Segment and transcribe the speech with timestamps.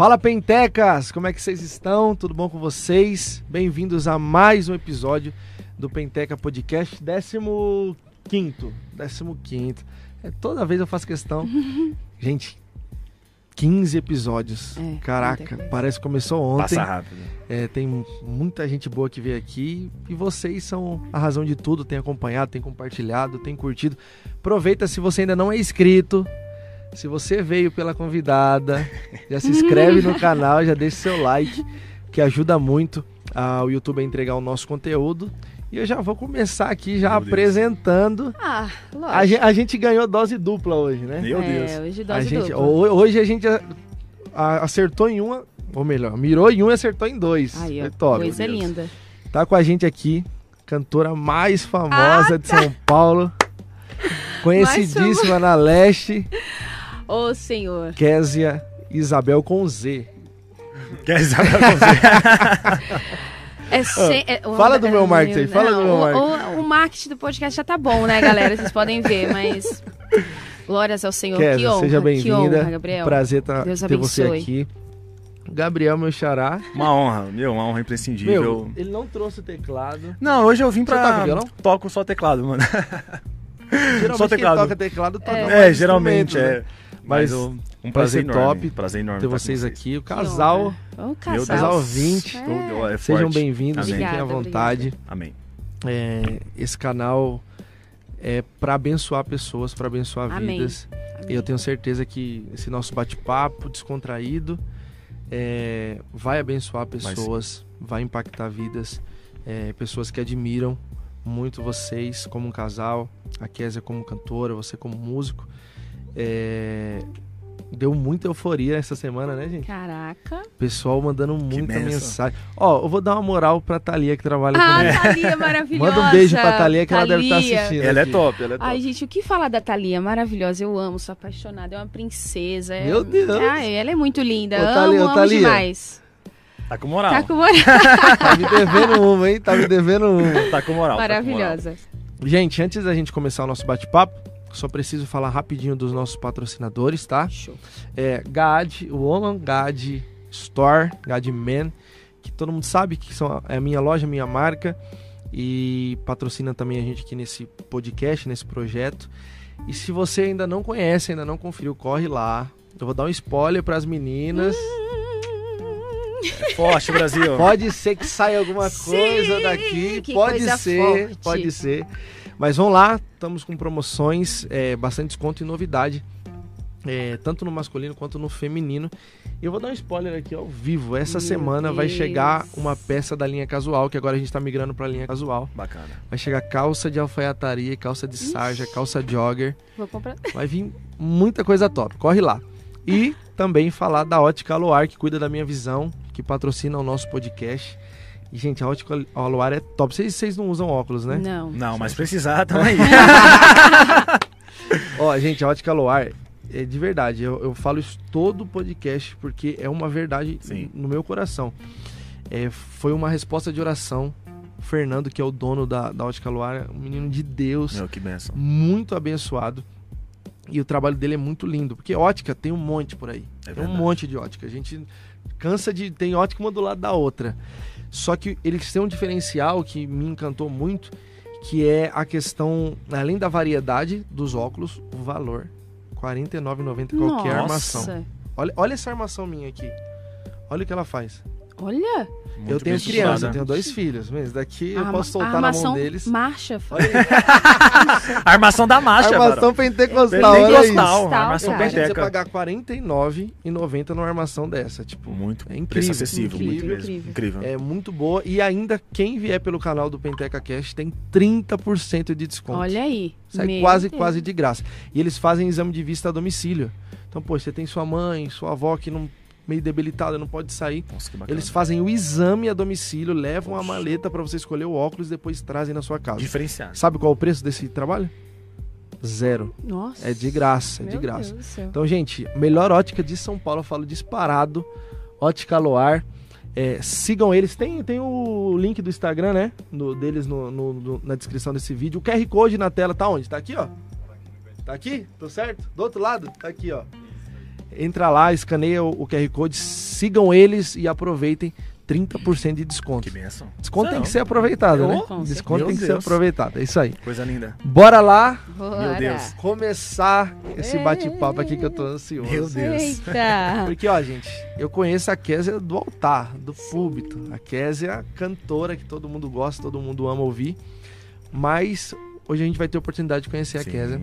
[0.00, 2.16] Fala Pentecas, como é que vocês estão?
[2.16, 3.44] Tudo bom com vocês?
[3.46, 5.30] Bem-vindos a mais um episódio
[5.78, 7.38] do Penteca Podcast, 15
[8.24, 9.84] quinto, 15 quinto.
[10.24, 11.46] É, toda vez eu faço questão.
[12.18, 12.58] Gente,
[13.54, 14.78] 15 episódios.
[14.78, 16.76] É, Caraca, parece que começou ontem.
[16.76, 17.20] Passa rápido.
[17.46, 17.86] É, tem
[18.22, 21.84] muita gente boa que veio aqui e vocês são a razão de tudo.
[21.84, 23.98] Tem acompanhado, tem compartilhado, tem curtido.
[24.38, 26.26] Aproveita se você ainda não é inscrito.
[26.94, 28.88] Se você veio pela convidada,
[29.30, 31.64] já se inscreve no canal, já deixa seu like,
[32.10, 35.30] que ajuda muito ao YouTube a entregar o nosso conteúdo.
[35.72, 37.28] E eu já vou começar aqui já Meu Deus.
[37.28, 38.34] apresentando.
[38.40, 39.06] Ah, lógico.
[39.16, 41.20] A gente, a gente ganhou dose dupla hoje, né?
[41.20, 41.78] Meu é, Deus.
[41.80, 42.56] hoje A dose gente, dupla.
[42.58, 43.60] ho- hoje a gente a-
[44.34, 47.60] a- acertou em uma, ou melhor, mirou em um e acertou em dois.
[47.62, 48.18] Aí, ó, Foi top.
[48.22, 48.86] coisa linda.
[49.30, 50.24] Tá com a gente aqui,
[50.66, 53.30] cantora mais famosa de São Paulo.
[54.42, 56.26] Conhecidíssima na leste,
[57.12, 57.92] Ô, senhor.
[57.94, 60.06] Késia Isabel com Z.
[61.04, 63.00] Quer saber você?
[63.72, 66.56] É se- é- o- fala do meu marketing aí, fala do meu o- marketing.
[66.56, 68.56] O, o marketing do podcast já tá bom, né, galera?
[68.56, 69.80] Vocês podem ver, mas...
[70.66, 71.36] Glórias ao Senhor.
[71.38, 72.58] que Késia, honra, seja que bem-vinda.
[72.60, 73.04] honra, Gabriel.
[73.04, 74.66] Prazer tá- Deus ter você aqui.
[75.52, 76.60] Gabriel, meu xará.
[76.74, 78.42] Uma honra, meu, uma honra imprescindível.
[78.42, 80.16] Meu, ele não trouxe o teclado.
[80.20, 81.24] Não, hoje eu vim Você toca pra.
[81.24, 81.44] violão?
[81.62, 82.62] Toco só teclado, mano.
[83.70, 84.58] Geralmente Só quem teclado.
[84.62, 85.42] toca teclado toca É.
[85.44, 86.64] mais É, geralmente, instrumentos, é.
[87.02, 88.60] Mas Mas um, um vai prazer ser enorme.
[88.62, 89.96] top prazer enorme ter vocês aqui.
[89.96, 91.46] O casal, Meu casal.
[91.46, 92.36] casal 20.
[92.36, 92.92] É.
[92.94, 93.94] É sejam bem-vindos, Amém.
[93.94, 94.94] fiquem à Obrigada, vontade.
[95.08, 95.34] Amém.
[95.86, 97.42] É, esse canal
[98.18, 100.58] é para abençoar pessoas, para abençoar Amém.
[100.58, 100.88] vidas.
[101.28, 104.58] E eu tenho certeza que esse nosso bate-papo descontraído
[105.30, 109.00] é, vai abençoar pessoas, vai, impactar vidas,
[109.46, 110.76] é, pessoas que admiram
[111.24, 115.46] muito vocês como um casal, a Késia como cantora, você como músico.
[116.16, 116.98] É,
[117.72, 119.66] deu muita euforia essa semana, né, gente?
[119.66, 120.42] Caraca.
[120.58, 122.36] Pessoal mandando muita mensagem.
[122.56, 125.02] Ó, eu vou dar uma moral pra Thalia que trabalha Ah, comigo.
[125.02, 125.90] Thalia maravilhosa.
[125.90, 127.58] Manda um beijo pra Thalia que ela deve estar Thalia.
[127.60, 127.82] assistindo.
[127.84, 128.12] Ela é aqui.
[128.12, 128.70] top, ela é top.
[128.70, 130.00] Ai, gente, o que falar da Thalia?
[130.00, 132.74] Maravilhosa, eu amo, sou apaixonada, é uma princesa.
[132.74, 133.30] é- Meu Deus.
[133.30, 135.38] Ai, ela é muito linda, Ô, amo, Thalia, ô, amo Thalia.
[135.38, 136.00] demais.
[136.68, 137.10] Tá com moral.
[137.12, 137.52] Tá com moral.
[138.18, 139.40] Tá me devendo uma, hein?
[139.40, 140.22] Tá me devendo uma.
[140.22, 140.50] Tá com moral.
[140.50, 140.98] tá com moral.
[140.98, 141.74] Maravilhosa.
[142.24, 147.06] Gente, antes da gente começar o nosso bate-papo, só preciso falar rapidinho dos nossos patrocinadores,
[147.06, 147.28] tá?
[147.28, 147.54] Show.
[147.96, 151.72] É GAD, o Woman GAD Store, GAD Man,
[152.22, 154.76] que todo mundo sabe que são, a- é a minha loja, a minha marca,
[155.32, 159.08] e patrocina também a gente aqui nesse podcast, nesse projeto.
[159.68, 162.50] E se você ainda não conhece, ainda não conferiu, corre lá.
[162.78, 164.56] Eu vou dar um spoiler para as meninas.
[166.40, 167.36] É forte, Brasil.
[167.36, 170.78] Pode ser que saia alguma Sim, coisa daqui, pode coisa ser,
[171.08, 171.18] forte.
[171.22, 171.86] pode ser.
[172.40, 176.02] Mas vamos lá, estamos com promoções, é, bastante desconto e novidade,
[176.86, 178.90] é, tanto no masculino quanto no feminino.
[179.42, 180.96] E eu vou dar um spoiler aqui ao vivo.
[180.96, 181.98] Essa Meu semana vai Deus.
[181.98, 185.06] chegar uma peça da linha casual, que agora a gente está migrando para a linha
[185.06, 185.50] casual.
[185.54, 185.90] Bacana.
[186.08, 189.54] Vai chegar calça de alfaiataria, calça de sarja, calça jogger.
[189.76, 190.16] Vou comprar.
[190.32, 191.98] Vai vir muita coisa top.
[191.98, 192.40] Corre lá.
[192.86, 197.06] E também falar da Ótica Aluar, que cuida da minha visão, que patrocina o nosso
[197.10, 197.78] podcast.
[198.32, 199.94] E, gente, a Ótica Aluar é top.
[199.94, 201.18] Vocês, vocês não usam óculos, né?
[201.18, 201.50] Não.
[201.50, 202.76] Não, mas precisar, tamo aí.
[204.98, 206.12] Ó, gente, a Ótica Aluar,
[206.52, 210.70] é de verdade, eu, eu falo isso todo podcast porque é uma verdade Sim.
[210.72, 211.52] no meu coração.
[212.30, 214.14] É, foi uma resposta de oração.
[214.58, 217.74] O Fernando, que é o dono da, da Ótica Aluar, é um menino de Deus.
[217.74, 218.34] Meu, que benção.
[218.36, 219.64] muito abençoado.
[220.48, 223.24] E o trabalho dele é muito lindo, porque ótica tem um monte por aí.
[223.42, 223.78] É tem um verdade.
[223.78, 224.46] monte de ótica.
[224.46, 224.84] A gente
[225.38, 225.90] cansa de.
[225.90, 227.36] Tem ótica uma do lado da outra.
[227.90, 230.90] Só que eles têm um diferencial que me encantou muito,
[231.48, 235.48] que é a questão, além da variedade dos óculos, o valor.
[236.00, 237.80] R$ 49,90 qualquer Nossa.
[237.80, 238.06] armação.
[238.36, 239.70] Olha, olha essa armação minha aqui.
[240.48, 241.22] Olha o que ela faz.
[241.60, 242.08] Olha.
[242.38, 243.32] Muito eu tenho criança, eu estruturada.
[243.32, 244.10] tenho dois filhos.
[244.10, 246.06] Mas daqui eu posso a soltar na mão deles.
[246.06, 246.58] Marcha.
[246.70, 246.88] Olha
[248.24, 250.60] armação da marcha, armação pentecostal, olha isso.
[250.60, 251.22] Pentecostal, Cara.
[251.24, 252.00] armação você penteca.
[252.00, 254.84] pagar R$ 49,90 numa armação dessa.
[254.84, 256.90] Tipo, Muito É incrível, preço acessível, muito incrível, mesmo.
[257.10, 257.10] incrível.
[257.10, 257.42] Incrível.
[257.42, 258.22] é muito boa.
[258.24, 262.58] E ainda, quem vier pelo canal do Penteca Cash tem 30% de desconto.
[262.58, 263.14] Olha aí.
[263.28, 263.98] Sai Meu quase, Deus.
[263.98, 264.64] quase de graça.
[264.94, 266.70] E eles fazem exame de vista a domicílio.
[267.08, 269.08] Então, pô, você tem sua mãe, sua avó que não
[269.46, 270.84] meio debilitada, não pode sair.
[270.92, 271.34] Nossa, que bacana.
[271.36, 275.10] Eles fazem o exame a domicílio, levam a maleta para você escolher o óculos e
[275.10, 276.18] depois trazem na sua casa.
[276.18, 276.76] Diferenciado.
[276.78, 278.08] Sabe qual é o preço desse trabalho?
[279.04, 279.54] Zero.
[279.64, 280.08] Nossa.
[280.10, 281.32] É de graça, é de graça.
[281.32, 281.66] Deus do céu.
[281.68, 284.64] Então, gente, melhor ótica de São Paulo, eu falo disparado.
[285.20, 286.04] Ótica Loar.
[286.54, 287.54] É, sigam eles.
[287.56, 289.52] Tem, tem o link do Instagram, né?
[289.70, 291.98] No, deles no, no- no- na descrição desse vídeo.
[291.98, 293.28] O QR Code na tela tá onde?
[293.28, 293.68] Tá aqui, ó.
[294.64, 295.06] Tá aqui?
[295.18, 295.68] Tô certo?
[295.74, 296.30] Do outro lado?
[296.38, 296.82] Tá aqui, ó.
[297.76, 301.52] Entra lá, escaneia o, o QR Code, sigam eles e aproveitem
[301.88, 303.02] 30% de desconto.
[303.02, 303.48] Que benção.
[303.58, 304.02] Desconto tem Não.
[304.04, 305.02] que ser aproveitado, né?
[305.08, 305.66] Com Desconto certeza.
[305.66, 306.06] tem que ser Meu Deus.
[306.06, 306.58] aproveitado.
[306.58, 306.94] É isso aí.
[307.02, 307.56] Coisa linda.
[307.64, 308.94] Bora lá Bora.
[308.94, 309.32] Deus.
[309.34, 312.30] começar esse bate-papo aqui que eu tô ansioso.
[312.30, 312.80] Meu Deus.
[312.82, 313.12] Eita.
[313.66, 317.18] Porque, ó, gente, eu conheço a Késia do altar, do púlpito.
[317.32, 320.56] A Késia é a cantora que todo mundo gosta, todo mundo ama ouvir.
[321.32, 321.92] Mas
[322.28, 323.70] hoje a gente vai ter a oportunidade de conhecer a Sim.
[323.70, 324.00] Késia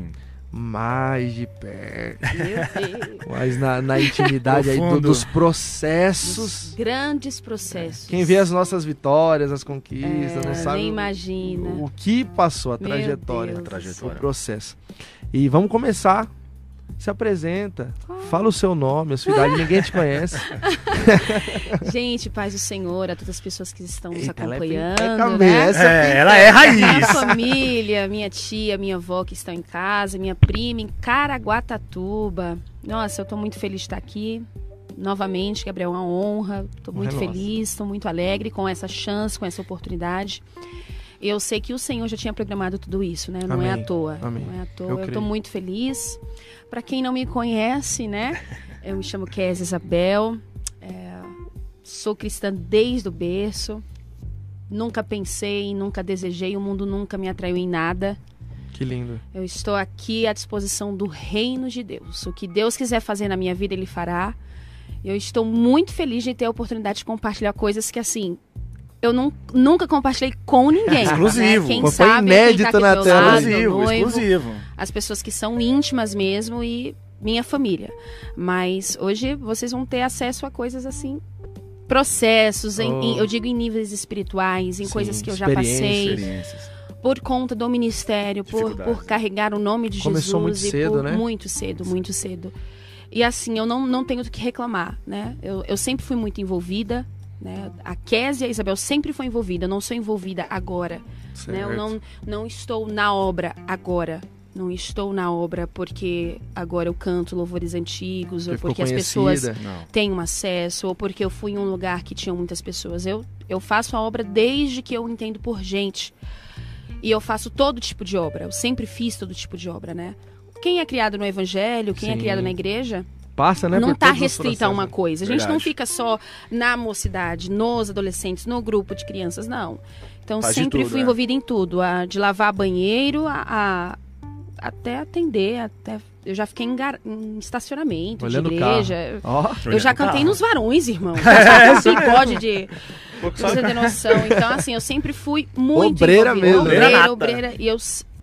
[0.51, 2.19] mais de perto.
[2.35, 3.27] Meu Deus.
[3.27, 6.73] Mais na, na intimidade aí do- dos processos.
[6.75, 8.07] Grandes processos.
[8.07, 11.69] Quem vê as nossas vitórias, as conquistas, É, não sabe nem o- imagina.
[11.69, 13.53] o que passou, a trajetória.
[13.53, 14.17] Deus do o Trajetória.
[14.17, 14.77] processo.
[15.33, 16.27] E vamos começar.
[16.97, 17.93] Se apresenta,
[18.29, 20.35] fala o seu nome, a sua idade, ninguém te conhece.
[21.91, 25.37] Gente, paz do Senhor, a todas as pessoas que estão nos Eita, ela é acompanhando,
[25.39, 25.69] né?
[25.69, 27.07] essa É, ela é Minha raiz.
[27.11, 32.57] família, minha tia, minha avó que estão em casa, minha prima em Caraguatatuba.
[32.83, 34.43] Nossa, eu tô muito feliz de estar aqui.
[34.97, 36.65] Novamente, Gabriel, é uma honra.
[36.81, 37.27] Tô Honra muito é nossa.
[37.33, 40.41] feliz, tô muito alegre com essa chance, com essa oportunidade.
[41.21, 43.39] Eu sei que o Senhor já tinha programado tudo isso, né?
[43.47, 43.83] Não é Amém.
[43.83, 44.17] à toa.
[44.21, 44.45] Amém.
[44.45, 44.87] Não é à toa.
[44.87, 45.21] Eu Eu, tô creio.
[45.21, 46.19] muito feliz.
[46.69, 48.41] Para quem não me conhece, né?
[48.83, 50.37] Eu me chamo Kézia Isabel.
[50.81, 51.21] É,
[51.83, 53.83] sou cristã desde o berço.
[54.69, 58.17] Nunca pensei, nunca desejei, o mundo nunca me atraiu em nada.
[58.73, 59.19] Que lindo.
[59.33, 62.25] Eu estou aqui à disposição do reino de Deus.
[62.25, 64.35] O que Deus quiser fazer na minha vida, Ele fará.
[65.03, 68.37] Eu estou muito feliz de ter a oportunidade de compartilhar coisas que, assim,
[69.01, 71.03] eu nun- nunca compartilhei com ninguém.
[71.05, 71.67] Exclusivo.
[71.67, 71.73] Né?
[71.73, 73.21] Quem Foi sabe quem inédito tá na tela.
[73.21, 74.51] lado, Exclusivo, noivo, exclusivo.
[74.75, 77.91] as pessoas que são íntimas mesmo e minha família.
[78.35, 81.19] Mas hoje vocês vão ter acesso a coisas assim,
[81.87, 83.01] processos, em- Oh.
[83.01, 86.15] em- eu digo em níveis espirituais, em Sim, coisas que eu já passei,
[87.01, 90.89] por conta do ministério, por, por carregar o nome de Começou muito Jesus cedo, e
[90.97, 91.11] por né?
[91.13, 92.51] muito cedo, muito cedo.
[93.09, 95.37] E assim, eu não, não tenho do que reclamar, né?
[95.41, 97.07] Eu, eu sempre fui muito envolvida,
[97.39, 97.71] né?
[97.83, 101.01] A Kézia e a Isabel sempre foi envolvida, eu não sou envolvida agora,
[101.47, 101.63] né?
[101.63, 104.21] Eu não, não estou na obra agora.
[104.55, 109.43] Não estou na obra porque agora eu canto louvores antigos, ou Porque as pessoas.
[109.43, 109.85] Não.
[109.91, 113.05] tenho acesso, ou porque eu fui em um lugar que tinha muitas pessoas.
[113.05, 116.11] Eu, eu faço a obra desde que eu entendo por gente.
[117.03, 118.45] E eu faço todo tipo de obra.
[118.45, 120.15] Eu sempre fiz todo tipo de obra, né?
[120.59, 122.15] Quem é criado no evangelho, quem Sim.
[122.15, 123.05] é criado na igreja,
[123.37, 123.79] Passa, né?
[123.79, 125.23] não está restrito a uma coisa.
[125.23, 125.63] A gente não Verdade.
[125.63, 126.19] fica só
[126.51, 129.79] na mocidade, nos adolescentes, no grupo de crianças, não.
[130.25, 131.03] Então Faz de sempre tudo, fui é.
[131.03, 133.97] envolvida em tudo, a- de lavar banheiro a, a-
[134.57, 138.71] até atender, até eu já fiquei em, gar- em estacionamento Olhando de carro.
[138.73, 139.19] igreja.
[139.23, 140.25] Ó, Eu já cantei carro.
[140.25, 141.13] nos varões, irmão.
[141.85, 142.67] Um bigode de.
[143.35, 144.11] Só- Você tem noção.
[144.25, 146.03] Então, assim, eu sempre fui muito.
[146.03, 146.45] Obreira envolvida.
[146.47, 146.61] mesmo.
[146.63, 147.53] Obreira Obreira, obreira.
[147.59, 147.77] E eu,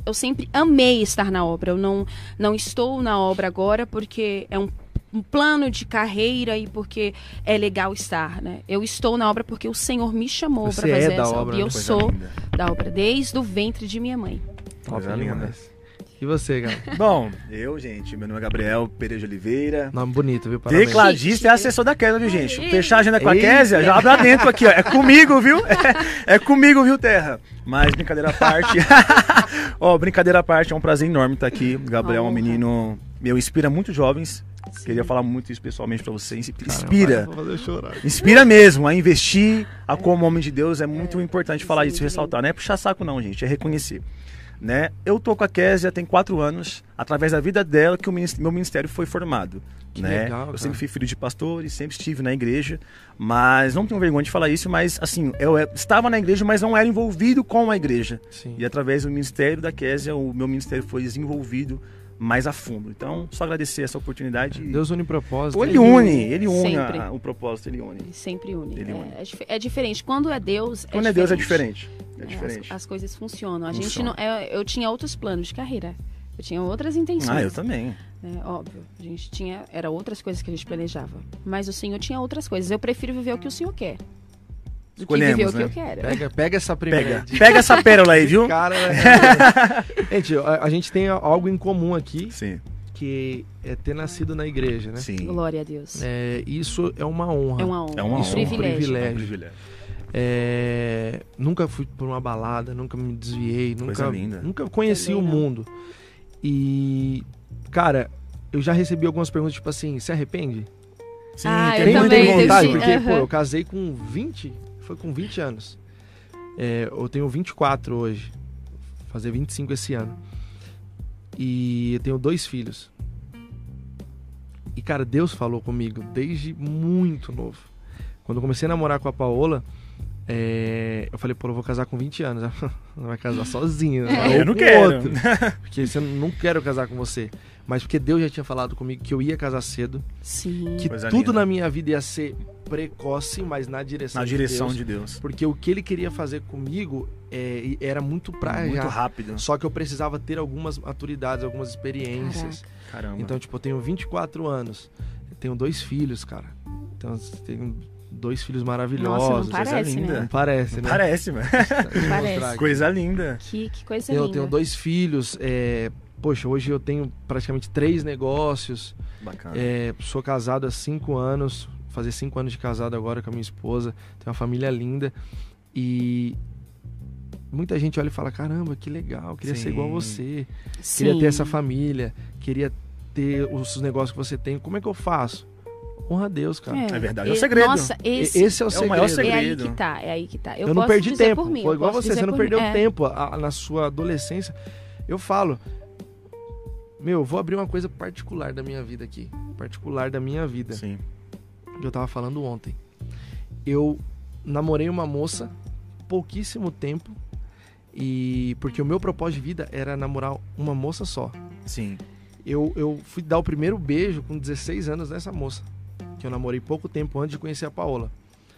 [0.05, 1.71] eu sempre amei estar na obra.
[1.71, 2.05] Eu não,
[2.39, 4.69] não estou na obra agora porque é um,
[5.15, 7.15] um plano de carreira e porque
[7.47, 8.61] é legal estar, né?
[8.67, 11.41] Eu estou na obra porque o Senhor me chamou para é fazer da essa obra,
[11.41, 11.55] obra.
[11.55, 11.63] E né?
[11.63, 12.31] eu Coisa sou linda.
[12.57, 14.43] da obra desde o ventre de minha mãe.
[14.85, 15.35] top Coisa linda.
[15.35, 15.75] demais.
[16.21, 16.77] E você, cara?
[16.97, 19.91] Bom, eu, gente, meu nome é Gabriel Pereira de Oliveira.
[19.93, 20.59] Nome bonito, viu?
[20.59, 20.87] Parabéns.
[20.89, 22.61] Tecladista e assessor da Kézia, viu, gente?
[22.61, 22.71] Ei.
[22.71, 23.37] Fechar a agenda com a.
[23.37, 24.71] Kézia, já abre dentro aqui, ó.
[24.71, 25.63] É comigo, viu?
[26.27, 27.39] É, é comigo, viu, Terra?
[27.65, 28.79] Mas brincadeira à parte.
[29.79, 31.77] ó, brincadeira à parte, é um prazer enorme estar aqui.
[31.77, 34.45] O Gabriel é um menino, meu, inspira muito jovens.
[34.85, 36.41] Queria falar muito isso pessoalmente pra você.
[36.41, 37.29] Caramba, Inspira.
[37.59, 38.05] Chorar.
[38.05, 40.81] Inspira mesmo a investir, a como homem de Deus.
[40.81, 42.43] É muito importante falar isso, ressaltar.
[42.43, 43.45] Não é puxar saco, não, gente.
[43.45, 44.03] É reconhecer.
[44.61, 44.91] Né?
[45.05, 48.53] Eu tô com a Késia tem quatro anos, através da vida dela que o meu
[48.53, 49.61] ministério foi formado.
[49.93, 50.25] Que né?
[50.25, 52.81] legal, eu sempre fui filho de pastor e sempre estive na igreja,
[53.17, 56.61] mas não tenho vergonha de falar isso, mas assim, eu é, estava na igreja, mas
[56.61, 58.21] não era envolvido com a igreja.
[58.29, 58.57] Sim.
[58.59, 61.81] E através do ministério da Késia, o meu ministério foi desenvolvido
[62.19, 62.91] mais a fundo.
[62.91, 64.61] Então, só agradecer essa oportunidade.
[64.63, 65.63] Deus une propósito.
[65.65, 66.99] Ele une, ele une Sempre.
[66.99, 68.01] a- o propósito, ele une.
[68.01, 68.79] Ele sempre une.
[68.81, 69.13] Ele É- une.
[69.19, 70.03] É, dif- é diferente.
[70.05, 70.87] Quando é Deus.
[70.91, 71.89] Quando é Deus é diferente.
[72.19, 72.71] É É, diferente.
[72.73, 73.67] As, as coisas funcionam.
[73.67, 74.15] A gente Funciona.
[74.17, 75.95] não, é, eu tinha outros planos de carreira.
[76.39, 77.29] Eu tinha outras intenções.
[77.37, 77.95] Ah, eu também.
[78.23, 78.41] né?
[78.45, 78.83] Óbvio.
[78.99, 79.65] A gente tinha.
[79.73, 81.17] Era outras coisas que a gente planejava.
[81.45, 82.71] Mas o Senhor tinha outras coisas.
[82.71, 83.97] Eu prefiro viver o que o Senhor quer.
[84.97, 85.73] Do Escolhemos, que viver o né?
[85.73, 86.01] que eu quero.
[86.03, 87.05] Pega, pega essa primeira.
[87.09, 87.39] Pega, dica.
[87.45, 88.47] pega essa pérola aí, viu?
[88.49, 89.85] Cara, né?
[90.13, 92.61] gente, a, a gente tem algo em comum aqui, Sim,
[92.95, 94.99] que é ter nascido na igreja, né?
[94.99, 95.17] sim.
[95.17, 96.01] Glória a Deus.
[96.01, 97.63] É, isso é uma honra.
[97.63, 97.95] É uma honra.
[97.97, 98.31] É uma um honra.
[98.31, 98.75] privilégio.
[98.77, 99.07] Privilégio.
[99.09, 99.55] É um privilégio.
[100.17, 104.41] É, nunca fui por uma balada, nunca me desviei, Coisa nunca, linda.
[104.41, 105.67] nunca conheci o mundo.
[106.41, 107.25] E,
[107.73, 108.09] cara,
[108.53, 110.67] eu já recebi algumas perguntas, tipo assim, se arrepende?
[111.37, 113.19] Sim, Ah, tem muita vontade, porque, pô, Aham.
[113.19, 114.53] eu casei com 20,
[114.85, 115.79] foi com 20 anos.
[116.57, 118.31] É, eu tenho 24 hoje,
[119.01, 120.17] vou fazer 25 esse ano.
[121.37, 122.93] E eu tenho dois filhos.
[124.77, 127.59] E, cara, Deus falou comigo desde muito novo.
[128.25, 129.63] Quando eu comecei a namorar com a Paola,
[130.27, 132.43] é, eu falei, pô, eu vou casar com 20 anos.
[132.97, 134.05] Ela vai casar sozinha.
[134.05, 134.97] É, eu não quero.
[134.97, 135.11] outro.
[135.63, 137.31] Porque você não quero casar com você.
[137.67, 140.77] Mas porque Deus já tinha falado comigo que eu ia casar cedo Sim.
[140.79, 141.33] que Coisa tudo linda.
[141.33, 142.37] na minha vida ia ser
[142.69, 145.19] precoce, mas na direção, Na de direção Deus, de Deus.
[145.19, 148.89] Porque o que ele queria fazer comigo é, era muito pra Muito já.
[148.89, 149.39] rápido.
[149.39, 152.63] Só que eu precisava ter algumas maturidades, algumas experiências.
[152.93, 153.21] Caramba.
[153.21, 154.91] Então, tipo, eu tenho 24 anos.
[155.31, 156.47] Eu tenho dois filhos, cara.
[156.97, 157.77] Então, eu tenho
[158.11, 159.29] dois filhos maravilhosos.
[159.29, 160.13] Nossa, não parece, linda.
[160.15, 160.29] Não né?
[160.31, 160.89] parece, né?
[160.89, 161.47] Parece, mano.
[161.95, 162.57] Eu Parece.
[162.59, 163.37] Coisa linda.
[163.41, 164.33] Que, que coisa Eu linda.
[164.35, 165.37] tenho dois filhos.
[165.41, 165.91] é,
[166.25, 168.97] Poxa, hoje eu tenho praticamente três negócios.
[169.21, 169.55] Bacana.
[169.59, 173.43] É, sou casado há cinco anos, fazer cinco anos de casado agora com a minha
[173.43, 173.91] esposa.
[174.19, 175.13] Tenho uma família linda
[175.75, 176.35] e
[177.53, 180.01] muita gente olha e fala: caramba, que legal, queria ser igual a Sim.
[180.01, 180.47] você,
[180.81, 181.05] Sim.
[181.05, 182.73] queria ter essa família, queria
[183.13, 184.59] ter os negócios que você tem.
[184.59, 185.47] Como é que eu faço?
[186.11, 186.79] Honra a Deus, cara.
[186.79, 187.67] É verdade, é o segredo.
[187.67, 188.89] Nossa, esse, Esse é o é o segredo.
[188.89, 189.63] maior é segredo.
[189.65, 190.59] aí que tá, é aí que tá.
[190.59, 191.43] Eu, Eu, não posso perdi dizer tempo.
[191.43, 192.65] por mim, Foi eu igual você, você não perdeu mim.
[192.65, 192.73] É.
[192.73, 194.55] tempo a- na sua adolescência.
[195.07, 195.59] Eu falo,
[197.05, 199.31] meu, eu vou abrir uma coisa particular da minha vida aqui.
[199.59, 200.73] Particular da minha vida.
[200.73, 200.99] Sim.
[201.79, 202.75] que eu tava falando ontem.
[203.67, 203.99] Eu
[204.43, 205.51] namorei uma moça
[206.09, 207.11] pouquíssimo tempo
[207.93, 211.31] e porque o meu propósito de vida era namorar uma moça só.
[211.67, 211.99] Sim.
[212.45, 215.63] Eu, eu fui dar o primeiro beijo com 16 anos nessa moça,
[216.19, 218.11] que eu namorei pouco tempo antes de conhecer a Paola.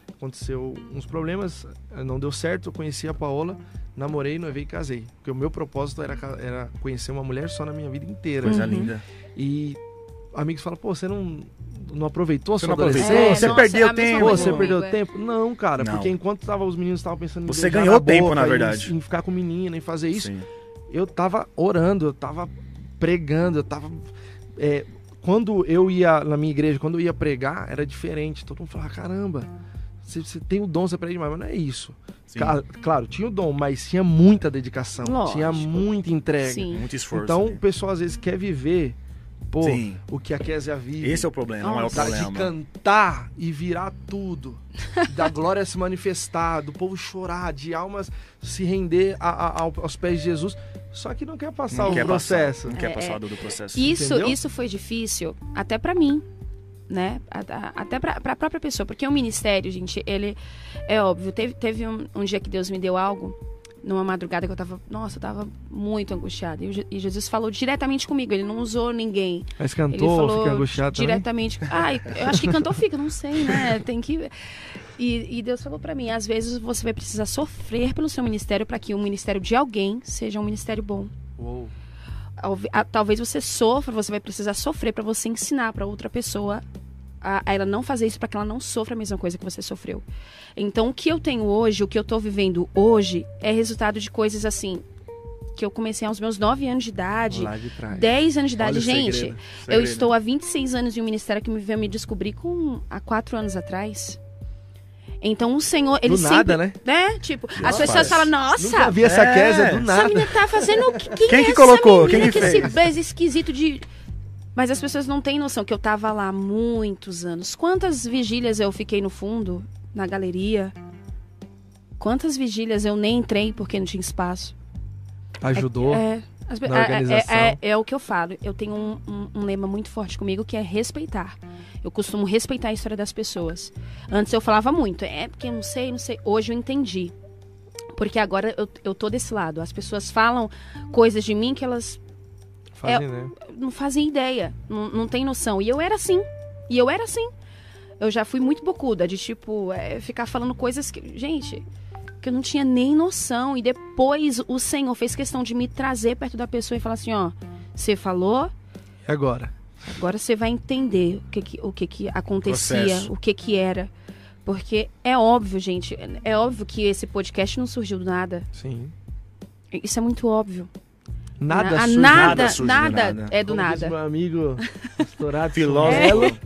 [0.08, 1.66] Aconteceu uns problemas,
[2.04, 3.58] não deu certo, eu conheci a Paola,
[3.96, 5.04] namorei, noivei e casei.
[5.16, 8.44] Porque o meu propósito era, era conhecer uma mulher só na minha vida inteira.
[8.46, 8.70] Coisa Uhum.
[8.70, 9.02] linda.
[9.36, 9.76] E
[10.34, 11.40] amigos falam, pô, você não,
[11.92, 13.10] não aproveitou a Você sua não aproveitou?
[13.10, 13.40] adolescência?
[13.40, 14.20] Você nossa, perdeu mesma tempo.
[14.20, 14.90] Pô, você perdeu é.
[14.90, 15.18] tempo?
[15.18, 15.92] Não, cara, Não.
[15.94, 18.50] porque enquanto tava, os meninos estavam pensando em Você ganhou na tempo, boca, na em-
[18.50, 18.94] verdade.
[18.94, 20.28] Em, ficar com menina, em fazer isso.
[20.28, 20.40] Sim.
[20.92, 22.48] Eu tava orando, eu tava
[22.98, 23.90] pregando, eu tava.
[24.58, 24.84] é,
[25.20, 28.44] quando eu ia na minha igreja, quando eu ia pregar, era diferente.
[28.46, 29.42] Todo mundo falava: caramba,
[30.06, 31.94] você, você tem o dom, você prega demais, mas não é isso.
[32.34, 35.36] Ca- Claro, tinha o dom, mas tinha muita dedicação, Lógico.
[35.38, 36.50] tinha muita entrega.
[36.52, 36.76] Sim.
[36.78, 37.24] Muito esforço.
[37.24, 37.54] Então ali.
[37.54, 38.94] o pessoal às vezes quer viver,
[39.50, 39.96] pô, Sim.
[40.10, 41.08] o que a Kézia vive.
[41.10, 42.38] Esse é o problema, não é o Tá, de problema.
[42.38, 44.58] cantar e virar tudo,
[45.14, 48.10] da glória se manifestar, do povo chorar, de almas
[48.42, 50.56] se render a- a- ao- aos pés de Jesus,
[50.92, 52.62] só que não quer passar Não o quer processo.
[52.62, 53.78] Passar, não quer É, passar do, do processo.
[53.78, 54.28] Isso, Entendeu?
[54.28, 56.22] isso foi difícil até pra mim,
[56.88, 57.20] né?
[57.30, 60.36] A- a- Até pra, pra própria pessoa, porque o ministério, gente, ele
[60.88, 61.32] é óbvio.
[61.32, 63.34] Teve, teve um, um dia que Deus me deu algo
[63.84, 66.64] numa madrugada que eu tava, nossa, eu tava muito angustiada.
[66.64, 69.44] E, e Jesus falou diretamente comigo, ele não usou ninguém.
[69.58, 71.06] Mas Ele cantou, falou fica angustiado também.
[71.08, 71.58] diretamente.
[71.70, 73.78] Ai, eu acho que cantou fica, não sei, né?
[73.78, 74.28] Tem que.
[74.98, 78.66] E, e Deus falou pra mim: às vezes você vai precisar sofrer pelo seu ministério
[78.66, 81.06] para que o ministério de alguém seja um ministério bom.
[81.38, 81.68] Uou.
[82.90, 86.62] Talvez você sofra, você vai precisar sofrer pra você ensinar pra outra pessoa
[87.20, 89.44] a, a ela não fazer isso para que ela não sofra a mesma coisa que
[89.44, 90.02] você sofreu.
[90.56, 94.10] Então, o que eu tenho hoje, o que eu tô vivendo hoje, é resultado de
[94.10, 94.80] coisas assim
[95.56, 97.98] que eu comecei aos meus 9 anos de idade, Lá de trás.
[97.98, 98.76] 10 anos de idade.
[98.76, 99.84] Olha Gente, segredo, eu segredo.
[99.84, 103.38] estou há 26 anos em um ministério que me veio me descobrir com há 4
[103.38, 104.20] anos atrás.
[105.22, 106.72] Então o Senhor, ele Do sempre, nada, né?
[106.84, 107.18] né?
[107.18, 109.34] Tipo, as pessoas falam: Nunca "Nossa, vi essa É.
[109.34, 110.08] Kézia do essa nada.
[110.08, 112.06] menina tá fazendo o que quem, Quem é que essa colocou?
[112.06, 112.72] Quem que esse fez?
[112.72, 113.80] beijo esquisito de
[114.54, 117.54] Mas as pessoas não têm noção que eu tava lá há muitos anos.
[117.54, 120.72] Quantas vigílias eu fiquei no fundo, na galeria?
[121.98, 124.54] Quantas vigílias eu nem entrei porque não tinha espaço?
[125.42, 125.94] Ajudou.
[125.94, 127.36] É, as na é- é- organização.
[127.36, 128.36] É, é o que eu falo.
[128.42, 131.36] Eu tenho um, um- um lema muito forte comigo que é respeitar.
[131.82, 133.72] Eu costumo respeitar a história das pessoas.
[134.10, 136.18] Antes eu falava muito, é porque eu não sei, não sei.
[136.24, 137.12] Hoje eu entendi.
[137.96, 139.60] Porque agora eu, eu tô desse lado.
[139.60, 140.50] As pessoas falam
[140.92, 142.00] coisas de mim que elas
[142.74, 143.30] Fazem, né?
[143.56, 145.62] não fazem ideia, não, não tem noção.
[145.62, 146.20] E eu era assim.
[146.68, 147.26] E eu era assim.
[147.98, 151.18] Eu já fui muito bocuda, de tipo, é, ficar falando coisas que.
[151.18, 151.64] Gente,
[152.26, 153.56] que eu não tinha nem noção.
[153.56, 157.12] E depois o Senhor fez questão de me trazer perto da pessoa e falar assim:
[157.12, 157.30] ó,
[157.72, 158.50] você falou,
[159.08, 159.52] E agora?
[159.96, 163.12] agora você vai entender o que, que, o que, que acontecia, Processo.
[163.12, 163.88] o que, que era.
[164.44, 168.42] Porque é óbvio, gente, é óbvio que esse podcast não surgiu do nada.
[168.52, 168.90] Sim.
[169.72, 170.68] Isso é muito óbvio.
[171.38, 171.96] Nada Na- surge.
[171.98, 173.26] nada, nada surge do nada nada.
[173.30, 173.88] é do Como diz nada.
[173.90, 174.56] meu amigo
[174.98, 176.00] estourado Filósofo.
[176.00, 176.38] Melo,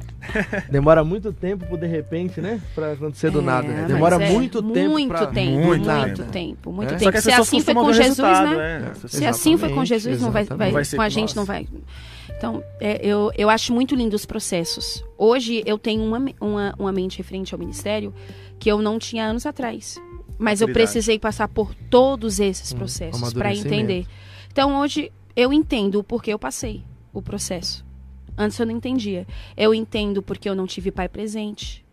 [0.70, 2.60] Demora muito tempo pro de repente, né?
[2.74, 3.68] Pra acontecer do É, nada.
[3.68, 5.26] mas Muito, é muito tempo muito pra...
[5.26, 6.30] tempo, Muito muito, tempo.
[6.30, 6.96] tempo, muito É?
[6.96, 7.04] tempo.
[7.04, 8.92] Só que as Se assim foi com Jesus, né?
[9.04, 9.08] é.
[9.08, 10.70] Se assim foi com Jesus, não vai, vai-.
[10.70, 11.34] Vai ser com a gente nós.
[11.36, 11.66] não vai.
[12.36, 15.04] Então, é, eu, eu acho muito lindo os processos.
[15.18, 18.14] Hoje eu tenho uma, uma, uma mente referente ao ministério
[18.58, 19.98] que eu não tinha anos atrás.
[20.38, 24.06] Mas eu precisei passar por todos esses hum, processos para entender.
[24.52, 27.84] Então hoje eu entendo o porquê eu passei o processo.
[28.36, 29.26] Antes eu não entendia.
[29.56, 31.84] Eu entendo porque eu não tive pai presente.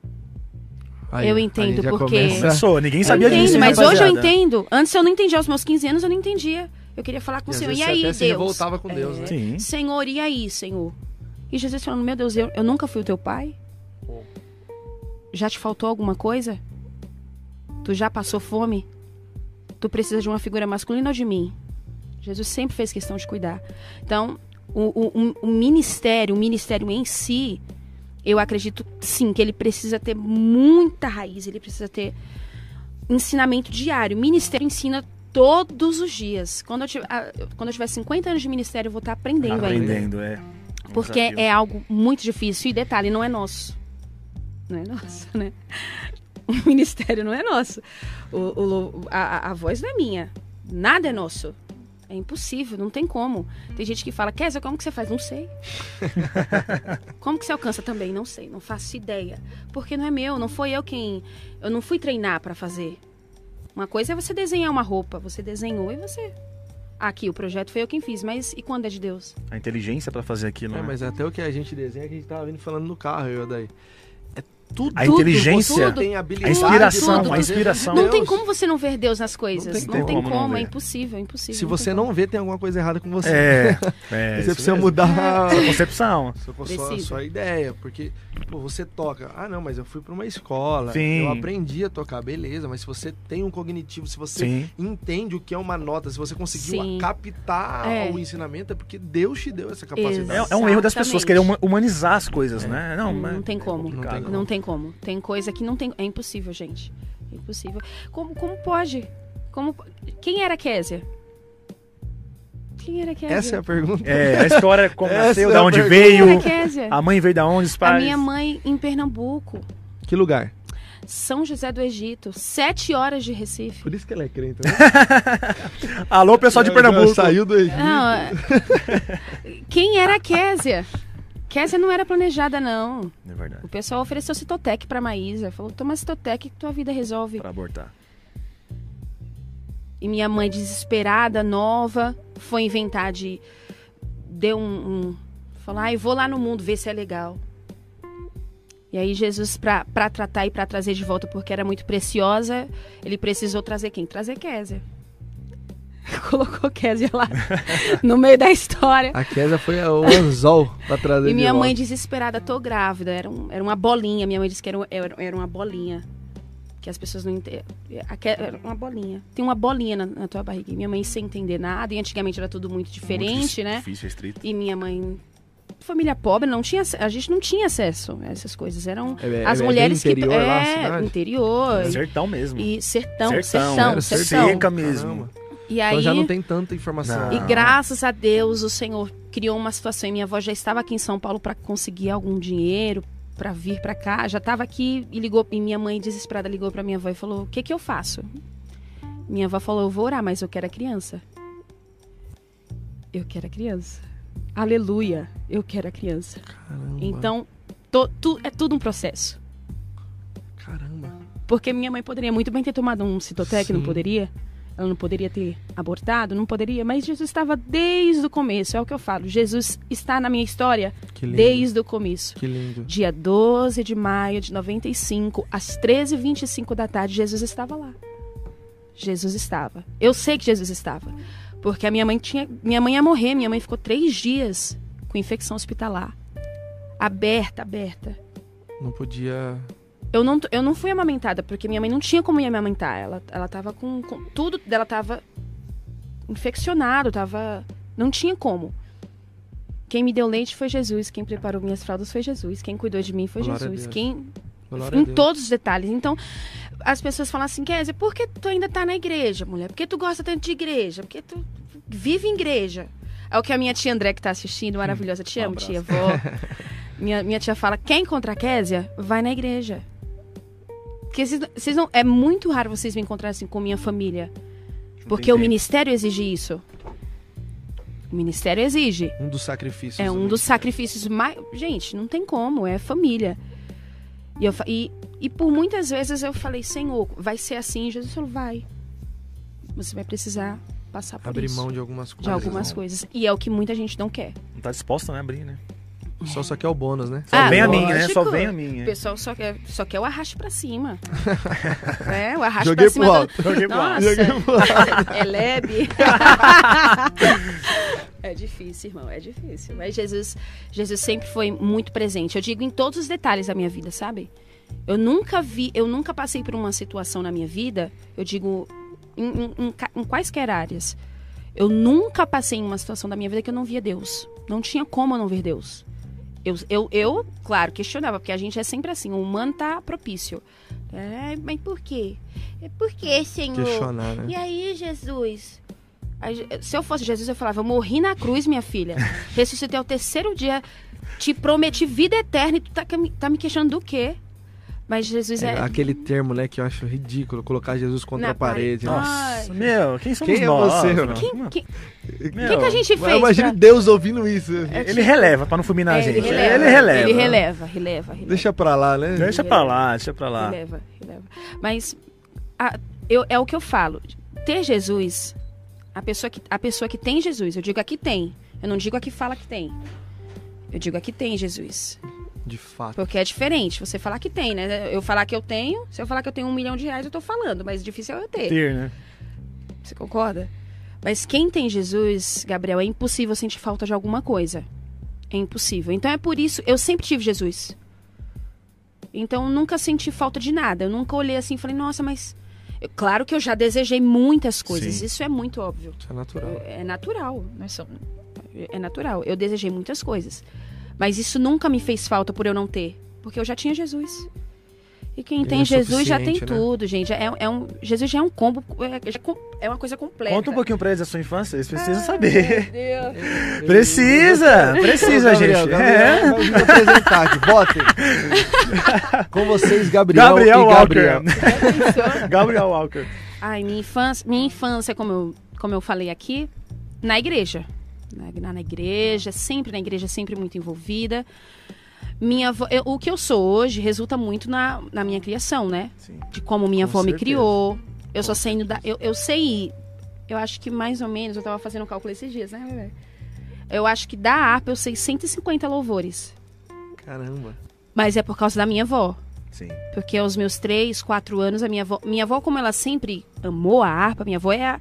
[1.12, 2.36] Aí, eu entendo porque.
[2.36, 3.60] Começou, ninguém sabia entendo, disso.
[3.60, 4.68] Mas hoje eu entendo.
[4.72, 5.38] Antes eu não entendia.
[5.38, 6.70] Aos meus 15 anos eu não entendia.
[6.96, 7.74] Eu queria falar com e o Senhor.
[7.74, 8.18] E aí, Deus?
[8.18, 9.28] Você voltava com Deus, é, né?
[9.28, 9.60] Sim.
[9.60, 10.94] Senhor, e aí, Senhor?
[11.52, 13.56] E Jesus falando: Meu Deus, eu, eu nunca fui o teu pai?
[15.32, 16.60] Já te faltou alguma coisa?
[17.84, 18.86] Tu já passou fome?
[19.80, 21.54] Tu precisa de uma figura masculina ou de mim?
[22.28, 23.62] Jesus sempre fez questão de cuidar.
[24.04, 24.40] Então,
[24.74, 27.62] o, o, o ministério, o ministério em si,
[28.26, 32.14] eu acredito sim que ele precisa ter muita raiz, ele precisa ter
[33.10, 34.18] ensinamento diário.
[34.18, 36.62] O ministério ensina todos os dias.
[36.62, 37.08] Quando eu, tiver,
[37.56, 40.20] quando eu tiver 50 anos de ministério, eu vou estar aprendendo, aprendendo ainda.
[40.20, 40.94] Aprendendo, é.
[40.94, 42.72] Porque é algo muito difícil.
[42.72, 43.78] E detalhe, não é nosso.
[44.70, 45.54] Não é nosso, né?
[46.48, 47.82] o ministério não é nosso.
[48.32, 50.32] O, o a, a, voz não é minha.
[50.70, 51.54] Nada é nosso.
[52.10, 53.46] É impossível, não tem como.
[53.76, 55.10] Tem gente que fala, Kézia, como que você faz?
[55.10, 55.50] Não sei.
[57.20, 58.14] como que você alcança também?
[58.14, 59.42] Não sei, não faço ideia.
[59.74, 61.22] Porque não é meu, não foi eu quem.
[61.62, 62.98] Eu não fui treinar para fazer.
[63.76, 66.34] Uma coisa é você desenhar uma roupa, você desenhou e você.
[67.00, 69.36] Aqui, o projeto foi eu quem fiz, mas e quando é de Deus?
[69.52, 70.76] A inteligência para fazer aquilo.
[70.76, 70.84] É, né?
[70.88, 73.28] mas até o que a gente desenha, que a gente tava vindo falando no carro,
[73.28, 73.68] eu daí
[74.74, 77.34] tudo, a inteligência, tudo, a inspiração, tudo.
[77.34, 77.96] a inspiração.
[77.96, 79.86] Não tem como você não ver Deus nas coisas.
[79.86, 80.48] Não tem, não tem como, como.
[80.50, 81.56] Não é impossível, é impossível.
[81.58, 83.30] Se você não vê, tem alguma coisa errada com você.
[83.30, 83.80] É,
[84.12, 84.86] é você precisa mesmo.
[84.86, 88.12] mudar a concepção, a sua, a sua ideia, porque
[88.50, 89.32] pô, você toca.
[89.36, 91.24] Ah, não, mas eu fui para uma escola, Sim.
[91.24, 92.68] eu aprendi a tocar, beleza.
[92.68, 94.70] Mas se você tem um cognitivo, se você Sim.
[94.78, 96.98] entende o que é uma nota, se você conseguiu Sim.
[97.00, 98.12] captar é.
[98.12, 100.52] o ensinamento, é porque Deus te deu essa capacidade.
[100.52, 102.68] É, é, um erro das pessoas querer humanizar as coisas, é.
[102.68, 102.96] né?
[102.96, 103.89] Não, não, tem como.
[103.89, 104.30] Não, tem como.
[104.30, 104.93] Não tem como.
[104.93, 105.93] Tem coisa que não tem.
[105.98, 106.91] É impossível, gente.
[107.32, 107.82] É impossível.
[108.12, 109.08] Como, como pode?
[109.52, 109.76] Como,
[110.22, 111.02] quem era Késia?
[112.78, 113.36] Quem era Késia?
[113.36, 114.10] Essa é a pergunta.
[114.10, 116.26] É, a história como nasceu, é da onde veio.
[116.26, 116.88] Quem era Késia?
[116.89, 117.96] A mãe veio da onde, os pais?
[117.96, 119.60] A minha mãe em Pernambuco.
[120.06, 120.54] Que lugar?
[121.06, 123.82] São José do Egito, sete horas de Recife.
[123.82, 124.72] Por isso que ela é crente, né?
[126.10, 127.15] Alô, pessoal de Pernambuco.
[127.15, 127.78] Saiu do Egito.
[127.78, 128.32] Não, é.
[129.70, 130.86] quem era Késia?
[131.58, 133.12] Kézia não era planejada, não.
[133.28, 133.65] É verdade.
[133.65, 135.50] O pessoal ofereceu Citotec pra Maísa.
[135.50, 137.39] Falou, toma Citotec que tua vida resolve.
[137.39, 137.91] Pra abortar.
[140.00, 143.41] E minha mãe, desesperada, nova, foi inventar de...
[144.30, 145.08] Deu um...
[145.08, 145.15] um
[145.65, 147.39] falou, ai, ah, vou lá no mundo ver se é legal.
[148.93, 152.67] E aí Jesus, pra, pra tratar e pra trazer de volta, porque era muito preciosa,
[153.04, 154.06] ele precisou trazer quem?
[154.06, 154.80] Trazer Kézia.
[156.30, 157.28] colocou Kézia lá
[158.02, 159.12] no meio da história.
[159.13, 163.12] A Kézia foi o anzol pra trazer E minha mãe desesperada, tô grávida.
[163.12, 164.26] Era, um, era uma bolinha.
[164.26, 166.04] Minha mãe disse que era, era, era uma bolinha.
[166.82, 167.63] Que as pessoas não entendem.
[168.24, 169.22] Era uma bolinha.
[169.36, 170.72] Tem uma bolinha na, na tua barriga.
[170.72, 171.93] E minha mãe sem entender nada.
[171.93, 173.78] E antigamente era tudo muito diferente, muito né?
[173.78, 174.39] Difícil, restrito.
[174.43, 175.17] E minha mãe
[175.80, 179.62] família pobre não tinha a gente não tinha acesso a essas coisas eram é, as
[179.62, 184.48] é, mulheres interior, que é lá, interior sertão mesmo e sertão sertão sertão, sertão.
[184.48, 185.47] seca mesmo Caramba.
[185.69, 187.27] E aí, então já não tem tanta informação.
[187.27, 187.34] Não.
[187.34, 190.10] E graças a Deus o Senhor criou uma situação.
[190.10, 193.03] E minha avó já estava aqui em São Paulo para conseguir algum dinheiro
[193.38, 194.27] para vir para cá.
[194.27, 195.45] Já estava aqui e ligou.
[195.51, 198.23] E minha mãe desesperada ligou para minha avó e falou: "O que que eu faço?"
[199.27, 201.21] Minha avó falou: "Eu vou orar, mas eu quero a criança."
[203.13, 204.01] Eu quero a criança.
[204.53, 206.39] Aleluia, eu quero a criança.
[206.39, 206.97] Caramba.
[206.99, 207.47] Então,
[207.91, 209.39] to, tu, é tudo um processo.
[210.58, 211.12] Caramba.
[211.47, 214.30] Porque minha mãe poderia muito bem ter tomado um citotec, não poderia?
[214.78, 218.86] Ela não poderia ter abortado, não poderia, mas Jesus estava desde o começo, é o
[218.86, 219.28] que eu falo.
[219.28, 222.36] Jesus está na minha história desde o começo.
[222.36, 222.86] Que lindo.
[222.86, 227.94] Dia 12 de maio de 95, às 13h25 da tarde, Jesus estava lá.
[228.94, 229.84] Jesus estava.
[230.00, 231.13] Eu sei que Jesus estava.
[231.62, 232.48] Porque a minha mãe tinha.
[232.63, 236.16] Minha mãe ia morrer, minha mãe ficou três dias com infecção hospitalar.
[237.00, 238.18] Aberta, aberta.
[238.82, 239.60] Não podia
[240.12, 242.98] eu não, eu não fui amamentada, porque minha mãe não tinha como me amamentar.
[242.98, 245.22] Ela, ela tava com, com Tudo dela tava
[246.30, 247.65] infeccionado, tava.
[247.96, 248.74] Não tinha como.
[249.89, 253.13] Quem me deu leite foi Jesus, quem preparou minhas fraldas foi Jesus, quem cuidou de
[253.13, 254.28] mim foi Glória Jesus, quem
[254.70, 255.89] Glória em todos os detalhes.
[255.89, 256.17] Então,
[256.82, 259.70] as pessoas falam assim, Kézia, por que tu ainda tá na igreja, mulher?
[259.70, 261.04] Por que tu gosta tanto de igreja?
[261.04, 261.43] Por que tu
[261.88, 262.88] vive em igreja?
[263.32, 265.24] É o que a minha tia André que tá assistindo, maravilhosa.
[265.24, 266.10] Te amo, um tia, vó.
[267.00, 268.91] minha, minha tia fala, quer encontrar Kézia?
[268.98, 269.82] Vai na igreja.
[271.08, 274.32] Porque vocês, vocês não, é muito raro vocês me encontrarem assim com minha família.
[275.08, 276.62] Porque o ministério exige isso.
[278.12, 279.12] O ministério exige.
[279.20, 280.00] Um dos sacrifícios.
[280.00, 281.38] É um dos sacrifícios mais.
[281.54, 283.38] Gente, não tem como, é família.
[284.39, 287.89] E, eu, e, e por muitas vezes eu falei, Senhor, vai ser assim.
[287.89, 288.65] Jesus falou, vai.
[289.76, 290.60] Você vai precisar
[290.91, 291.56] passar por Abrir isso.
[291.56, 292.26] mão de algumas coisas.
[292.26, 293.08] De algumas coisas.
[293.13, 294.34] E é o que muita gente não quer.
[294.54, 295.58] Não tá disposta, né, a abrir, né?
[296.25, 297.23] Só só quer o bônus, né?
[297.27, 298.08] Só Ah, vem a minha, né?
[298.10, 298.84] Só vem a O minha.
[298.86, 300.97] pessoal só quer, só quer o arraste pra cima.
[302.12, 303.06] é, o arraste Joguei pra cima.
[303.06, 303.43] pro do- alto.
[303.43, 305.13] Joguei pro alto.
[305.13, 305.88] É leve.
[308.23, 309.75] é difícil, irmão, é difícil.
[309.75, 310.36] Mas Jesus,
[310.71, 312.36] Jesus sempre foi muito presente.
[312.36, 314.30] Eu digo em todos os detalhes da minha vida, sabe?
[314.86, 318.67] Eu nunca vi, eu nunca passei por uma situação na minha vida, eu digo
[319.15, 320.97] em, em- em quaisquer áreas.
[321.56, 324.27] Eu nunca passei em uma situação da minha vida que eu não via Deus.
[324.49, 325.86] Não tinha como eu não ver Deus.
[326.48, 330.42] Eu, eu, eu, claro, questionava, porque a gente é sempre assim, o humano tá propício.
[330.94, 332.16] É, mas por quê?
[332.62, 333.66] É por quê, Senhor?
[333.66, 334.26] Questionar, né?
[334.30, 335.62] E aí, Jesus?
[336.62, 338.96] Se eu fosse Jesus, eu falava: eu morri na cruz, minha filha.
[339.36, 340.64] Ressuscitei ao terceiro dia.
[341.20, 342.86] Te prometi vida eterna e tu tá,
[343.20, 344.16] tá me questionando do quê?
[344.88, 345.56] Mas Jesus é.
[345.56, 348.86] É aquele termo, né, que eu acho ridículo, colocar Jesus contra Na a parede.
[348.86, 349.08] parede.
[349.08, 349.38] Nossa.
[349.50, 350.73] Nossa, meu, quem somos Quem é nós?
[350.73, 351.06] você, meu?
[351.08, 351.19] mano?
[351.19, 351.65] Quem, quem,
[352.34, 353.17] meu, quem que a gente fez?
[353.17, 354.52] Imagine pra- Deus ouvindo isso.
[354.86, 356.17] Ele releva pra não fulminar a É, gente.
[356.19, 356.56] ele releva.
[356.56, 357.00] Ele releva.
[357.10, 358.30] Ele releva, releva, releva.
[358.30, 359.15] Deixa pra lá, né?
[359.17, 360.50] Deixa pra lá, deixa pra lá.
[360.50, 361.23] Releva, releva.
[361.62, 361.95] Mas
[362.58, 364.02] a- eu, é o que eu falo.
[364.45, 365.36] Ter Jesus,
[365.93, 368.34] a pessoa, que, a pessoa que tem Jesus, eu digo aqui tem.
[368.63, 369.69] Eu não digo aqui fala que tem.
[370.71, 372.00] Eu digo aqui tem Jesus.
[372.48, 372.96] De fato.
[372.96, 374.94] Porque é diferente você falar que tem, né?
[374.94, 377.06] Eu falar que eu tenho, se eu falar que eu tenho um milhão de reais,
[377.06, 378.48] eu tô falando, mas difícil é eu ter.
[378.50, 378.92] Ter, né?
[379.84, 380.50] Você concorda?
[381.04, 384.64] Mas quem tem Jesus, Gabriel, é impossível sentir falta de alguma coisa.
[385.30, 385.92] É impossível.
[385.94, 387.76] Então é por isso, eu sempre tive Jesus.
[389.14, 390.86] Então eu nunca senti falta de nada.
[390.86, 392.36] Eu nunca olhei assim e falei, nossa, mas.
[392.80, 394.96] Eu- claro que eu já desejei muitas coisas.
[394.96, 395.06] Sim.
[395.06, 395.94] Isso é muito óbvio.
[395.98, 396.62] Isso é natural.
[396.66, 397.46] É natural.
[397.58, 398.00] Nós somos-
[398.72, 399.24] É natural.
[399.24, 400.44] Eu desejei muitas coisas.
[400.98, 403.00] Mas isso nunca me fez falta por eu não ter.
[403.22, 404.28] Porque eu já tinha Jesus.
[405.16, 406.46] E quem Ele tem é Jesus já tem né?
[406.46, 407.12] tudo, gente.
[407.12, 408.64] É, é um, Jesus já é um combo.
[408.80, 410.36] É, já com- é uma coisa completa.
[410.36, 412.72] Conta um pouquinho pra eles da sua infância, eles precisam Ai, saber.
[412.72, 413.66] meu Deus.
[413.66, 415.70] Precisa, precisa, Gabriel, gente.
[415.72, 416.34] Gabriel, É.
[416.40, 417.82] vir apresentar aqui, botem.
[419.32, 420.78] Com vocês, Gabriel, Gabriel e Walker.
[420.78, 421.22] Gabriel.
[422.30, 423.06] Gabriel Walker.
[423.42, 426.48] Ai, minha infância, minha infância, como eu, como eu falei aqui,
[427.02, 427.66] na igreja.
[428.41, 431.25] Na, na igreja, sempre na igreja, sempre muito envolvida.
[432.19, 435.91] Minha avó- eu- o que eu sou hoje resulta muito na, na minha criação, né?
[435.97, 436.19] Sim.
[436.32, 437.19] De como minha Com avó me certeza.
[437.25, 437.77] criou.
[438.13, 439.71] Eu só sei da, eu, eu sei,
[440.27, 442.65] eu acho que mais ou menos, eu tava fazendo um cálculo esses dias, né?
[442.67, 442.91] bebê?
[443.69, 446.34] Eu acho que da harpa eu sei 150 louvores.
[447.06, 447.56] Caramba.
[447.93, 449.15] Mas é por causa da minha avó.
[449.51, 449.67] Sim.
[449.93, 453.84] Porque aos meus três, quatro anos, a minha avó, minha avó, como ela sempre amou
[453.84, 454.80] a harpa, minha avó é a.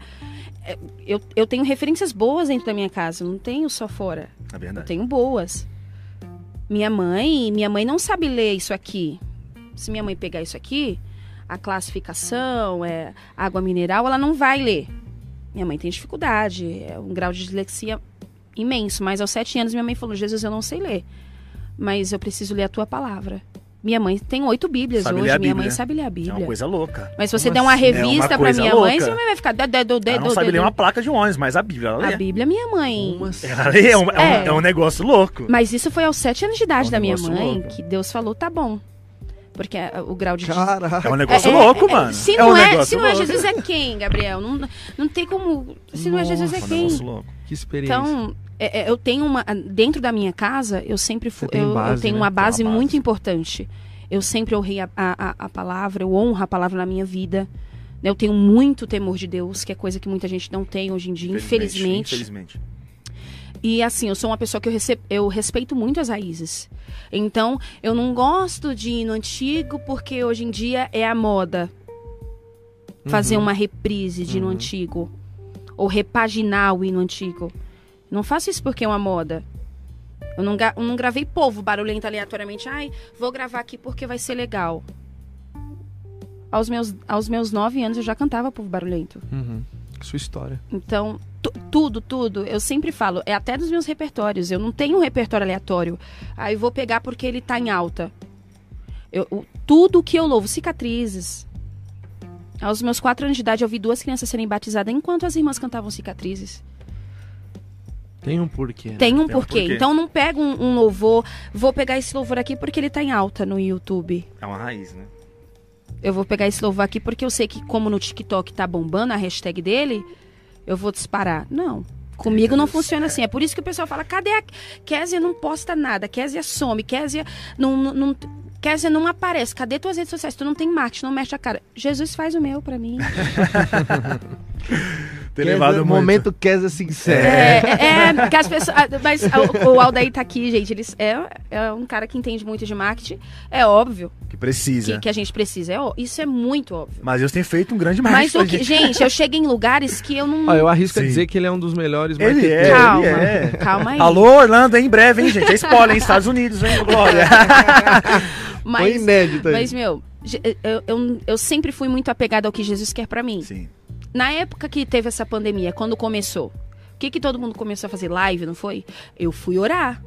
[0.72, 4.28] é- eu, eu tenho referências boas dentro da minha casa, eu não tenho só fora.
[4.52, 4.86] É Eu verdade.
[4.86, 5.66] tenho boas.
[6.68, 9.20] Minha mãe, minha mãe não sabe ler isso aqui.
[9.74, 10.98] Se minha mãe pegar isso aqui,
[11.48, 14.88] a classificação, é água mineral, ela não vai ler.
[15.54, 18.00] Minha mãe tem dificuldade, é um grau de dislexia
[18.56, 19.02] imenso.
[19.04, 21.04] Mas aos sete anos minha mãe falou: Jesus, eu não sei ler,
[21.78, 23.40] mas eu preciso ler a tua palavra.
[23.86, 25.22] Minha mãe tem oito Bíblias Sabe hoje.
[25.26, 25.54] minha Bíblia.
[25.54, 26.34] mãe sabe ler a É Bíblia.
[26.34, 27.12] uma coisa louca.
[27.16, 27.72] Mas se você Como der uma?
[27.72, 29.04] É uma revista pra coisa minha mãe, louca.
[29.04, 29.52] sua mãe vai ficar.
[29.52, 32.14] Dedo, dedo, Ela não sabe ler uma placa de ônibus, mas a Bíblia ela lê.
[32.14, 33.16] A Bíblia, minha mãe.
[33.44, 34.46] Ela lê, é um, é um- É.
[34.46, 35.46] é um negócio louco.
[35.48, 37.68] Mas isso foi aos sete anos de idade É um da minha mãe louco.
[37.68, 38.80] que Deus falou, tá bom.
[39.52, 40.46] Porque é, o grau de.
[40.46, 41.08] Caraca.
[41.08, 42.12] É um negócio É, é, louco, é, mano.
[42.12, 43.14] Se é não, um é, negócio se não é.
[43.14, 44.40] Jesus, é quem, Gabriel?
[44.40, 44.68] Não,
[44.98, 45.76] não tem como.
[45.94, 46.76] Se não é Jesus, é É um quem?
[46.82, 47.24] negócio louco.
[47.46, 47.94] Que experiência.
[47.94, 49.44] Então, é, é, eu tenho uma.
[49.70, 51.48] Dentro da minha casa, eu sempre fui.
[51.52, 52.20] Eu, eu base, tenho né?
[52.20, 52.76] uma base base.
[52.76, 53.68] muito importante.
[54.10, 57.48] Eu sempre honrei a, a, a- palavra, eu honro a palavra na minha vida.
[58.02, 61.10] Eu tenho muito temor de Deus, que é coisa que muita gente não tem hoje
[61.10, 62.14] em dia, infelizmente.
[62.14, 62.60] Infelizmente.
[63.62, 66.70] E assim, eu sou uma pessoa que eu, rece- eu respeito muito as raízes.
[67.10, 71.68] Então, eu não gosto de ir no antigo porque hoje em dia é a moda
[73.06, 73.42] fazer Uhum.
[73.42, 74.52] uma reprise de ir no Uhum.
[74.52, 75.10] antigo.
[75.76, 77.50] Ou repaginar o hino antigo.
[78.10, 79.42] Não faço isso porque é uma moda.
[80.36, 82.68] Eu não, eu não gravei povo barulhento aleatoriamente.
[82.68, 84.82] Ai, vou gravar aqui porque vai ser legal.
[86.50, 89.20] Aos meus, aos meus nove anos eu já cantava povo barulhento.
[89.32, 89.62] Uhum.
[90.00, 90.60] Sua história.
[90.70, 94.50] Então, tu- tudo, tudo, eu sempre falo, é até dos meus repertórios.
[94.50, 95.98] Eu não tenho um repertório aleatório.
[96.36, 98.12] Aí vou pegar porque ele tá em alta.
[99.10, 101.46] Eu, o- tudo que eu louvo, cicatrizes.
[102.60, 105.58] Aos meus quatro anos de idade, eu vi duas crianças serem batizadas enquanto as irmãs
[105.58, 106.62] cantavam cicatrizes.
[108.20, 108.90] Tem um porquê.
[108.90, 108.96] né?
[108.96, 109.60] Tem um Tem um porquê.
[109.60, 109.74] porquê.
[109.74, 113.12] Então não pego um, um louvor, vou pegar esse louvor aqui porque ele tá em
[113.12, 114.26] alta no YouTube.
[114.40, 115.04] É uma raiz, né?
[116.02, 119.12] Eu vou pegar esse louvor aqui porque eu sei que, como no TikTok tá bombando
[119.12, 120.04] a hashtag dele,
[120.66, 121.46] eu vou disparar.
[121.50, 121.84] Não.
[122.16, 123.22] Comigo não funciona assim.
[123.22, 124.42] É por isso que o pessoal fala: cadê a.
[124.84, 127.24] Kézia não posta nada, Kézia some, Kézia
[127.58, 128.16] não, não, não.
[128.60, 129.54] Kézia não aparece.
[129.54, 130.34] Cadê tuas redes sociais?
[130.34, 131.62] Tu não tem marketing, não mexe a cara.
[131.74, 132.96] Jesus faz o meu pra mim.
[135.36, 135.86] Ter levado muito.
[135.86, 137.26] momento Kézia sincero.
[137.26, 138.76] É, é, é, que as pessoas.
[138.76, 140.72] ah, Mas o, o Aldair tá aqui, gente.
[140.72, 141.16] Ele é,
[141.50, 143.18] é um cara que entende muito de marketing.
[143.50, 144.94] É óbvio Que precisa.
[144.94, 145.74] que, que a gente precisa.
[145.74, 147.00] É, isso é muito óbvio.
[147.02, 149.46] Mas Deus tem feito um grande Mas marketing o pra que, gente, eu chego em
[149.46, 150.46] lugares que eu não.
[150.48, 151.08] Ó, eu arrisco a Sim.
[151.08, 153.46] dizer que ele é um dos melhores Ele é, calma, ele é.
[153.60, 154.00] calma aí.
[154.00, 155.50] Alô, Orlando, em breve, hein, gente?
[155.52, 155.96] É spoiler, hein?
[155.98, 157.26] Estados Unidos, hein, Glória?
[158.62, 159.54] Foi Mas, inédito aí.
[159.54, 160.02] mas meu,
[160.64, 163.42] eu, eu, eu sempre fui muito apegada ao que Jesus quer pra mim.
[163.42, 163.68] Sim.
[164.12, 166.52] Na época que teve essa pandemia, quando começou,
[166.94, 168.08] o que, que todo mundo começou a fazer?
[168.08, 168.84] Live, não foi?
[169.18, 170.02] Eu fui orar.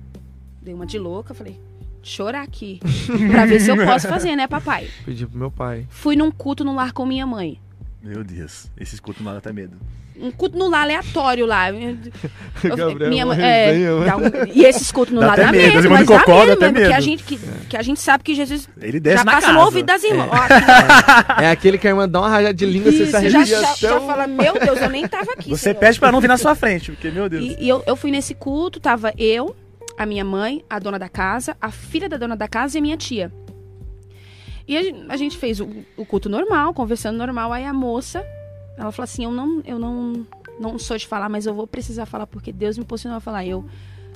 [0.62, 1.60] Dei uma de louca, falei,
[2.02, 2.80] deixa eu orar aqui.
[3.32, 4.90] pra ver se eu posso fazer, né, papai?
[5.06, 5.86] Pedi pro meu pai.
[5.90, 7.62] Fui num culto no lar com minha mãe.
[8.02, 9.78] Meu Deus, esse escuto nada até medo.
[10.22, 11.70] Um culto no lar aleatório lá.
[11.72, 11.98] Eu-
[12.76, 15.86] Gabriel, minha é, resenha, um- e esses cultos no Dá lar até dá medo, irmãs
[15.86, 18.68] mas dá medo, até mesmo, que a gente que, que a gente sabe que Jesus
[18.82, 19.58] Ele desce já na passa casa.
[19.60, 20.30] no ouvido das irmãs.
[20.30, 23.30] Ó, aqui, É aquele que a irmã dá uma rajada de língua, você Isso, se
[23.30, 25.50] já, arrepia já, já fala, meu Deus, eu nem tava aqui.
[25.52, 27.44] Você Senhor." pede pra não vir na sua frente, porque, meu Deus.
[27.46, 29.56] E, e eu, eu fui nesse culto, tava eu,
[29.98, 32.82] a minha mãe, a dona da casa, a filha da dona da casa e a
[32.82, 33.32] minha tia.
[34.68, 38.24] E a, gen- a gente fez o, o culto normal, conversando normal, aí a moça,
[38.80, 40.26] ela falou assim, eu não, eu não,
[40.60, 43.46] não sou de falar, mas eu vou precisar falar, porque Deus me posicionou a falar.
[43.46, 43.66] Eu,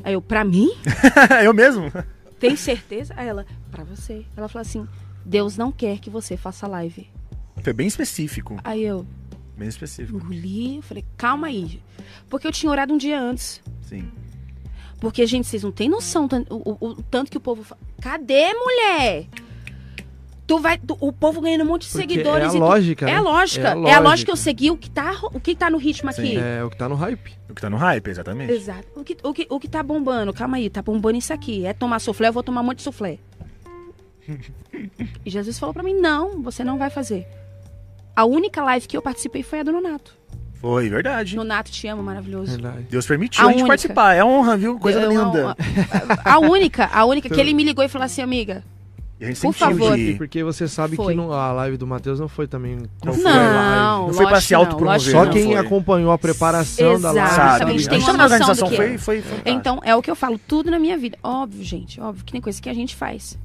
[0.03, 0.69] aí eu, pra mim?
[1.43, 1.91] eu mesmo?
[2.39, 3.13] Tem certeza?
[3.17, 4.25] Aí ela, pra você.
[4.35, 4.87] Ela falou assim,
[5.25, 7.09] Deus não quer que você faça live.
[7.61, 8.57] Foi bem específico.
[8.63, 9.05] Aí eu
[9.57, 10.17] Bem específico.
[10.17, 11.79] engoli, eu falei, calma aí.
[12.29, 13.61] Porque eu tinha orado um dia antes.
[13.83, 14.09] Sim.
[14.99, 17.79] Porque, gente, vocês não têm noção o, o- o tanto que o povo fala.
[18.01, 19.27] Cadê, mulher?
[20.45, 20.77] Tu vai.
[20.77, 23.11] tu- o povo ganhando um monte de Porque seguidores é a e tu- lógica, É
[23.13, 23.17] né?
[23.17, 23.67] a lógica.
[23.67, 24.25] É É a a lógica, lógica.
[24.25, 26.37] que eu segui o que tá, o que tá no ritmo aqui.
[26.37, 27.31] É o que tá no hype.
[27.49, 28.51] O que tá no hype, exatamente.
[28.51, 28.87] Exato.
[28.95, 30.33] O que, o, que, o que tá bombando?
[30.33, 31.65] Calma aí, tá bombando isso aqui.
[31.65, 33.17] É tomar suflé, eu vou tomar um monte de suflé.
[35.25, 37.27] e Jesus falou pra mim: não, você não vai fazer.
[38.15, 40.13] A única live que eu participei foi a do Nonato.
[40.55, 41.35] Foi, verdade.
[41.35, 42.51] Nonato, te amo, maravilhoso.
[42.51, 42.83] Verdade.
[42.89, 43.67] Deus permitiu A a, gente única.
[43.69, 44.13] participar.
[44.13, 44.79] É honra, viu?
[44.79, 45.57] Coisa Eu- linda.
[46.23, 48.63] A, a única, a única que ele me ligou e falou assim, amiga,
[49.19, 49.95] E a gente Por sentiu favor.
[49.95, 50.15] de...
[50.15, 51.13] Porque você sabe Foi.
[51.13, 52.79] que no- a live do Matheus não foi também.
[52.99, 53.53] qual Não foi a live.
[53.53, 55.31] Não, Não foi pra lógico se não, autopromover, lógico Só não.
[55.31, 55.55] quem foi.
[55.57, 57.31] acompanhou a preparação da live.
[57.33, 57.59] Exato.
[57.59, 57.71] Sabe?
[57.71, 59.21] a gente tem uma na noção do organização que foi, é.
[59.21, 59.23] foi.
[59.45, 61.17] Então, é o que eu falo, tudo na minha vida.
[61.23, 63.37] Óbvio, gente, óbvio que tem coisa que a gente faz.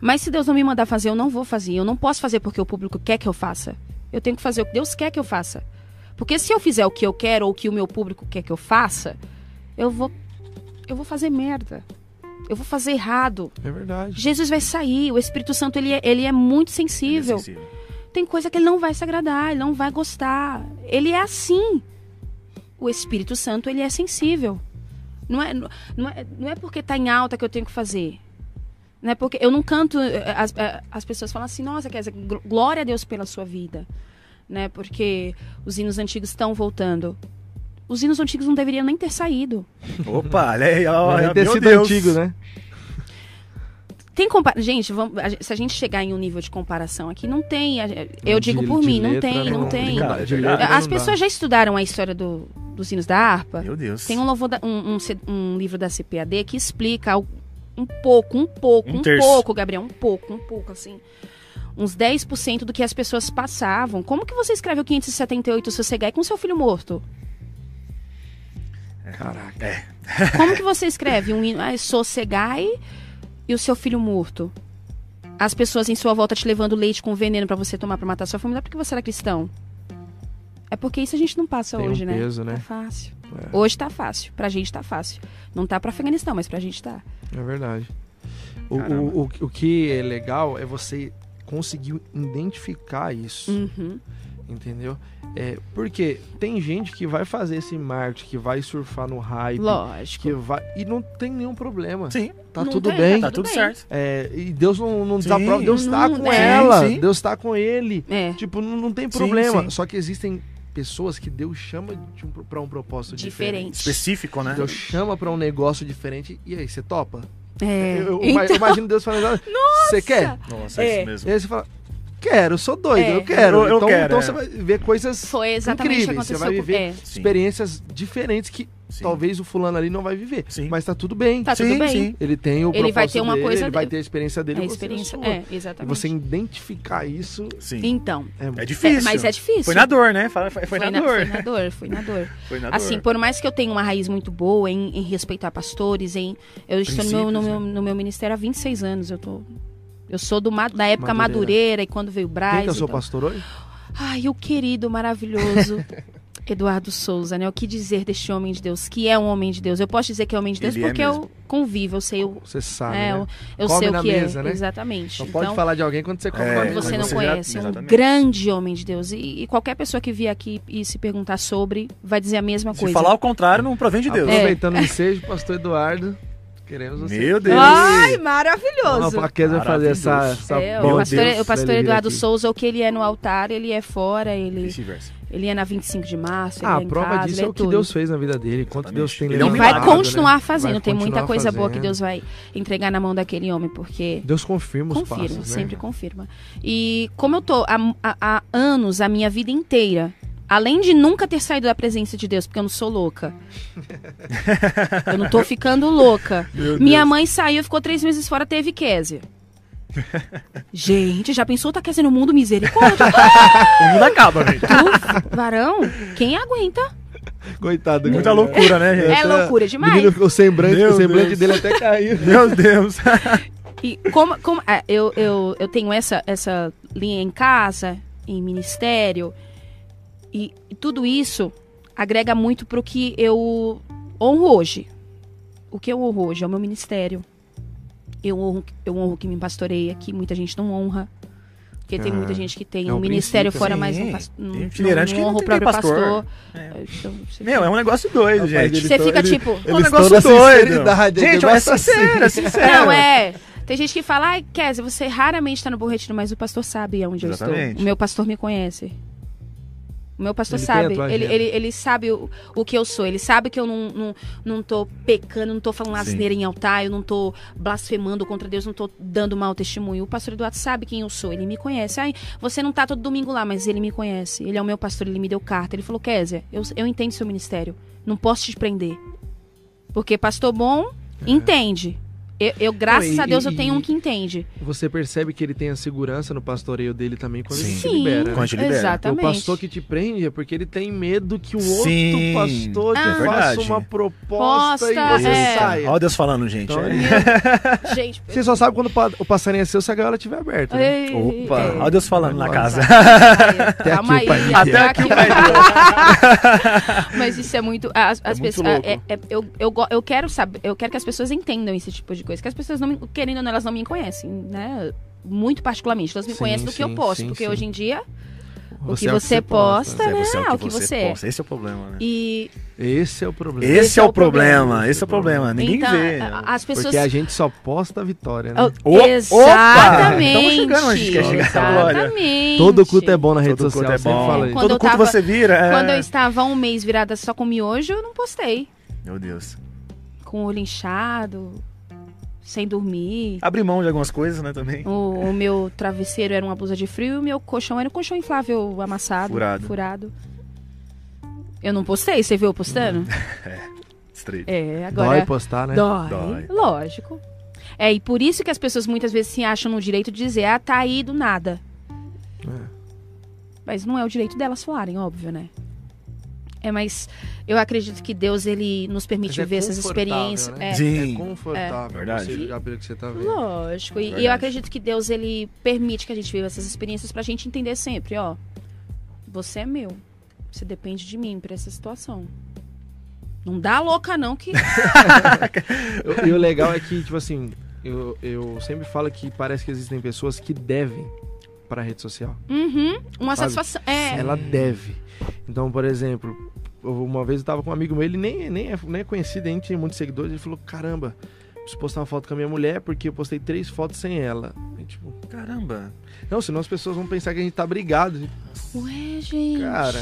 [0.00, 1.74] Mas se Deus não me mandar fazer, eu não vou fazer.
[1.74, 3.76] Eu não posso fazer porque o público quer que eu faça.
[4.12, 5.62] Eu tenho que fazer o que Deus quer que eu faça.
[6.16, 8.42] Porque se eu fizer o que eu quero ou o que o meu público quer
[8.42, 9.16] que eu faça,
[9.76, 10.10] eu vou
[10.86, 11.82] eu vou fazer merda.
[12.48, 13.50] Eu vou fazer errado.
[13.64, 14.20] É verdade.
[14.20, 17.38] Jesus vai sair, o Espírito Santo ele é, ele é muito Ele é sensível.
[17.38, 17.62] sensível.
[18.12, 20.64] Tem coisa que ele não vai se agradar, ele não vai gostar.
[20.84, 21.82] Ele é assim.
[22.78, 24.60] O Espírito Santo, ele é sensível.
[25.28, 28.18] Não é, não é, não é porque tá em alta que eu tenho que fazer.
[29.00, 29.98] Não é porque eu não canto.
[29.98, 33.24] eh, As, eh, as pessoas falam assim, nossa, quer dizer, gl- glória a Deus pela
[33.26, 33.86] sua vida.
[34.48, 34.68] Né?
[34.68, 37.16] Porque os hinos antigos estão voltando.
[37.88, 39.64] Os hinos antigos não deveriam nem ter saído.
[40.06, 41.82] Opa, olha aí, ó, Deve ter sido Deus.
[41.90, 42.34] antigo, né?
[44.14, 44.60] Tem compara...
[44.62, 45.14] Gente, vamos...
[45.40, 47.80] se a gente chegar em um nível de comparação aqui, não tem.
[47.80, 47.88] A-
[48.24, 49.96] Eu digo De- por de mim, não letra tem, não, não- tem.
[49.98, 50.60] Cara, é verdade.
[50.62, 53.60] letra As não pessoas já estudaram a história do, dos hinos da harpa.
[53.60, 54.06] Meu Deus.
[54.06, 57.18] Tem um, louvor da- um, um um livro da CPAD que explica
[57.76, 61.00] um pouco, um pouco, Um um, pouco, Gabriel, um pouco, um pouco, assim.
[61.76, 64.00] Uns 10% do que as pessoas passavam.
[64.00, 67.02] Como que você escreve o 578 Sossegai com seu filho morto?
[69.12, 69.64] Caraca.
[69.66, 69.84] É.
[70.36, 71.60] Como que você escreve um hino?
[71.60, 72.66] Ah, Sossegai
[73.46, 74.50] e o seu filho morto.
[75.38, 78.26] As pessoas em sua volta te levando leite com veneno pra você tomar pra matar
[78.26, 79.50] sua família, não é porque você era cristão.
[80.70, 82.14] É porque isso a gente não passa Tem um hoje, né?
[82.14, 82.54] peso, né?
[82.54, 83.12] Tá fácil.
[83.52, 83.56] É.
[83.56, 84.32] Hoje tá fácil.
[84.34, 85.20] Pra gente tá fácil.
[85.54, 87.02] Não tá pra Afeganistão, mas pra gente tá.
[87.36, 87.88] É verdade.
[88.70, 91.12] O, o, o, o que é legal é você
[91.44, 94.00] conseguir identificar isso, Uhum.
[94.48, 94.96] Entendeu?
[95.36, 100.22] É, porque tem gente que vai fazer esse marketing, que vai surfar no hype, Lógico.
[100.22, 102.10] que vai e não tem nenhum problema.
[102.10, 103.20] Sim, Tá Não tudo tem, bem.
[103.20, 103.84] tá tudo certo.
[103.90, 105.22] É, e Deus não, não Sim.
[105.28, 106.46] desaprova, Deus tá Não, com é.
[106.56, 107.00] ela, Sim, sim.
[107.00, 108.04] Deus tá com ele.
[108.08, 108.32] É.
[108.34, 109.62] Tipo, não, não tem Sim, problema.
[109.64, 109.70] sim.
[109.70, 110.40] Só que existem
[110.72, 113.52] pessoas que Deus chama de um, pra um propósito diferente.
[113.72, 113.74] Diferente.
[113.74, 114.54] Específico, né?
[114.54, 116.38] Deus chama pra um negócio diferente.
[116.46, 117.22] E aí, você topa?
[117.60, 117.96] É.
[117.98, 119.40] Eu, eu- Então, eu imagino Deus falando,
[119.90, 120.38] você quer?
[120.48, 120.86] Nossa, É.
[120.86, 121.30] é isso E mesmo.
[121.32, 121.66] aí você fala,
[122.30, 123.16] quero, eu sou doido, É.
[123.16, 123.56] eu quero.
[123.58, 124.22] Eu- eu então, quero, então é.
[124.22, 126.26] você vai ver coisas Foi exatamente o que incríveis.
[126.26, 126.92] Você aconteceu vai com- viver é.
[126.92, 126.98] Sim.
[127.04, 129.02] experiências diferentes que Sim.
[129.02, 130.44] talvez o fulano ali não vai viver.
[130.48, 130.68] Sim.
[130.70, 131.42] Mas tá tudo bem.
[131.42, 131.88] Tá sim, tudo bem.
[131.88, 132.16] sim.
[132.20, 134.60] Ele tem o Ele vai ter uma dele, coisa ele vai ter a experiência dele,
[134.60, 135.18] É, a experiência.
[135.18, 135.26] sua.
[135.26, 135.88] É, E exatamente.
[135.98, 137.80] você identificar isso Sim.
[137.82, 138.26] Então.
[138.38, 138.98] é, É difícil.
[139.00, 139.64] É, mas é difícil.
[139.64, 140.28] Foi na dor, né?
[140.28, 141.08] Foi, foi, Foi na, na, dor.
[141.08, 142.28] foi na dor, foi na dor.
[142.48, 142.76] Foi na dor.
[142.76, 146.36] Assim, por mais que eu tenha uma raiz muito boa em, em respeitar pastores, em
[146.68, 149.10] eu estou no meu, no, no meu ministério há 26 anos.
[149.10, 149.42] Eu tô
[150.08, 151.14] eu sou do da época Madureira.
[151.14, 152.54] Madureira, e quando veio o Braz.
[152.56, 153.42] Quem que é o seu então- pastor hoje?
[153.96, 155.84] Ai, o querido, maravilhoso
[156.46, 157.48] Eduardo Souza, né?
[157.48, 158.86] O que dizer deste homem de Deus?
[158.88, 159.80] Que é um homem de Deus.
[159.80, 161.22] Eu posso dizer que é um homem de Deus Ele é porque mesmo.
[161.24, 163.12] eu convivo, eu sei o, Você sabe, é, né?
[163.12, 164.42] eu, eu Come sei na o que mesa, é.
[164.42, 164.50] né?
[164.50, 165.16] Exatamente.
[165.16, 167.16] Só pode então, falar de alguém quando você come É, quando você não você já-
[167.30, 167.88] conhece, um exatamente.
[167.90, 169.12] grande homem de Deus.
[169.12, 172.74] E, e qualquer pessoa que vier aqui e se perguntar sobre, vai dizer a mesma
[172.74, 172.92] Se coisa.
[172.92, 174.28] falar o contrário, não provém de Deus.
[174.28, 174.32] É.
[174.34, 176.14] Aproveitando o ensejo, pastor Eduardo,
[176.66, 177.18] queremos você.
[177.18, 177.56] Meu Deus.
[177.58, 179.20] Ai, Não, maravilhoso!
[179.20, 182.08] a Kézia vai fazer essa, essa É, bom o pastor, Deus o pastor ele Eduardo
[182.08, 182.16] aqui.
[182.16, 185.12] Souza, o que ele é no altar, ele é fora, ele, Vice-versa.
[185.30, 187.42] ele é na 25 de março, ele Ah, é a em prova casa, disso ele
[187.42, 187.66] é é o que.
[187.66, 188.94] Deus fez na vida dele, quanto Exatamente.
[188.96, 190.40] Deus tem Ele é um E levado, vai milagre, continuar né?
[190.40, 191.82] fazendo, Vai tem muita continuar coisa boa que fazendo.
[191.82, 192.22] Deus vai
[192.54, 195.44] entregar na mão daquele homem, porque Deus confirma os confirma, passos, né?
[195.44, 196.28] sempre confirma.
[196.62, 200.12] E como eu tô há, há- há anos, a minha vida inteira,
[200.48, 203.32] além de nunca ter saído da presença de Deus, porque eu não sou louca.
[205.06, 206.48] eu não tô ficando louca.
[206.54, 207.08] Meu Minha Deus.
[207.08, 209.20] mãe saiu, ficou três meses fora, teve Késia.
[210.72, 212.34] Gente, já pensou tá Késia no mundo?
[212.34, 213.06] Misericórdia.
[213.80, 214.60] O mundo acaba, gente.
[214.60, 215.80] Tu, varão,
[216.16, 216.80] quem aguenta?
[217.60, 218.08] Coitado.
[218.08, 218.34] Muita cara.
[218.34, 219.06] loucura, né, gente?
[219.10, 219.94] É Até- loucura demais.
[219.94, 221.38] Menino, o semblante, Meu o semblante Deus.
[221.38, 222.18] dele até caiu.
[222.24, 222.96] Meu Deus.
[223.82, 229.32] E como, como é, eu, eu, eu tenho essa, essa linha em casa, em ministério,
[230.34, 231.52] e, e tudo isso
[231.96, 233.80] agrega muito pro que eu
[234.20, 234.88] honro hoje.
[235.70, 237.24] O que eu honro hoje é o meu ministério.
[238.22, 241.08] Eu honro, eu honro que me pastoreia, que muita gente não honra.
[241.80, 243.80] Porque tem Ah, muita gente que tem é um um ministério fora, sim.
[243.80, 243.98] mas
[244.38, 244.68] não, não, Tem não,
[245.04, 245.94] que não honra o tem próprio pastor.
[245.94, 246.26] pastor.
[246.54, 246.84] É.
[246.98, 248.80] Então, você Meu, é um negócio doido, gente.
[248.80, 251.20] Você fica ele- tipo, É um negócio doido.
[251.20, 252.72] Gente, é é sincero, é sincero.
[252.72, 253.34] Não, é.
[253.66, 256.64] Tem gente que fala, ai, Kézia, você raramente tá no Bom Retiro, mas o pastor
[256.64, 257.68] sabe onde eu Exatamente.
[257.70, 257.82] estou.
[257.82, 258.90] O meu pastor me conhece.
[260.18, 260.94] O meu pastor Ele sabe.
[261.12, 263.04] Ele, ele, ele sabe o, o que eu sou.
[263.04, 266.84] Ele sabe que eu não, não, não tô pecando, não tô falando asneira em altar,
[266.84, 270.04] eu não tô blasfemando contra Deus, não tô dando mau testemunho.
[270.04, 272.00] O pastor Eduardo sabe quem eu sou, ele me conhece.
[272.00, 274.44] Ai, você não tá todo domingo lá, mas ele me conhece.
[274.44, 275.74] Ele é o meu pastor, ele me deu carta.
[275.74, 277.74] Ele falou, Kézia, eu, eu entendo seu ministério.
[278.06, 278.96] Não posso te prender.
[279.92, 280.90] Porque pastor bom
[281.26, 281.98] entende.
[282.40, 284.44] Eu, eu, graças Não, e- a Deus, eu e- tenho um que entende.
[284.60, 287.78] Você percebe que ele tem a segurança no pastoreio dele também quando ele Sim.
[287.78, 288.24] se libera.
[288.24, 288.32] né?
[288.34, 288.74] Quando te libera.
[288.76, 289.18] exatamente.
[289.20, 292.96] O pastor que te prende é porque ele tem medo que um Sim, outro pastor
[292.96, 295.56] te é faça uma proposta e Posta, você é.
[295.58, 295.88] saia.
[295.90, 296.64] Olha Deus falando, gente.
[296.72, 296.90] Então, é.
[296.90, 297.04] ele-
[297.94, 300.38] Gente, Você só sabe quando o pa- o passarinho é seu se a gaiola estiver
[300.38, 300.76] aberta.
[300.76, 301.06] Né?
[301.06, 301.70] ei, Opa, é.
[301.78, 302.80] olha Deus falando na casa.
[303.84, 305.08] Calma aqui o pai aí, até aqui o.
[307.16, 307.90] Mas isso é muito.
[307.94, 308.80] As, as muito pessoas.
[308.84, 312.14] é- é- eu, eu, eu quero saber, eu quero que as pessoas entendam esse tipo
[312.14, 312.42] de coisa.
[312.42, 314.92] Que as pessoas não me, querendo ou não, elas não me conhecem, né?
[315.24, 316.16] Muito particularmente.
[316.16, 317.20] Elas me Sim, conhecem do que eu sim, posto.
[317.20, 317.50] sim, porque sim.
[317.50, 318.02] hoje em dia,
[318.86, 320.24] o que é você posta, É, né?
[320.24, 321.08] você é o que você é.
[321.08, 321.26] posta.
[321.28, 321.96] Esse é o problema, né?
[322.00, 323.72] E Esse é o problema.
[323.74, 324.88] Esse, é o problema, problema.
[324.90, 325.54] esse é o problema.
[325.54, 326.18] Ninguém então, vê.
[326.44, 326.86] as pessoas.
[326.86, 328.60] Porque a gente só posta a vitória, né?
[328.84, 330.36] O- Exatamente.
[330.36, 330.50] Opa!
[330.50, 331.98] Chegando onde a gente quer chegar, glória.
[332.00, 332.58] Exatamente.
[332.58, 334.26] Todo culto é bom na rede Todo social, culto é bom.
[334.26, 335.54] fala Todo culto tava- você vira.
[335.54, 335.70] é.
[335.70, 338.68] Quando eu estava um mês virada só com miojo, eu não postei.
[339.04, 339.56] Meu Deus.
[340.24, 341.52] Com o olho inchado,
[342.44, 343.38] sem dormir.
[343.40, 344.86] Abri mão de algumas coisas, né, também.
[344.86, 347.92] O, o meu travesseiro era uma blusa de frio e o meu colchão era um
[347.92, 349.32] colchão inflável amassado.
[349.32, 349.66] Furado.
[349.66, 350.12] Furado.
[351.62, 353.06] Eu não postei, você viu eu postando?
[354.12, 354.48] Straight.
[354.48, 355.08] É, agora.
[355.08, 355.74] Dói postar, né?
[355.74, 356.46] Dói, Dói.
[356.50, 357.18] lógico.
[357.78, 360.44] É, e por isso que as pessoas muitas vezes se acham no direito de dizer,
[360.44, 361.58] ah, tá aí do nada.
[362.46, 362.74] É.
[363.64, 365.48] Mas não é o direito delas falarem, óbvio, né?
[366.64, 367.10] É, mas
[367.46, 370.52] eu acredito que Deus, ele nos permite é viver essas confortável, experiência.
[370.54, 370.70] né?
[370.70, 371.12] É, Sim.
[371.12, 371.98] É confortável.
[371.98, 372.24] Verdade.
[372.24, 373.26] Você que você tá vendo.
[373.26, 374.00] Lógico.
[374.00, 377.20] E, e eu acredito que Deus, ele permite que a gente viva essas experiências pra
[377.20, 378.34] gente entender sempre, ó.
[379.28, 379.90] Você é meu.
[380.50, 382.26] Você depende de mim pra essa situação.
[383.44, 384.52] Não dá louca, não, que.
[386.26, 387.52] E o legal é que, tipo assim,
[387.84, 391.06] eu, eu sempre falo que parece que existem pessoas que devem
[391.68, 392.34] pra rede social.
[392.48, 392.98] Uhum.
[393.20, 393.52] Uma Sabe?
[393.52, 393.82] satisfação.
[393.86, 394.18] É.
[394.18, 394.96] Ela deve.
[395.48, 396.34] Então, por exemplo,
[396.84, 399.44] uma vez eu tava com um amigo meu, ele nem, nem, é, nem é conhecido,
[399.44, 401.16] nem tinha muitos seguidores, ele falou, caramba,
[401.54, 404.54] preciso postar uma foto com a minha mulher porque eu postei três fotos sem ela.
[404.76, 405.92] Aí, tipo, Caramba.
[406.30, 408.28] Não, senão as pessoas vão pensar que a gente tá brigado.
[408.74, 409.60] Ué, gente.
[409.60, 409.92] Cara,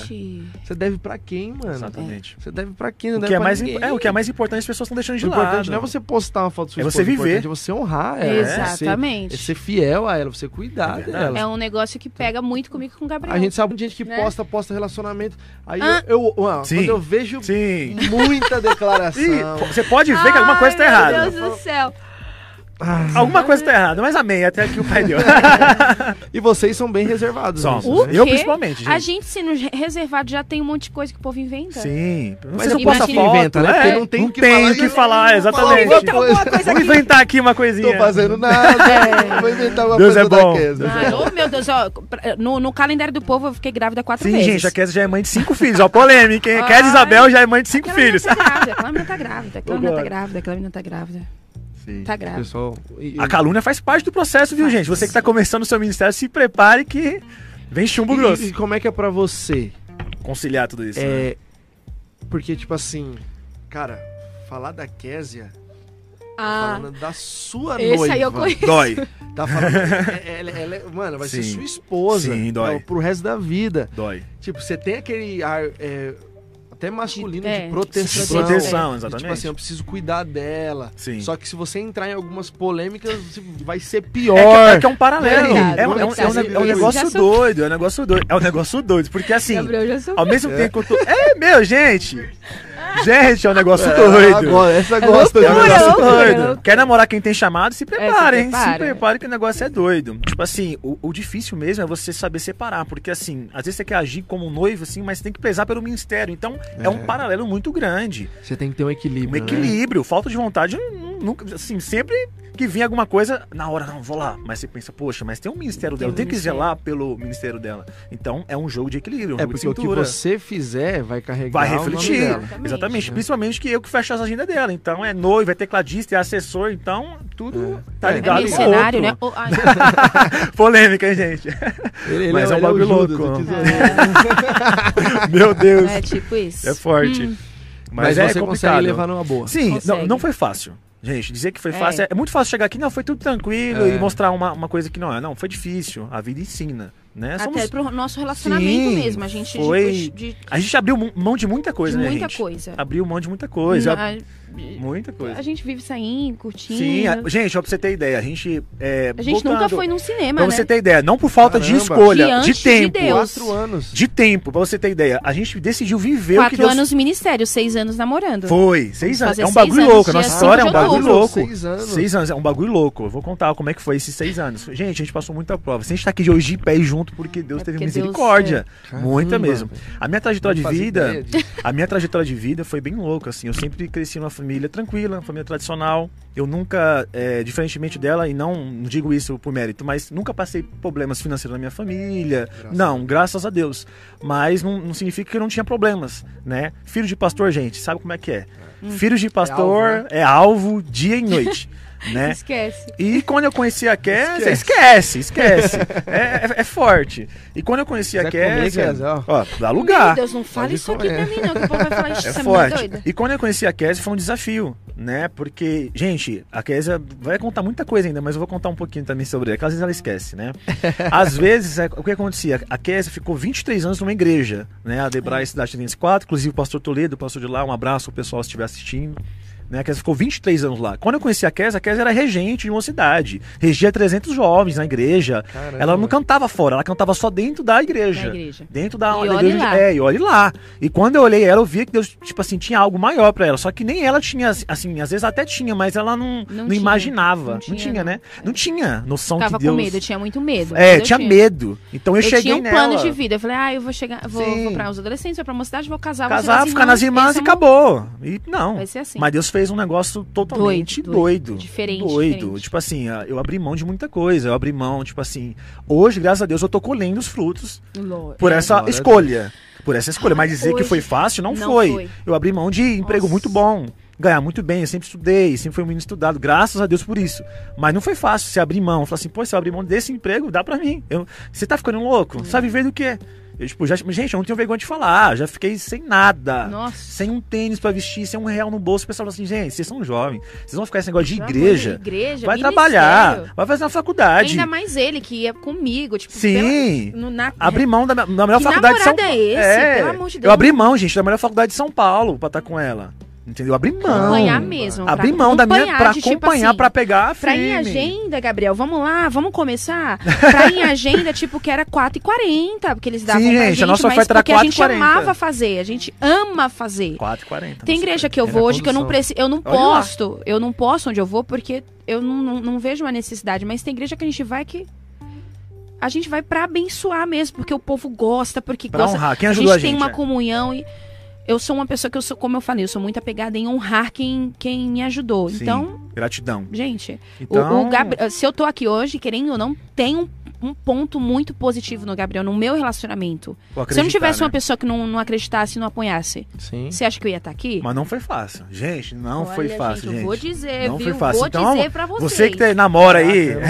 [0.64, 1.70] você deve pra quem, mano?
[1.72, 2.36] Exatamente.
[2.40, 3.10] Você deve pra quem?
[3.10, 3.78] Não O deve que, é pra mais, ninguém.
[3.82, 5.70] é, o que é mais importante as pessoas estão deixando de O importante lado.
[5.70, 7.12] não é você postar uma foto sua É você o viver.
[7.36, 8.24] importante é você honrar ela.
[8.32, 9.34] é você- Exatamente.
[9.34, 11.38] É ser fiel a ela, você cuidar É dela.
[11.38, 13.36] É um negócio que pega muito comigo e com o Gabriel.
[13.36, 14.16] A gente sabe de gente que Né?
[14.16, 15.36] posta, posta relacionamento.
[15.66, 16.02] Aí Ah.
[16.06, 17.94] eu, eu ah, quando eu vejo Sim.
[18.08, 19.58] muita Ih, declaração.
[19.68, 21.30] você pode ver que alguma coisa tá Ai, errada.
[21.30, 21.92] Meu Deus do céu.
[22.82, 25.18] Ah, Alguma coisa tá errada, mas amém, até aqui o pai deu.
[26.32, 27.62] e vocês são bem reservados.
[27.62, 27.84] Somos.
[27.84, 28.12] nisso, né?
[28.12, 28.30] Eu quê?
[28.30, 28.90] principalmente, gente.
[28.90, 31.80] A gente sendo re- reservado já tem um monte de coisa que o povo inventa.
[31.80, 32.36] Sim.
[32.56, 33.70] Mas não posta povo foto, inventa, né?
[33.70, 35.94] é, Porque não tem o que tem falar, o que eu- falar, eu vou exatamente.
[35.94, 36.62] outra coisa.
[36.64, 37.92] Vamos inventar aqui uma coisinha.
[37.92, 39.40] Tô fazendo nada.
[39.40, 40.52] Vou inventar uma Deus coisa é bom.
[40.54, 40.90] da Kesa.
[40.92, 41.90] Ai, oh, meu Deus, ó,
[42.38, 44.46] no, no calendário do povo eu fiquei grávida quatro Sim, vezes.
[44.46, 45.80] gente, a Kézia já é mãe de cinco filhos.
[45.80, 46.64] Ó, polêmica, hein?
[46.66, 48.22] Kézia Isabel já é mãe de cinco menina filhos.
[48.22, 51.20] tá grávida, aquela menina tá grávida, aquela menina tá grávida, aquela menina tá grávida.
[51.84, 52.04] Sim.
[52.04, 52.42] Tá grávida.
[52.42, 54.88] Pessoal, e- A calúnia faz parte do processo, viu, gente?
[54.88, 57.20] Você que tá começando o seu ministério, se prepare que
[57.70, 58.42] vem chumbo e, grosso.
[58.44, 59.72] e como é que é pra você?
[60.22, 61.00] Conciliar tudo isso.
[61.00, 61.06] né?
[61.06, 61.36] É.
[62.30, 63.14] Porque, tipo assim,
[63.68, 63.98] cara,
[64.48, 65.50] falar da Késia,
[66.36, 68.14] tá Ah, falando da sua esse noiva.
[68.14, 68.66] aí eu conheço.
[68.66, 68.96] Dói,
[69.34, 69.74] Tá falando.
[70.24, 71.54] é- ela, ela é- mano, vai ser Sim.
[71.54, 72.32] sua esposa.
[72.32, 72.76] Sim, dói.
[72.76, 73.88] é, pro resto da vida.
[73.94, 74.22] dói.
[74.40, 75.64] Tipo, você tem aquele ar.
[75.78, 76.14] é,
[76.82, 78.22] até masculino De- de, é, proteção.
[78.26, 79.20] de Proteção, De, exatamente.
[79.22, 80.90] Tipo assim, eu preciso cuidar dela.
[80.96, 81.20] Sim.
[81.20, 84.68] Só que se você entrar em algumas polêmicas, você vai ser É que, pior.
[84.68, 85.54] é que é um paralelo.
[85.54, 87.70] Verdade, É, um, é um- é um é um negócio Já sou- doido, é um
[87.70, 88.26] negócio doido.
[88.28, 89.56] É um negócio doido, porque assim,
[90.16, 90.56] ao mesmo É.
[90.56, 91.04] tempo que eu tô.
[91.08, 92.16] É, meu, gente!
[93.04, 94.36] Gente, é um negócio É, doido.
[94.48, 96.38] Agora, essa gosta É um loucura, negócio loucura, doido.
[96.38, 96.60] loucura.
[96.62, 97.74] Quer namorar quem tem chamado?
[97.74, 98.44] Se prepare, hein?
[98.44, 98.78] Se prepara.
[98.78, 100.18] prepare que o negócio é doido.
[100.26, 102.84] Tipo assim, o, o difícil mesmo é você saber separar.
[102.84, 105.66] Porque assim, às vezes você quer agir como um noivo, assim, mas tem que pesar
[105.66, 106.32] pelo ministério.
[106.32, 107.04] Então, é, um É.
[107.04, 108.28] paralelo muito grande.
[108.42, 109.28] Você tem que ter um equilíbrio.
[109.30, 109.38] Um né?
[109.38, 110.04] equilíbrio.
[110.04, 110.76] Falta de vontade,
[111.22, 112.14] nunca, assim, sempre
[112.56, 114.36] que vinha alguma coisa, na hora, não, vou lá.
[114.44, 117.16] Mas você pensa, poxa, mas tem um ministério dela, um eu tenho que zelar pelo
[117.16, 117.86] ministério dela.
[118.10, 121.02] Então, é um jogo de equilíbrio, um É jogo de porque o que você fizer
[121.02, 121.50] vai carregar.
[121.50, 122.20] Vai o nome refletir.
[122.20, 122.38] dela.
[122.42, 122.66] Exatamente.
[122.66, 123.10] Exatamente.
[123.10, 123.14] né?
[123.14, 124.70] Principalmente que eu que fecho as agendas dela.
[124.72, 127.92] Então é noivo, é tecladista, é assessor, então tudo É.
[128.00, 129.16] tá É, É ligado meio no cenário, né?
[130.54, 131.48] Polêmica, hein, gente?
[132.06, 133.14] Ele, ele Mas é um ele bagulho louco.
[135.30, 135.90] Meu Deus.
[135.90, 136.68] é tipo isso.
[136.68, 137.22] É forte.
[137.24, 137.36] Hum.
[137.90, 138.82] Mas, é você consegue complicado.
[138.82, 139.46] levar numa boa.
[139.48, 140.06] Sim, não, Consegue.
[140.08, 140.72] não foi fácil.
[141.02, 141.74] Gente, dizer que foi É.
[141.74, 143.96] fácil é, é muito fácil chegar aqui, não, foi tudo tranquilo É.
[143.96, 145.20] e mostrar uma, uma coisa que não é.
[145.20, 146.06] Não, foi difícil.
[146.12, 147.36] A vida ensina, né?
[147.40, 149.24] Até pro nosso relacionamento Sim, mesmo.
[149.24, 152.28] A gente foi- de, de, A gente abriu mão de muita coisa, de né, muita
[152.28, 152.36] gente?
[152.38, 152.74] coisa.
[152.76, 153.94] Abriu mão de muita coisa.
[153.94, 154.16] a,
[154.52, 155.38] Muita coisa.
[155.38, 156.78] a gente vive saindo, curtindo.
[156.78, 158.62] Sim, a- gente, ó, pra você ter ideia, a gente.
[158.78, 160.54] É, A gente nunca voltando- foi num cinema, Pra né?
[160.56, 161.82] você ter ideia, não por falta de Caramba.
[161.82, 162.98] escolha, Que de de tempo.
[162.98, 163.34] Deus.
[163.34, 163.92] Quatro anos.
[163.92, 165.20] De tempo, pra você ter ideia.
[165.22, 168.48] A gente decidiu viver o que Quatro Deus anos ministério, seis anos namorando.
[168.48, 168.90] foi.
[168.92, 169.38] Seis Vamos anos.
[169.38, 170.10] É um bagulho louco.
[170.10, 171.34] A nossa história é um de bagulho louco.
[171.34, 171.84] Seis anos.
[171.90, 173.04] Seis anos, é um bagulho louco.
[173.04, 174.64] Eu vou contar como é que foi esses seis anos.
[174.72, 175.82] Gente, a gente passou muita prova.
[175.84, 177.84] Se a gente tá aqui de hoje de pé junto, porque Deus É teve porque
[177.90, 178.66] Deus- misericórdia.
[178.90, 179.70] Caramba, Muita mesmo.
[180.00, 181.24] A minha trajetória de vida.
[181.62, 183.46] A minha trajetória de vida foi bem louca, assim.
[183.46, 186.10] Eu sempre cresci numa família tranquila, uma família tradicional.
[186.34, 190.62] Eu nunca, é, diferentemente dela, e não, não digo isso por mérito, mas nunca passei
[190.62, 192.48] problemas financeiros na minha família.
[192.50, 193.86] Graças não, graças a Deus.
[194.22, 196.72] Mas não, não significa que eu não tinha problemas, né?
[196.84, 198.46] Filho de pastor, gente, sabe como é que é?
[198.90, 200.08] Filho de pastor alvo, né?
[200.10, 201.70] é alvo dia e noite,
[202.12, 202.32] né?
[202.32, 202.86] Esquece.
[202.98, 205.76] E quando eu conheci a Kézia, esquece, esquece.
[206.06, 206.16] é,
[206.56, 207.28] é- é forte.
[207.54, 209.24] E quando eu conheci a Quiser comer, Kézia, ó.
[209.26, 210.14] ó, dá Meu lugar.
[210.14, 212.28] Deus, não fala Pode isso aqui pra mim, não, que o povo vai falar isso,
[212.28, 212.74] É mulher forte.
[212.88, 213.02] doida.
[213.06, 215.28] E quando eu conheci a Kézia foi um desafio, né?
[215.28, 219.04] Porque, gente, a Kézia vai contar muita coisa ainda, mas eu vou contar um pouquinho
[219.04, 220.52] também sobre ela, que às vezes ela esquece, né?
[221.10, 222.60] Às vezes, é, o que acontecia?
[222.68, 225.00] A Kézia ficou 23 anos numa igreja, né?
[225.00, 228.42] A Debrai Cidade 304, inclusive o pastor Toledo, pastor de lá, um abraço ao pessoal
[228.42, 229.16] se estiver assistindo.
[229.72, 230.98] Né, a Kézia ficou 23 anos lá.
[230.98, 233.40] Quando eu conheci a Kézia, a Kézia era regente de uma cidade.
[233.58, 235.42] Regia 300 jovens na igreja.
[235.50, 235.78] Caramba.
[235.78, 238.28] Ela não cantava fora, ela cantava só dentro da igreja.
[238.28, 238.66] Da igreja.
[238.70, 239.58] Dentro da, E da igreja.
[239.58, 239.78] lá.
[239.78, 240.52] É, e olhe lá.
[240.78, 243.46] E quando eu olhei ela, eu via que Deus, tipo assim, tinha algo maior pra
[243.46, 243.56] ela.
[243.56, 246.68] Só que nem ela tinha, assim, às vezes até tinha, mas ela não, não, Não
[246.68, 246.78] tinha.
[246.78, 247.42] imaginava.
[247.44, 248.12] Não Não tinha, tinha, não.
[248.12, 248.20] né?
[248.44, 249.74] Não tinha noção Tava que Deus.
[249.74, 250.76] com medo, eu tinha muito medo.
[250.76, 251.78] É, Eu tinha medo.
[251.94, 252.76] Então eu, Eu, cheguei tinha um nela.
[252.76, 253.36] plano de vida.
[253.36, 254.64] Eu falei, ah, eu vou chegar, vou, Sim.
[254.64, 257.00] vou pra os adolescentes, vou pra uma cidade, vou casar, vou ser Casar, ficar nas
[257.00, 258.06] irmãs e acabou.
[258.22, 258.76] E não.
[258.76, 259.18] Vai ser assim.
[259.18, 261.44] Mas Deus fez um negócio totalmente Doido, doido.
[261.46, 261.58] doido.
[261.60, 262.34] Diferente, Doido.
[262.34, 262.62] diferente.
[262.62, 264.48] Tipo assim, ah, eu abri mão de muita coisa.
[264.48, 265.54] Eu abri mão, tipo assim.
[265.88, 267.82] Hoje, graças a Deus, eu tô colhendo os frutos
[268.38, 268.56] por é.
[268.56, 269.52] essa escolha.
[269.84, 270.34] Por essa escolha.
[270.34, 271.90] Mas dizer que Hoje, foi fácil, não, não foi.
[271.90, 272.10] foi.
[272.24, 273.32] Eu abri mão de emprego Nossa.
[273.32, 273.86] muito bom.
[274.18, 277.18] Ganhar muito bem, eu sempre estudei, sempre fui um menino estudado, graças a Deus por
[277.18, 277.42] isso.
[277.76, 279.04] Mas não foi fácil você abrir mão.
[279.04, 281.02] Falar assim, pô, se eu abrir mão desse emprego, dá pra mim.
[281.10, 282.40] Eu, você tá ficando louco?
[282.40, 282.44] Hum.
[282.44, 283.18] Sabe viver do quê?
[283.62, 285.36] Eu, tipo, já, gente, eu não tenho vergonha de falar.
[285.36, 286.66] Já fiquei sem nada.
[286.66, 286.96] Nossa.
[286.96, 289.04] Sem um tênis pra vestir, sem um real no bolso.
[289.04, 290.40] O pessoal fala assim, gente, vocês são jovens.
[290.66, 291.90] Vocês vão ficar esse negócio de igreja.
[291.90, 292.62] de igreja, vai ministério.
[292.74, 293.52] trabalhar.
[293.56, 294.50] Vai fazer uma faculdade.
[294.50, 297.10] Ainda mais ele, que ia comigo, tipo, Sim.
[297.12, 299.30] pela- no- na- Abri mão da, da melhor faculdade de São Paulo.
[299.30, 299.96] é esse?
[299.98, 300.54] Pelo amor de Eu Deus.
[300.54, 303.14] abri mão, gente, da melhor faculdade de São Paulo pra estar com ela.
[303.44, 303.74] Entendeu?
[303.74, 304.04] Abri mão.
[304.26, 305.04] acompanhar mesmo.
[305.04, 307.90] pra Abri mão da minha pra tipo acompanhar, assim, pra pegar Pra ir em firme.
[307.90, 310.18] agenda, Gabriel, vamos lá, vamos começar?
[310.38, 313.74] Pra ir em agenda, tipo, que era 4h40, porque eles davam Sim, pra gente, a
[313.74, 314.94] gente, nossa mas oferta era porque a gente 4h40.
[314.94, 317.16] amava fazer, a gente ama fazer.
[317.16, 317.82] 4,40.
[317.84, 319.96] Tem igreja que eu vou hoje que eu não preciso, eu não Olha lá.
[319.96, 323.64] posso, eu não posso onde eu vou porque eu não, não, não vejo uma necessidade,
[323.64, 324.86] mas tem igreja que a gente vai que
[326.00, 329.16] a gente vai pra abençoar mesmo, porque o povo gosta, porque Pra gosta.
[329.16, 329.36] honrar.
[329.36, 329.90] Quem a ajudou gente a gente?
[329.90, 330.14] tem uma é?
[330.14, 330.84] comunhão e
[331.46, 333.66] eu sou uma pessoa que eu sou, como eu falei, eu sou muito apegada em
[333.66, 335.48] honrar quem, quem me ajudou.
[335.48, 336.66] Sim, Então, Gratidão.
[336.72, 340.28] gente, o- Então, o, Gabri- se eu tô aqui hoje, querendo ou não, tem um,
[340.66, 343.56] um ponto muito positivo no Gabriel, no meu relacionamento.
[343.88, 344.46] se eu não tivesse né?
[344.46, 346.90] uma pessoa que não, não acreditasse e não apoiasse, Sim.
[346.90, 347.80] você acha que eu ia estar aqui?
[347.82, 348.64] Mas não foi fácil.
[348.70, 350.20] Gente, não foi Olha, fácil, gente.
[350.20, 351.08] Eu vou dizer, Não viu?
[351.10, 351.38] foi fácil.
[351.40, 352.32] Vou Então, dizer pra vocês.
[352.32, 353.66] Você que tá- namora aí, Caraca,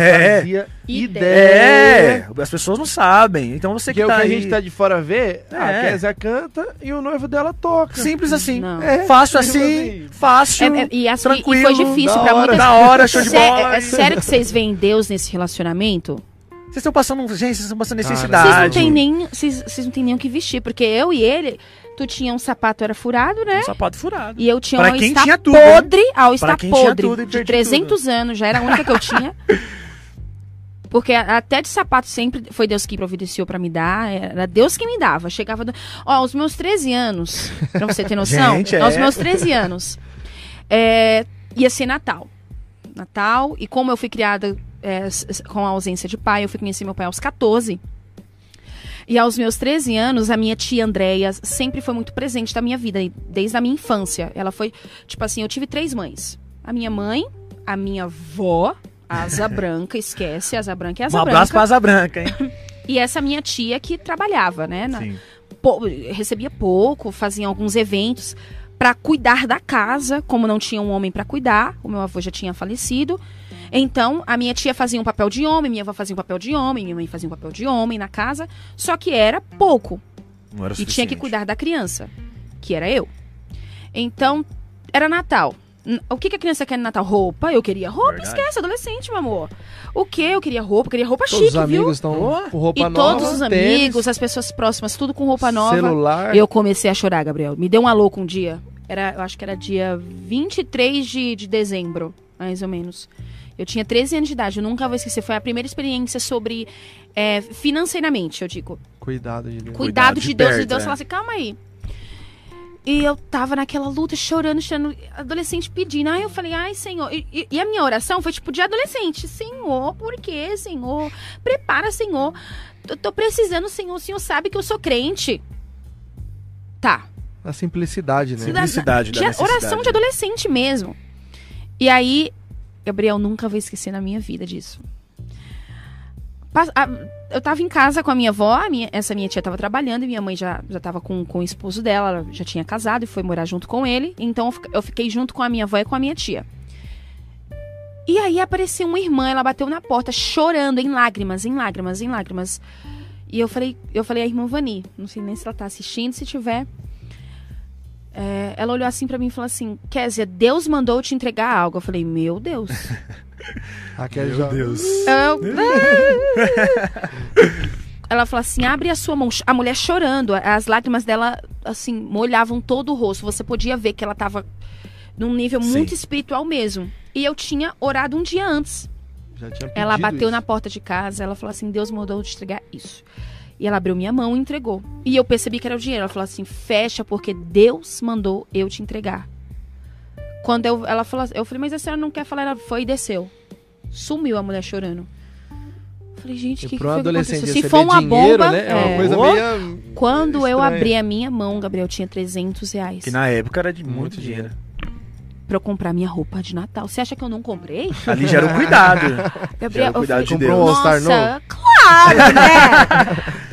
[0.48, 1.24] eu não é, Ideia.
[1.26, 3.54] é, as pessoas não sabem.
[3.54, 5.70] Então você que Porque o tá que a aí, gente tá de fora vê, a
[5.70, 5.90] É.
[5.92, 7.94] Kézia canta e o noivo dela toca.
[8.00, 8.60] simples assim.
[8.60, 8.82] Não.
[8.82, 12.34] É, Fácil simples assim, fácil, É, é, e, assim, e tranquilo, foi difícil da pra
[12.34, 12.38] hora.
[12.38, 13.74] muitas da hora, show de bola.
[13.74, 16.22] é, é sério que vocês veem Deus nesse relacionamento?
[16.72, 18.48] Vocês estão passando, gente, vocês estão passando necessidade.
[18.48, 21.22] Vocês não têm nem, vocês, vocês não têm nem o que vestir, porque eu e
[21.22, 21.60] ele,
[21.98, 23.58] tu tinha um sapato era furado, né?
[23.58, 24.40] Um sapato furado.
[24.40, 25.74] E eu tinha Pra um quem tinha tudo, né?
[25.74, 28.90] podre, ao estar podre, tudo e de perdi 300 anos, já era a única que
[28.90, 29.36] eu tinha.
[30.88, 34.86] Porque até de sapato sempre foi Deus que providenciou pra me dar, era Deus que
[34.86, 35.28] me dava.
[35.28, 35.74] Chegava, do...
[36.06, 38.80] ó, aos meus 13 anos, pra você ter noção, Gente, é.
[38.80, 39.98] aos meus 13 anos,
[40.70, 42.28] é, ia ser Natal.
[42.94, 45.08] Natal, e como eu fui criada é,
[45.48, 47.78] com a ausência de pai, eu fui conhecer meu pai aos 14.
[49.06, 52.78] E aos meus 13 anos, a minha tia Andréia sempre foi muito presente da minha
[52.78, 54.30] vida, desde a minha infância.
[54.34, 54.72] Ela foi,
[55.06, 56.38] tipo assim, eu tive três mães.
[56.62, 57.24] A minha mãe,
[57.66, 58.76] a minha avó,
[59.08, 61.36] a Asa Branca, esquece, a Asa Branca é a Asa Um Branca.
[61.36, 62.52] abraço pra Asa Branca, hein?
[62.88, 64.88] E essa minha tia que trabalhava, né?
[64.88, 65.00] na-
[65.62, 68.34] pou- recebia pouco, fazia alguns eventos
[68.76, 72.32] para cuidar da casa, como não tinha um homem para cuidar, o meu avô já
[72.32, 73.20] tinha falecido.
[73.72, 76.54] Então, a minha tia fazia um papel de homem, minha avó fazia um papel de
[76.54, 78.46] homem, minha mãe fazia um papel de homem na casa,
[78.76, 79.98] só que era pouco
[80.54, 82.10] Não era e tinha que cuidar da criança,
[82.60, 83.08] que era eu.
[83.94, 84.44] Então,
[84.92, 85.54] era Natal.
[86.08, 87.02] O que, que a criança quer no Natal?
[87.02, 87.52] Roupa.
[87.52, 88.12] Eu queria roupa.
[88.12, 88.28] Verdade.
[88.28, 89.50] Esquece, adolescente, meu amor.
[89.92, 90.22] O que?
[90.22, 90.86] Eu queria roupa.
[90.86, 91.78] Eu queria roupa Todos os chique, viu?
[91.80, 92.14] amigos estão
[92.50, 92.94] com roupa E nova.
[93.18, 95.74] todos os tênis, amigos, as pessoas próximas, tudo com roupa nova.
[95.74, 96.36] celular.
[96.36, 97.56] Eu comecei a chorar, Gabriel.
[97.56, 98.60] Me deu uma louca um dia.
[98.88, 103.08] Era, eu acho que era dia 23 de, de dezembro, mais ou menos.
[103.62, 105.22] Eu tinha 13 anos de idade, eu nunca vou esquecer.
[105.22, 106.66] Foi a primeira experiência sobre
[107.14, 108.78] é, financeiramente, eu digo.
[108.98, 109.76] Cuidado de Deus.
[109.76, 110.50] Cuidado, Cuidado de, de Deus.
[110.50, 110.84] perto, e Deus é.
[110.84, 111.56] falou assim, calma aí.
[112.84, 116.10] E eu tava naquela luta, chorando, chorando, adolescente pedindo.
[116.10, 117.12] Aí eu falei, ai, Senhor.
[117.12, 119.28] E, e- e a minha oração foi tipo de adolescente.
[119.28, 121.12] Senhor, por quê, Senhor?
[121.44, 122.34] Prepara, Senhor.
[122.88, 123.94] Eu tô precisando, Senhor.
[123.94, 125.40] O Senhor sabe que eu sou crente.
[126.80, 127.06] Tá.
[127.44, 128.38] Na simplicidade, né?
[128.38, 128.44] Sim.
[128.46, 130.96] Simplicidade da de, necessidade, Oração de adolescente mesmo.
[131.78, 132.32] E aí,
[132.84, 134.80] Gabriel, nunca vou esquecer na minha vida disso.
[136.54, 136.88] A-
[137.30, 140.02] Eu tava em casa com a minha avó, a minha- essa minha tia tava trabalhando
[140.02, 143.04] e minha mãe já, já tava com, com o esposo dela, ela já tinha casado
[143.04, 144.14] e foi morar junto com ele.
[144.18, 146.44] Então eu fi- eu fiquei junto com a minha avó e com a minha tia.
[148.06, 152.08] E aí apareceu uma irmã, ela bateu na porta chorando em lágrimas, em lágrimas, em
[152.08, 152.60] lágrimas.
[153.30, 156.12] E eu falei, eu falei à irmã Vani, não sei nem se ela tá assistindo,
[156.12, 156.66] se tiver.
[158.14, 161.78] É, ela olhou assim pra mim e falou assim: Kézia, Deus mandou te entregar algo.
[161.78, 162.70] Eu falei: Meu Deus.
[163.96, 164.48] Raquel Meu já...
[164.48, 164.82] Deus.
[164.82, 165.40] Eu-
[168.08, 169.28] Ela falou assim: abre a sua mão.
[169.46, 173.24] A mulher chorando, as lágrimas dela, assim, molhavam todo o rosto.
[173.24, 174.44] Você podia ver que ela tava
[175.16, 175.70] num nível Sim.
[175.70, 176.90] muito espiritual mesmo.
[177.14, 178.88] E eu tinha orado um dia antes.
[179.36, 180.30] já tinha Ela bateu isso.
[180.30, 183.02] na porta de casa, ela falou assim: Deus mandou eu te entregar isso.
[183.62, 184.82] E ela abriu minha mão e entregou.
[185.04, 186.02] E eu percebi que era o dinheiro.
[186.02, 189.28] Ela falou assim: fecha, porque Deus mandou eu te entregar.
[190.42, 192.42] Quando eu, ela falou, eu falei, mas a senhora não quer falar?
[192.42, 193.30] Ela foi e desceu.
[193.88, 195.06] Sumiu a mulher chorando.
[195.48, 197.46] Eu Falei, gente, o que, que um foi que?
[197.46, 198.50] Se for uma dinheiro, bomba.
[198.50, 198.66] né?
[198.66, 198.96] É uma é.
[198.96, 199.82] coisa meio...
[199.94, 200.76] Quando eu estranha.
[200.76, 203.04] abri a minha mão, Gabriel, tinha 300 reais.
[203.04, 204.50] Que na época era de muito, Muito dinheiro.
[205.46, 206.88] Pra eu comprar minha roupa de Natal.
[206.88, 207.92] Você acha que eu não comprei?
[208.08, 209.06] Ali já era o cuidado.
[209.60, 210.66] Gabriel, o cuidado eu de falei, um Deus.
[210.68, 213.42] Nossa, claro, né?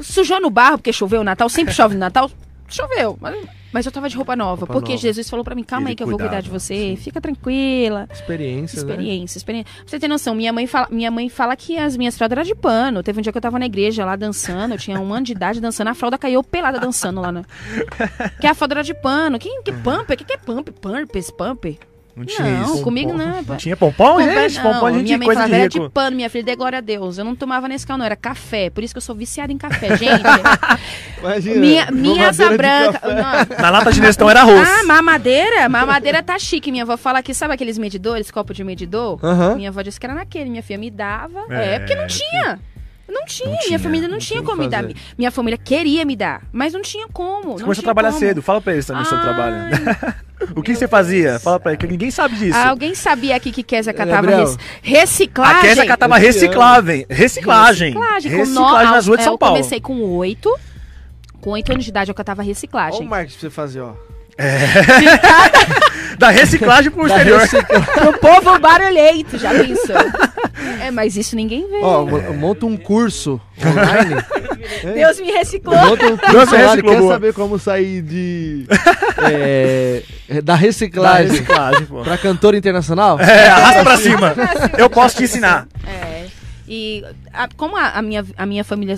[0.00, 2.30] Sujou no barro porque choveu no Natal, sempre chove no Natal.
[2.68, 3.16] choveu.
[3.20, 3.36] Mas,
[3.72, 4.60] mas eu tava de roupa nova.
[4.60, 5.02] Roupa porque nova.
[5.02, 6.96] Jesus falou pra mim, calma Ele aí que eu vou cuidar de você.
[7.00, 8.08] Fica tranquila.
[8.12, 8.92] Experiência, né?
[8.92, 9.72] Experiência, experiência.
[9.76, 12.46] Pra você ter noção, minha mãe, fala, minha mãe fala que as minhas fraldas eram
[12.46, 13.02] de pano.
[13.02, 15.32] Teve um dia que eu tava na igreja lá dançando, eu tinha um ano de
[15.32, 17.44] idade dançando, a fralda caiu pelada dançando lá, né?
[18.40, 19.38] Que a fralda era de pano.
[19.38, 20.16] Que, que pumper?
[20.16, 20.74] Que que é pumper?
[20.74, 21.24] Pumper?
[21.36, 21.78] Pumper?
[22.16, 22.82] Não tinha Não, isso.
[22.82, 23.24] comigo Pompom.
[23.26, 23.42] não.
[23.42, 24.60] Não tinha pompom, Pompa- gente?
[24.60, 26.44] Pompom, a não, gente minha mãe coisa de falava, era de pano, minha filha,
[26.78, 27.18] a Deus.
[27.18, 28.70] Eu não tomava nesse não, era café.
[28.70, 30.22] Por isso que eu sou viciada em café, gente.
[31.18, 33.00] Imagina, minha minha asa de branca.
[33.02, 33.56] Não.
[33.62, 34.68] Na lata de Nestão era arroz.
[34.68, 35.68] Ah, mamadeira?
[35.68, 36.70] Mamadeira tá chique.
[36.70, 39.18] Minha avó fala que, sabe aqueles medidores, copo de medidor?
[39.22, 39.56] Aham.
[39.56, 40.50] Minha avó disse que era naquele.
[40.50, 41.44] Minha filha me dava.
[41.50, 42.60] É, É, porque não tinha.
[43.14, 44.84] Não tinha, Não minha tinha, família não, não tinha como me dar.
[45.16, 47.52] Minha família queria me dar, mas não tinha como.
[47.52, 48.18] Você começou a trabalhar como.
[48.20, 48.42] cedo.
[48.42, 49.56] Fala pra eles também o seu trabalho.
[50.56, 51.38] o que você fazia?
[51.38, 52.58] Fala pra eles, que ninguém sabe disso.
[52.58, 54.40] Ah, Alguém sabia aqui que Kézia catava Gabriel.
[54.46, 54.58] res...
[54.82, 55.56] reciclagem?
[55.56, 57.06] A Kézia catava Esse reciclável.
[57.08, 57.92] Reciclagem.
[57.92, 58.32] Reciclagem.
[58.32, 59.56] Com Reciclagem nas ruas de é, São eu Paulo.
[59.56, 60.58] comecei com oito.
[61.40, 63.06] Com oito anos de idade eu catava Olha o reciclagem.
[63.06, 63.92] marketing pra você fazer, ó.
[66.18, 67.40] Da reciclagem pro Da exterior.
[67.40, 69.96] recicla- Pro povo barulhento, já pensou?
[70.80, 71.80] é, mas isso ninguém vê.
[71.82, 74.22] Ó, mo- monta um curso online.
[74.94, 75.76] Deus me reciclou.
[75.76, 76.66] Monta um Deus curso me online.
[76.70, 77.12] reciclou, Quer boa.
[77.14, 78.64] saber como sair de...
[79.28, 80.02] é,
[80.36, 82.02] da Da reciclagem reciclagem, pô.
[82.02, 83.18] pra cantor internacional?
[83.20, 84.34] É, arrasta pra cima.
[84.78, 85.66] Eu posso te ensinar.
[85.86, 86.26] É.
[86.68, 88.94] E a- como a, a minha, a minha família,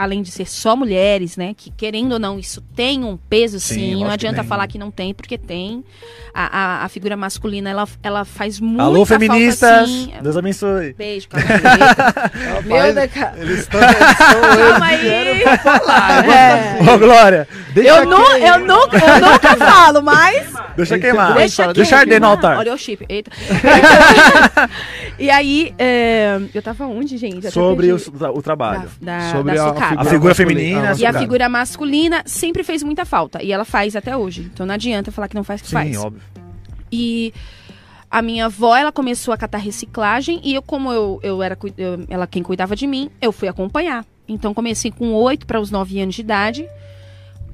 [0.00, 1.54] além de ser só mulheres, né?
[1.54, 3.94] Que querendo ou não, isso tem um peso Sim, sim.
[4.00, 4.48] não que adianta tem.
[4.48, 5.84] falar que não tem, porque tem.
[6.32, 8.80] A, a, a figura masculina, ela, ela faz muito.
[8.80, 9.88] Alô, feministas.
[9.88, 10.12] Sim.
[10.22, 10.94] Deus abençoe.
[10.94, 12.64] Beijo, calma aí.
[12.64, 13.38] Meu Deus, cara.
[13.38, 13.80] Eles estão...
[14.70, 15.08] Calma aí.
[15.08, 16.90] É.
[16.90, 17.48] Ô, Glória.
[17.74, 20.52] Deixa Eu, nu, eu, nunca, eu nunca falo, mas.
[20.76, 21.34] Deixa que queimar.
[21.34, 22.58] Deixa, Deixa arder no altar.
[22.58, 23.04] Olha o chip.
[23.08, 23.30] Eita.
[25.18, 27.38] e aí, é, eu tava onde, gente?
[27.38, 27.96] Até Sobre o,
[28.34, 28.88] o trabalho.
[29.00, 29.89] Da, da, Sobre da a.
[29.96, 33.42] A figura feminina, Ah, E a figura masculina sempre fez muita falta.
[33.42, 34.50] E ela faz até hoje.
[34.52, 35.96] Então não adianta falar que não faz, que Sim, faz.
[35.96, 36.22] óbvio.
[36.92, 37.32] E
[38.10, 40.40] a minha avó, ela começou a catar reciclagem.
[40.42, 44.04] E eu, como eu, eu era eu- ela quem cuidava de mim, eu fui acompanhar.
[44.28, 46.68] Então comecei com 8 para os 9 anos de idade.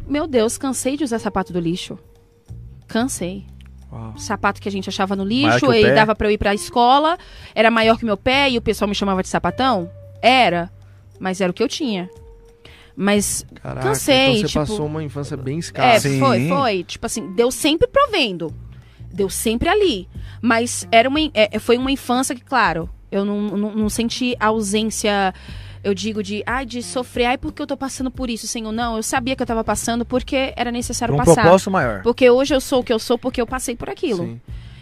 [0.07, 1.99] Meu Deus, cansei de usar sapato do lixo.
[2.87, 3.45] Cansei.
[3.93, 4.15] Uau.
[4.17, 7.19] Sapato que a gente achava no lixo e dava pra eu ir pra escola.
[7.55, 9.91] Era maior que meu pé e o pessoal me chamava de sapatão?
[10.23, 10.71] Era.
[11.19, 12.09] Mas era o que eu tinha.
[12.97, 16.09] Mas Caraca, Cansei, então você tipo- passou uma infância bem é, escassa.
[16.09, 16.19] Sim.
[16.19, 16.85] foi, foi.
[16.85, 18.55] Tipo assim, deu sempre provendo.
[19.13, 20.09] Deu sempre ali.
[20.41, 24.47] Mas era uma, é, foi uma infância que, claro, eu não, não, não senti a
[24.47, 25.35] ausência,
[25.85, 28.73] eu digo, de, ai, de sofrer, ai, porque eu tô passando por isso, Senhor.
[28.73, 31.43] Não, eu sabia que eu tava passando porque era necessário Por um passar.
[31.43, 32.03] propósito maior.
[32.03, 34.25] Porque hoje eu sou o que eu sou porque eu passei por aquilo.
[34.25, 34.41] Sim.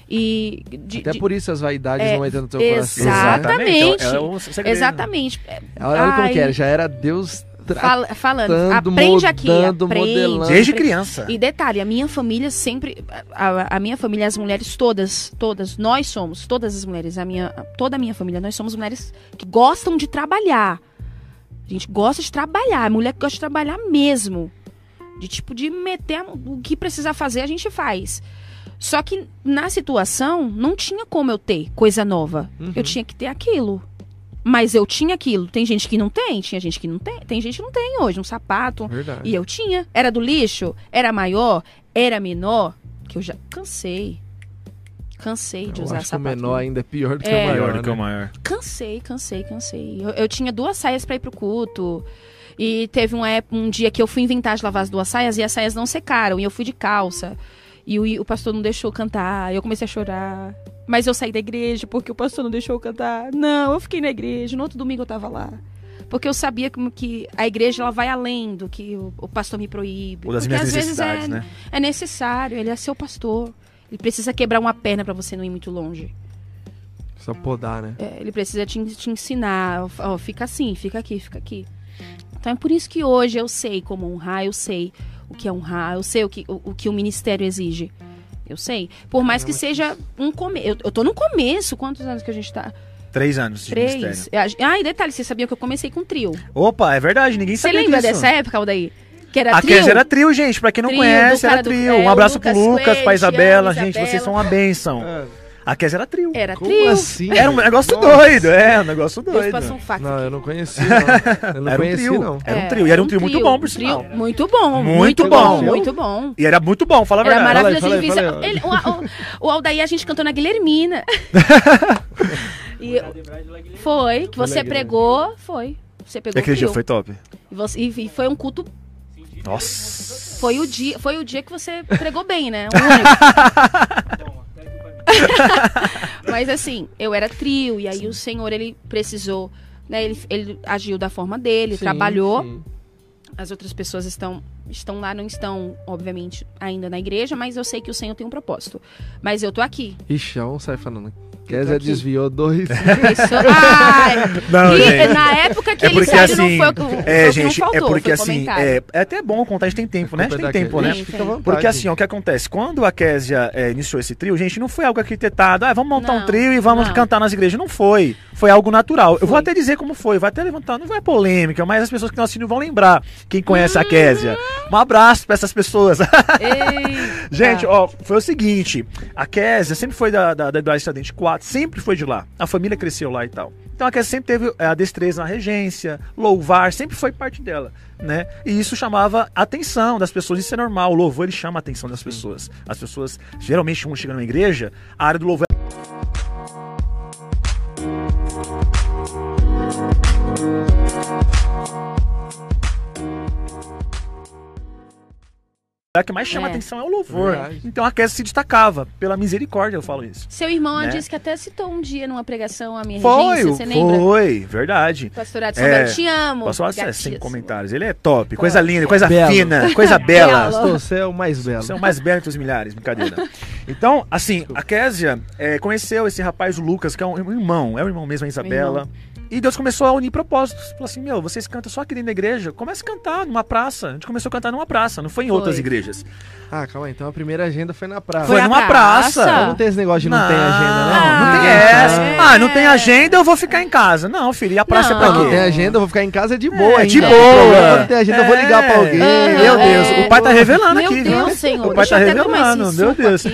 [0.09, 3.05] E de- Até de- por isso as vaidades É, não entram no teu coração.
[3.05, 3.11] né?
[3.11, 4.05] Exatamente.
[4.05, 4.69] É o segredo.
[4.77, 5.41] Exatamente.
[5.81, 7.45] Olha, olha como que era, já era Deus
[7.75, 9.85] Fala- falando, aprende aqui, aprende.
[9.85, 10.47] modelando.
[10.47, 10.73] Desde aprende.
[10.73, 11.27] criança.
[11.29, 13.05] E detalhe, a minha família sempre.
[13.33, 17.49] A, a minha família, as mulheres todas, todas, nós somos, todas as mulheres, a minha,
[17.79, 20.81] toda a minha família, nós somos mulheres que gostam de trabalhar.
[21.67, 24.51] A gente gosta de trabalhar, a mulher que gosta de trabalhar mesmo.
[25.19, 28.21] De tipo, de meter a- o que precisar fazer, a gente faz.
[28.79, 32.51] Só que na situação, não tinha como eu ter coisa nova.
[32.61, 32.73] Uhum.
[32.77, 33.81] Eu tinha que ter aquilo.
[34.45, 35.47] Mas eu tinha aquilo.
[35.47, 37.19] Tem gente que não tem, tinha gente que não tem.
[37.21, 39.21] Tem gente que não tem hoje, um sapato, Verdade.
[39.25, 39.87] e eu tinha.
[39.95, 40.77] Era do lixo?
[40.93, 41.63] Era maior?
[41.95, 42.75] Era menor?
[43.09, 44.21] Que eu já cansei.
[45.19, 46.37] Cansei de Eu usar acho que o sapato.
[46.37, 47.45] menor ainda é pior do que É.
[47.45, 47.73] o maior.
[47.73, 47.99] Do que o né?
[48.03, 48.31] maior.
[48.43, 49.99] Cansei, cansei, cansei.
[50.03, 52.05] Eu, eu tinha duas saias pra ir pro culto.
[52.59, 55.39] E teve uma época, um dia que eu fui inventar de lavar as duas saias
[55.39, 56.39] e as saias não secaram.
[56.39, 57.37] E eu fui de calça.
[57.87, 59.55] E o, o pastor não deixou cantar.
[59.55, 60.55] Eu comecei a chorar.
[60.87, 63.33] Mas eu saí da igreja porque o pastor não deixou eu cantar.
[63.33, 64.57] Não, eu fiquei na igreja.
[64.57, 65.53] No outro domingo eu tava lá.
[66.11, 69.59] Porque eu sabia que, que a igreja ela vai além do que o, o pastor
[69.59, 70.27] me proíbe.
[70.27, 71.45] Ou das porque minhas às vezes é, né?
[71.73, 72.59] é necessário.
[72.59, 73.53] Ele é seu pastor.
[73.91, 76.15] Ele precisa quebrar uma perna pra você não ir muito longe.
[77.17, 77.97] Só podar, né?
[77.99, 79.87] É, ele precisa te, te ensinar.
[79.99, 81.67] Ó, fica assim, fica aqui, fica aqui.
[82.39, 84.93] Então é por isso que hoje eu sei como honrar, eu sei
[85.31, 87.91] o que é honrar, eu sei o que o, o que o ministério exige.
[88.49, 88.89] Eu sei.
[89.09, 90.67] Por mais que seja um começo.
[90.67, 91.77] Eu, eu tô no começo.
[91.77, 92.73] Quantos anos que a gente tá?
[93.13, 93.95] Três anos de Três.
[93.95, 94.57] ministério.
[94.61, 96.33] Ah, e detalhe, você sabia que eu comecei com trio.
[96.53, 98.13] Opa, é verdade, ninguém Você sabia lembra disso.
[98.15, 98.91] dessa época, Aldair?
[99.33, 99.77] Que era A trio?
[99.77, 100.61] Kézia era trio, gente.
[100.61, 101.93] Pra quem não Trio, conhece, era do- trio.
[101.93, 103.73] é, um o abraço pro Lucas Lucas, pra Coelho, Isabela.
[103.73, 104.25] Tiana, Gente, vocês Isabela.
[104.25, 105.03] são uma bênção.
[105.05, 105.44] É.
[105.67, 106.31] A Kézia era trio.
[106.35, 106.91] Era Como trio.
[106.91, 107.31] assim?
[107.37, 108.17] Era um negócio Nossa.
[108.19, 109.53] doido, é, um negócio Deus doido.
[109.53, 110.25] passou um fax Não, aqui.
[110.25, 111.55] eu não conheci, não.
[111.55, 112.21] Eu não Era um trio.
[112.21, 112.39] não.
[112.45, 112.87] Era um trio.
[112.87, 114.05] E era um trio muito bom, por trio sinal.
[114.15, 114.83] Muito bom.
[114.83, 115.57] Muito Muito bom.
[115.59, 115.63] bom.
[115.63, 116.35] Muito bom.
[116.37, 117.55] E era muito bom, fala a Era verdade.
[117.55, 117.81] maravilhoso.
[117.81, 118.51] Fala aí, fez- fala aí.
[118.51, 118.61] ele-
[119.41, 121.03] o, o, o Aldair a gente cantou na Guilhermina.
[122.81, 123.01] E
[123.77, 125.77] foi, que você pregou, foi.
[126.05, 126.75] Você pegou Aquele dia trio.
[126.75, 127.13] foi top.
[127.51, 128.65] E, você- e- e foi um culto
[129.45, 130.39] Nossa.
[130.39, 132.69] Foi o dia, foi o dia que você pregou bem, né?
[132.69, 134.44] O único.
[136.29, 138.07] Mas assim, eu era trio, e aí sim.
[138.07, 139.51] o senhor, ele precisou,
[139.89, 140.05] né?
[140.05, 142.43] Ele, ele agiu da forma dele, sim, trabalhou.
[142.43, 142.65] Sim.
[143.37, 147.81] As outras pessoas estão, estão lá, não estão, obviamente, ainda na igreja, mas eu sei
[147.81, 148.81] que o Senhor tem um propósito.
[149.21, 149.97] Mas eu tô aqui.
[150.09, 151.13] Ixi, é um sai falando.
[151.47, 152.69] Kézia desviou dois.
[152.69, 153.35] Isso.
[153.49, 154.17] Ai,
[154.51, 157.77] não, e, na época que é ele saiu, assim, não foi o É, gente, faltou,
[157.77, 160.25] é porque assim, é, é, até bom contar, a gente tem tempo, né?
[160.25, 160.95] A gente tem tempo, né?
[161.43, 162.49] Porque assim, ó, o que acontece?
[162.49, 166.15] Quando a Késia é, iniciou esse trio, gente, não foi algo arquitetado, ah, vamos montar
[166.15, 166.95] não, um trio e vamos não.
[166.95, 167.59] cantar nas igrejas.
[167.59, 168.17] Não foi.
[168.33, 169.15] Foi algo natural.
[169.15, 169.23] Foi.
[169.23, 172.11] Eu vou até dizer como foi, vai até levantar, não vai polêmica, mas as pessoas
[172.11, 173.03] que nós assistem vão lembrar.
[173.29, 174.37] Quem conhece a Késia.
[174.71, 175.99] Um abraço pra essas pessoas.
[177.31, 178.85] gente, ó, foi o seguinte,
[179.15, 182.27] a Késia sempre foi da, da, da Estadente 4, sempre foi de lá.
[182.39, 183.53] A família cresceu lá e tal.
[183.75, 187.73] Então a Kézia sempre teve é, a destreza na regência, louvar, sempre foi parte dela,
[187.99, 188.27] né?
[188.47, 190.93] E isso chamava a atenção das pessoas, isso é normal.
[190.93, 192.49] O louvor ele chama a atenção das pessoas.
[192.69, 195.45] As pessoas, geralmente, quando chegam numa igreja, a área do louvor
[205.97, 206.51] é A que mais chama é.
[206.51, 207.31] atenção é o louvor.
[207.31, 207.61] Verdade.
[207.65, 208.89] Então a Kézia se destacava.
[208.99, 210.27] Pela misericórdia, eu falo isso.
[210.29, 210.89] Seu irmão né?
[210.89, 213.97] disse que até citou um dia numa pregação a minha foi, regência, você lembra?
[213.97, 215.13] Foi, verdade.
[215.15, 216.47] Pastorado São é, te amo.
[216.47, 217.73] Pastor é, sem comentários.
[217.73, 219.33] Ele é top, coisa linda, coisa belo.
[219.33, 220.51] fina, coisa bela.
[220.67, 221.63] Você é o mais belo.
[221.63, 223.17] Você é o mais belo entre os milhares, brincadeira.
[223.67, 227.83] Então, assim, a Kézia é, conheceu esse rapaz, o Lucas, que é um irmão, é
[227.83, 228.87] o irmão mesmo, a Isabela.
[229.35, 230.71] E Deus começou a unir propósitos.
[230.75, 232.53] Falou assim: meu, vocês cantam só aqui dentro da igreja.
[232.53, 233.89] Comece a cantar numa praça.
[233.89, 235.37] A gente começou a cantar numa praça, não foi em foi.
[235.37, 236.05] outras igrejas.
[236.53, 236.93] Ah, calma aí.
[236.93, 238.27] Então a primeira agenda foi na praça.
[238.27, 239.25] Foi, foi numa praça.
[239.25, 239.47] praça.
[239.47, 241.01] Não tem esse negócio de não, não tem agenda, não.
[241.01, 242.01] Não, não tem essa.
[242.01, 242.19] É.
[242.21, 244.09] Ah, não tem agenda, eu vou ficar em casa.
[244.09, 244.97] Não, filho, e a praça não.
[244.97, 245.19] é pra quê?
[245.19, 246.83] Não tem agenda, eu vou ficar em casa de boa.
[246.83, 247.79] É, de boa.
[247.79, 248.99] Não tem agenda, eu vou ligar pra alguém.
[248.99, 251.37] Meu Deus, o pai tá revelando meu aqui, Deus, viu?
[251.37, 253.25] Senhor, o pai tá revelando, meu Deus.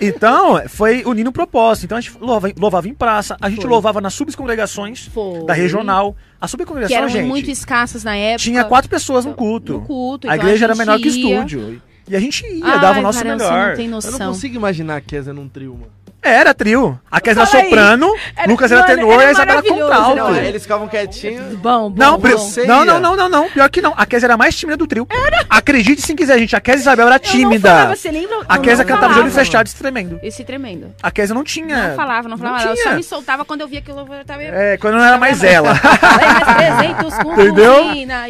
[0.00, 1.86] Então, foi unindo propósito.
[1.86, 2.16] Então a gente
[2.56, 5.10] louvava em praça, a gente louvava nas subcongregações
[5.48, 6.14] da regional.
[6.38, 8.44] A subcongregação, que eram gente, muito escassas na época.
[8.44, 9.72] Tinha quatro pessoas no culto.
[9.72, 10.28] No culto.
[10.28, 11.80] A então igreja a era menor que estúdio.
[12.06, 13.78] E a gente ia, Ai, dava o nosso cara, melhor.
[13.78, 15.92] Eu não consigo imaginar a Kézia num trio, mano.
[16.22, 16.98] Era trio.
[17.10, 20.16] A Kézia era soprano, era, Lucas era tenor e a Isabela contralto.
[20.16, 21.54] Não, eles ficavam quietinhos.
[21.54, 22.28] Bom, bom, não, bom.
[22.66, 23.50] Não, não, não, não, não.
[23.50, 23.94] Pior que não.
[23.96, 25.06] A Kézia era mais tímida do trio.
[25.08, 25.46] Era.
[25.48, 26.56] Acredite se quiser, gente.
[26.56, 27.68] A Kézia e a Isabela era tímida.
[27.68, 28.38] Falava, você lembra?
[28.48, 30.20] A Kézia cantava de olho fechado e tremendo.
[30.22, 30.92] Esse tremendo.
[31.02, 31.90] A Kézia não tinha.
[31.90, 32.64] Não falava, não falava.
[32.64, 32.84] Não tinha.
[32.84, 34.42] Eu só me soltava quando eu via que o louvor tava...
[34.42, 35.72] É, quando não era mais ela.
[37.32, 37.74] Entendeu?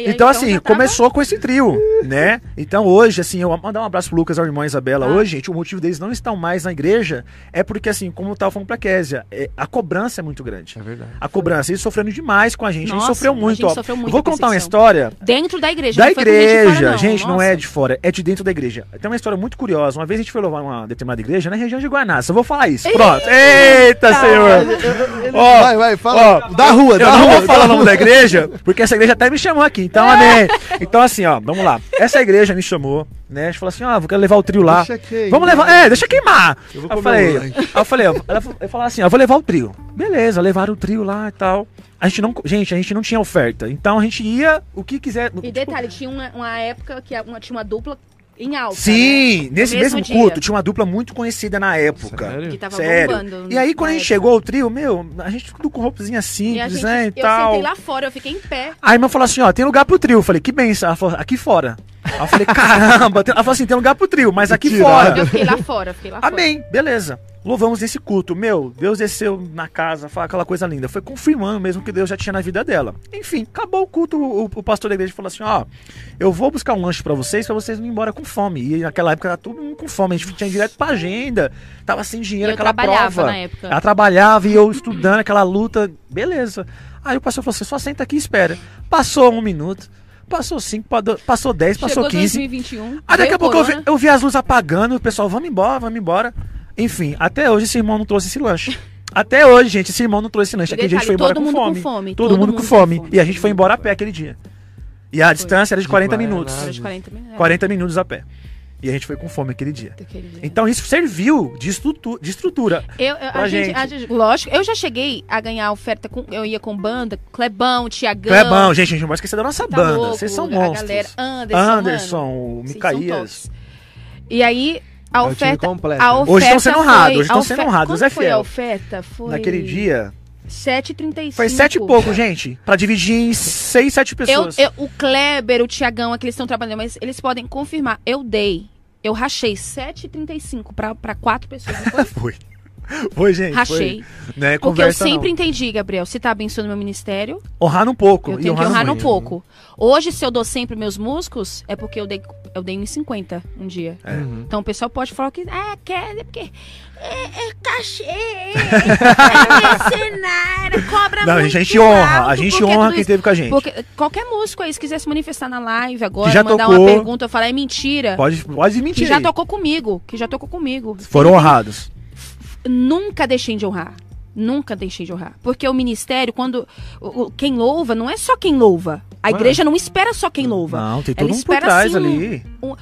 [0.05, 2.39] Então, assim, começou com esse trio, né?
[2.55, 5.05] Então, hoje, assim, eu vou mandar um abraço pro Lucas, ao irmão Isabela.
[5.05, 5.09] Ah.
[5.09, 8.51] Hoje, gente, o motivo deles não estão mais na igreja é porque, assim, como tava
[8.51, 10.77] falando pra Késia, é, a cobrança é muito grande.
[10.77, 11.11] É verdade.
[11.21, 12.89] A cobrança, eles sofrendo demais com a gente.
[12.89, 13.61] Nossa, a gente sofreu muito.
[13.61, 15.11] Gente sofreu muito vou contar uma história.
[15.21, 16.01] Dentro da igreja.
[16.01, 16.73] Da igreja.
[16.73, 16.97] Fora, não.
[16.97, 17.33] Gente, Nossa.
[17.33, 18.85] não é de fora, é de dentro da igreja.
[18.99, 19.99] Tem uma história muito curiosa.
[19.99, 22.21] Uma vez a gente foi louvar uma determinada igreja na região de Guarná.
[22.21, 22.89] Só vou falar isso.
[22.91, 23.23] Pronto.
[23.29, 25.33] Eita, Senhor.
[25.33, 26.49] Ó, vai, vai, fala.
[26.49, 27.33] Ó, da rua, eu da não rua.
[27.35, 29.83] vou falar o nome da igreja, porque essa igreja até me chamou aqui.
[29.83, 30.47] Então, amém.
[30.81, 31.79] Então, assim, ó, vamos lá.
[31.99, 33.43] Essa igreja me chamou, né?
[33.43, 34.83] A gente falou assim, ó, ah, vou querer levar o trio lá.
[34.83, 35.29] Deixa queimar.
[35.29, 35.69] Vamos levar.
[35.69, 36.57] É, deixa queimar.
[36.73, 38.25] Eu, eu falei, aí eu falei, eu,
[38.59, 39.71] eu falei assim, ó, vou levar o trio.
[39.93, 41.67] Beleza, levaram o trio lá e tal.
[42.01, 43.69] A gente não, gente, a gente não tinha oferta.
[43.69, 45.27] Então a gente ia o que quiser.
[45.27, 47.99] E tipo, detalhe, tinha uma, uma época que uma, tinha uma dupla
[48.39, 48.75] em alta.
[48.75, 49.49] Sim, né?
[49.51, 52.29] nesse mesmo, mesmo culto tinha uma dupla muito conhecida na época.
[52.29, 52.49] Sério?
[52.49, 53.17] Que tava Sério.
[53.17, 53.53] bombando.
[53.53, 54.15] E aí quando a gente época.
[54.15, 57.39] chegou ao trio, meu, a gente tudo com roupazinha simples, gente, né, e eu tal.
[57.39, 58.71] Eu sentei lá fora, eu fiquei em pé.
[58.81, 60.19] Aí a irmã falou assim, ó, tem lugar pro trio.
[60.19, 60.87] Eu falei, que benção.
[60.87, 61.77] Ela falou, aqui fora.
[62.03, 63.23] Aí eu falei, caramba.
[63.27, 65.17] Ela falou assim, tem lugar pro trio, mas aqui fora.
[65.17, 66.71] Eu fiquei lá fora, fiquei lá Amém, fora.
[66.71, 68.35] beleza louvamos esse culto.
[68.35, 70.89] Meu, Deus desceu na casa, fala aquela coisa linda.
[70.89, 72.95] Foi confirmando mesmo que Deus já tinha na vida dela.
[73.13, 74.17] Enfim, acabou o culto.
[74.17, 75.65] O, o pastor da igreja falou assim: Ó,
[76.19, 78.61] eu vou buscar um lanche para vocês, para vocês não ir embora com fome.
[78.61, 80.15] E naquela época tava todo mundo com fome.
[80.15, 81.51] A gente tinha direto pra agenda.
[81.85, 83.25] Tava sem dinheiro, eu aquela prova.
[83.25, 83.67] Na época.
[83.67, 85.89] Ela trabalhava e eu estudando aquela luta.
[86.09, 86.65] Beleza.
[87.03, 88.57] Aí o pastor falou assim: só senta aqui e espera.
[88.89, 89.89] Passou um minuto.
[90.27, 90.87] Passou 5,
[91.25, 92.37] passou 10, passou 15.
[92.37, 95.49] 2021, aí daqui a pouco eu vi, eu vi, as luzes apagando, o pessoal, vamos
[95.49, 96.31] embora, vamos embora.
[96.79, 98.77] Enfim, até hoje esse irmão não trouxe esse lanche.
[99.11, 100.73] Até hoje, gente, esse irmão não trouxe esse lanche.
[100.73, 101.75] Aquele dia a gente foi embora com fome.
[101.75, 102.15] com fome.
[102.15, 102.97] Todo, todo mundo, com, fome.
[102.97, 103.15] com fome.
[103.15, 104.37] E a gente foi embora a pé aquele dia.
[105.11, 105.35] E a foi.
[105.35, 106.61] distância era de 40 de minutos.
[106.61, 108.23] Era de 40, 40 minutos a pé.
[108.81, 109.93] E a gente foi com fome aquele dia.
[109.99, 110.39] Aquele dia.
[110.41, 112.21] Então isso serviu de estrutura.
[112.21, 116.07] De estrutura eu, eu a gente, a gente, lógico, eu já cheguei a ganhar oferta
[116.07, 116.23] com.
[116.31, 118.31] Eu ia com banda, Clebão, Tiagão.
[118.31, 119.97] Clebão, gente, a gente não vai esquecer da nossa tá banda.
[119.97, 120.83] Louco, Vocês são monstros.
[120.83, 121.59] A galera, Anderson.
[121.59, 123.51] Anderson, mano, o Micaías.
[124.29, 127.93] E aí, a oferta, completo, a oferta hoje estão sendo honrados, hoje estão sendo honrados.
[127.93, 129.01] Quando é foi a oferta?
[129.03, 129.31] Foi...
[129.31, 130.13] Naquele dia,
[130.49, 131.33] 7h35.
[131.33, 132.59] Foi sete e pouco, gente.
[132.65, 134.57] Pra dividir em seis, sete Eu, pessoas.
[134.57, 137.99] eu- o Kleber, o Tiagão, aqueles estão trabalhando, mas eles podem confirmar.
[138.05, 138.65] Eu dei.
[139.03, 141.77] Eu rachei 7h35 pra, pra quatro pessoas.
[141.85, 142.05] Não foi?
[142.05, 142.35] Foi.
[143.13, 143.53] Foi, gente.
[143.53, 144.03] Rachei.
[144.03, 144.33] Foi.
[144.37, 145.11] Não é Porque eu conversa, não.
[145.11, 148.31] sempre entendi, Gabriel, se tá abençoando meu ministério, Honrar um pouco.
[148.31, 149.43] eu tenho que honrar honrar um pouco.
[149.77, 152.21] Hoje, se eu dou sempre meus músicos, é porque eu dei,
[152.53, 153.97] eu dei 1,50 um dia.
[154.03, 154.13] É.
[154.15, 154.43] Uhum.
[154.45, 156.51] Então o pessoal pode falar que ah, quer, é porque
[157.01, 158.53] é, é cachê, é
[159.89, 162.25] mercenária, cobra Não, a muito gente, a gente honra.
[162.27, 163.49] A gente honra quem isso- esteve com a gente.
[163.49, 166.79] Porque qualquer músico aí, se quiser se manifestar na live agora, Que já mandar tocou.
[166.81, 168.15] uma pergunta, eu falar é mentira.
[168.15, 169.03] Pode, pode mentir.
[169.03, 170.97] Que já tocou comigo, que já tocou comigo.
[170.99, 171.89] Foram honrados.
[172.69, 173.95] Nunca deixei de honrar.
[174.35, 175.33] Nunca deixei de honrar.
[175.41, 176.67] Porque o ministério, quando.
[177.01, 179.01] o- quem louva, não é só quem louva.
[179.21, 180.79] A igreja não espera só quem louva.
[180.79, 182.43] Não, tem Ela todo um por espera, trás assim, ali.
[182.61, 182.77] J-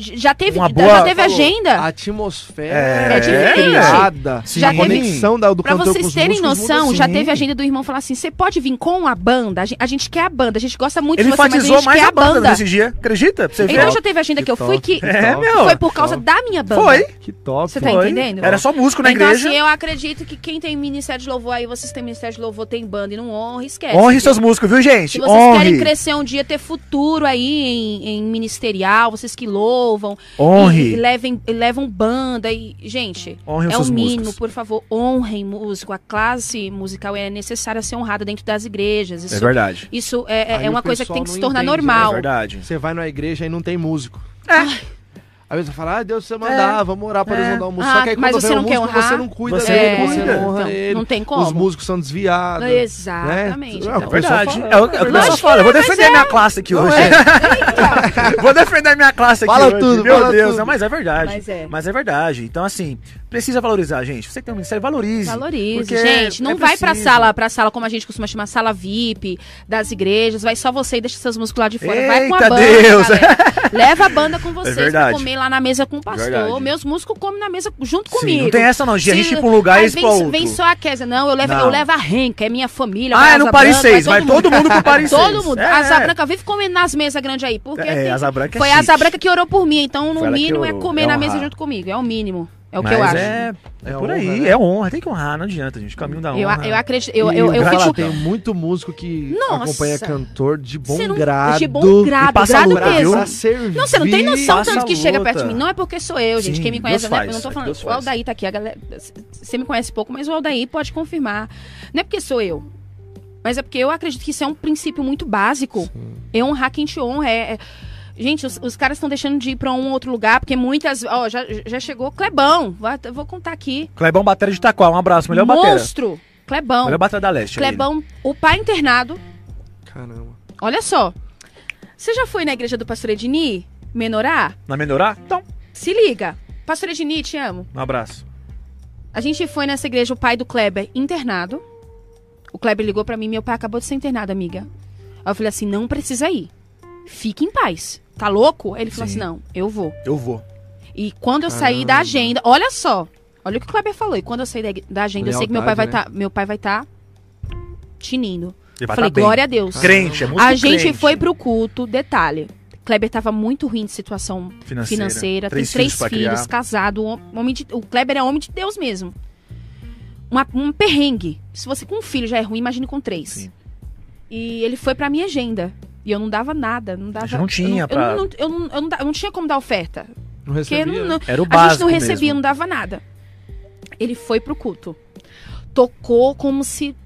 [0.00, 1.72] Já teve, Uma já boa- teve Falou, agenda.
[1.74, 3.52] A atmosfera É, É diferente.
[3.70, 4.42] criada.
[4.46, 4.60] Sim.
[4.60, 7.12] Já a teve- conexão da, do Pra vocês os terem muda noção, já sim.
[7.12, 9.62] teve agenda do irmão falar assim: você pode vir com a banda?
[9.62, 11.52] A gente, a gente quer a banda, a gente gosta muito Ele de você, mas
[11.52, 12.88] a enfatizou gente mais quer a banda nesse dia.
[12.98, 13.48] Acredita?
[13.52, 13.64] Você.
[13.64, 15.64] Então já teve agenda que, Que eu fui top, que É, meu.
[15.64, 16.24] foi por causa top.
[16.26, 16.80] da minha banda.
[16.82, 17.04] Foi.
[17.20, 17.70] Que top.
[17.70, 18.06] Você tá Foi.
[18.10, 18.44] entendendo?
[18.44, 19.48] Era só músico na então, igreja.
[19.48, 22.66] assim, eu acredito que quem tem ministério de louvor aí, vocês têm ministério de louvor,
[22.66, 23.96] tem banda e não honra, esquece.
[23.96, 24.20] Honre viu?
[24.20, 25.12] seus músicos, viu, gente?
[25.12, 25.58] Se vocês Honre.
[25.58, 29.89] querem crescer um dia, ter futuro aí em, em ministerial, vocês que louvam,
[30.38, 30.82] Honre.
[30.90, 34.36] e, e levem, e levam banda e gente, é o mínimo, músicos.
[34.38, 35.92] por favor, honrem músico.
[35.92, 39.24] A classe musical é necessária ser honrada dentro das igrejas.
[39.24, 39.88] Isso, É verdade.
[39.92, 41.92] isso é, é- é uma coisa que tem que se tornar entende, né?
[41.92, 42.12] É normal.
[42.12, 42.58] verdade.
[42.62, 44.20] Você vai na igreja e não tem músico.
[44.48, 44.99] É.
[45.52, 47.38] Aí você fala, ah, Deus, você mandar, vamos orar para É.
[47.40, 47.90] Deus mandar um músico.
[47.92, 49.08] Ah, Só que aí mas quando você vem não um quer músico, honrar?
[49.10, 50.94] você não cuida Você dele, não você não honra Então, ele.
[50.94, 51.42] não tem como.
[51.42, 52.68] Os músicos são desviados.
[52.68, 53.72] Exatamente.
[53.74, 53.80] Né?
[53.80, 54.00] então.
[54.00, 54.60] É, É verdade.
[54.60, 55.56] fala- É o o pessoal fala.
[55.58, 56.94] Eu vou é, defender minha classe aqui hoje.
[56.96, 57.10] é.
[58.40, 59.78] Vou defender minha classe aqui Fala hoje.
[59.78, 61.42] tudo, Meu fala Deus, mas é verdade.
[61.50, 61.66] É.
[61.68, 62.44] Mas é verdade.
[62.44, 62.98] Então, assim,
[63.30, 64.28] precisa valorizar, gente.
[64.30, 65.30] Você tem um ministério, valorize.
[65.30, 66.42] Valorize, gente.
[66.42, 67.04] Não é vai pra preciso.
[67.08, 70.42] sala, pra sala, como a gente costuma chamar, sala VIP das igrejas.
[70.42, 72.06] Vai só você e deixa seus músicos lá de fora.
[72.06, 73.06] vai com a Eita banda, Deus.
[73.72, 75.16] Leva a banda com vocês pra verdade.
[75.18, 76.30] comer lá na mesa com o pastor.
[76.30, 76.60] Verdade.
[76.60, 78.42] Meus músicos comem na mesa junto Sim, comigo.
[78.44, 80.30] não tem essa não, a Se- gente ir pra um lugar e vem, pra outro.
[80.30, 81.06] vem só a Kézia.
[81.06, 81.60] Não, eu levo, Não.
[81.60, 83.16] eu levo a Renca, é minha família.
[83.16, 85.22] Ah, é no Paris Branca, 6, vai todo mundo pro Paris 6.
[85.30, 85.58] Todo mundo.
[85.60, 85.64] É.
[85.64, 87.58] A Asa Branca vive comendo nas mesas grandes aí.
[87.58, 88.96] Porque É, Asa Branca é foi a Asa.
[88.96, 89.84] Branca que orou por mim.
[89.84, 91.88] Então, no que mínimo, é comer é na mesa junto comigo.
[91.88, 92.48] É o mínimo.
[92.72, 93.16] É o Mas que eu acho.
[93.16, 93.52] É,
[93.84, 94.48] é É por honra, aí, né?
[94.48, 95.96] é honra, tem que honrar, não adianta, gente.
[95.96, 96.40] O caminho da honra.
[96.64, 97.12] Eu, eu acredito.
[97.16, 97.92] Eu, E eu, eu fico.
[97.92, 99.64] Tem muito músico que Nossa.
[99.64, 101.58] acompanha cantor de bom não- grado.
[101.58, 103.12] de bom grado, passa grado mesmo.
[103.12, 103.76] Pra servir.
[103.76, 105.54] Não, você não tem noção tanto que chega perto de mim.
[105.54, 106.56] Não é porque sou eu, gente.
[106.58, 107.16] Sim, Quem me conhece, Deus né?
[107.16, 107.66] faz, eu não tô é falando.
[107.66, 107.88] Deus O.
[107.90, 108.78] Aldair tá aqui, a galera.
[109.32, 111.48] Você me conhece pouco, mas o Aldair pode confirmar.
[111.92, 112.62] Não é porque sou eu.
[113.42, 115.88] Mas é porque eu acredito que isso é um princípio muito básico.
[116.32, 117.28] É honrar quem te honra.
[117.28, 117.58] É, é-
[118.16, 121.04] Gente, os, os caras estão deixando de ir pra um outro lugar, porque muitas.
[121.04, 122.76] Ó, já, já chegou Clebão.
[123.02, 123.90] Eu vou contar aqui.
[123.94, 125.74] Clebão Batera de Itaquá, um abraço, melhor batera.
[125.74, 126.20] Monstro!
[126.46, 126.86] Clebão.
[126.86, 127.58] Melhor batera da Leste.
[127.58, 129.18] Clebão, o pai internado.
[129.84, 130.36] Caramba.
[130.60, 131.14] Olha só.
[131.96, 133.66] Você já foi na igreja do pastor Edni?
[133.94, 134.54] Menorá?
[134.66, 135.16] Na melhorar?
[135.24, 135.42] Então,
[135.72, 136.36] Se liga.
[136.66, 137.66] Pastor Edni, te amo.
[137.74, 138.26] um abraço.
[139.12, 141.60] A gente foi nessa igreja, o pai do Kleber internado.
[142.52, 144.66] O Kleber ligou pra mim, meu pai acabou de ser internado, amiga.
[145.24, 146.48] Aí eu falei assim, não precisa ir.
[147.06, 148.00] Fique em paz.
[148.16, 148.76] Tá louco?
[148.76, 149.12] Ele falou Sim.
[149.18, 149.92] assim, não, eu vou.
[150.04, 150.42] Eu vou.
[150.94, 153.06] E quando eu saí da agenda, olha só.
[153.44, 154.16] Olha o que o Kleber falou.
[154.16, 156.18] E quando eu saí da, da agenda, eu sei que meu pai vai Lealdade, estar,
[156.18, 156.86] meu pai vai estar
[157.98, 158.54] tinindo.
[158.78, 159.76] Ele vai falei, tá glória a Deus.
[159.76, 160.98] Crente, é músico A gente crente.
[160.98, 162.48] foi pro culto, detalhe.
[162.84, 164.86] Kleber tava muito ruim de situação Financeira.
[165.04, 167.04] financeira, Três tem três filhos filhos, casado.
[167.04, 169.14] hom- Homem de, o Kleber é homem de Deus mesmo.
[170.30, 171.40] Uma- um perrengue.
[171.52, 173.28] Se você com um filho já é ruim, imagine com três.
[173.30, 173.52] Sim.
[174.30, 175.72] E ele foi pra minha agenda.
[176.04, 176.96] E eu não dava nada.
[176.96, 179.12] Não dava, não tinha eu pra- não, eu, não, eu, não, eu, não, eu não
[179.12, 180.06] tinha como dar oferta.
[180.46, 181.00] Não Porque recebia.
[181.02, 182.34] não- não- Era o a básico gente não recebia, mesmo.
[182.34, 183.02] não dava nada.
[183.98, 184.96] Ele foi pro culto.
[185.74, 186.96] Tocou como se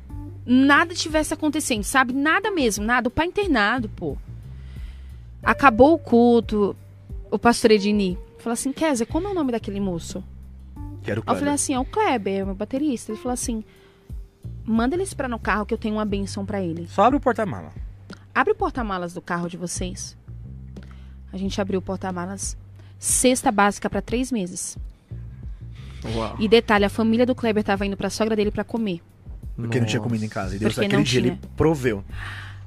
[0.47, 2.13] nada tivesse acontecendo, sabe?
[2.13, 3.09] Nada mesmo, nada.
[3.09, 4.17] O pai internado, pô.
[5.43, 6.77] Acabou o culto.
[7.31, 10.23] O pastor Edini falou assim: Kézia, como é o nome daquele moço?
[11.03, 13.13] Quero eu falei assim: é o Kleber, é o meu baterista.
[13.13, 13.63] Ele falou assim:
[14.65, 16.87] manda ele esperar no carro que eu tenho uma benção pra ele.
[16.89, 17.73] Só abre o porta-mala.
[18.35, 20.17] Abre o porta-malas do carro de vocês.
[21.33, 22.57] A gente abriu o porta-malas.
[22.99, 24.77] Cesta básica pra três meses.
[26.15, 26.37] Uau.
[26.39, 29.01] E detalhe, a família do Kleber tava indo pra sogra dele pra comer.
[29.57, 30.09] Porque não tinha Nossa.
[30.09, 30.57] comida em casa.
[30.57, 31.33] E Deus, Porque naquele não dia, tinha.
[31.35, 32.05] ele proveu.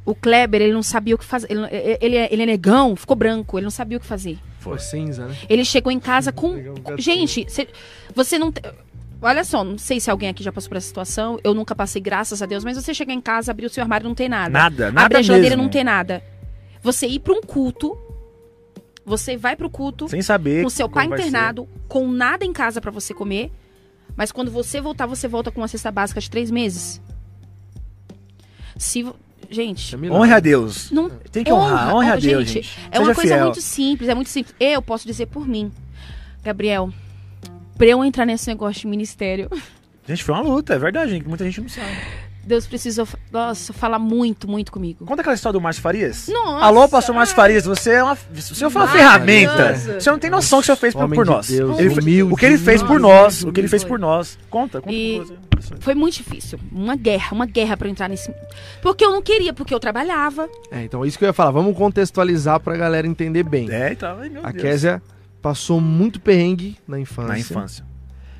[0.06, 1.48] O Kleber, ele não sabia o que fazer.
[1.52, 1.60] Ele,
[2.02, 4.40] ele, é, ele é negão, ficou branco, ele não sabia o que fazer.
[4.60, 5.36] Foi cinza, né?
[5.50, 6.56] Ele chegou em casa com.
[6.98, 7.68] Gente, cê-
[8.16, 8.54] você não.
[9.22, 11.40] Olha só, não sei se alguém aqui já passou por essa situação.
[11.44, 14.06] Eu nunca passei, graças a Deus, mas você chegar em casa, abrir o seu armário
[14.06, 14.50] e não tem nada.
[14.50, 15.64] Nada, nada Abre a geladeira e mesmo.
[15.64, 16.24] não tem nada.
[16.84, 17.98] Você ir pra um culto.
[19.06, 22.92] Você vai pro culto Sem saber com seu pai internado, com nada em casa pra
[22.92, 23.52] você comer.
[24.16, 27.02] Mas quando você voltar, você volta com uma cesta básica de três meses.
[28.78, 29.06] Se,
[29.50, 30.12] gente, É.
[30.12, 30.92] Honre a Deus.
[30.92, 32.78] não Tem que honrar, honre a Deus, gente.
[32.92, 33.46] É uma Seja coisa fiel.
[33.46, 34.56] muito simples, é muito simples.
[34.60, 35.72] Eu posso dizer por mim,
[36.44, 36.92] Gabriel,
[37.78, 39.50] pra eu entrar nesse negócio de ministério,
[40.08, 41.28] Gente, foi uma luta, é verdade, gente.
[41.28, 41.88] Muita gente não sabe.
[42.46, 45.06] Deus precisou, nossa, falar muito, muito comigo.
[45.06, 46.30] Conta aquela história do Márcio Farias.
[46.30, 46.64] Nossa!
[46.66, 49.58] Alô, pastor Márcio Farias, você é uma, o senhor foi uma Maravilhoso.
[49.58, 50.00] ferramenta.
[50.00, 51.48] Você não tem noção do que o senhor fez por, por de nós.
[51.50, 52.34] Deus, Ele humilde.
[52.34, 54.40] o que ele fez por nós, o que ele fez por nós.
[54.50, 55.76] Conta, conta E- você.
[55.82, 58.34] Foi muito difícil, uma guerra, uma guerra pra eu entrar nesse...
[58.82, 60.48] Porque eu não queria, porque eu trabalhava.
[60.72, 61.52] É, então isso que eu ia falar.
[61.52, 63.70] Vamos contextualizar pra galera entender bem.
[63.70, 64.86] É, então, ai, meu A Deus.
[65.48, 67.30] Passou muito perrengue na infância.
[67.32, 67.86] Na infância.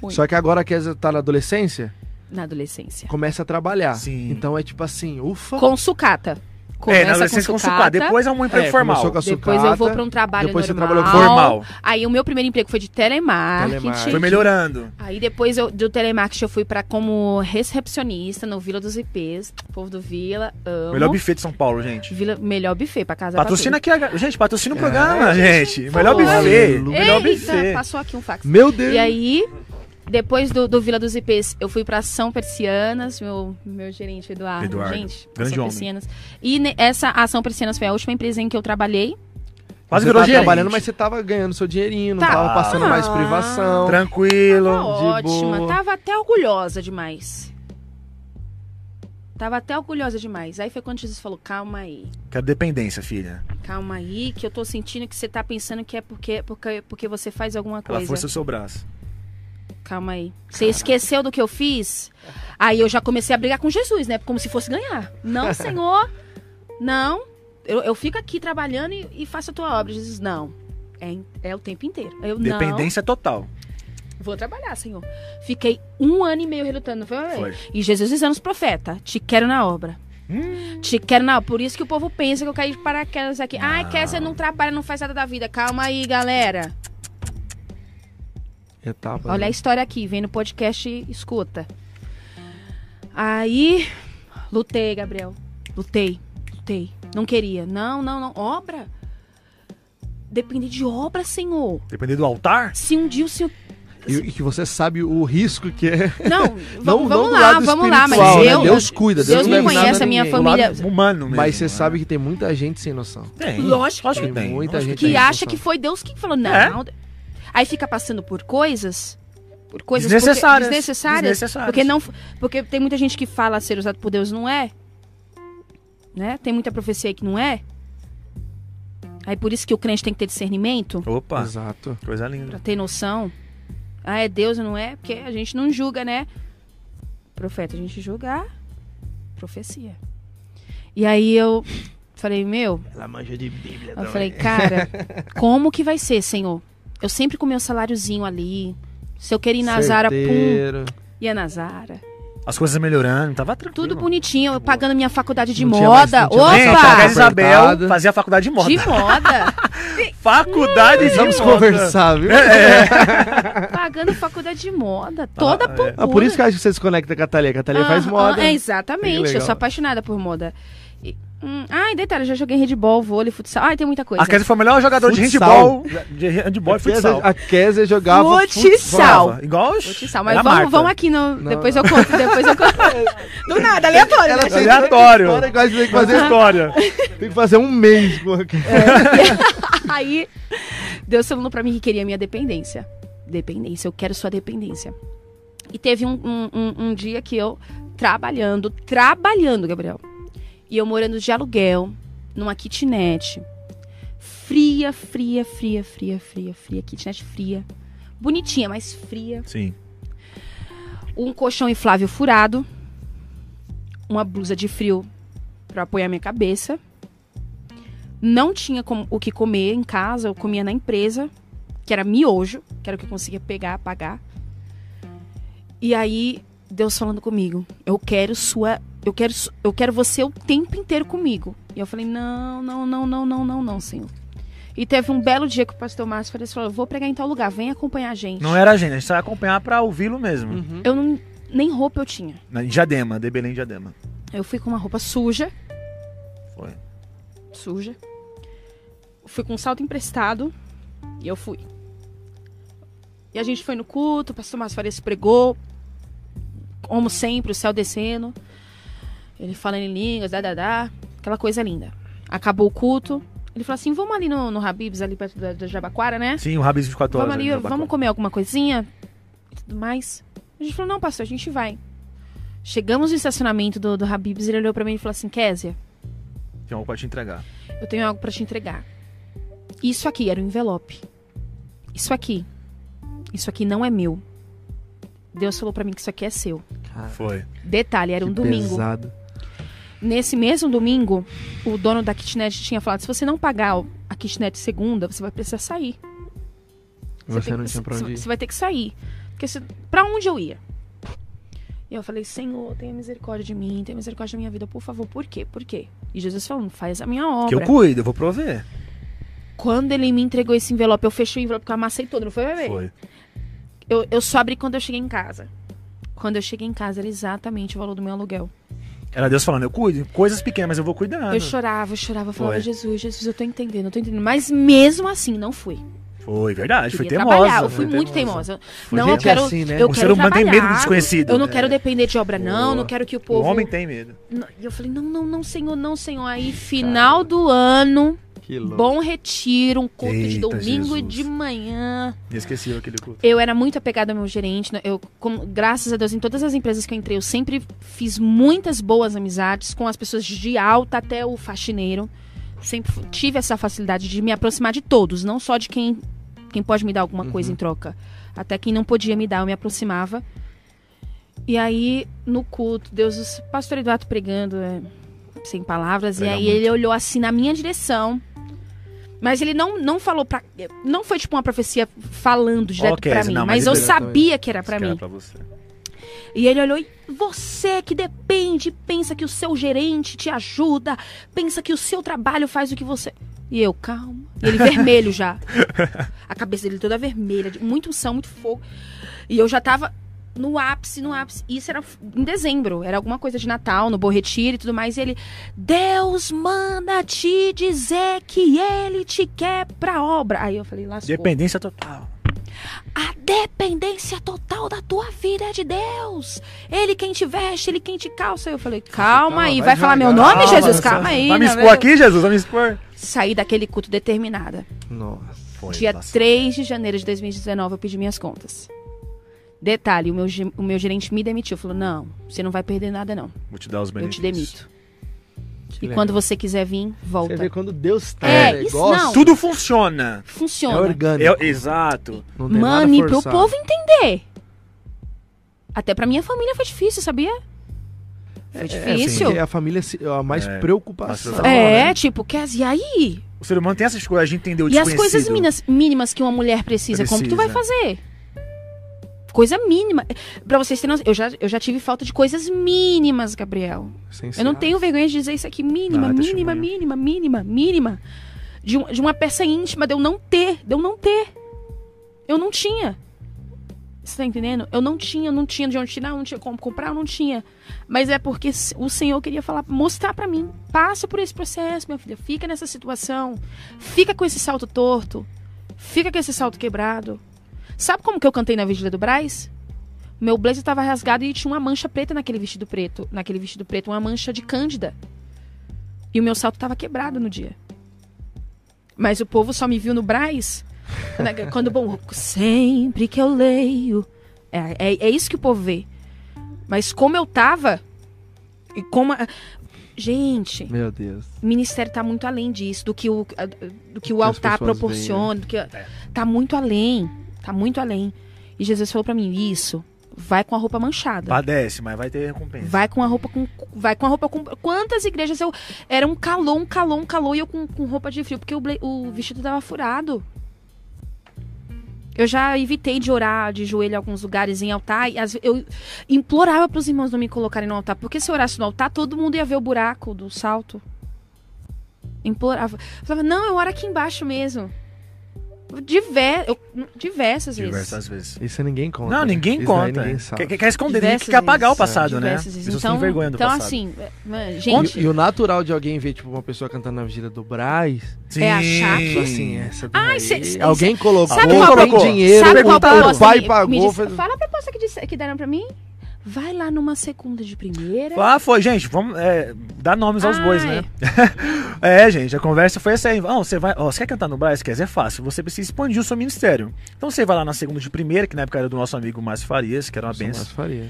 [0.02, 0.14] Muito.
[0.14, 1.94] Só que agora a Késia tá na adolescência,
[2.30, 3.08] Na adolescência.
[3.08, 3.94] começa a trabalhar.
[3.96, 4.30] Sim.
[4.30, 5.58] Então é tipo assim, ufa.
[5.58, 6.38] Com sucata.
[6.80, 7.78] É, Começa na adolescência com com sucata.
[7.78, 8.00] sucata.
[8.00, 8.96] Depois é um emprego É, formal.
[8.96, 11.04] começou com a Depois sucata, eu vou pra um trabalho depois você normal.
[11.04, 11.64] trabalhou Formal.
[11.82, 13.72] Aí o meu primeiro emprego foi de telemarketing.
[13.80, 14.12] Telemarketing.
[14.12, 14.88] Foi melhorando.
[15.00, 19.54] Aí depois eu, do telemarketing eu fui pra como recepcionista no Vila dos IPs.
[19.74, 20.94] Povo do Vila, amo.
[20.94, 22.14] Melhor buffet de São Paulo, gente.
[22.14, 23.38] Vila, melhor buffet pra casa.
[23.38, 24.18] Patrocina pra aqui, a...
[24.18, 25.90] gente, patrocina o É, programa, gente.
[25.90, 26.80] Melhor buffet.
[26.80, 27.74] Melhor Eita, buffet.
[27.74, 28.46] passou aqui um fax.
[28.46, 28.94] Meu Deus.
[28.94, 29.44] E aí,
[30.10, 34.66] depois do, do Vila dos IPs, eu fui pra São Persianas, meu, meu gerente Eduardo.
[34.66, 35.72] Eduardo, Gente, grande São homem.
[35.72, 36.10] Persianas.
[36.42, 39.16] E ne- essa Ação Persianas foi a última empresa em que eu trabalhei.
[39.90, 40.44] Quase você virou tava gerente.
[40.44, 42.34] trabalhando, mas você tava ganhando seu dinheirinho, não Tá.
[42.34, 42.90] tava passando Ah.
[42.90, 43.88] mais privação.
[43.88, 44.66] Tranquilo.
[44.66, 45.68] Tava de ótima, boa.
[45.68, 47.54] tava até orgulhosa demais.
[49.38, 50.60] Tava até orgulhosa demais.
[50.60, 52.06] Aí foi quando Jesus falou: calma aí.
[52.32, 53.44] Quero dependência, filha.
[53.64, 57.08] Calma aí, que eu tô sentindo que você tá pensando que é porque, porque, porque
[57.08, 58.08] você faz alguma Ela coisa.
[58.08, 58.86] força o seu braço.
[59.88, 60.34] Calma aí.
[60.50, 62.12] Você esqueceu do que eu fiz?
[62.60, 64.18] Aí eu já comecei a brigar com Jesus, né?
[64.18, 65.14] Como se fosse ganhar.
[65.24, 66.12] Não, Senhor.
[66.82, 67.24] Não.
[67.66, 69.94] Eu, eu fico aqui trabalhando e, e faço a tua obra.
[69.94, 70.54] Jesus, não.
[71.00, 72.12] É, é o tempo inteiro.
[72.22, 72.60] Eu não.
[72.60, 73.48] Dependência total.
[74.20, 75.02] Vou trabalhar, Senhor.
[75.46, 77.00] Fiquei um ano e meio relutando.
[77.00, 77.30] Não foi?
[77.30, 77.56] Foi.
[77.74, 79.98] E Jesus dizendo aos profetas: Te quero na obra.
[80.30, 80.82] Hum.
[80.82, 81.48] Te quero na obra.
[81.48, 83.58] Por isso que o povo pensa que eu caí de paraquedas aqui.
[83.58, 83.90] Ai, Não.
[83.90, 85.48] Kézia não trabalha, não faz nada da vida.
[85.48, 86.76] Calma aí, galera.
[88.90, 89.32] Etapa.
[89.32, 91.68] Olha a história aqui, vem no podcast e escuta.
[93.14, 93.88] Aí,
[94.52, 95.34] lutei, Gabriel.
[95.76, 96.20] Lutei,
[96.54, 96.92] lutei.
[97.16, 97.66] Não queria.
[97.66, 98.34] Não, não, não.
[98.36, 98.88] Obra?
[100.30, 101.82] Depende de obra, Senhor.
[101.88, 102.76] Depender do altar?
[102.76, 103.50] Se um dia o Senhor.
[104.08, 106.12] E, e que você sabe o risco que é.
[106.30, 108.08] Não, Não- vamos, não lá, lado vamos lá.
[108.08, 108.54] Mas né?
[108.54, 108.62] eu.
[108.62, 110.38] Deus cuida, Deus Deus não me conhece, a minha ninguém.
[110.44, 110.68] Família.
[110.70, 111.36] lado humano mesmo.
[111.36, 111.70] Mas você né?
[111.70, 113.24] sabe que tem muita gente sem noção.
[113.38, 113.60] Tem.
[113.60, 114.50] Lógico Lógico que tem.
[114.50, 115.48] muita Lógico gente que acha noção.
[115.50, 116.50] que foi Deus que falou, não.
[116.54, 116.72] É.
[117.54, 119.18] Aí fica passando por coisas.
[119.70, 120.68] Por coisas Desnecessárias.
[120.68, 121.22] porque- desnecessárias.
[121.24, 121.68] Desnecessárias.
[121.68, 122.02] Porque não,
[122.40, 124.72] porque tem muita gente que fala ser usado por Deus, não é?
[126.16, 126.38] Né?
[126.42, 127.62] Tem muita profecia aí que não é.
[129.26, 131.98] Aí por isso que o crente tem que ter discernimento, Opa, Exato.
[132.06, 132.48] coisa linda.
[132.52, 133.30] pra ter noção.
[134.04, 134.96] Ah, é Deus, não é?
[134.96, 136.26] Porque a gente não julga, né?
[137.36, 138.46] Profeta, a gente julga a
[139.36, 139.96] profecia.
[140.96, 141.64] E aí eu
[142.16, 144.88] falei, meu, Ela manja de Bíblia eu falei, cara,
[145.38, 146.62] como que vai ser, Senhor?
[147.02, 148.76] Eu sempre com meu saláriozinho ali.
[149.20, 150.86] Se eu queria ir na Zara, pum,
[151.22, 152.00] ia na Zara.
[152.46, 153.90] As coisas melhorando, tava tranquilo.
[153.90, 156.22] Tudo bonitinho, eu pagando minha faculdade de Não tinha mais- moda.
[156.22, 157.02] não tinha mais Opa!
[157.02, 157.06] a!
[157.08, 158.70] Isabel fazia faculdade de moda.
[158.70, 159.54] De moda.
[160.22, 161.52] Faculdade de Vamos moda.
[161.54, 162.30] conversar, viu?
[163.72, 165.28] pagando faculdade de moda.
[165.36, 165.94] Toda Ah, é.
[165.98, 167.64] Ah, por isso que eu acho que você se conecta com a Thalia, que a
[167.64, 168.42] Thalia faz Ah, moda.
[168.42, 169.34] ah, é, exatamente.
[169.34, 170.54] Eu sou apaixonada por moda.
[171.42, 173.64] Hum, ai, detalhe, eu já joguei handball, vôlei, futsal.
[173.64, 174.24] Ai, tem muita coisa.
[174.24, 175.84] A Kézia foi o melhor jogador de Futsal.
[175.84, 176.06] handball.
[176.10, 177.20] De handball e futsal.
[177.24, 179.26] A Kézia jogava Futsal.
[179.28, 179.46] Voava.
[179.46, 181.36] Igual Futsal, mas vamos, vamos aqui no.
[181.36, 181.50] Não.
[181.50, 182.78] Depois eu conto, depois eu conto.
[183.48, 184.32] Do nada, aleatório.
[184.34, 184.50] Ela né?
[184.50, 185.26] tem Aleatório.
[185.28, 186.74] história que tem que fazer, história.
[187.20, 189.38] tem que fazer um mês Kézia.
[189.90, 190.28] Aí,
[191.08, 192.88] Deus falando pra mim que queria minha dependência.
[193.28, 194.92] Dependência, eu quero sua dependência.
[195.72, 197.60] E teve um, um, um- um dia que eu,
[197.96, 200.00] trabalhando, trabalhando, Gabriel.
[200.70, 201.92] E eu morando de aluguel,
[202.36, 203.42] numa kitnet.
[204.20, 206.82] Fria, fria, fria, fria, fria, fria.
[206.82, 207.66] Kitnet fria.
[208.20, 209.44] Bonitinha, mas fria.
[209.46, 209.74] Sim.
[211.16, 212.66] Um colchão inflável furado.
[214.10, 215.06] Uma blusa de frio
[215.68, 216.80] pra apoiar minha cabeça.
[218.22, 221.30] Não tinha o que comer em casa, eu comia na empresa,
[221.86, 224.20] que era miojo, que era o que eu conseguia pegar, pagar.
[225.80, 229.34] E aí, Deus falando comigo, eu quero sua, eu quero,
[229.64, 231.56] eu quero você o tempo inteiro comigo.
[231.74, 234.10] E eu falei, não, não, não, não, não, não, não, Senhor.
[234.76, 237.28] E teve um belo dia que o pastor Márcio falou, falou, vou pregar em tal
[237.28, 238.42] lugar, vem acompanhar a gente.
[238.42, 240.54] Não era a gente, a gente só ia acompanhar pra ouvi-lo mesmo.
[240.54, 240.82] Uhum.
[240.84, 242.36] Eu não, nem roupa eu tinha.
[242.52, 243.96] Na em Diadema, de Belém Diadema.
[244.32, 245.50] Eu fui com uma roupa suja,
[246.56, 246.72] Foi.
[247.54, 247.96] suja.
[249.26, 250.54] Fui com um salto emprestado
[251.22, 251.60] e eu fui.
[253.34, 255.58] E a gente foi no culto, o pastor Márcio Farias pregou,
[256.82, 258.34] como sempre, o céu descendo.
[259.40, 261.92] Ele falando em línguas, dá, dá, dá, aquela coisa linda.
[262.30, 263.22] Acabou o culto.
[263.56, 266.38] Ele falou assim: vamos ali no, no Habibs, ali perto da, da Jabaquara, né?
[266.38, 267.32] Sim, o Habibs 24 horas.
[267.34, 268.86] Vamos ali, vamos comer alguma coisinha
[269.52, 270.24] e tudo mais.
[270.60, 271.78] A gente falou: não, pastor, a gente vai.
[272.64, 275.76] Chegamos no estacionamento do, do Habibs, ele olhou pra mim e falou assim: Késia,
[276.68, 277.44] Tem algo pra te entregar.
[277.80, 278.84] eu tenho algo pra te entregar.
[279.82, 281.00] Isso aqui era um envelope.
[281.94, 282.46] Isso aqui.
[283.34, 284.20] Isso aqui não é meu.
[285.34, 286.62] Deus falou pra mim que isso aqui é seu.
[286.94, 287.46] Cara, Foi.
[287.64, 288.70] Detalhe, era um domingo.
[288.70, 289.12] pesado.
[290.02, 291.26] Nesse mesmo domingo,
[291.66, 295.32] o dono da kitnet tinha falado: se você não pagar a kitnet segunda, você vai
[295.32, 295.96] precisar sair.
[297.28, 298.18] Você tem não que- tinha pra você- onde ir.
[298.18, 298.94] Você vai ter que sair.
[299.32, 299.60] Porque se,
[299.92, 300.58] pra onde eu ia?
[301.90, 305.06] E eu falei, Senhor, tenha misericórdia de mim, tenha misericórdia da minha vida, por favor.
[305.08, 305.46] Por quê?
[305.46, 305.88] Por quê?
[306.14, 307.66] E Jesus falou, faz a minha Que eu obra.
[307.66, 308.66] cuido, eu vou prover.
[309.56, 312.32] Quando ele me entregou esse envelope, eu fechei o envelope que eu amassei todo, não
[312.32, 312.68] foi, bebê?
[312.68, 312.92] Foi.
[313.90, 315.48] Eu, eu só abri quando eu cheguei em casa.
[316.14, 318.50] Quando eu cheguei em casa, era exatamente o valor do meu aluguel.
[319.14, 320.06] Era Deus falando, eu cuido.
[320.14, 321.34] Coisas pequenas, mas eu vou cuidar.
[321.34, 322.62] Eu chorava, eu chorava, eu falava, Foi.
[322.64, 324.22] Jesus, Jesus, eu tô entendendo, eu tô entendendo.
[324.22, 325.80] Mas mesmo assim, não fui.
[326.20, 326.96] Foi, verdade.
[326.98, 327.38] Foi Queria teimosa.
[327.38, 328.60] trabalhar, eu fui foi muito teimosa.
[328.92, 329.82] Não, eu gente quero, assim, né?
[329.82, 331.30] eu O quero ser humano tem medo do trabalhar, desconhecido.
[331.30, 331.50] Eu não É.
[331.50, 332.64] quero depender de obra, não.
[332.66, 332.76] Boa.
[332.76, 333.48] Não quero que o O povo.
[333.48, 334.14] homem tem medo.
[334.30, 336.26] Não, E eu falei, não, não, não, Senhor, não, Senhor.
[336.26, 338.20] Aí, final do ano.
[338.76, 341.08] Bom retiro, um culto de Eita, domingo Jesus.
[341.14, 342.16] de manhã.
[342.32, 343.20] Inesquecível aquele culto.
[343.22, 344.72] Eu era muito apegada ao meu gerente.
[344.74, 344.80] né?
[344.84, 348.18] Eu, como- graças a Deus, em todas as empresas que eu entrei, eu sempre fiz
[348.18, 352.10] muitas boas amizades com as pessoas de alta até o faxineiro.
[352.62, 355.98] Sempre tive essa facilidade de me aproximar de todos, não só de quem,
[356.52, 357.96] quem pode me dar alguma coisa em troca.
[358.36, 360.24] Até quem não podia me dar, eu me aproximava.
[361.48, 364.82] E aí, no culto, Deus, o pastor Eduardo pregando, é,
[365.46, 366.56] sem palavras, Prega e aí muito.
[366.58, 368.22] ele olhou assim na minha direção.
[369.20, 370.44] Mas ele não, não falou pra.
[370.86, 373.34] Não foi tipo uma profecia falando direto Ok, pra mim.
[373.34, 374.92] não, mas mas eu ele- sabia que era pra mim.
[374.92, 375.38] é pra você.
[376.36, 380.96] E ele olhou e você que depende, pensa que o seu gerente te ajuda,
[381.34, 383.12] pensa que o seu trabalho faz o que você.
[383.50, 384.14] E eu, calma.
[384.44, 385.40] E ele vermelho já.
[386.30, 388.62] A cabeça dele toda vermelha, de muito unção, muito fogo.
[389.28, 389.92] E eu já tava
[390.38, 391.44] no ápice, no ápice.
[391.48, 391.84] Isso era
[392.16, 394.98] em dezembro, era alguma coisa de Natal, no Bom Retiro e tudo mais.
[394.98, 395.18] E ele,
[395.56, 400.42] Deus manda te dizer que ele te quer pra obra.
[400.42, 401.08] Aí eu falei, lascou.
[401.08, 402.10] Dependência total.
[402.96, 406.42] A dependência total da tua vida é de Deus.
[406.72, 408.50] Ele quem te veste, ele quem te calça.
[408.50, 410.80] Eu falei, calma, Calma, aí, vai vai, falar meu nome, Calma, Jesus?
[410.80, 411.28] Calma aí.
[411.28, 411.74] Vai me né, expor velho?
[411.74, 412.22] aqui, Jesus?
[412.22, 412.80] Vai me expor?
[412.96, 414.66] Saí daquele culto determinada.
[414.90, 415.48] Nossa.
[415.60, 416.14] Foi, Dia passou.
[416.14, 418.68] 3 de janeiro de 2019, eu pedi minhas contas.
[419.62, 421.58] Detalhe, o meu, o meu gerente me demitiu.
[421.58, 423.32] Falou, não, você não vai perder nada, não.
[423.50, 424.16] Vou te dar os Eu benefícios.
[424.16, 424.70] te demito.
[425.70, 425.96] Que E legal.
[425.96, 427.36] quando você quiser vir, volta.
[427.36, 429.12] Você vê quando Deus tá É, isso não.
[429.14, 430.24] Tudo funciona.
[430.26, 430.80] é Funciona.
[430.80, 431.44] orgânico.
[431.44, 432.24] É- exato.
[432.40, 434.22] E pro povo entender.
[435.76, 437.32] Até pra minha família foi difícil, sabia?
[438.52, 438.64] Foi É,
[438.96, 439.26] difícil.
[439.28, 441.40] porque a família se- a mais É, preocupação.
[441.46, 441.94] É, né?
[441.94, 443.22] tipo, quer e aí?
[443.40, 446.14] O ser humano tem essas coisas, a gente entendeu o E as coisas mínimas, mínimas
[446.14, 447.74] que uma mulher precisa, como que tu vai Precisa.
[447.76, 448.00] fazer?
[449.34, 450.06] Coisa mínima.
[450.48, 453.92] Pra vocês terem eu já, eu já tive falta de coisas mínimas, Gabriel.
[454.40, 455.62] Eu não tenho vergonha de dizer isso aqui.
[455.62, 458.02] Mínima, Ah, mínima, mínima, mínima, mínima.
[458.64, 461.28] De, um- de uma peça íntima, de eu não ter, de eu não ter.
[462.28, 462.98] Eu não tinha.
[464.04, 464.68] Você tá entendendo?
[464.72, 467.44] Eu não tinha, não tinha de onde tirar, não tinha como comprar, eu não tinha.
[467.88, 470.50] Mas é porque o Senhor queria falar, mostrar pra mim.
[470.72, 472.16] Passa por esse processo, minha filha.
[472.18, 473.36] Fica nessa situação.
[473.80, 475.26] Fica com esse salto torto.
[475.76, 477.20] Fica com esse salto quebrado.
[477.78, 479.50] Sabe como que eu cantei na Vigília do Braz?
[480.20, 483.08] Meu blazer tava rasgado e tinha uma mancha preta naquele vestido preto.
[483.12, 484.96] Naquele vestido preto, uma mancha de cândida.
[486.14, 487.56] E o meu salto tava quebrado no dia.
[488.96, 490.66] Mas o povo só me viu no Braz
[491.20, 494.04] né, quando bom, sempre que eu leio.
[494.52, 495.86] É, é, é isso que o povo vê.
[496.68, 497.80] Mas como eu tava.
[498.76, 499.14] E como.
[499.14, 499.28] a-
[500.00, 501.26] Gente, Meu Deus.
[501.42, 503.26] o ministério tá muito além disso, do que o,
[503.92, 505.58] do que o Que altar pessoas proporciona, do que
[506.14, 507.10] tá muito além,
[507.48, 508.14] tá muito além.
[508.60, 509.84] E Jesus falou pra mim, isso,
[510.16, 511.28] vai com a roupa manchada.
[511.30, 512.68] Padece, mas vai ter recompensa.
[512.68, 513.48] Vai com a roupa com.
[513.74, 514.44] Vai com a roupa com.
[514.62, 515.52] Quantas igrejas eu.
[515.88, 518.56] Era um calor, um calor, um calor e eu com, com roupa de frio, porque
[518.56, 520.24] o, ble- o vestido tava furado.
[522.18, 525.08] Eu já evitei de orar de joelho em alguns lugares em altar.
[525.10, 525.64] E ve- eu
[526.10, 527.96] implorava para os irmãos não me colocarem no altar.
[527.96, 530.82] Porque se eu orasse no altar, todo mundo ia ver o buraco do salto.
[532.26, 532.76] Implorava.
[533.02, 534.72] Eu falava, não, eu oro aqui embaixo mesmo.
[535.84, 536.58] Diver, eu-
[536.96, 537.72] diversas vezes.
[537.72, 538.38] Diversas vezes.
[538.42, 539.12] Isso ninguém conta.
[539.14, 539.34] Não, né?
[539.34, 540.02] ninguém conta.
[540.02, 540.48] ninguém sabe.
[540.48, 541.78] Quer, quer esconder, ninguém Diversas quer apagar o vezes.
[541.94, 542.28] passado, né?
[542.30, 542.66] Diversas vezes.
[542.66, 543.66] Pessoas Então, vergonha do então passado.
[543.68, 543.94] assim,
[544.56, 547.44] E, gente, e o natural de alguém ver, tipo, uma pessoa cantando na vigília do
[547.44, 548.02] Braz,
[548.38, 552.00] é achar tipo que- assim, essa Ai, cê- cê- alguém colocou, sabe qual colocou?
[552.00, 555.18] dinheiro, Sabe qual o pai pagou, me disse- fez- Fala a proposta que, disse- que
[555.18, 555.68] deram pra mim.
[556.30, 558.14] Vai lá numa segunda de primeira.
[558.22, 560.84] Ah, foi, gente, vamos é, dar nomes aos Ah, bois, né?
[561.82, 563.22] é, gente, a conversa foi essa aí.
[563.22, 564.62] Ó, você vai, ó, você quer cantar no Brás?
[564.62, 564.78] Quer?
[564.78, 565.24] É fácil.
[565.24, 566.74] Você precisa expandir o seu ministério.
[566.98, 569.22] Então você vai lá na segunda de primeira, que na época era do nosso amigo
[569.22, 570.44] Márcio Farias, que era uma Só benção.
[570.44, 570.88] mais faria.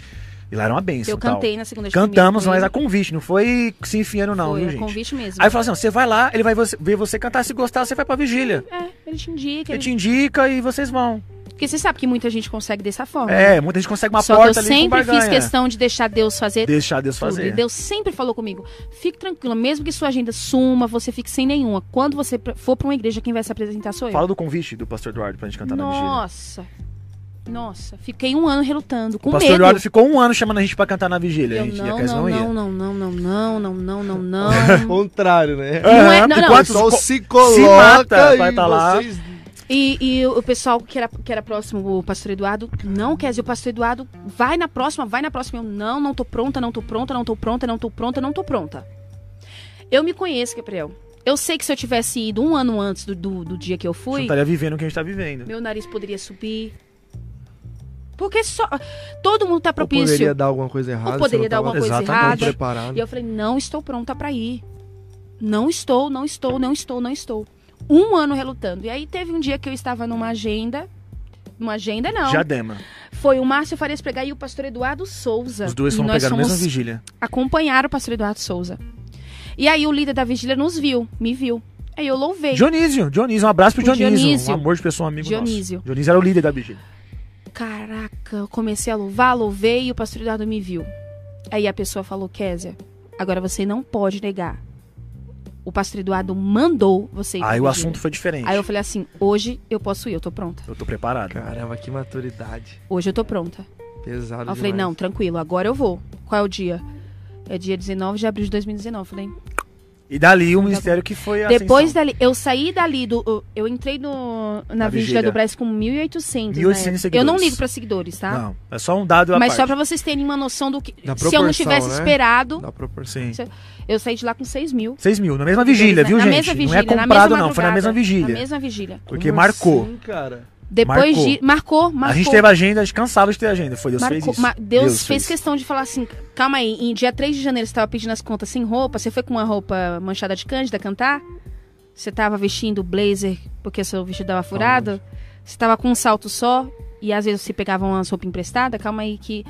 [0.52, 1.14] E lá era uma benção.
[1.14, 1.36] Eu tal.
[1.36, 2.62] cantei na segunda de Cantamos, primeira.
[2.62, 4.80] mas a convite, não foi se enfiando, não, foi viu, a gente?
[4.80, 5.44] convite mesmo.
[5.44, 8.06] Aí fala assim: você vai lá, ele vai ver você cantar, se gostar, você vai
[8.06, 8.64] pra vigília.
[8.72, 9.72] É, ele te indica.
[9.74, 9.84] Ele Ele...
[9.84, 11.22] te indica e vocês vão.
[11.58, 13.32] Porque você sabe que muita gente consegue dessa forma.
[13.32, 15.76] É, muita gente consegue uma Só que eu porta ali com sempre fiz questão de
[15.76, 17.30] deixar Deus fazer Deixar Deus tudo.
[17.30, 17.48] fazer.
[17.48, 18.64] E Deus sempre falou comigo:
[19.02, 21.82] fique tranquila, mesmo que sua agenda suma, você fique sem nenhuma.
[21.92, 24.12] Quando você for pra uma igreja, quem vai se apresentar sou eu.
[24.12, 26.08] Fala do convite do pastor Eduardo pra gente cantar na vigília.
[26.08, 26.66] Nossa.
[27.50, 29.62] Nossa, fiquei um ano relutando, com O pastor medo.
[29.62, 31.56] Eduardo ficou um ano chamando a gente pra cantar na vigília.
[31.60, 32.36] Eu a gente, não, não, não, ia.
[32.36, 34.22] não, não, não, não, não, não, não, não,
[34.78, 34.88] não.
[34.88, 35.80] Contrário, né?
[35.80, 36.64] Não é- não, não.
[36.66, 38.96] Co- se coloca se mata e tá lá.
[38.98, 39.18] vocês...
[39.70, 43.42] E, e o pessoal que era, que era próximo, o pastor Eduardo, não, quer dizer,
[43.42, 45.60] o pastor Eduardo, vai na próxima, vai na próxima.
[45.60, 48.32] Eu, não, não tô pronta, não tô pronta, não tô pronta, não tô pronta, não
[48.32, 48.88] tô pronta.
[49.92, 50.92] Eu me conheço, Gabriel.
[51.26, 53.86] Eu sei que se eu tivesse ido um ano antes do, do, do dia que
[53.86, 55.46] eu Você fui, estaria vivendo o que a gente tá vivendo.
[55.46, 56.74] meu nariz poderia subir.
[58.16, 58.68] Porque só.
[59.22, 60.06] Todo mundo tá Ou propício.
[60.06, 61.12] poderia dar alguma coisa errada.
[61.12, 62.24] Ou poderia você não dar alguma coisa Exatamente.
[62.24, 62.46] errada.
[62.46, 62.98] preparado.
[62.98, 64.64] E eu falei, não estou pronta pra ir.
[65.40, 67.46] Não estou, não estou, não estou, não estou.
[67.90, 68.86] Um ano relutando.
[68.86, 70.88] E aí teve um dia que eu estava numa agenda.
[71.58, 72.30] Numa agenda, não.
[72.30, 72.78] Diadema.
[73.12, 75.66] Foi o Márcio Farias pregar e o pastor Eduardo Souza.
[75.66, 77.02] Os dois foram pegar na mesma vigília.
[77.20, 78.78] acompanhar o pastor Eduardo Souza.
[79.58, 81.62] E aí o líder da vigília nos viu, me viu.
[81.98, 82.54] Aí eu louvei.
[82.54, 84.18] Dionísio, Dionísio, um abraço pro Dionísio.
[84.18, 84.52] Dionísio.
[84.52, 85.78] Um amor de pessoa, um amigo Dionísio.
[85.78, 85.86] nosso.
[85.86, 86.82] Dionísio era o líder da vigília.
[87.52, 90.86] Caraca, eu comecei a louvar, louvei e o pastor Eduardo me viu.
[91.50, 92.78] Aí a pessoa falou, Késia,
[93.18, 94.62] agora você não pode negar.
[95.68, 98.48] O pastor Eduardo mandou você ir Aí o assunto foi diferente.
[98.48, 100.64] Aí eu falei assim, hoje eu posso ir, eu tô pronta.
[100.66, 101.34] Eu tô preparado.
[101.34, 102.80] Caramba, que maturidade.
[102.90, 103.66] Hoje eu tô pronta.
[104.02, 104.88] Pesado Aí eu falei, demais.
[104.88, 106.02] não, tranquilo, agora eu vou.
[106.26, 106.82] Qual é o dia?
[107.50, 109.02] É dia 19 de abril de 2019.
[109.02, 109.30] Eu falei,
[110.10, 112.06] E dali o ministério que foi a depois ascensão.
[112.06, 113.22] dali, eu saí dali do.
[113.28, 115.24] Eu, eu entrei no, na Na vigília vigília.
[115.24, 116.54] do Brás com 1.800.
[116.54, 116.64] 1.800 né?
[116.94, 117.26] Eu seguidores.
[117.26, 118.32] não ligo pra seguidores, tá?
[118.40, 119.56] Não, é só um dado Mas parte.
[119.58, 120.94] só pra vocês terem uma noção do que.
[121.06, 121.94] Da Se eu não tivesse né?
[121.96, 123.34] esperado, Dá proporção.
[123.34, 123.44] Sim.
[123.86, 124.96] eu saí de lá com 6 mil.
[124.98, 126.36] 6 mil, na mesma vigília, viu, na gente?
[126.36, 128.28] Mesma vigília, não é na comprado, mesma não, foi na mesma vigília.
[128.34, 129.00] Na mesma vigília.
[129.06, 129.84] Porque Como marcou.
[129.84, 130.44] assim, cara?
[130.70, 131.26] Depois Marcou.
[131.26, 131.40] de.
[131.42, 132.10] Marcou, marcou.
[132.10, 133.78] A gente teve agenda, a gente cansava de ter agenda.
[133.78, 134.42] Foi Deus fez Marcou- isso.
[134.42, 137.72] ma- Deus, fez, questão de falar assim: calma aí, em dia 3 de janeiro você
[137.72, 141.22] estava pedindo as contas sem roupa, você foi com uma roupa manchada de cândida cantar?
[141.96, 145.00] Você tava vestindo blazer porque seu vestido dava furado?
[145.44, 146.68] Você tava com um salto só
[147.02, 148.80] e às vezes você pegava umas roupas emprestadas?
[148.82, 149.46] Calma aí, que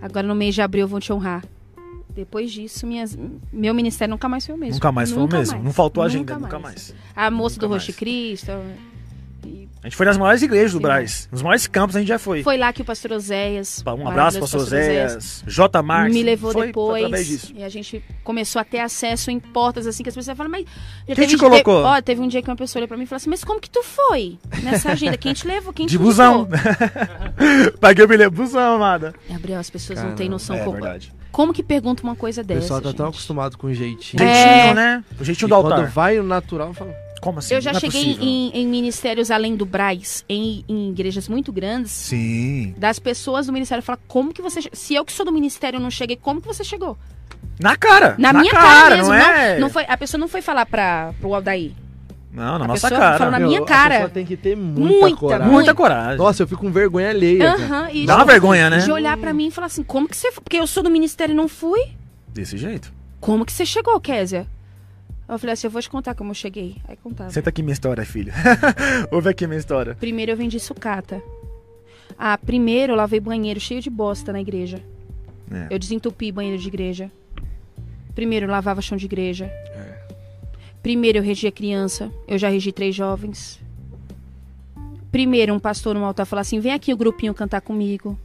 [0.00, 1.44] agora no mês de abril eu vou te honrar.
[2.08, 3.18] Depois disso, minhas,
[3.52, 4.74] meu ministério nunca mais foi o mesmo.
[4.74, 5.52] Nunca mais foi o Nunca mesmo.
[5.54, 5.64] mais.
[5.64, 6.94] Não faltou Nunca agenda, nunca mais.
[7.14, 7.86] A moça Nunca do mais.
[7.96, 8.52] Cristo.
[9.46, 10.82] E A gente foi nas maiores igrejas do Sim.
[10.82, 11.28] Braz.
[11.30, 12.42] Nos maiores campos a gente já foi.
[12.42, 13.82] Foi lá que o pastor Oséias.
[13.86, 15.82] Um abraço, maravilhoso pastor Oséias, J.
[15.82, 16.14] Marques.
[16.14, 17.52] me levou foi, depois Foi através disso.
[17.56, 20.64] e a gente começou a ter acesso em portas assim que as pessoas falam, mas
[21.06, 21.76] Quem teve te colocou?
[21.82, 23.44] Teve, ó, teve um dia que uma pessoa olhou pra mim e falou assim, mas
[23.44, 25.16] como que tu foi nessa agenda?
[25.16, 25.72] Quem te levou?
[25.72, 26.48] Quem De te busão.
[26.50, 29.14] levou?" Paguei o bilhete busão, amada.
[29.28, 31.12] Gabriel, as pessoas não Caramba, têm noção é como, verdade.
[31.30, 32.60] como que pergunta uma coisa O dessa.
[32.62, 33.14] pessoal tá tão gente?
[33.14, 34.22] acostumado com o jeitinho.
[34.22, 34.34] É.
[34.34, 35.04] Jeitinho, né?
[35.20, 35.86] O jeitinho E do quando altar.
[35.90, 36.94] vai o natural, fala.
[37.24, 37.54] Como assim?
[37.54, 38.22] Eu já Não é cheguei possível.
[38.28, 42.74] em, em ministérios além do Braz, em, em igrejas muito grandes, Sim.
[42.76, 44.60] das pessoas do ministério falar como que você.
[44.74, 46.98] Se eu que sou do ministério não cheguei, como que você chegou?
[47.58, 48.14] Na cara.
[48.18, 49.08] Na, minha cara, mesmo.
[49.08, 49.58] não é?
[49.58, 51.72] não foi, a pessoa não foi falar pra, pro Aldair.
[52.30, 53.16] Não, na A nossa pessoa cara.
[53.18, 53.94] falou na Meu, minha a cara.
[53.94, 55.48] pessoa tem que ter muita, Muita, coragem.
[55.52, 55.74] muita.
[55.74, 56.18] Coragem.
[56.18, 57.38] Nossa, eu fico com vergonha alheia.
[57.56, 57.62] cara.
[57.62, 58.78] Aham, e Dá uma vergonha, né?
[58.78, 60.42] de olhar pra mim e falar assim, como que você foi?
[60.42, 61.80] Porque eu sou do ministério e não fui.
[62.34, 62.92] Desse jeito.
[63.20, 64.46] Como que você chegou, Késia?
[65.28, 66.76] Eu falei assim, eu vou te contar como eu cheguei.
[66.86, 67.30] Aí contava.
[67.30, 68.32] Senta aqui minha história, filho.
[69.10, 69.94] Ouve aqui minha história.
[69.94, 71.22] Primeiro eu vendi sucata.
[72.18, 74.82] Ah, primeiro eu lavei banheiro cheio de bosta na igreja.
[75.50, 75.68] É.
[75.70, 77.10] Eu desentupi banheiro de igreja.
[78.14, 79.50] Primeiro eu lavava chão de igreja.
[80.82, 82.12] Primeiro eu regia criança.
[82.28, 83.58] Eu já regi três jovens.
[85.10, 88.18] Primeiro um pastor no altar falou assim: vem aqui o grupinho cantar comigo.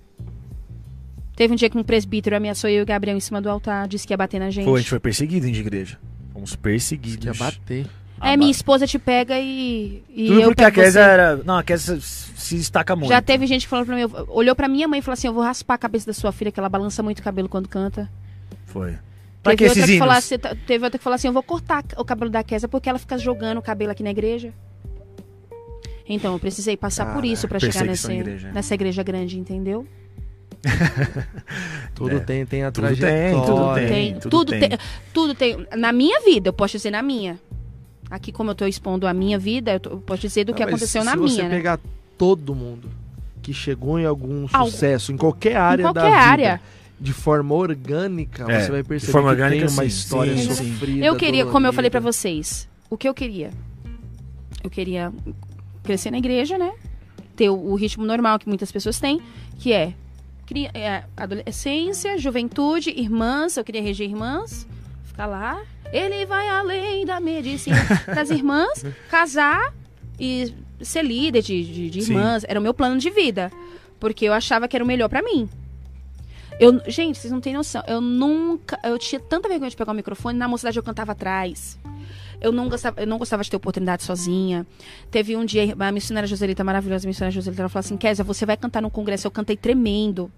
[1.36, 3.88] Teve um dia que um presbítero ameaçou eu e o Gabriel em cima do altar,
[3.88, 4.66] disse que ia bater na gente.
[4.66, 5.98] Foi, a gente foi perseguido em igreja.
[6.40, 7.26] Fomos perseguidos.
[7.26, 7.86] Ia bater.
[8.22, 10.72] É, minha esposa te pega e, e Tudo eu porque a.
[10.72, 11.38] Kézia era.
[11.38, 13.10] Não, a Kézia se destaca muito.
[13.10, 15.34] Já teve gente que falou pra mim, olhou pra minha mãe e falou assim: eu
[15.34, 18.10] vou raspar a cabeça da sua filha, que ela balança muito o cabelo quando canta.
[18.66, 18.98] Foi.
[19.42, 20.10] Pra que Teve outra, esses que hinos?
[20.10, 20.36] assim,
[20.68, 23.18] teve outra que falou assim: eu vou cortar o cabelo da Kézia porque ela fica
[23.18, 24.54] jogando o cabelo aqui na igreja.
[26.08, 28.52] Então, eu precisei passar por isso pra chegar em igreja.
[28.52, 29.88] nessa igreja grande, entendeu?
[31.96, 32.20] Tudo É.
[32.20, 33.46] tem, tem a Tudo tem, trajetória.
[33.46, 33.88] tudo tem.
[33.88, 34.60] Tem, tudo tudo tem.
[34.70, 34.78] tem.
[35.14, 35.68] Tudo tem.
[35.78, 37.40] Na minha vida, eu posso dizer na minha.
[38.10, 40.58] Aqui, como eu tô expondo a minha vida, eu, tô- eu posso dizer do Não,
[40.58, 41.50] que mas aconteceu na se minha, você né?
[41.50, 41.80] pegar
[42.18, 42.90] todo mundo
[43.42, 44.72] que chegou em algum Algo.
[44.72, 46.62] sucesso, em qualquer área Em da qualquer vida, área.
[47.00, 50.36] de forma orgânica, É, você vai de perceber forma que orgânica, tem uma sim, história
[50.38, 51.06] sim, sofrida.
[51.06, 52.18] Eu queria, como eu falei pra dolorida.
[52.20, 53.52] vocês, o que eu queria?
[54.64, 55.14] Eu queria
[55.84, 56.72] crescer na igreja, né?
[57.36, 59.22] Ter o, o ritmo normal que muitas pessoas têm,
[59.60, 59.94] que é, é,
[61.16, 64.68] adolescência, juventude, irmãs, eu queria reger irmãs,
[65.06, 65.62] ficar lá.
[65.92, 67.78] Ele vai além da medicina
[68.14, 69.74] das irmãs, casar
[70.20, 72.14] e ser líder de, de, de Sim.
[72.14, 72.46] irmãs.
[72.48, 73.52] Era o meu plano de vida.
[74.00, 75.50] Porque eu achava que era o melhor pra mim.
[76.60, 77.84] Eu, gente, vocês não têm noção.
[77.88, 78.80] Eu nunca.
[78.84, 80.38] Eu tinha tanta vergonha de pegar o microfone.
[80.38, 81.78] Na mocidade eu cantava atrás.
[82.42, 84.66] Eu não gostava, eu não gostava de ter oportunidade sozinha.
[85.12, 88.56] Teve um dia, a missionária Joselita, maravilhosa missionária Joselita, ela falou assim: Kézia, você vai
[88.56, 89.28] cantar no congresso.
[89.28, 90.32] Eu cantei tremendo.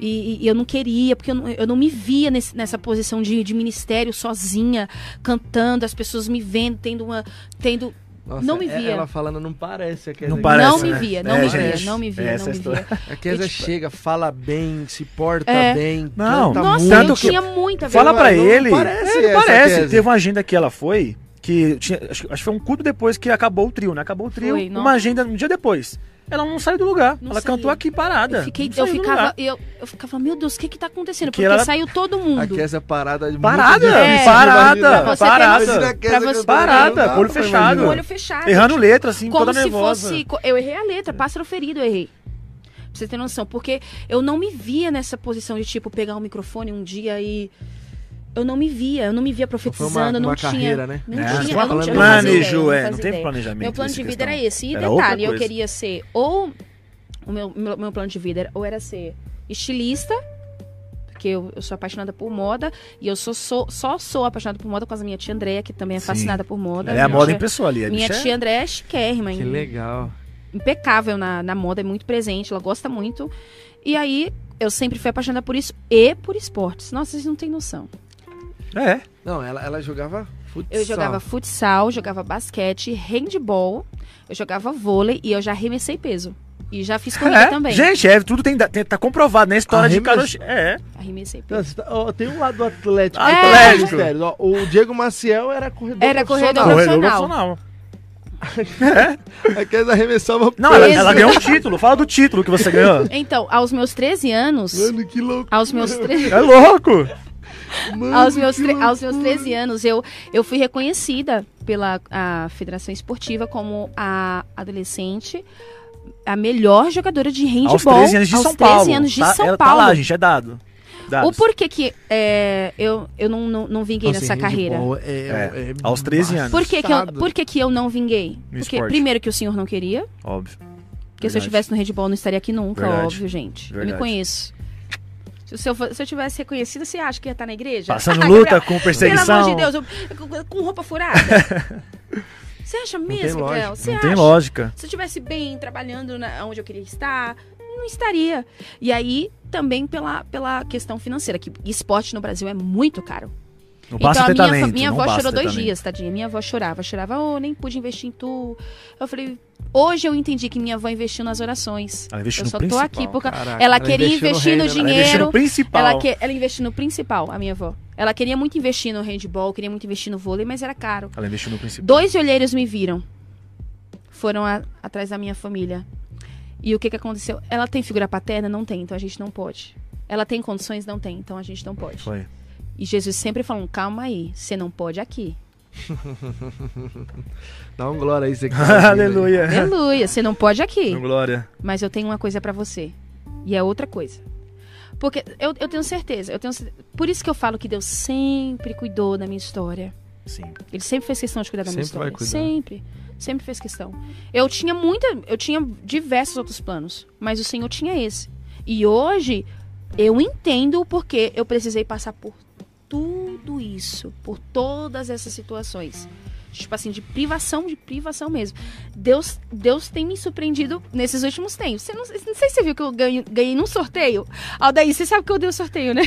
[0.00, 3.22] E, e eu não queria, porque eu não, eu não me via nesse- nessa posição
[3.22, 4.88] de, de ministério sozinha,
[5.22, 7.24] cantando, as pessoas me vendo, tendo uma.
[7.60, 7.94] Tendo,
[8.26, 8.90] Nossa, não me é- via.
[8.92, 10.10] Ela falando não parece.
[10.10, 10.98] A Kézia Não parece, não me né?
[10.98, 12.86] via, não É, me gente, via, não me via, essa não me história.
[12.88, 12.98] via.
[13.10, 15.74] A Kézia Eu, tipo- chega, fala bem, se porta É.
[15.74, 16.90] bem, Não, canta Nossa, muito.
[16.96, 18.32] tanto eu que- tinha muita Fala vergonha.
[18.34, 18.70] pra não ele.
[18.70, 19.80] parece É, não parece.
[19.88, 23.18] Teve uma agenda que ela foi, que tinha, acho, acho que foi um culto depois
[23.18, 24.00] que acabou o trio, né?
[24.00, 24.80] Acabou o trio, Foi, não.
[24.80, 25.98] uma agenda um dia depois.
[26.30, 27.18] Ela não saiu do lugar.
[27.20, 27.54] Não ela saía.
[27.56, 28.38] cantou aqui parada.
[28.38, 31.30] Eu, fiquei, eu saiu ficava, eu, eu ficava, meu Deus, o que que tá acontecendo?
[31.30, 32.54] Que Porque ela- saiu todo A mundo.
[32.54, 35.64] Kézia parada de Parada, de parada, ter parada.
[35.64, 37.86] Imagina a Kézia Pra você- Parada, olho fechado.
[37.86, 38.48] olho fechado.
[38.48, 40.08] Errando letra, assim, como toda se nervosa.
[40.08, 40.26] fosse.
[40.42, 42.08] Eu errei a letra, pássaro ferido, eu errei.
[42.76, 43.44] Pra você ter noção.
[43.44, 47.50] Porque eu não me via nessa posição de, tipo, pegar o microfone um dia e.
[48.34, 50.50] Eu não me via, eu não me via Foi profetizando, uma, não uma tinha.
[50.52, 51.00] carreira, né?
[51.06, 51.94] Não É, tinha, eu tá não falando tinha.
[51.94, 54.26] eu não planejou, ideia, eu é, não teve planejamento Meu plano de vida questão.
[54.28, 54.66] era esse.
[54.66, 56.50] E Era detalhe, eu queria ser ou.
[57.26, 59.14] O meu, meu, meu plano de vida era, ou era ser
[59.48, 60.12] estilista,
[61.06, 62.70] porque eu, eu sou apaixonada por moda,
[63.00, 65.72] e eu sou, sou- só sou apaixonada por moda com a minha tia Andréia, que
[65.72, 66.06] também é Sim.
[66.06, 66.90] fascinada por moda.
[66.90, 67.84] Ela é a moda tia- em pessoa ali.
[67.84, 69.44] a Minha bicha é- tia Andréia é chiquérrima, Que hein?
[69.44, 70.10] legal.
[70.52, 73.30] impecável na, na moda, é muito presente, ela gosta muito.
[73.84, 74.30] E aí,
[74.60, 76.92] eu sempre fui apaixonada por isso e por esportes.
[76.92, 77.88] Nossa, vocês não têm noção.
[78.74, 79.00] É.
[79.24, 80.78] Não, ela, ela jogava futsal.
[80.80, 83.86] Eu jogava futsal, jogava basquete, handball,
[84.28, 86.34] eu jogava vôlei e eu já arremessei peso.
[86.72, 87.46] E já fiz corrida É.
[87.46, 87.72] também.
[87.72, 89.58] Gente, é, tudo tem, tem- tá comprovado, né?
[89.58, 90.24] História de Carol.
[90.40, 90.76] É.
[90.98, 91.68] Arremessei Não, peso.
[91.70, 93.22] você tá- ó, tem um lado do Atlético.
[93.22, 93.32] É.
[93.74, 93.96] Atlético.
[94.20, 94.34] Ó.
[94.38, 96.98] o Diego Maciel era corredor Era corredor profissional.
[97.18, 97.58] profissional.
[97.58, 97.58] profissional.
[99.58, 101.78] A Kézia arremessava Não, ela, ela ganhou um título.
[101.78, 103.06] Fala do título que você ganhou.
[103.10, 105.48] Então, aos meus 13 anos, Mano, que louco.
[105.50, 106.28] aos meus, tre...
[106.30, 107.08] É louco.
[107.96, 109.34] Mano, aos meus, aos meus loucura.
[109.34, 110.02] 13 anos, eu,
[110.32, 115.44] eu fui reconhecida pela a Federação Esportiva como a adolescente,
[116.26, 117.72] a melhor jogadora de handball.
[117.72, 118.94] Aos 13 anos de aos São 13 Paulo.
[118.94, 119.80] anos de tá, São ela Paulo.
[119.80, 120.60] Tá lá, gente, é dado.
[121.08, 121.28] Dados.
[121.28, 124.76] O porquê que é, eu, eu não, não, não vinguei Nossa, nessa carreira?
[124.76, 126.50] handball É, É, é aos 13 anos.
[126.50, 128.38] Por que, que, eu, por que, que eu não vinguei?
[128.50, 128.90] No Porque, esporte.
[128.90, 130.06] primeiro, que o senhor não queria.
[130.24, 130.56] Óbvio.
[131.14, 131.66] Porque se eu Verdade.
[131.66, 133.04] estivesse no handball, eu não estaria aqui nunca, Verdade.
[133.06, 133.70] óbvio, gente.
[133.70, 133.98] Eu me Verdade.
[133.98, 134.53] conheço.
[135.46, 137.92] Se, eu, se eu tivesse reconhecida, você acha que ia estar na igreja?
[137.92, 139.36] Passando Ah, luta Gabriel, com Pelo perseguição.
[139.42, 141.20] amor de Deus, eu- com roupa furada.
[142.64, 143.70] Você acha mesmo, Gabriel?
[143.70, 144.06] lógica, Você Não acha?
[144.08, 144.72] tem lógica.
[144.74, 147.36] Se eu estivesse bem, trabalhando na, onde eu queria estar,
[147.76, 148.44] não estaria.
[148.80, 153.30] E aí, também pela, pela questão financeira, que esporte no Brasil é muito caro.
[153.90, 154.72] Não então, a minha, talento.
[154.72, 155.62] minha não avó chorou dois talento.
[155.62, 156.10] dias, tadinha.
[156.10, 158.56] Minha avó chorava, chorava, oh, nem pude investir em tu.
[158.98, 159.38] Eu falei,
[159.74, 162.08] hoje eu entendi que minha avó investiu nas orações.
[162.10, 162.88] Ela investiu Eu no só principal.
[162.88, 165.24] tô aqui porque Caraca, ela ela queria investiu no investir no, reino, ela investiu dinheiro.
[165.26, 165.86] no principal.
[165.86, 167.74] Ela, que, ela investiu no principal, a minha avó.
[167.96, 171.10] Ela queria muito investir no handball, queria muito investir no vôlei, mas era caro.
[171.16, 171.84] Ela investiu no principal.
[171.86, 173.02] Dois olheiros me viram.
[174.10, 175.84] Foram a- atrás da minha família.
[176.62, 177.40] E o que, que aconteceu?
[177.50, 178.48] Ela tem figura paterna?
[178.48, 179.76] Não tem, então a gente não pode.
[180.08, 180.86] Ela tem condições?
[180.86, 181.98] Não tem, então a gente não pode.
[181.98, 182.24] Foi.
[182.78, 185.36] E Jesus sempre falou: calma aí, você não pode aqui.
[187.76, 188.84] Dá um glória aí, você que tá ouvindo aí.
[188.86, 189.60] Aleluia.
[189.60, 190.90] Aleluia, você não pode aqui.
[190.90, 191.48] Então, Glória.
[191.62, 192.92] Mas eu tenho uma coisa pra você.
[193.44, 194.20] E é outra coisa.
[194.98, 196.54] Porque eu, eu tenho certeza, eu tenho
[196.96, 199.94] Por isso que eu falo que Deus sempre cuidou da minha história.
[200.24, 200.44] Sim.
[200.72, 202.16] Ele sempre fez questão de cuidar da minha Sempre vai história.
[202.16, 202.30] cuidar.
[202.30, 202.82] Sempre.
[203.18, 203.92] Sempre fez questão.
[204.32, 205.06] Eu tinha muita.
[205.26, 207.06] Eu tinha diversos outros planos.
[207.20, 208.30] Mas o Senhor tinha esse.
[208.66, 209.44] E hoje
[209.98, 212.32] eu entendo o porquê eu precisei passar por
[212.88, 214.12] tudo isso.
[214.22, 216.08] Por todas essas situações.
[216.52, 218.56] Tipo assim, de privação, de privação mesmo.
[218.94, 221.82] Deus, Deus tem me surpreendido nesses últimos tempos.
[221.82, 224.26] Você não, não sei se você viu que eu ganhei, ganhei num sorteio.
[224.60, 226.02] Aldaí, você sabe que eu dei o sorteio, né?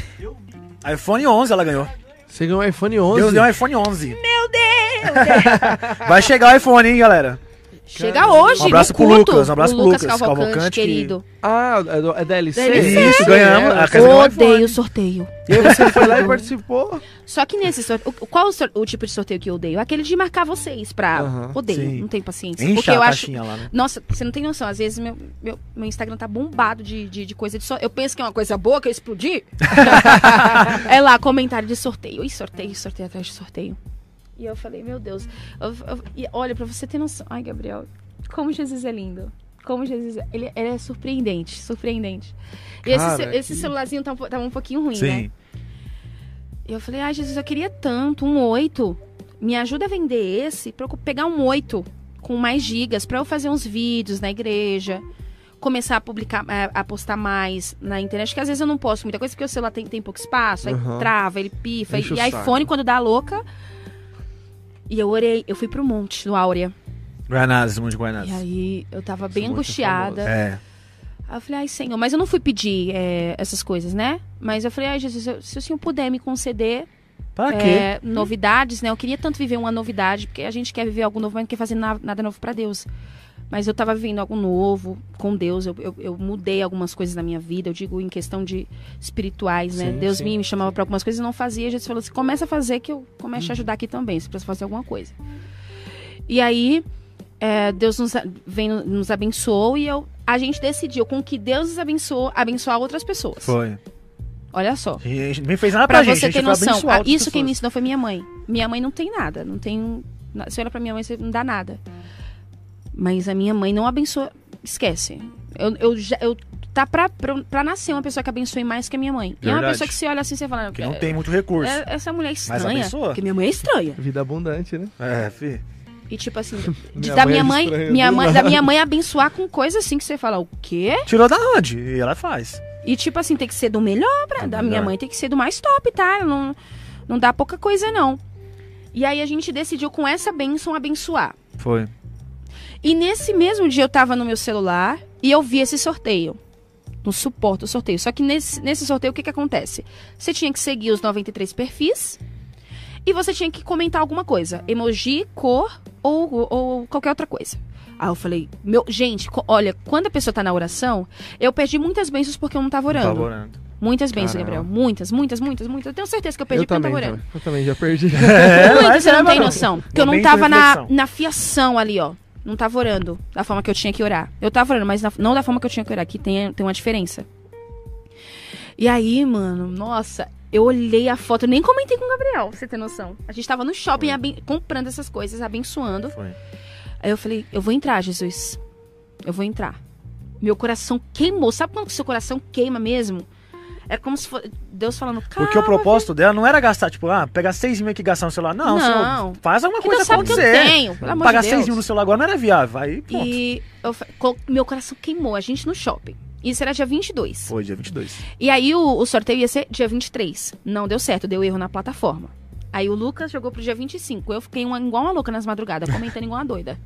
[0.93, 1.87] iPhone 11 ela ganhou.
[2.27, 3.21] Você ganhou um iPhone 11.
[3.21, 4.07] Deus deu um iPhone 11.
[4.07, 5.97] Meu Deus!
[6.07, 7.46] Vai chegar o iPhone, hein, galera?
[7.87, 10.75] Chega hoje, Um abraço no pro culto, Lucas, um abraço pro Lucas Lucas Cavalcante, Cavalcante,
[10.81, 11.25] que- querido.
[11.41, 12.69] Ah, é, do- é DLC?
[12.69, 13.09] DLC.
[13.09, 13.73] Isso, ganhamos.
[13.73, 15.27] É, A casa Odeio o sorteio.
[15.47, 17.01] E aí você foi lá e participou.
[17.25, 18.13] Só que nesse sorteio.
[18.29, 19.79] Qual o, sor- o tipo de sorteio que eu odeio?
[19.79, 21.49] Aquele de marcar vocês pra.
[21.55, 22.01] Odeio, sim.
[22.01, 22.63] não tenho paciência.
[22.65, 23.09] Enche porque a eu acho.
[23.27, 23.69] caixinha lá, né?
[23.71, 24.67] Nossa, você não tem noção.
[24.67, 27.85] Às vezes meu, meu, meu Instagram tá bombado de, de, de coisa de sorteio.
[27.85, 29.43] Eu penso que é uma coisa boa que eu explodi.
[30.89, 32.23] é lá, comentário de sorteio.
[32.23, 33.77] Ih, sorteio, sorteio atrás de sorteio.
[34.39, 35.27] E eu falei, meu Deus.
[35.59, 37.25] Eu- eu- e olha, pra você ter noção.
[37.29, 37.85] Ai, Gabriel,
[38.33, 39.31] como Jesus é lindo.
[39.65, 40.27] Como Jesus é.
[40.31, 42.33] Ele, ele é surpreendente, surpreendente.
[42.85, 45.21] E esse, Cara, esse que- celularzinho tava, tava um pouquinho ruim, né?
[45.23, 45.31] Sim.
[46.67, 48.95] E eu falei, ai, Jesus, eu queria tanto, um 8.
[49.39, 51.83] Me ajuda a vender esse pra eu pegar um 8
[52.21, 55.01] com mais gigas pra eu fazer uns vídeos na igreja.
[55.59, 59.17] Começar a publicar, a postar mais na internet, que às vezes eu não posto muita
[59.17, 60.99] coisa, porque o celular tem, tem pouco espaço, aí Aham.
[60.99, 61.97] trava, ele pifa.
[61.97, 62.65] Enche e iPhone, saco.
[62.67, 63.43] quando dá louca.
[64.89, 66.71] E eu orei, eu fui pro monte, no Áurea.
[67.29, 68.33] Guaianazes, muito E Guaianazes.
[68.33, 70.21] aí eu tava bem muito angustiada.
[70.21, 70.59] É.
[71.27, 74.21] Aí eu falei, ai, Senhor, mas eu não fui pedir eh, essas coisas, né?
[74.39, 76.85] Mas eu falei, ai, Jesus, se o Senhor puder me conceder
[77.35, 77.67] Pra quê?
[77.67, 78.89] é, novidades, né?
[78.89, 81.47] Eu queria tanto viver uma novidade, porque a gente quer viver algo novo, mas não
[81.47, 82.87] quer fazer na- nada novo pra Deus.
[83.49, 87.23] Mas eu tava vivendo algo novo com Deus, eu, eu, eu mudei algumas coisas na
[87.23, 88.67] minha vida, eu digo em questão de
[88.99, 89.93] espirituais, né?
[89.93, 92.11] Sim, Deus sim, me, me chamava pra algumas coisas e não fazia, Jesus falou assim,
[92.11, 93.51] começa a fazer que eu começo Uhum.
[93.51, 95.13] a ajudar aqui também, se precisa fazer alguma coisa.
[96.27, 96.83] E aí,
[97.39, 98.13] é, Deus nos,
[98.45, 103.03] vem, nos abençoou e eu, a gente decidiu com que Deus nos abençoou, abençoar outras
[103.03, 103.45] pessoas.
[103.45, 103.77] Foi.
[104.51, 104.97] Olha só.
[104.99, 106.19] Gente nem fez nada Pra pra, gente.
[106.19, 107.51] você ter noção, ah, isso quem me pessoas.
[107.51, 108.21] ensinou foi minha mãe.
[108.47, 110.03] Minha mãe não tem nada, não tem.
[110.47, 111.79] Você olha pra minha mãe, você não dá nada.
[112.99, 114.31] Mas a minha mãe não abençoa.
[114.63, 115.21] Esquece.
[115.57, 116.35] Eu, eu, já- eu
[116.73, 119.37] tá pra, pra, pra nascer uma pessoa que abençoe mais que a minha mãe.
[119.41, 119.73] E é uma Verdade.
[119.73, 120.71] pessoa que você olha assim e você fala.
[120.71, 121.71] Que não "É, tem muito recurso.
[121.71, 122.79] é- essa mulher é Mas estranha.
[122.79, 123.05] abençoa.
[123.07, 123.93] Porque minha mãe é estranha.
[123.97, 124.87] Vida abundante, né?
[124.99, 125.61] É, fi.
[126.09, 126.57] E tipo assim,
[126.95, 129.97] Minha da mãe minha é mãe, minha mãe, da minha mãe abençoar com coisa assim
[129.97, 130.95] que você fala, o quê?
[131.05, 131.77] Tirou da onde?
[131.79, 132.61] E ela faz.
[132.85, 135.15] E tipo assim, tem que ser do melhor, pra, Do da minha mãe tem que
[135.17, 136.23] ser do mais top, tá?
[136.23, 136.55] Não,
[137.07, 138.17] não dá pouca coisa, não.
[138.93, 141.35] E aí a gente decidiu com essa bênção abençoar.
[141.57, 141.85] Foi.
[142.83, 146.35] E nesse mesmo dia eu tava no meu celular e eu vi esse sorteio.
[147.03, 147.97] No suporte do sorteio.
[147.97, 149.85] Só que nesse, nesse sorteio o que que acontece?
[150.17, 152.19] Você tinha que seguir os 93 perfis
[153.05, 154.63] e você tinha que comentar alguma coisa.
[154.67, 157.57] Emoji, cor ou, ou qualquer outra coisa.
[157.97, 161.07] Aí eu falei, meu, gente, olha, quando a pessoa tá na oração,
[161.39, 163.07] eu perdi muitas bênçãos porque eu não tava orando.
[163.07, 163.67] Tava orando.
[163.79, 164.57] Muitas bênçãos, Caramba.
[164.57, 164.63] Gabriel.
[164.83, 165.85] Muitas, muitas, muitas, muitas.
[165.87, 167.23] Eu tenho certeza que eu perdi eu porque eu não também, tava orando.
[167.31, 167.35] também.
[167.35, 168.07] Eu também já perdi.
[168.15, 169.45] É, Muitas, você não é, tem mano.
[169.45, 169.81] noção.
[169.81, 172.13] Porque eu não Momento tava na, na fiação ali, ó.
[172.47, 174.31] Não tava orando da forma que eu tinha que orar.
[174.39, 176.07] Eu tava orando, mas não da forma que eu tinha que orar.
[176.07, 177.25] Que tem, tem uma diferença.
[178.77, 182.65] E aí, mano, nossa, eu olhei a foto, nem comentei com o Gabriel, pra você
[182.65, 183.17] ter noção.
[183.27, 184.07] A gente tava no shopping
[184.45, 186.09] comprando essas coisas, abençoando.
[186.09, 186.33] Foi.
[187.01, 188.57] Aí eu falei, eu vou entrar, Jesus.
[189.25, 189.77] Eu vou entrar.
[190.41, 191.51] Meu coração queimou.
[191.51, 193.27] Sabe quando seu coração queima mesmo?
[193.89, 195.45] É como se fosse Deus falando, calma.
[195.47, 198.25] Porque o propósito dela não era gastar, tipo, ah, pegar 6 mil aqui e gastar
[198.25, 198.53] no celular.
[198.53, 198.79] Não, Não.
[198.79, 200.63] senhor, faz alguma Porque coisa sabe que eu acontecer.
[200.69, 201.55] tenho, pelo amor Pagar de Deus.
[201.59, 202.79] 6 mil no celular agora não era viável.
[202.79, 203.25] Aí, pronto.
[203.25, 203.95] E eu
[204.47, 206.15] meu coração queimou, a gente no shopping.
[206.43, 207.47] Isso era dia 22.
[207.47, 208.15] Foi dia 22.
[208.39, 210.53] E aí o, o sorteio ia ser dia 23.
[210.63, 212.29] Não deu certo, deu erro na plataforma.
[212.71, 214.33] Aí o Lucas jogou pro dia 25.
[214.33, 216.77] Eu fiquei uma, igual uma louca nas madrugadas, comentando igual uma doida.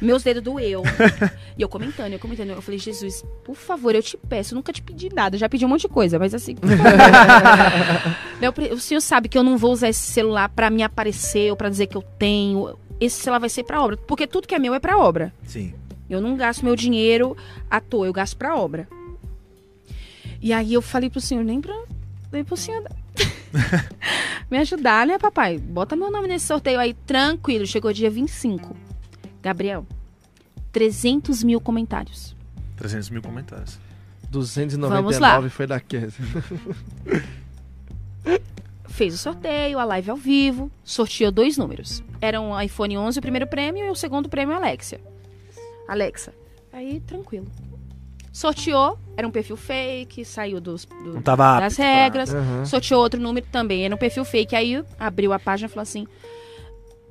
[0.00, 0.82] Meus dedos doeu.
[1.56, 2.50] e eu comentando, eu comentando.
[2.50, 4.52] Eu falei, Jesus, por favor, eu te peço.
[4.52, 5.36] Eu nunca te pedi nada.
[5.36, 6.56] Eu já pedi um monte de coisa, mas assim.
[8.72, 11.68] o senhor sabe que eu não vou usar esse celular pra me aparecer ou pra
[11.68, 12.76] dizer que eu tenho.
[13.00, 13.96] Esse celular vai ser pra obra.
[13.96, 15.32] Porque tudo que é meu é pra obra.
[15.44, 15.72] Sim.
[16.10, 17.36] Eu não gasto meu dinheiro
[17.70, 18.88] à toa, eu gasto pra obra.
[20.40, 21.74] E aí eu falei pro senhor, nem pra.
[22.32, 22.84] Nem pro senhor
[24.50, 25.58] me ajudar, né, papai?
[25.58, 27.66] Bota meu nome nesse sorteio aí, tranquilo.
[27.66, 28.76] Chegou dia 25.
[29.42, 29.86] Gabriel,
[30.72, 32.34] 300 mil comentários.
[32.76, 33.78] 300 mil comentários.
[34.30, 36.24] 299 foi da Kézia.
[38.88, 42.02] Fez o sorteio, a live ao vivo, sorteou dois números.
[42.20, 45.00] Era um iPhone 11 o primeiro prêmio e o segundo prêmio Alexia.
[45.86, 46.34] Alexa.
[46.72, 47.46] Aí, tranquilo.
[48.38, 52.32] Sorteou, era um perfil fake, saiu dos, do- das apto pra- regras.
[52.32, 52.64] Aham.
[52.64, 54.54] Sorteou outro número também, era um perfil fake.
[54.54, 56.06] Aí abriu a página e falou assim: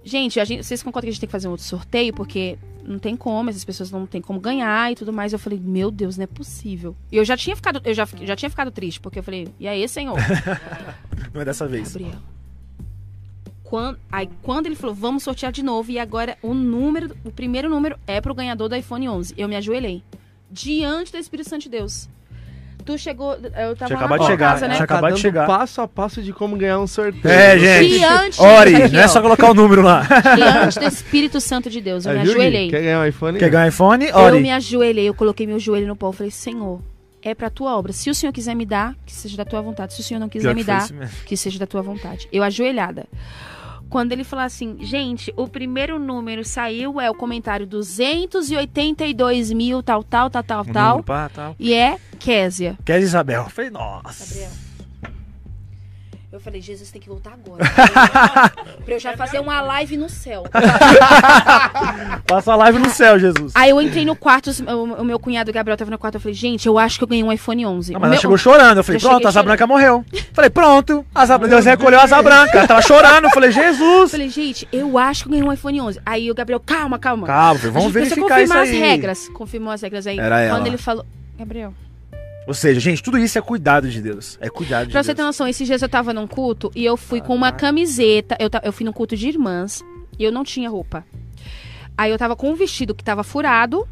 [0.05, 2.13] Gente, a gente, vocês concordam que a gente tem que fazer um outro sorteio?
[2.13, 5.33] Porque não tem como, essas pessoas não tem como ganhar e tudo mais.
[5.33, 6.95] Eu falei, meu Deus, não é possível.
[7.11, 9.67] E eu já tinha ficado, eu já, já tinha ficado triste, porque eu falei, e
[9.67, 10.15] aí, senhor?
[11.33, 11.91] Não é dessa vez.
[11.93, 12.19] Gabriel.
[13.63, 17.69] Quando, aí, quando ele falou, vamos sortear de novo, e agora o número, o primeiro
[17.69, 19.33] número é pro ganhador do iPhone 11.
[19.37, 20.01] Eu me ajoelhei.
[20.49, 22.09] Diante do Espírito Santo de Deus.
[22.85, 23.33] Tu chegou.
[23.33, 24.73] Eu tava Tinha lá acabado na de chegar, casa, né?
[24.75, 25.45] tinha acabado de dando chegar.
[25.45, 27.33] passo a passo de como ganhar um sorteio.
[27.33, 27.97] É, gente.
[27.97, 28.39] E antes.
[28.39, 30.07] Ore, aqui, não é só colocar o número lá.
[30.35, 32.69] Diante do Espírito Santo de Deus, eu Aí, me ajoelhei.
[32.69, 33.39] Quer ganhar um iPhone?
[33.39, 34.05] Quer ganhar um iPhone?
[34.05, 34.39] Eu Ore.
[34.39, 36.07] me ajoelhei, eu coloquei meu joelho no pó.
[36.07, 36.79] Eu falei, Senhor,
[37.21, 37.91] é pra tua obra.
[37.91, 39.93] Se o Senhor quiser me dar, que seja da tua vontade.
[39.93, 40.87] Se o Senhor não quiser Pior me que dar,
[41.25, 42.29] que seja da tua vontade.
[42.31, 43.05] Eu ajoelhada.
[43.89, 50.03] Quando ele falou assim, gente, o primeiro número saiu, é o comentário 282 mil, tal,
[50.03, 51.03] tal, tal, tal, Um tal.
[51.03, 51.55] pá, tal.
[51.59, 52.77] E é Késia.
[52.85, 53.43] Quer Isabel?
[53.43, 54.25] Eu falei, nossa.
[54.25, 54.66] Gabriel.
[56.29, 57.63] Eu falei, Jesus tem que voltar agora.
[58.83, 60.43] pra eu já fazer uma live no céu.
[62.27, 63.53] Passa a live no céu, Jesus.
[63.55, 64.51] Aí eu entrei no quarto,
[64.99, 66.15] o, meu cunhado Gabriel tava no quarto.
[66.15, 67.93] Eu falei, gente, eu acho que eu ganhei um iPhone 11.
[67.93, 68.77] Ah, O mas ela meu- chegou chorando.
[68.77, 70.03] Eu falei, Já pronto, a asa branca morreu.
[70.33, 71.05] Falei, pronto.
[71.15, 71.37] A asa...
[71.37, 72.57] Deus recolheu a asa branca.
[72.57, 73.23] Ela tava chorando.
[73.25, 74.11] Eu falei, Eu Jesus.
[74.11, 76.01] falei, gente, eu acho que eu ganhei um iPhone 11.
[76.05, 77.25] Aí o Gabriel, calma, calma.
[77.25, 78.69] Calma, vamos verificar isso confirmar aí.
[78.69, 79.29] as regras.
[79.29, 80.19] Confirmou as regras aí.
[80.19, 80.57] Era ela.
[80.57, 81.05] Quando ele falou,
[81.39, 81.73] Gabriel,
[82.47, 84.37] Ou seja, gente, tudo isso é cuidado de Deus.
[84.41, 85.27] É cuidado de pra você ter Deus.
[85.27, 88.37] noção, esses dias eu tava num culto e eu fui com uma camiseta.
[88.39, 89.83] Eu, eu fui num culto de irmãs
[90.17, 91.05] e eu não tinha roupa.
[91.97, 93.85] Aí eu tava com um vestido que tava furado.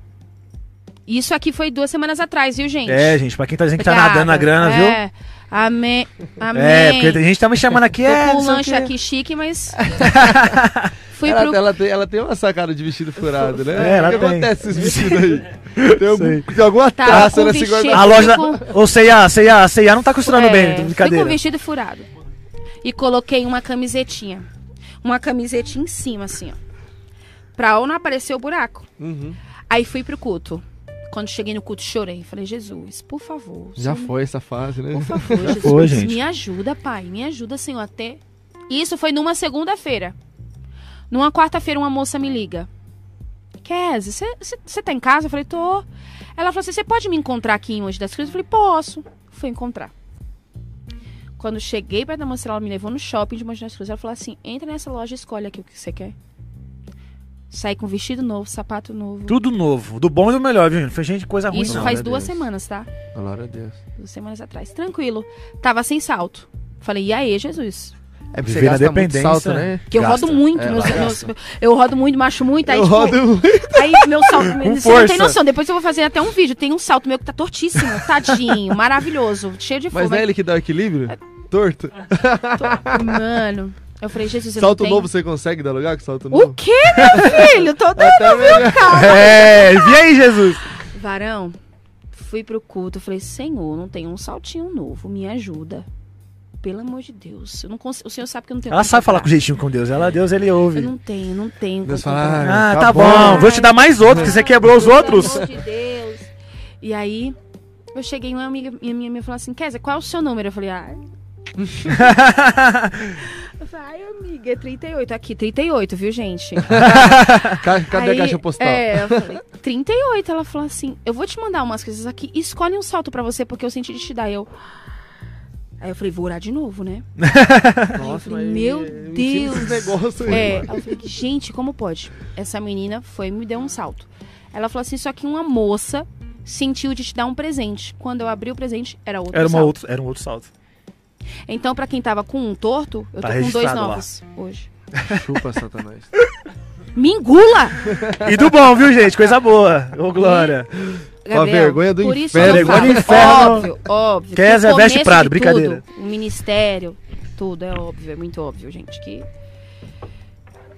[1.06, 2.90] Isso aqui foi duas semanas atrás, viu, gente?
[2.90, 4.14] É, gente, pra quem tá dizendo que tá Obrigada.
[4.14, 5.11] nadando na grana, viu?
[5.56, 5.65] É.
[5.68, 6.07] Amém.
[6.40, 6.64] Amém.
[6.64, 8.27] É, porque tem gente tá me chamando aqui, Tô é.
[8.32, 9.73] com um sei o lanche aqui chique, mas.
[11.15, 11.56] Fui Ela, pro.
[11.56, 13.94] ela tem, ela tem uma sacada de vestido furado, né?
[13.94, 14.27] É, ela o que tem.
[14.27, 15.95] acontece esses vestidos aí?
[15.98, 18.36] Tem, algum, tem alguma Tava traça com nesse vestido- guarda A loja.
[18.36, 21.23] Com- Ô, C&A, C&A, C&A não tá costurando É, bem, Fui brincadeira.
[21.23, 22.02] com o vestido furado.
[22.84, 24.44] E coloquei uma camisetinha.
[25.02, 26.56] Uma camisetinha em cima, assim, ó.
[27.56, 28.86] Pra ou não aparecer o buraco.
[28.99, 29.34] Uhum.
[29.69, 30.61] Aí fui pro culto.
[31.15, 32.23] Quando cheguei no culto, chorei.
[32.23, 33.71] Falei, Jesus, por favor.
[33.73, 34.91] Já Senhor, foi essa fase, né?
[34.91, 35.61] Por favor, Jesus.
[35.63, 36.13] foi, gente.
[36.13, 37.05] Me ajuda, pai.
[37.05, 38.17] Me ajuda, Senhor, até.
[38.69, 40.13] Isso foi numa segunda-feira.
[41.09, 42.67] Numa quarta-feira, uma moça me liga.
[43.63, 44.27] Kézia,
[44.65, 45.27] você tá em casa?
[45.27, 45.85] Eu falei, tô.
[46.35, 48.27] Ela falou assim: você pode me encontrar aqui em Hoje das Cruzes?
[48.27, 49.01] Eu falei, posso.
[49.29, 49.91] Fui encontrar.
[51.37, 53.89] Quando cheguei perto da moça, ela me levou no shopping de Mogi das Cruzes.
[53.89, 56.13] Ela falou assim: entra nessa loja e escolhe aqui o que você quer.
[57.56, 59.23] Saí com vestido novo, sapato novo.
[59.26, 60.91] Tudo novo, do bom e do melhor, viu, gente?
[60.94, 61.84] Foi gente coisa ruim, Isso não.
[61.84, 62.38] faz duas Deus.
[62.38, 62.86] semanas, tá?
[63.15, 63.73] Glória a Deus.
[63.98, 64.72] Duas semanas atrás.
[64.73, 65.23] Tranquilo.
[65.61, 66.49] Tava sem salto.
[66.82, 67.94] Falei, e aí, Jesus?
[68.34, 69.22] É porque você Viver na gasta muito dependência.
[69.22, 69.80] salto, né?
[69.90, 70.26] Que eu Gasta.
[70.26, 70.61] rodo muito.
[70.61, 71.26] É, meus- ela meus-
[71.61, 72.69] eu rodo muito, macho muito.
[72.69, 73.48] Aí, Eu tipo, rodo muito.
[73.80, 74.45] aí meu salto.
[74.52, 75.07] você não força.
[75.07, 75.44] tem noção.
[75.45, 76.53] Depois eu vou fazer até um vídeo.
[76.56, 77.90] Tem um salto meu que tá tortíssimo.
[78.06, 78.76] Tadinho.
[78.76, 79.53] maravilhoso.
[79.57, 80.10] Cheio de Mas fogo.
[80.15, 81.10] não é ele que dá o equilíbrio?
[81.49, 81.90] Torto.
[83.03, 83.73] Mano.
[84.01, 86.53] Eu falei, Jesus, eu Salto novo você consegue dar lugar com salto O novo?
[86.55, 87.73] quê, meu filho?
[87.76, 88.61] Tô dando, Até melhor.
[88.63, 89.07] viu, calma.
[89.07, 90.57] É, e aí, Jesus?
[91.01, 91.53] Varão,
[92.11, 92.97] fui pro culto.
[92.97, 95.07] Eu falei, Senhor, não tem um saltinho novo.
[95.07, 95.85] Me ajuda.
[96.61, 97.63] Pelo amor de Deus.
[97.63, 98.01] Eu não cons...
[98.03, 99.89] O senhor sabe que eu não tenho Ela sabe falar com jeitinho com Deus.
[99.89, 100.80] Ela, Deus, ele ouve.
[100.80, 101.85] Eu não tenho, não tenho.
[101.85, 102.72] Deus fala, comprar.
[102.72, 103.03] Ah, Tá tá, bom.
[103.03, 103.38] bom.
[103.39, 105.27] Vou te dar mais outro, porque você quebrou os outros.
[105.38, 106.19] Pelo amor de Deus.
[106.81, 107.34] E aí,
[107.95, 110.47] eu cheguei uma amiga minha, minha, minha falou assim, Kézia, qual é o seu número?
[110.47, 110.97] Eu falei, ai.
[113.76, 115.11] ai, amiga, é 38.
[115.14, 116.56] Aqui, 38, viu, gente?
[117.64, 118.68] Ca- Cadê Aí, a caixa postal?
[118.68, 120.31] É, eu falei, 38.
[120.31, 123.45] Ela falou assim, eu vou te mandar umas coisas aqui, escolhe um salto pra você,
[123.45, 124.30] porque eu senti de te dar.
[124.30, 124.47] Eu...
[125.80, 127.03] Aí eu falei, vou orar de novo, né?
[127.99, 129.69] Nossa, falei, mas meu esses Deus.
[129.69, 130.34] negócios aí.
[130.34, 132.11] É, aí eu falei, gente, como pode?
[132.35, 134.07] Essa menina foi e me deu um salto.
[134.53, 136.07] Ela falou assim, só que uma moça
[136.45, 137.93] sentiu de te dar um presente.
[137.99, 139.65] Quando eu abri o presente, era outro Era, uma salto.
[139.65, 140.47] outro, era um outro salto.
[141.47, 143.76] Então, pra quem tava com um torto, eu Tá tô com dois lá.
[143.76, 144.69] novos hoje.
[145.26, 146.03] Chupa, Satanás.
[146.95, 147.69] Me engula!
[148.31, 149.18] E do bom, viu, gente?
[149.18, 149.91] Coisa boa.
[149.97, 150.65] Ô, Glória.
[151.30, 152.60] Com a vergonha do por isso inferno.
[152.60, 153.52] eu Vergonha do inferno.
[153.57, 154.35] Óbvio, óbvio.
[154.35, 155.84] Kézia que o veste Prado, de brincadeira.
[155.85, 156.95] Tudo, o ministério,
[157.35, 158.97] tudo é óbvio, é muito óbvio, gente.
[159.03, 159.23] Que,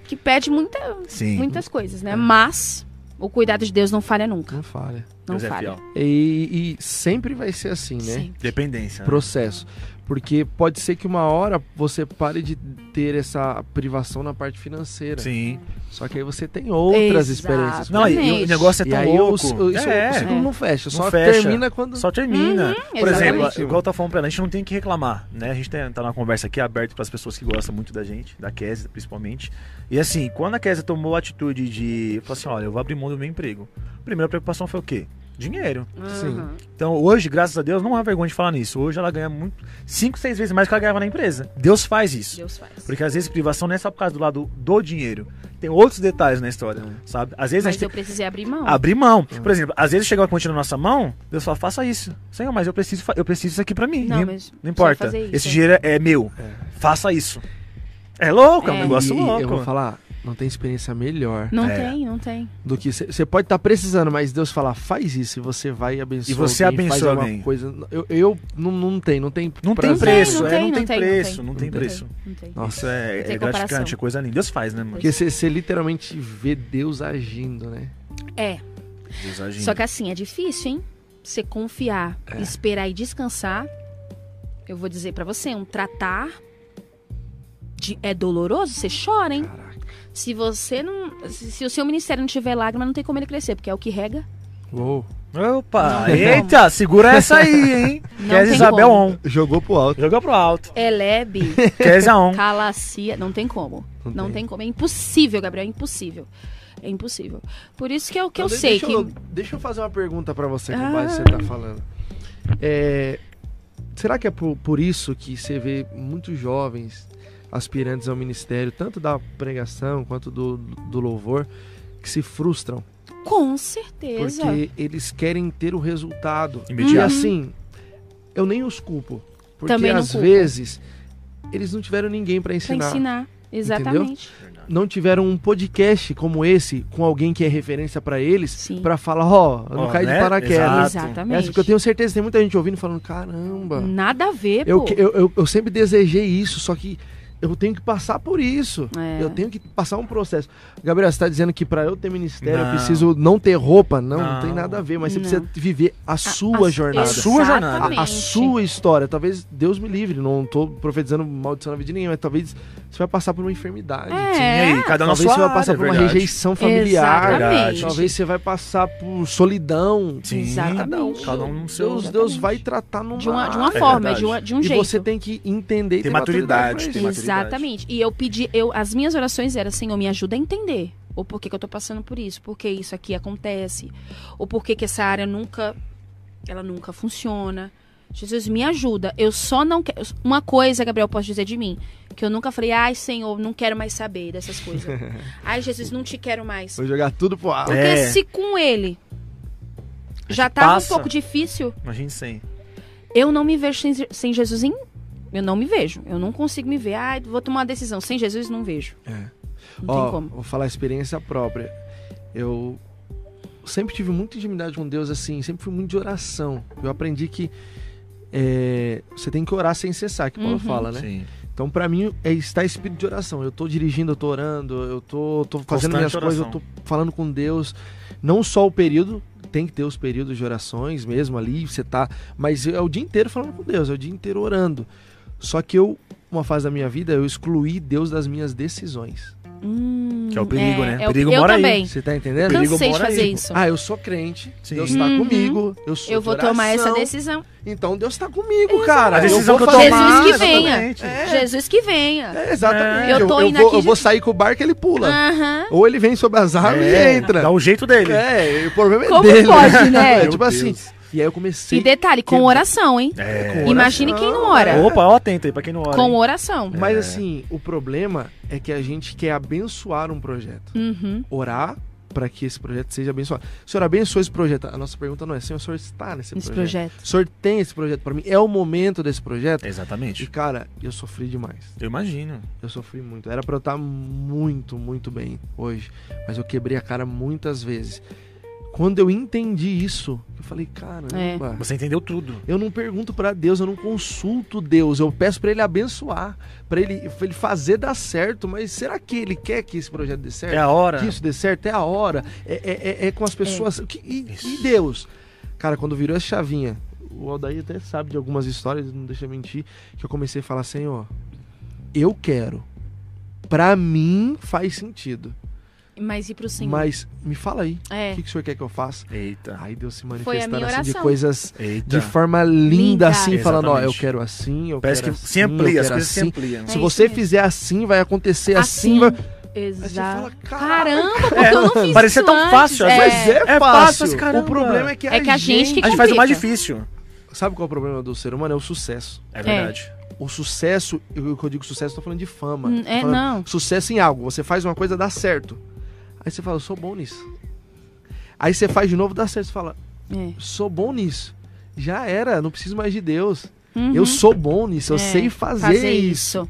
[0.04, 1.36] que pede muita, Sim.
[1.36, 2.16] muitas coisas, né?
[2.16, 2.84] Mas
[3.18, 4.56] o cuidado de Deus não falha nunca.
[4.56, 5.04] Não falha.
[5.28, 5.74] Não Deus é falha.
[5.74, 5.78] fiel.
[5.94, 8.02] E, e sempre vai ser assim, né?
[8.14, 8.34] Sim.
[8.40, 9.00] Dependência.
[9.02, 9.04] né?
[9.06, 9.66] Processo.
[10.08, 12.56] Porque pode ser que uma hora você pare de
[12.94, 15.20] ter essa privação na parte financeira.
[15.20, 15.60] Sim.
[15.90, 17.90] Só que aí você tem outras experiências.
[17.90, 19.46] Não, e, e o negócio é E tão aí louco.
[19.46, 20.40] o, o, isso, é, o ciclo É.
[20.40, 21.42] não fecha, Não só fecha.
[21.42, 21.94] termina quando.
[21.98, 22.68] Só termina.
[22.94, 25.28] Uhum, Por exemplo, igual eu tava falando pra ela, a gente não tem que reclamar,
[25.30, 25.50] né?
[25.50, 28.02] A gente tem, tá numa conversa aqui aberta para as pessoas que gostam muito da
[28.02, 29.52] gente, da Kézia principalmente.
[29.90, 32.94] E assim, quando a Kézia tomou a atitude de, falou assim, olha, eu vou abrir
[32.94, 33.68] mão do meu emprego.
[33.76, 35.06] A primeira preocupação foi o quê?
[35.38, 35.86] Dinheiro.
[36.20, 36.26] Sim.
[36.30, 36.48] Uhum.
[36.74, 38.80] Então, hoje, graças a Deus, não há vergonha de falar nisso.
[38.80, 39.54] Hoje ela ganha muito,
[39.86, 41.48] cinco, seis vezes mais do que ela ganhava na empresa.
[41.56, 42.36] Deus faz isso.
[42.36, 42.72] Deus faz.
[42.84, 45.28] Porque às vezes privação não é só por causa do lado do dinheiro.
[45.60, 47.34] Tem outros detalhes na história, sabe?
[47.38, 48.66] Às vezes a Mas gente eu precisei abrir mão.
[48.66, 49.24] abrir mão.
[49.24, 52.14] Por exemplo, às vezes chega uma quantia na nossa mão, Deus fala, faça isso.
[52.32, 54.06] Senhor, mas eu preciso, fa- eu preciso isso aqui pra mim.
[54.06, 55.06] Não, Não, mas não importa.
[55.06, 55.16] isso.
[55.32, 56.30] Esse dinheiro é meu.
[56.78, 57.40] Faça isso.
[58.18, 58.82] É louco, é, um É.
[58.82, 59.42] negócio E- e louco.
[59.42, 61.90] Eu vou falar, não tem experiência melhor Não É.
[61.90, 62.48] tem, não tem.
[62.64, 66.00] do que você pode estar precisando, mas Deus fala, faz isso e você vai e
[66.00, 67.42] abençoa E você alguém, faz abençoa alguma alguém.
[67.42, 67.74] coisa.
[67.90, 70.74] Eu, eu não, não tem, não tem Não tem preço, não é, tem, não não
[70.74, 71.44] tem tem, não preço, tem.
[71.46, 71.80] não tem Não tem.
[71.80, 72.06] preço.
[72.54, 74.34] Nossa, é, é gratificante, é coisa linda.
[74.34, 74.96] Deus faz, né, mano?
[74.96, 77.88] Porque você, literalmente vê Deus agindo, né?
[78.36, 78.58] É.
[79.22, 79.62] Deus agindo.
[79.62, 80.84] Só que assim, é difícil, hein?
[81.22, 82.40] Você confiar, É.
[82.40, 83.66] esperar e descansar.
[84.66, 86.28] Eu vou dizer pra você, um tratar
[87.76, 89.44] de- é doloroso, você chora, hein?
[89.44, 89.67] Caraca.
[90.18, 91.12] Se você não.
[91.28, 93.78] Se, o seu ministério não tiver lágrima, não tem como ele crescer, porque é o
[93.78, 94.24] que rega.
[94.72, 95.04] Uou.
[95.58, 98.02] Opa, Não eita, segura essa aí, hein?
[98.18, 99.00] Não tem Isabel como.
[99.12, 99.16] on.
[99.24, 100.00] Jogou pro alto.
[100.00, 100.72] Jogou pro alto.
[100.74, 102.32] Elebe, Kes on.
[102.32, 103.84] calacia, não tem como.
[104.04, 104.32] Não Não, tem.
[104.34, 104.46] tem.
[104.46, 104.62] como.
[104.62, 106.26] É impossível, Gabriel, é impossível.
[106.82, 107.42] É impossível.
[107.76, 108.92] Por isso que é o que Então, eu de- sei deixa que.
[108.92, 110.90] Eu, deixa eu fazer uma pergunta pra você com Ah.
[110.92, 111.82] base que você tá falando.
[112.60, 113.18] É,
[113.94, 117.06] será que é por, por isso que você vê muitos jovens
[117.50, 120.56] aspirantes ao ministério, tanto da pregação quanto do,
[120.90, 121.46] do louvor,
[122.02, 122.82] que se frustram?
[123.24, 124.42] Com certeza.
[124.42, 126.62] Porque eles querem ter o resultado.
[126.70, 126.94] Imediato.
[126.94, 127.50] E assim,
[128.34, 129.20] eu nem os culpo.
[129.58, 130.26] Porque Também às culpo.
[130.26, 130.80] vezes
[131.52, 132.88] eles não tiveram ninguém pra Pra ensinar.
[132.88, 133.26] ensinar.
[133.50, 134.30] Exatamente.
[134.68, 138.82] Não tiveram um podcast como esse com alguém que é referência pra eles Sim.
[138.82, 140.14] pra falar, ó, eu não Ó, caí né?
[140.16, 140.58] de paraquedas.
[140.90, 141.06] Exato.
[141.06, 141.38] Exatamente.
[141.38, 144.32] É, porque eu tenho certeza que tem muita gente ouvindo e falando, caramba, Nada a
[144.32, 144.92] ver, eu, pô.
[144.94, 146.98] eu, eu, eu sempre desejei isso, só que
[147.40, 148.88] eu tenho que passar por isso.
[148.96, 149.22] É.
[149.22, 150.48] Eu tenho que passar um processo.
[150.82, 152.70] Gabriel, você tá dizendo que pra eu ter ministério eu Não.
[152.72, 154.00] preciso não ter roupa?
[154.00, 154.40] Não, não, Não.
[154.40, 155.28] tem nada a ver, mas você Não.
[155.28, 157.02] precisa viver a sua a- jornada.
[157.02, 157.94] A sua jornada.
[157.94, 159.06] A, a sua história.
[159.06, 162.54] Talvez Deus me livre, não tô profetizando maldição na vida de ninguém, mas talvez
[162.90, 164.12] você vai passar por uma enfermidade.
[164.12, 164.34] É.
[164.34, 164.40] Sim,
[164.78, 166.12] aí, cada um Talvez você vai passar área, por uma verdade.
[166.14, 167.32] rejeição familiar.
[167.34, 167.80] Exatamente.
[167.82, 170.20] Talvez você vai passar por solidão.
[170.22, 170.76] Sim, Exatamente.
[170.78, 171.88] cada um, cada um no seu...
[171.90, 174.18] Deus, Deus vai tratar numa, De uma, de uma É forma, verdade.
[174.18, 174.84] de, uma- de um e jeito.
[174.84, 177.18] você tem que entender e Tem ter maturidade, tem maturidade.
[177.20, 177.86] Exatamente.
[177.88, 180.92] E eu pedi, eu, as minhas orações eram, Senhor, me ajuda a entender.
[181.14, 182.40] Ou por que, que eu tô passando por isso?
[182.40, 183.90] Por que isso aqui acontece?
[184.38, 185.74] Ou por que, que essa área nunca.
[186.46, 187.70] Ela nunca funciona.
[188.12, 189.14] Jesus, me ajuda.
[189.16, 190.00] Eu só não quero.
[190.24, 191.78] Uma coisa, Gabriel, posso dizer de mim.
[192.16, 194.86] Que eu nunca falei, ai, Senhor, não quero mais saber dessas coisas.
[195.44, 196.76] ai, Jesus, não te quero mais.
[196.76, 197.66] Vou jogar tudo pro alto.
[197.66, 198.06] Porque É.
[198.08, 198.98] se com ele
[200.28, 200.86] já tava passa.
[200.86, 202.42] um pouco difícil, Imagina sem.
[203.14, 204.74] eu não me vejo sem, sem Jesus em.
[205.32, 206.02] Eu não me vejo.
[206.06, 206.94] Eu não consigo me ver.
[206.94, 208.00] Ai, vou tomar uma decisão.
[208.00, 208.96] Sem Jesus, não vejo.
[209.06, 209.12] É.
[209.82, 210.28] Não Ó, tem como.
[210.30, 211.70] Vou falar a experiência própria.
[212.34, 212.78] Eu
[213.64, 216.64] sempre tive muita intimidade com Deus, assim, sempre fui muito de oração.
[216.82, 217.50] Eu aprendi que
[218.32, 220.58] é, você tem que orar sem cessar, que Paulo Uhum.
[220.58, 221.00] fala, né?
[221.00, 221.24] Sim.
[221.52, 223.42] Então, pra mim, é estar espírito de oração.
[223.42, 226.60] Eu tô dirigindo, eu tô orando, eu tô, tô fazendo Constante minhas coisas, eu oração.
[226.60, 227.74] tô falando com Deus.
[228.22, 232.08] Não só o período, tem que ter os períodos de orações mesmo ali, você tá.
[232.36, 234.86] Mas é o dia inteiro falando com Deus, é o dia inteiro orando.
[235.40, 235.98] Só que eu,
[236.30, 239.36] uma fase da minha vida, eu excluí Deus das minhas decisões.
[239.62, 240.98] Hum, Que é o perigo, né?
[241.00, 241.62] é O perigo eu mora aí.
[241.62, 241.86] também.
[241.86, 242.50] Você tá entendendo?
[242.52, 243.32] Perigo Cansei de fazer aí.
[243.32, 243.52] isso.
[243.54, 244.76] Ah, eu sou crente, Sim.
[244.76, 245.18] Deus tá Uhum.
[245.18, 247.44] comigo, eu sou eu de vou tomar essa decisão.
[247.66, 249.16] Então Deus tá comigo, cara.
[249.16, 250.68] A eu decisão vou que eu tomar, Jesus que venha.
[250.70, 251.04] exatamente.
[251.04, 251.26] É.
[251.40, 252.32] Jesus que venha.
[252.34, 253.10] É, exatamente.
[253.10, 255.10] Eu Eu, tô eu indo vou, aqui eu vou sair com o barco ele pula.
[255.70, 257.42] Ou ele vem sobre as árvores É, e entra.
[257.42, 258.12] Dá o jeito dele.
[258.12, 259.46] É, o problema é Como dele.
[259.46, 260.24] pode, né?
[260.24, 260.74] É, tipo assim.
[261.12, 261.78] E aí eu comecei.
[261.78, 263.12] E detalhe, com que- oração, hein?
[263.16, 263.62] É.
[263.64, 264.70] Com Imagine oração, quem não ora.
[264.70, 264.82] é.
[264.82, 265.96] Opa, ó, atento aí pra quem não ora.
[265.96, 266.14] Com hein?
[266.16, 266.70] oração.
[266.76, 267.00] Mas É.
[267.00, 270.72] assim, o problema é que a gente quer abençoar um projeto.
[270.74, 271.24] Uhum.
[271.30, 271.76] Orar
[272.12, 273.44] para que esse projeto seja abençoado.
[273.66, 274.66] O senhor abençoou esse projeto.
[274.66, 276.88] A nossa pergunta não é, senhor, o senhor está nesse Esse projeto.
[276.90, 277.04] projeto.
[277.04, 278.22] O senhor tem esse projeto para mim?
[278.24, 279.64] É o momento desse projeto?
[279.64, 280.26] E, Exatamente.
[280.26, 281.66] cara, eu sofri demais.
[281.78, 282.40] Eu imagino.
[282.62, 283.30] Eu sofri muito.
[283.30, 285.90] Era pra eu estar muito, muito bem hoje.
[286.26, 288.02] Mas eu quebrei a cara muitas vezes.
[288.78, 291.08] Quando eu entendi isso, eu falei, caramba.
[291.58, 292.36] Você entendeu tudo.
[292.46, 295.00] Eu não pergunto pra Deus, eu não consulto Deus.
[295.00, 296.38] Eu peço pra ele abençoar,
[296.68, 298.46] pra ele, pra ele fazer dar certo.
[298.48, 300.54] Mas será que ele quer que esse projeto dê certo?
[300.54, 300.98] É a hora.
[301.00, 301.66] que isso dê certo?
[301.66, 302.24] É a hora.
[302.46, 303.80] É, é- é- é com as pessoas.
[303.80, 305.08] Que- e, e Deus?
[305.58, 306.78] Cara, quando virou essa chavinha,
[307.10, 309.64] o Aldair até sabe de algumas histórias, não deixa eu mentir,
[309.96, 311.04] que eu comecei a falar, Senhor,
[311.92, 312.62] eu quero.
[313.48, 315.34] Pra mim faz sentido.
[316.00, 316.70] Mas e pro Senhor?
[316.70, 318.12] Mas me fala aí, É.
[318.12, 319.04] o que, que o senhor quer que eu faça?
[319.10, 319.58] Eita.
[319.60, 321.86] Aí Deus se manifestando assim de coisas Eita.
[321.88, 323.08] de forma linda, Linda.
[323.08, 323.98] assim, falando, ó, eu Exatamente.
[324.00, 326.28] quero assim, eu Parece que quero se assim, amplia, eu as coisas se assim.
[326.28, 326.66] ampliam.
[326.66, 328.96] Se É você fizer assim, vai acontecer assim.
[328.96, 329.00] Assim.
[329.00, 329.14] vai...
[329.54, 330.18] Exato.
[330.20, 332.50] fala, "Caraca, Caramba, porque eu não fiz parecia isso tão antes.
[332.50, 332.96] fácil, É.
[332.98, 333.98] Mas é, É fácil.
[334.06, 334.44] fácil, caramba.
[334.44, 336.28] o problema é que a, É que a gente que A gente faz o mais
[336.28, 336.82] difícil.
[337.32, 338.54] Sabe qual é o problema do ser humano?
[338.54, 339.22] É o sucesso.
[339.32, 339.90] É verdade.
[340.18, 342.68] O sucesso, eu, quando eu digo sucesso, eu tô falando de fama.
[342.68, 343.46] Hum, é, falando não.
[343.46, 344.24] Sucesso em algo.
[344.24, 345.56] Você faz uma coisa, dá certo.
[346.28, 347.26] Aí você fala, eu sou bom nisso.
[348.38, 349.46] Aí você faz de novo, dá certo.
[349.46, 349.74] Você fala,
[350.14, 350.30] É.
[350.38, 351.34] sou bom nisso.
[351.76, 353.46] Já era, não preciso mais de Deus.
[353.74, 353.94] Uhum.
[353.94, 356.48] Eu sou bom nisso, eu É, sei fazer, isso.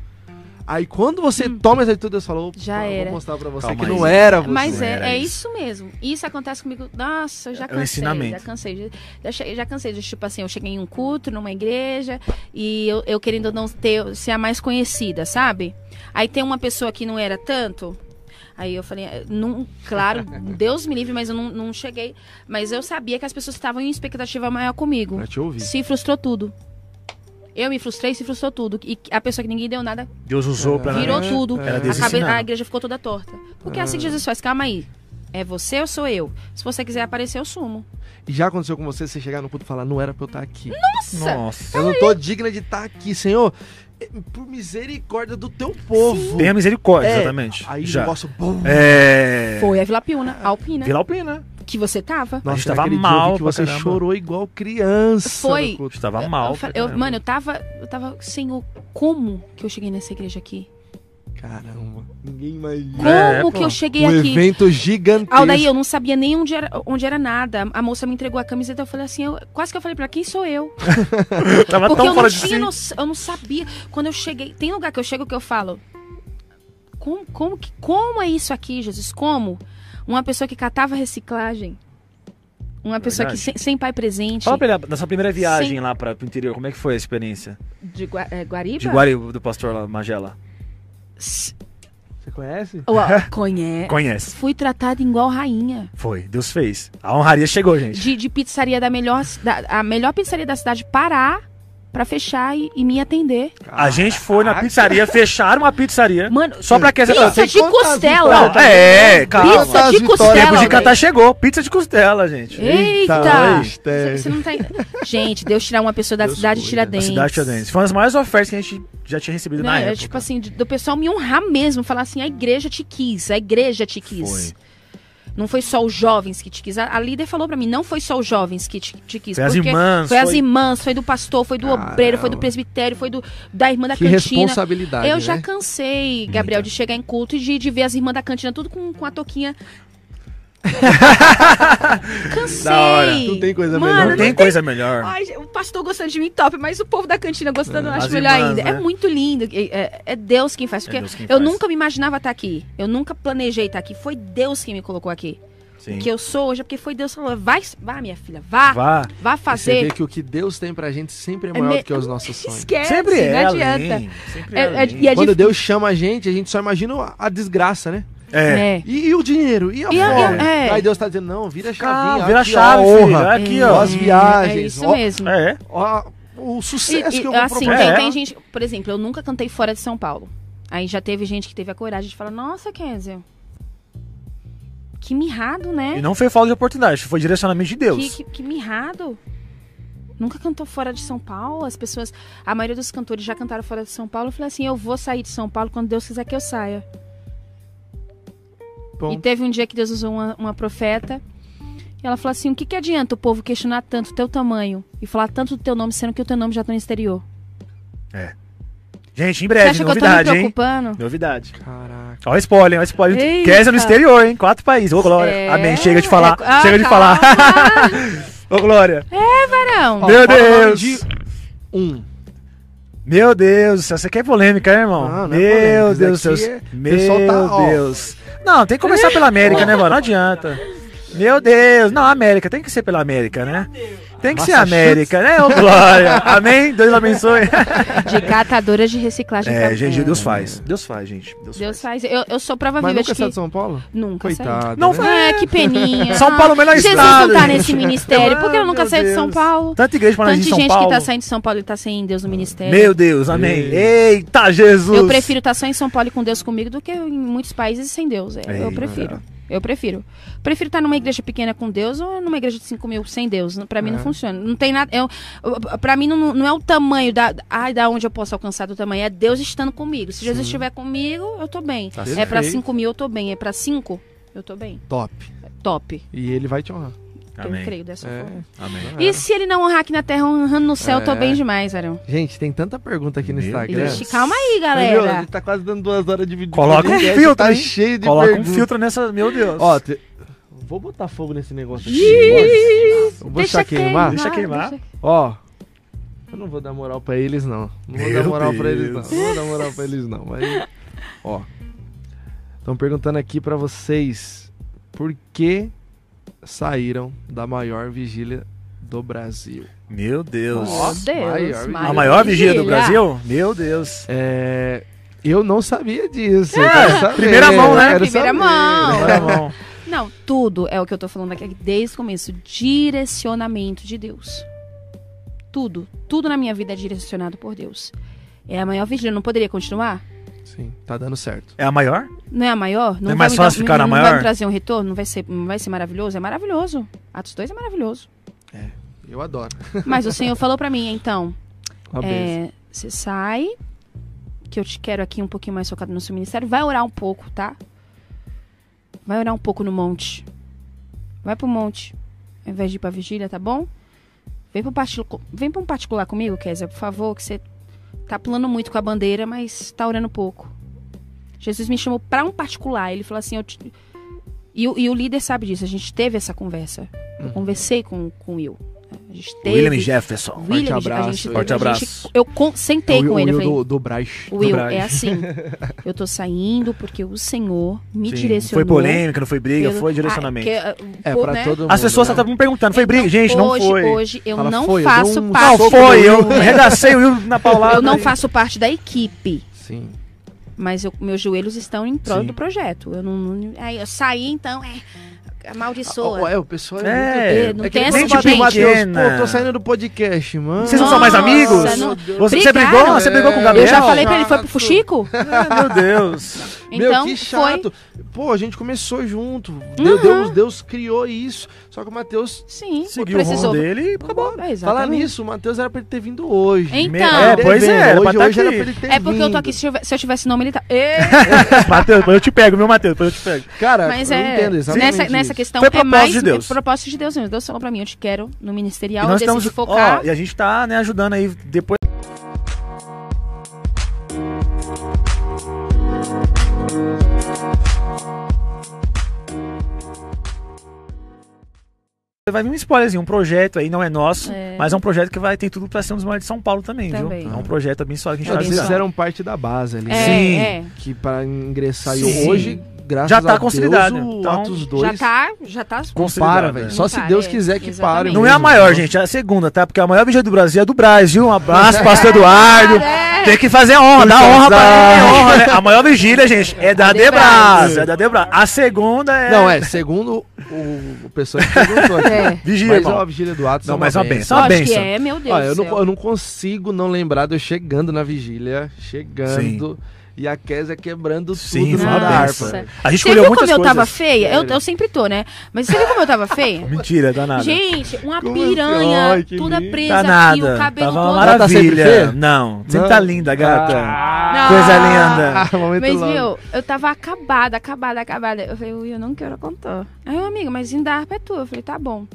[0.66, 3.04] Aí quando você toma essa atitude, Deus falou, Já "Opa, era.
[3.04, 3.96] vou mostrar pra você Calma que aí.
[3.96, 4.50] não era você.
[4.50, 5.48] Mas é, era é isso.
[5.48, 5.90] isso mesmo.
[6.02, 6.90] Isso acontece comigo.
[6.94, 7.82] Nossa, eu já É cansei.
[7.84, 8.38] ensinamento.
[8.38, 8.90] Já cansei.
[9.24, 12.20] Já, já cansei de, tipo assim, eu cheguei em um culto, numa igreja,
[12.52, 15.74] e eu, eu querendo não ter, ser a mais conhecida, sabe?
[16.12, 17.96] Aí tem uma pessoa que não era tanto.
[18.56, 20.24] Aí eu falei, eh, não, claro,
[20.56, 22.14] Deus me livre, mas eu não, não cheguei.
[22.46, 25.16] Mas eu sabia que as pessoas estavam em expectativa maior comigo.
[25.16, 25.60] Pra te ouvir.
[25.60, 26.52] Se frustrou tudo.
[27.54, 28.78] Eu me frustrei, se frustrou tudo.
[28.84, 31.60] E a pessoa que ninguém deu nada Deus usou pra virou É, tudo.
[31.60, 31.76] é.
[31.76, 33.32] A, cabe- a igreja ficou toda torta.
[33.60, 34.86] Porque é assim que Jesus faz, calma aí.
[35.32, 36.32] É você ou sou eu?
[36.54, 37.84] Se você quiser aparecer, eu sumo.
[38.26, 40.26] E já aconteceu com você, você chegar no culto e falar, não era pra eu
[40.26, 40.70] estar aqui.
[40.70, 41.34] Nossa!
[41.34, 41.76] Nossa.
[41.78, 43.52] Eu não tô digna de estar aqui, Senhor.
[44.32, 46.36] Por misericórdia do teu povo.
[46.36, 47.64] Tenha misericórdia, É, exatamente.
[47.68, 48.00] Aí o Já.
[48.00, 48.60] negócio bom.
[48.64, 49.58] É.
[49.60, 51.44] Foi a Vila Piuna, a Alpina, Vila Alpina.
[51.66, 52.40] que você tava.
[52.44, 53.82] A gente tava mal que você caramba.
[53.82, 55.28] chorou igual criança.
[55.28, 55.76] Foi.
[55.92, 56.56] Estava mal.
[56.74, 58.62] Eu eu- mano, eu tava, eu tava, Senhor,
[58.94, 60.68] como que eu cheguei nessa igreja aqui?
[61.40, 62.96] Caramba, ninguém imagina.
[62.96, 63.62] Como É, que pô.
[63.64, 64.32] eu cheguei Um aqui?
[64.32, 65.34] evento gigantesco.
[65.34, 67.68] Aldaí, eu não sabia nem onde era, onde era nada.
[67.72, 70.08] A moça me entregou a camiseta, eu falei assim, eu- quase que eu falei pra
[70.08, 70.74] quem sou eu?
[71.70, 72.58] Tava Porque tão eu não fora de tinha si.
[72.58, 73.66] noção, eu não sabia.
[73.90, 75.78] Quando eu cheguei, tem lugar que eu chego que eu falo,
[76.98, 79.12] como, como, que, como é isso aqui, Jesus?
[79.12, 79.58] Como?
[80.06, 81.78] Uma pessoa que catava reciclagem,
[82.82, 83.58] uma pessoa que Verdade.
[83.58, 85.80] sem, sem pai presente, Fala pra ele, da sua primeira viagem Sim.
[85.80, 87.56] lá pra, pro interior, como é que foi a experiência?
[87.80, 88.78] de Gua- é, Guariba?
[88.78, 90.36] De Guari, do pastor Magela.
[91.18, 92.82] Você conhece?
[92.88, 93.88] Uau, conhece.
[93.88, 94.36] Conhece.
[94.36, 95.90] Fui tratada igual rainha.
[95.94, 96.90] Foi, Deus fez.
[97.02, 98.00] A honraria chegou, gente.
[98.00, 101.48] De, de pizzaria da melhor, da, a melhor pizzaria da cidade parar
[101.92, 103.50] pra fechar e, e me atender.
[103.70, 106.28] A gente foi na pizzaria, fecharam uma pizzaria.
[106.30, 108.48] Mano, Só pra que essa pizza de costela.
[108.50, 109.64] Não, é, calma.
[109.66, 110.34] Pizza de costela.
[110.34, 111.34] Tempo de cantar chegou.
[111.34, 112.60] Pizza de costela, gente.
[112.60, 113.22] Eita!
[113.62, 114.16] Eita!
[114.18, 114.50] Você não tá.
[115.04, 116.82] Gente, Deus tirar uma pessoa da Deus cidade de cuida.
[116.82, 117.08] Tiradentes.
[117.08, 117.70] cidade de Tiradentes.
[117.70, 119.68] Foi uma das maiores ofertas que a gente já tinha recebido Né?
[119.68, 119.96] na É, época.
[119.96, 123.86] tipo assim, do pessoal me honrar mesmo, falar assim, a igreja te quis, a igreja
[123.86, 124.28] te quis.
[124.30, 124.67] Foi.
[125.38, 126.76] Não foi só os jovens que te quis.
[126.76, 129.36] A, a líder falou pra mim, não foi só os jovens que te, te quis.
[129.36, 131.92] Foi as irmãs, Foi as foi- irmãs, foi do pastor, foi do Caramba.
[131.92, 134.40] obreiro, foi do presbitério, foi do, da irmã da Que cantina.
[134.42, 135.20] responsabilidade, Eu né?
[135.20, 136.68] já cansei, Gabriel, Muita.
[136.68, 139.04] de chegar em culto e de, de ver as irmãs da cantina tudo com, com
[139.04, 139.54] a touquinha.
[142.34, 142.64] cansei.
[142.64, 143.14] Da hora.
[143.18, 144.08] Não tem coisa Mano, melhor.
[144.10, 145.04] Não tem coisa melhor.
[145.04, 148.06] Ai, o pastor gostando de mim, top, mas o povo da cantina gostando, eu acho
[148.06, 148.64] As melhor irmãs, ainda.
[148.64, 148.70] né?
[148.70, 149.44] É muito lindo.
[149.44, 150.84] É, é- é Deus quem faz.
[150.84, 151.42] É Porque Deus quem eu faz.
[151.50, 152.64] nunca me imaginava estar aqui.
[152.76, 153.94] Eu nunca planejei estar aqui.
[153.94, 155.38] Foi Deus quem me colocou aqui.
[155.78, 155.94] Sim.
[155.94, 158.42] O que eu sou hoje é porque foi Deus que falou: vai, vá, minha filha,
[158.50, 159.34] vá, vá, Vá.
[159.34, 159.84] E Você fazer.
[159.84, 161.92] vê que o que Deus tem pra gente sempre é É maior me- do que
[161.94, 162.58] os nossos sonhos.
[162.58, 163.94] Esquece, Sempre é, não adianta.
[163.94, 164.10] além.
[164.32, 167.28] Sempre É- é, é- é Quando Deus chama a gente, a gente só imagina a
[167.28, 168.04] desgraça, né?
[168.32, 168.76] É.
[168.76, 168.82] É.
[168.84, 169.72] E, e o dinheiro?
[169.72, 170.38] E a E a- fome?
[170.44, 170.70] é.
[170.70, 171.94] Aí Deus tá dizendo, não, vira a chavinha.
[171.94, 173.04] Calma, vira a ó, chave, honra.
[173.04, 173.28] filho.
[173.30, 173.80] Aqui, É, ó.
[173.80, 174.92] As viagens, É isso ó.
[174.96, 175.28] mesmo.
[175.28, 175.58] É.
[175.70, 176.04] Ó,
[176.36, 177.78] o E- sucesso e, que eu vou assim, proporcionar.
[177.78, 177.94] tem, É.
[177.96, 180.28] tem gente, por exemplo, eu nunca cantei fora de São Paulo.
[180.70, 183.18] Aí já teve gente que teve a coragem de falar: Nossa, Kézia,
[185.00, 185.94] que mirrado, né?
[185.98, 187.96] E não foi falta de oportunidade, foi direcionamento de Deus.
[188.16, 189.16] Que, que, que mirrado.
[190.18, 191.64] Nunca cantou fora de São Paulo.
[191.64, 192.12] As pessoas,
[192.44, 194.28] a maioria dos cantores já cantaram fora de São Paulo.
[194.28, 196.84] Eu falei assim: eu vou sair de São Paulo quando Deus quiser que eu saia.
[198.98, 201.20] Bom, E teve um dia que Deus usou uma, uma profeta.
[202.02, 204.84] E ela falou assim: o que, que adianta o povo questionar tanto o teu tamanho
[205.00, 207.22] e falar tanto do teu nome, sendo que o teu nome já tá no exterior?
[209.14, 210.54] Gente, em Você breve, acha que eu tô me novidade, hein?
[210.96, 211.52] Novidade.
[211.52, 212.18] Caraca.
[212.24, 213.20] Ó, o spoiler, ó, o spoiler.
[213.20, 213.50] Eita.
[213.50, 214.36] Kézia no exterior, hein?
[214.36, 214.92] Quatro países.
[214.92, 215.30] Ô, Glória.
[215.30, 215.76] É, Amém.
[215.76, 216.36] Chega de falar.
[216.40, 217.16] é- ah, Chega de calma.
[217.16, 217.90] falar.
[218.48, 219.04] Ô, Glória.
[219.10, 220.02] Varão.
[220.02, 220.80] Ó, Meu nome Deus.
[220.80, 220.98] de
[221.72, 222.02] Um.
[223.04, 225.08] Meu Deus do céu, você quer polêmica, né, irmão?
[225.08, 225.50] Não, não é Meu
[225.86, 226.52] polêmica, Deus do céu.
[226.54, 227.66] é- Meu tá, ó.
[227.70, 228.16] Deus.
[228.44, 229.90] Não, tem que começar pela América, né, mano?
[229.90, 230.58] Não adianta.
[231.14, 231.90] Meu Deus.
[231.90, 232.48] Não, América.
[232.50, 233.66] Tem que ser pela América, né?
[234.20, 234.52] Tem que ser.
[234.52, 235.42] América, né?
[235.42, 236.16] Ô, Glória.
[236.26, 236.72] Amém?
[236.74, 237.42] Deus abençoe.
[238.10, 239.54] De catadoras de reciclagem.
[239.54, 240.04] É, gente, é.
[240.04, 240.60] Deus faz.
[240.60, 241.36] Deus faz, gente.
[241.44, 242.02] Deus, Deus faz.
[242.02, 242.12] faz.
[242.12, 243.28] Eu, eu sou prova Mas viva nunca de que...
[243.28, 243.82] de São Paulo?
[243.92, 244.28] Nunca.
[244.28, 244.80] Coitado.
[244.80, 245.30] Não né?
[245.30, 246.14] É, que peninha.
[246.18, 247.56] São Paulo, melhor Jesus estado, não tá gente.
[247.56, 248.36] nesse ministério.
[248.38, 249.30] Por que ele nunca Meu saiu de São.
[249.30, 249.74] Paulo?
[249.74, 250.88] Tanta igreja pra nós Tanta em São gente Paulo.
[250.88, 252.74] que tá saindo de São Paulo e tá sem Deus no ministério.
[252.74, 253.60] Meu Deus, amém.
[253.72, 253.98] Ei.
[254.08, 254.98] Eita, Jesus.
[254.98, 257.52] Eu prefiro estar só em São Paulo e com Deus comigo do que em muitos
[257.52, 258.36] países sem Deus.
[258.36, 259.20] É, eu Ei, prefiro.
[259.48, 260.04] Eu prefiro.
[260.42, 263.58] Prefiro estar numa igreja pequena com Deus ou numa igreja de 5 mil sem Deus.
[263.68, 264.02] Pra mim não É.
[264.02, 264.38] funciona.
[264.38, 264.90] Não tem nada.
[264.94, 265.08] Eu,
[265.78, 267.34] pra mim não, não é o tamanho da.
[267.48, 269.02] Ai, da onde eu posso alcançar do tamanho.
[269.02, 270.12] É Deus estando comigo.
[270.12, 271.90] Se Jesus estiver comigo, eu tô bem.
[271.90, 272.52] Tá é pra perfeito.
[272.52, 273.32] 5 mil, eu tô bem.
[273.32, 274.00] É pra 5,
[274.34, 274.80] eu tô bem.
[274.88, 275.12] Top.
[275.62, 276.02] Top.
[276.12, 276.92] E ele vai te honrar.
[277.46, 277.60] Amém.
[277.60, 278.22] Eu creio dessa É.
[278.22, 278.44] forma.
[278.58, 278.82] Amém.
[279.08, 281.16] E se ele não honrar aqui na terra, honrando no céu, eu tô É.
[281.16, 282.00] bem demais, Arão.
[282.08, 283.76] Gente, tem tanta pergunta aqui no Meu Instagram.
[283.76, 283.94] Deus.
[284.00, 284.74] Ixi, calma aí, Mas, meu, a
[285.04, 285.20] galera.
[285.20, 286.52] gente tá quase dando duas horas de vídeo.
[286.52, 287.56] Coloca um filtro, tá hein?
[287.58, 288.54] cheio de Coloca um perguntas.
[288.54, 289.12] filtro nessa.
[289.12, 289.56] Meu Deus.
[289.60, 290.00] Ó, te-
[290.50, 293.04] vou botar fogo nesse negócio aqui.
[293.04, 293.24] Nossa.
[293.24, 294.10] Vou deixar queimar.
[294.10, 294.70] Deixa queimar.
[294.70, 295.34] deixa- Ó.
[296.30, 297.70] Eu não vou dar moral pra eles, não.
[297.88, 299.00] Não vou Meu dar moral pra eles, não.
[299.00, 299.10] Deus.
[299.12, 300.24] Não vou dar moral pra eles, não.
[300.26, 300.68] Mas,
[301.24, 301.40] ó.
[302.58, 304.52] Estão perguntando aqui pra vocês
[304.92, 305.70] por que
[306.44, 308.46] saíram da maior vigília
[308.80, 309.64] do Brasil.
[309.88, 310.68] Meu Deus.
[310.68, 311.66] Nossa, Deus.
[311.66, 313.20] maior- A maior vigília do Brasil?
[313.24, 314.04] Meu Deus.
[314.08, 314.84] É.
[315.24, 316.58] Eu não sabia disso.
[316.60, 317.94] É, eu saber, primeira mão, né?
[317.94, 318.32] eu Primeira saber.
[318.32, 318.96] mão.
[318.96, 319.52] Primeira mão.
[319.88, 322.30] Não, tudo é o que eu tô falando aqui desde o começo.
[322.44, 324.44] Direcionamento de Deus.
[325.50, 325.88] Tudo.
[326.06, 327.90] Tudo na minha vida é direcionado por Deus.
[328.46, 329.10] É a maior vigília.
[329.10, 330.04] Não poderia continuar?
[330.56, 331.54] Sim, tá dando certo.
[331.58, 332.08] É a maior?
[332.30, 333.00] Não é a maior?
[333.00, 334.20] Não é mais fácil dar- ficar na não vai maior?
[334.20, 334.88] trazer um retorno?
[334.88, 336.16] Não vai ser, não vai ser maravilhoso?
[336.16, 336.88] É maravilhoso.
[337.12, 338.08] Atos 2 é maravilhoso.
[339.08, 339.54] Eu adoro.
[339.86, 341.34] Mas o Senhor falou pra mim, então,
[342.02, 343.48] é, você sai,
[344.50, 346.46] que eu te quero aqui um pouquinho mais focado no seu ministério.
[346.48, 347.56] Vai orar um pouco, tá?
[349.06, 350.24] Vai orar um pouco no monte.
[351.24, 351.94] Vai pro monte,
[352.46, 353.66] ao invés de ir pra vigília, tá bom?
[354.52, 357.40] Vem pro, particu- Vem pra um particular comigo, Kézia, por favor, que você
[358.08, 360.50] tá pulando muito com a bandeira, mas tá orando pouco.
[361.38, 362.92] Jesus me chamou pra um particular.
[362.92, 363.58] Ele falou assim, eu te...
[364.54, 366.88] e, o- e o líder sabe disso, a gente teve essa conversa.
[367.20, 367.32] Eu Uhum.
[367.32, 368.56] conversei com, com o Will.
[368.90, 369.56] A gente teve.
[369.62, 370.44] William Jefferson.
[370.48, 371.80] William, Forte abraço, a gente, forte a abraço.
[371.80, 373.30] gente- eu con- sentei É o- com o ele.
[373.30, 374.08] Eu Will falei, do, do Braz.
[374.30, 374.72] Will, do Braz.
[374.74, 375.10] é assim.
[375.84, 378.54] Eu tô saindo porque o Senhor me Sim, direcionou.
[378.54, 380.48] Foi polêmica, não foi briga, pelo- foi direcionamento.
[380.48, 381.44] Ah, que, uh, É, pô, pra né?
[381.44, 381.72] todo mundo.
[381.72, 382.12] As pessoas né?
[382.12, 383.08] estavam me perguntando, foi briga?
[383.08, 383.84] Gente, não hoje, foi.
[383.84, 385.58] Hoje eu Fala, não foi, eu faço um parte.
[385.58, 387.76] Não foi, eu arregacei o Will na paulada.
[387.78, 389.42] Eu não faço parte da equipe.
[389.54, 389.88] Sim.
[390.56, 392.26] Mas eu- meus joelhos estão em prol Sim.
[392.26, 392.92] do projeto.
[392.92, 394.72] Eu não, não- aí eu saí, então, é.
[395.50, 396.30] Amaldiçoa.
[396.30, 398.78] É, o pessoal é, É, não é tem que essa nem gente bateu o Matheus.
[399.12, 400.66] Pô, tô saindo do podcast, mano.
[400.66, 401.76] Vocês não são mais amigos?
[401.78, 402.86] não- Você, você brigou?
[402.94, 403.44] Você brigou com o É.
[403.44, 403.66] Gabriel?
[403.66, 404.52] eu já falei pra ele, foi pro chato.
[404.52, 405.08] Fuxico?
[405.14, 406.58] Ah, meu Deus.
[406.70, 407.40] Então, Meu, que foi.
[407.52, 407.72] chato.
[408.12, 409.52] Pô, a gente começou junto.
[409.74, 411.48] Deus, Deus, Deus criou isso.
[411.70, 412.44] Só que o Matheus...
[412.46, 413.52] Sim, Seguiu o precisou.
[413.52, 414.34] rumo dele e acabou.
[414.38, 416.68] É, Falar nisso, o Matheus era pra ele ter vindo hoje.
[416.78, 417.00] Então.
[417.22, 419.12] É, pois é, era pra hoje, tá hoje era pra ele ter É porque eu
[419.24, 419.32] vindo.
[419.32, 420.62] tô aqui, se eu, se eu tivesse nome, ele tá.
[421.68, 423.44] Matheus, depois eu te pego, meu Matheus, depois eu te pego.
[423.58, 424.34] Cara, Mas eu é.
[424.34, 425.34] entendo exatamente nessa, nessa.
[425.38, 426.44] Questão Foi é propósito mais de Deus.
[426.50, 427.30] é propósito de Deus mesmo.
[427.30, 430.00] Deus falou pra mim, eu te quero no E ministerial, eu nós decidi estamos, focar.
[430.00, 431.78] ó, e a gente tá, né, ajudando aí depois.
[442.30, 444.54] Vai vir um spoilerzinho, um projeto aí, não é nosso, É.
[444.58, 446.42] mas é um projeto que vai ter tudo pra ser um dos maiores de São
[446.42, 447.22] Paulo também, Também.
[447.22, 447.32] viu?
[447.32, 449.86] É um projeto abençoado que a gente tá Eles fizeram parte da base ali.
[449.90, 450.04] É, né?
[450.04, 450.36] Sim.
[450.36, 450.64] é.
[450.76, 452.28] Que para ingressar e Sim.
[452.28, 455.82] hoje, graças Já tá a consolidado, Deus, o então, Atos 2 Já tá, já tá.
[455.94, 456.66] consolidado, velho.
[456.66, 456.70] é.
[456.70, 457.96] Só se Deus é, quiser que exatamente.
[458.04, 458.12] pare.
[458.12, 458.42] Não é a mesmo.
[458.42, 459.66] maior, gente, é a segunda, tá?
[459.66, 461.26] Porque a maior vigília do Brasil é do Braz, viu?
[461.26, 462.76] Um abraço, pastor Eduardo.
[462.76, 463.22] É.
[463.24, 465.46] Tem que fazer a honra, dá honra pra ele, honra, né?
[465.52, 467.76] A maior vigília, gente, é da Debras.
[467.76, 468.26] É da Debras.
[468.30, 469.30] A segunda é.
[469.30, 470.54] Não, é, segundo o,
[471.04, 472.08] o pessoa que perguntou aqui.
[472.18, 472.38] É.
[472.42, 474.38] Vigília, Mas a vigília do Atos Não, é mas é uma benção.
[474.38, 474.82] Uma que benção.
[474.82, 475.36] é, meu Deus.
[475.36, 479.78] Ó, eu, não, eu não consigo não lembrar de eu chegando na vigília, chegando,
[480.18, 482.66] e a Kézia quebrando Sim, tudo na harpa.
[482.82, 483.58] A gente Você viu como eu coisas.
[483.62, 484.26] tava feia?
[484.30, 484.52] Eu, Sério.
[484.52, 485.24] eu sempre tô, né?
[485.52, 486.60] Mas você viu como eu tava feia?
[486.66, 487.44] Mentira, danada.
[487.44, 488.48] Gente, uma Como assim?
[488.48, 489.70] piranha, Ai, toda lindo.
[489.70, 490.06] presa aqui,
[490.40, 490.54] Danada.
[490.54, 491.14] o cabelo Tava todo.
[491.14, 492.12] Tá maravilha.
[492.12, 492.88] Não, você Não?
[492.88, 493.76] tá linda, gata.
[493.78, 495.48] Ah, Coisa linda.
[495.64, 496.12] momento Mas, longo.
[496.12, 498.42] viu, eu tava acabada, acabada, acabada.
[498.42, 499.86] Eu falei, eu não quero contar.
[500.04, 501.38] Aí, eu, amigo, mas ainda a harpa é tua.
[501.38, 502.06] Eu falei, tá bom.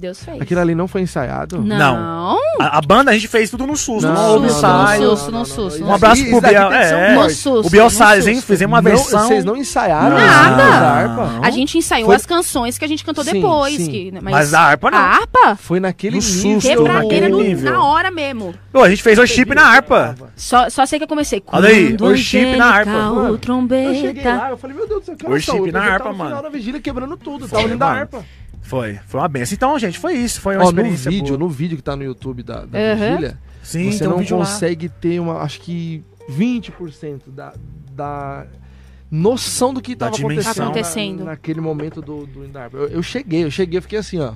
[0.00, 0.40] Deus fez.
[0.40, 1.60] Aquilo ali não foi ensaiado?
[1.62, 2.36] Não.
[2.60, 5.02] A, a banda a gente fez tudo no SUS, não, No houve SUS, ensaio.
[5.10, 5.80] no SUS, no SUS.
[5.80, 6.72] Um abraço pro Biel.
[6.72, 7.34] É, No corte.
[7.34, 7.66] SUS.
[7.66, 8.40] o Biel Salles, hein?
[8.40, 9.28] Fizemos uma Não, versão.
[9.28, 11.40] Vocês não ensaiaram Nada.
[11.42, 13.76] a gente ensaiou Foi- as canções que a gente cantou Sim, depois.
[13.76, 13.90] sim.
[13.90, 14.98] que- mas, Mas a harpa não.
[14.98, 15.56] A harpa?
[15.56, 17.72] Foi naquele No susto, Quebradeira naquele no- nível.
[17.72, 18.54] na hora mesmo.
[18.72, 20.14] Pô, a gente fez o chip na harpa.
[20.36, 21.42] Só, só sei que eu comecei.
[21.52, 22.90] Olha aí, Quando worship na harpa.
[22.90, 24.36] O Eu cheguei trombeta.
[24.36, 25.66] lá, eu falei, meu Deus do céu, horas são?
[25.66, 26.30] na Eu harpa, tava no mano.
[26.30, 28.24] final da vigília quebrando tudo, tava indo da harpa.
[28.70, 29.54] Foi, foi uma benção.
[29.56, 30.40] Então, gente, foi isso.
[30.40, 31.38] Foi uma Ó, no vídeo, boa.
[31.38, 32.96] no vídeo que tá no YouTube da, da Uhum.
[32.96, 34.44] vigília, Sim, você não vídeo lá.
[34.46, 37.52] consegue ter uma, acho que 20% da,
[37.92, 38.46] da
[39.10, 40.40] noção do que Da tava dimensão.
[40.52, 41.18] acontecendo, Acontecendo.
[41.24, 42.44] Na, naquele momento do, do.
[42.72, 44.34] Eu, eu cheguei, eu cheguei, eu fiquei assim, ó.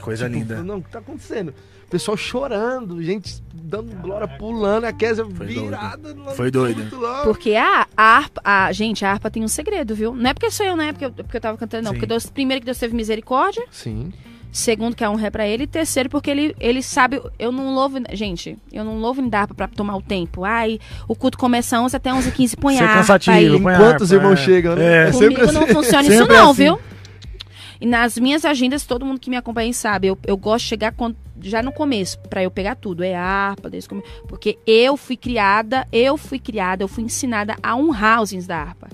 [0.00, 0.62] Coisa tipo, linda.
[0.62, 1.52] Não, o que tá acontecendo?
[1.94, 6.16] Pessoal chorando, gente dando glória, pulando, a Kézia Foi virada.
[6.34, 6.80] Foi doido.
[6.90, 7.22] culto lá.
[7.22, 10.12] Porque a, a harpa, a, gente, a harpa tem um segredo, viu?
[10.12, 11.92] Não é porque sou eu, não é porque eu, porque eu tava cantando, não.
[11.92, 11.96] Sim.
[11.98, 14.12] Porque Deus, primeiro que Deus teve misericórdia, Sim.
[14.50, 17.72] segundo que a honra é pra ele, e terceiro porque ele, ele sabe, eu não
[17.72, 20.44] louvo, gente, eu não louvo em harpa pra tomar o tempo.
[20.44, 23.62] Ai, o culto começa 11 até 11 h 15 põe Ser a harpa cansativo, aí.
[23.62, 24.44] põe Enquanto os irmãos é.
[24.44, 24.84] chegam, né?
[24.84, 25.08] É.
[25.10, 25.74] É sempre Comigo não assim.
[25.74, 26.64] funciona isso Sempre não, assim.
[26.64, 26.80] viu?
[27.84, 30.90] E nas minhas agendas, todo mundo que me acompanha sabe, eu, eu gosto de chegar
[30.92, 33.04] quando- já no começo, pra eu pegar tudo.
[33.04, 34.08] É harpa, desde o começo.
[34.26, 38.56] Porque eu fui criada, eu fui criada, eu fui ensinada a honrar os hinos da
[38.56, 38.88] harpa.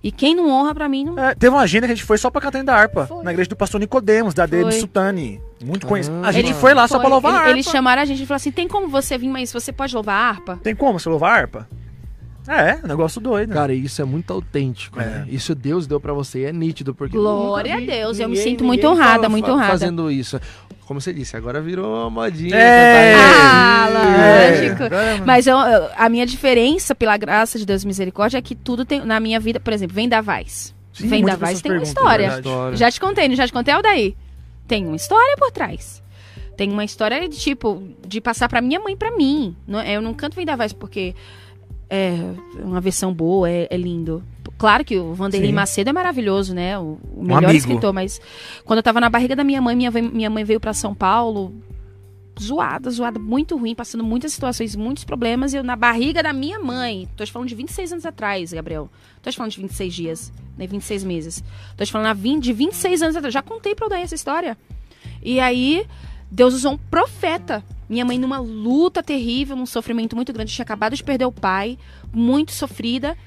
[0.00, 1.18] E quem não honra, pra mim, não...
[1.18, 3.06] É, teve uma agenda que a gente foi só pra cantar da harpa.
[3.06, 3.24] Foi.
[3.24, 4.70] Na igreja do pastor Nicodemos, da Foi.
[4.72, 5.40] Sutani.
[5.64, 6.14] Muito conhecido.
[6.22, 6.28] Ah.
[6.28, 7.50] A gente Ele foi lá só pra louvar a ele- harpa.
[7.50, 10.14] Eles chamaram a gente e falaram assim: tem como você vir, mas você pode louvar
[10.14, 10.60] a harpa?
[10.62, 11.68] Tem como você louvar a harpa?
[12.48, 13.52] É, negócio doido.
[13.52, 15.04] Cara, isso é muito autêntico, É.
[15.04, 15.26] né?
[15.28, 18.34] Isso Deus deu pra você e é nítido, porque Glória nunca a Deus, eu me
[18.36, 19.70] ninguém- sinto muito ninguém honrada, muito honrada.
[19.72, 20.40] Fazendo isso.
[20.86, 22.56] Como você disse, agora virou uma modinha.
[22.56, 23.14] É.
[23.14, 24.50] Ah, É.
[24.60, 24.82] lógico.
[25.24, 25.56] Mas eu-
[25.96, 29.04] a minha diferença, pela graça de Deus e misericórdia, é que tudo tem.
[29.04, 30.74] Na minha vida, por exemplo, Vendavais.
[30.92, 32.42] Sim, Vem muitas da Vaz pessoas tem uma história.
[32.72, 32.76] é.
[32.76, 34.16] Já te contei, não já te contei, Aldaí?
[34.66, 36.02] Tem uma história por trás.
[36.56, 39.54] Tem uma história de tipo, de passar pra minha mãe pra mim.
[39.66, 41.14] Não- Eu não canto Vendavais porque
[41.90, 42.18] é
[42.62, 44.22] uma versão boa, é, é lindo.
[44.56, 45.54] Claro que o Vanderlei Sim.
[45.54, 46.78] Macedo é maravilhoso, né?
[46.78, 47.58] O, o melhor amigo.
[47.58, 48.20] escritor, mas
[48.64, 51.52] quando eu tava na barriga da minha mãe, minha, minha mãe veio pra São Paulo
[52.40, 55.52] zoada, zoada, muito ruim, passando muitas situações, muitos problemas.
[55.52, 58.88] E eu na barriga da minha mãe, tô te falando de 26 anos atrás, Gabriel.
[59.22, 60.66] Tô te falando de 26 dias, né?
[60.66, 61.44] 26 meses.
[61.76, 63.34] Tô te falando há 20 de 26 anos atrás.
[63.34, 64.56] Já contei pra Odair essa história.
[65.22, 65.86] E aí,
[66.30, 67.62] Deus usou um profeta.
[67.90, 71.76] Minha mãe numa luta terrível, num sofrimento muito grande, tinha acabado de perder o pai,
[72.12, 73.18] muito sofrida.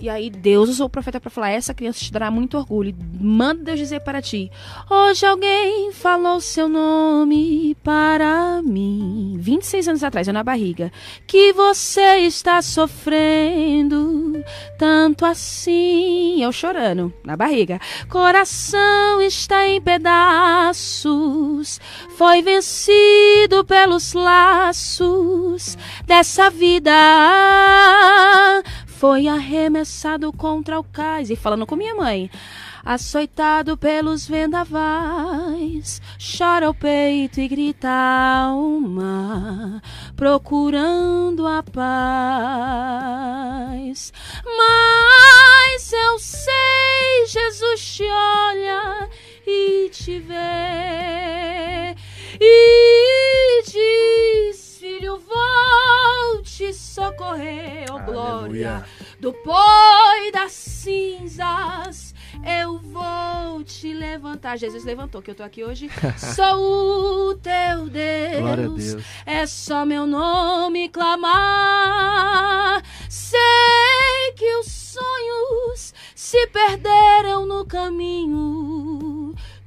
[0.00, 2.96] E aí Deus usou o profeta para falar: essa criança te dará muito orgulho.
[3.20, 4.50] Manda Deus dizer para ti:
[4.88, 9.36] hoje alguém falou seu nome para mim.
[9.38, 10.90] 26 anos atrás, eu na barriga.
[11.26, 14.42] Que você está sofrendo
[14.78, 16.42] tanto assim.
[16.42, 17.78] Eu chorando na barriga.
[18.08, 21.78] Coração está em pedaços.
[22.16, 26.90] Foi vencido pelos laços dessa vida
[29.00, 31.30] foi arremessado contra o cais.
[31.30, 32.30] E falando com minha mãe.
[32.84, 39.82] Açoitado pelos vendavais, chora o peito e grita a alma,
[40.16, 41.82] procurando a paz.
[44.44, 49.08] Mas eu sei, Jesus te olha
[49.46, 51.94] e te vê
[52.40, 54.69] e diz:
[55.00, 58.84] Filho, vou te socorrer, oh glória
[59.18, 62.14] do pó e das cinzas.
[62.44, 64.58] Eu vou te levantar.
[64.58, 65.88] Jesus levantou, que eu tô aqui hoje.
[66.36, 68.94] Sou o teu Deus.
[68.94, 69.04] Deus.
[69.24, 72.82] É só meu nome clamar.
[73.08, 73.40] Sei
[74.36, 79.19] que os sonhos se perderam no caminho.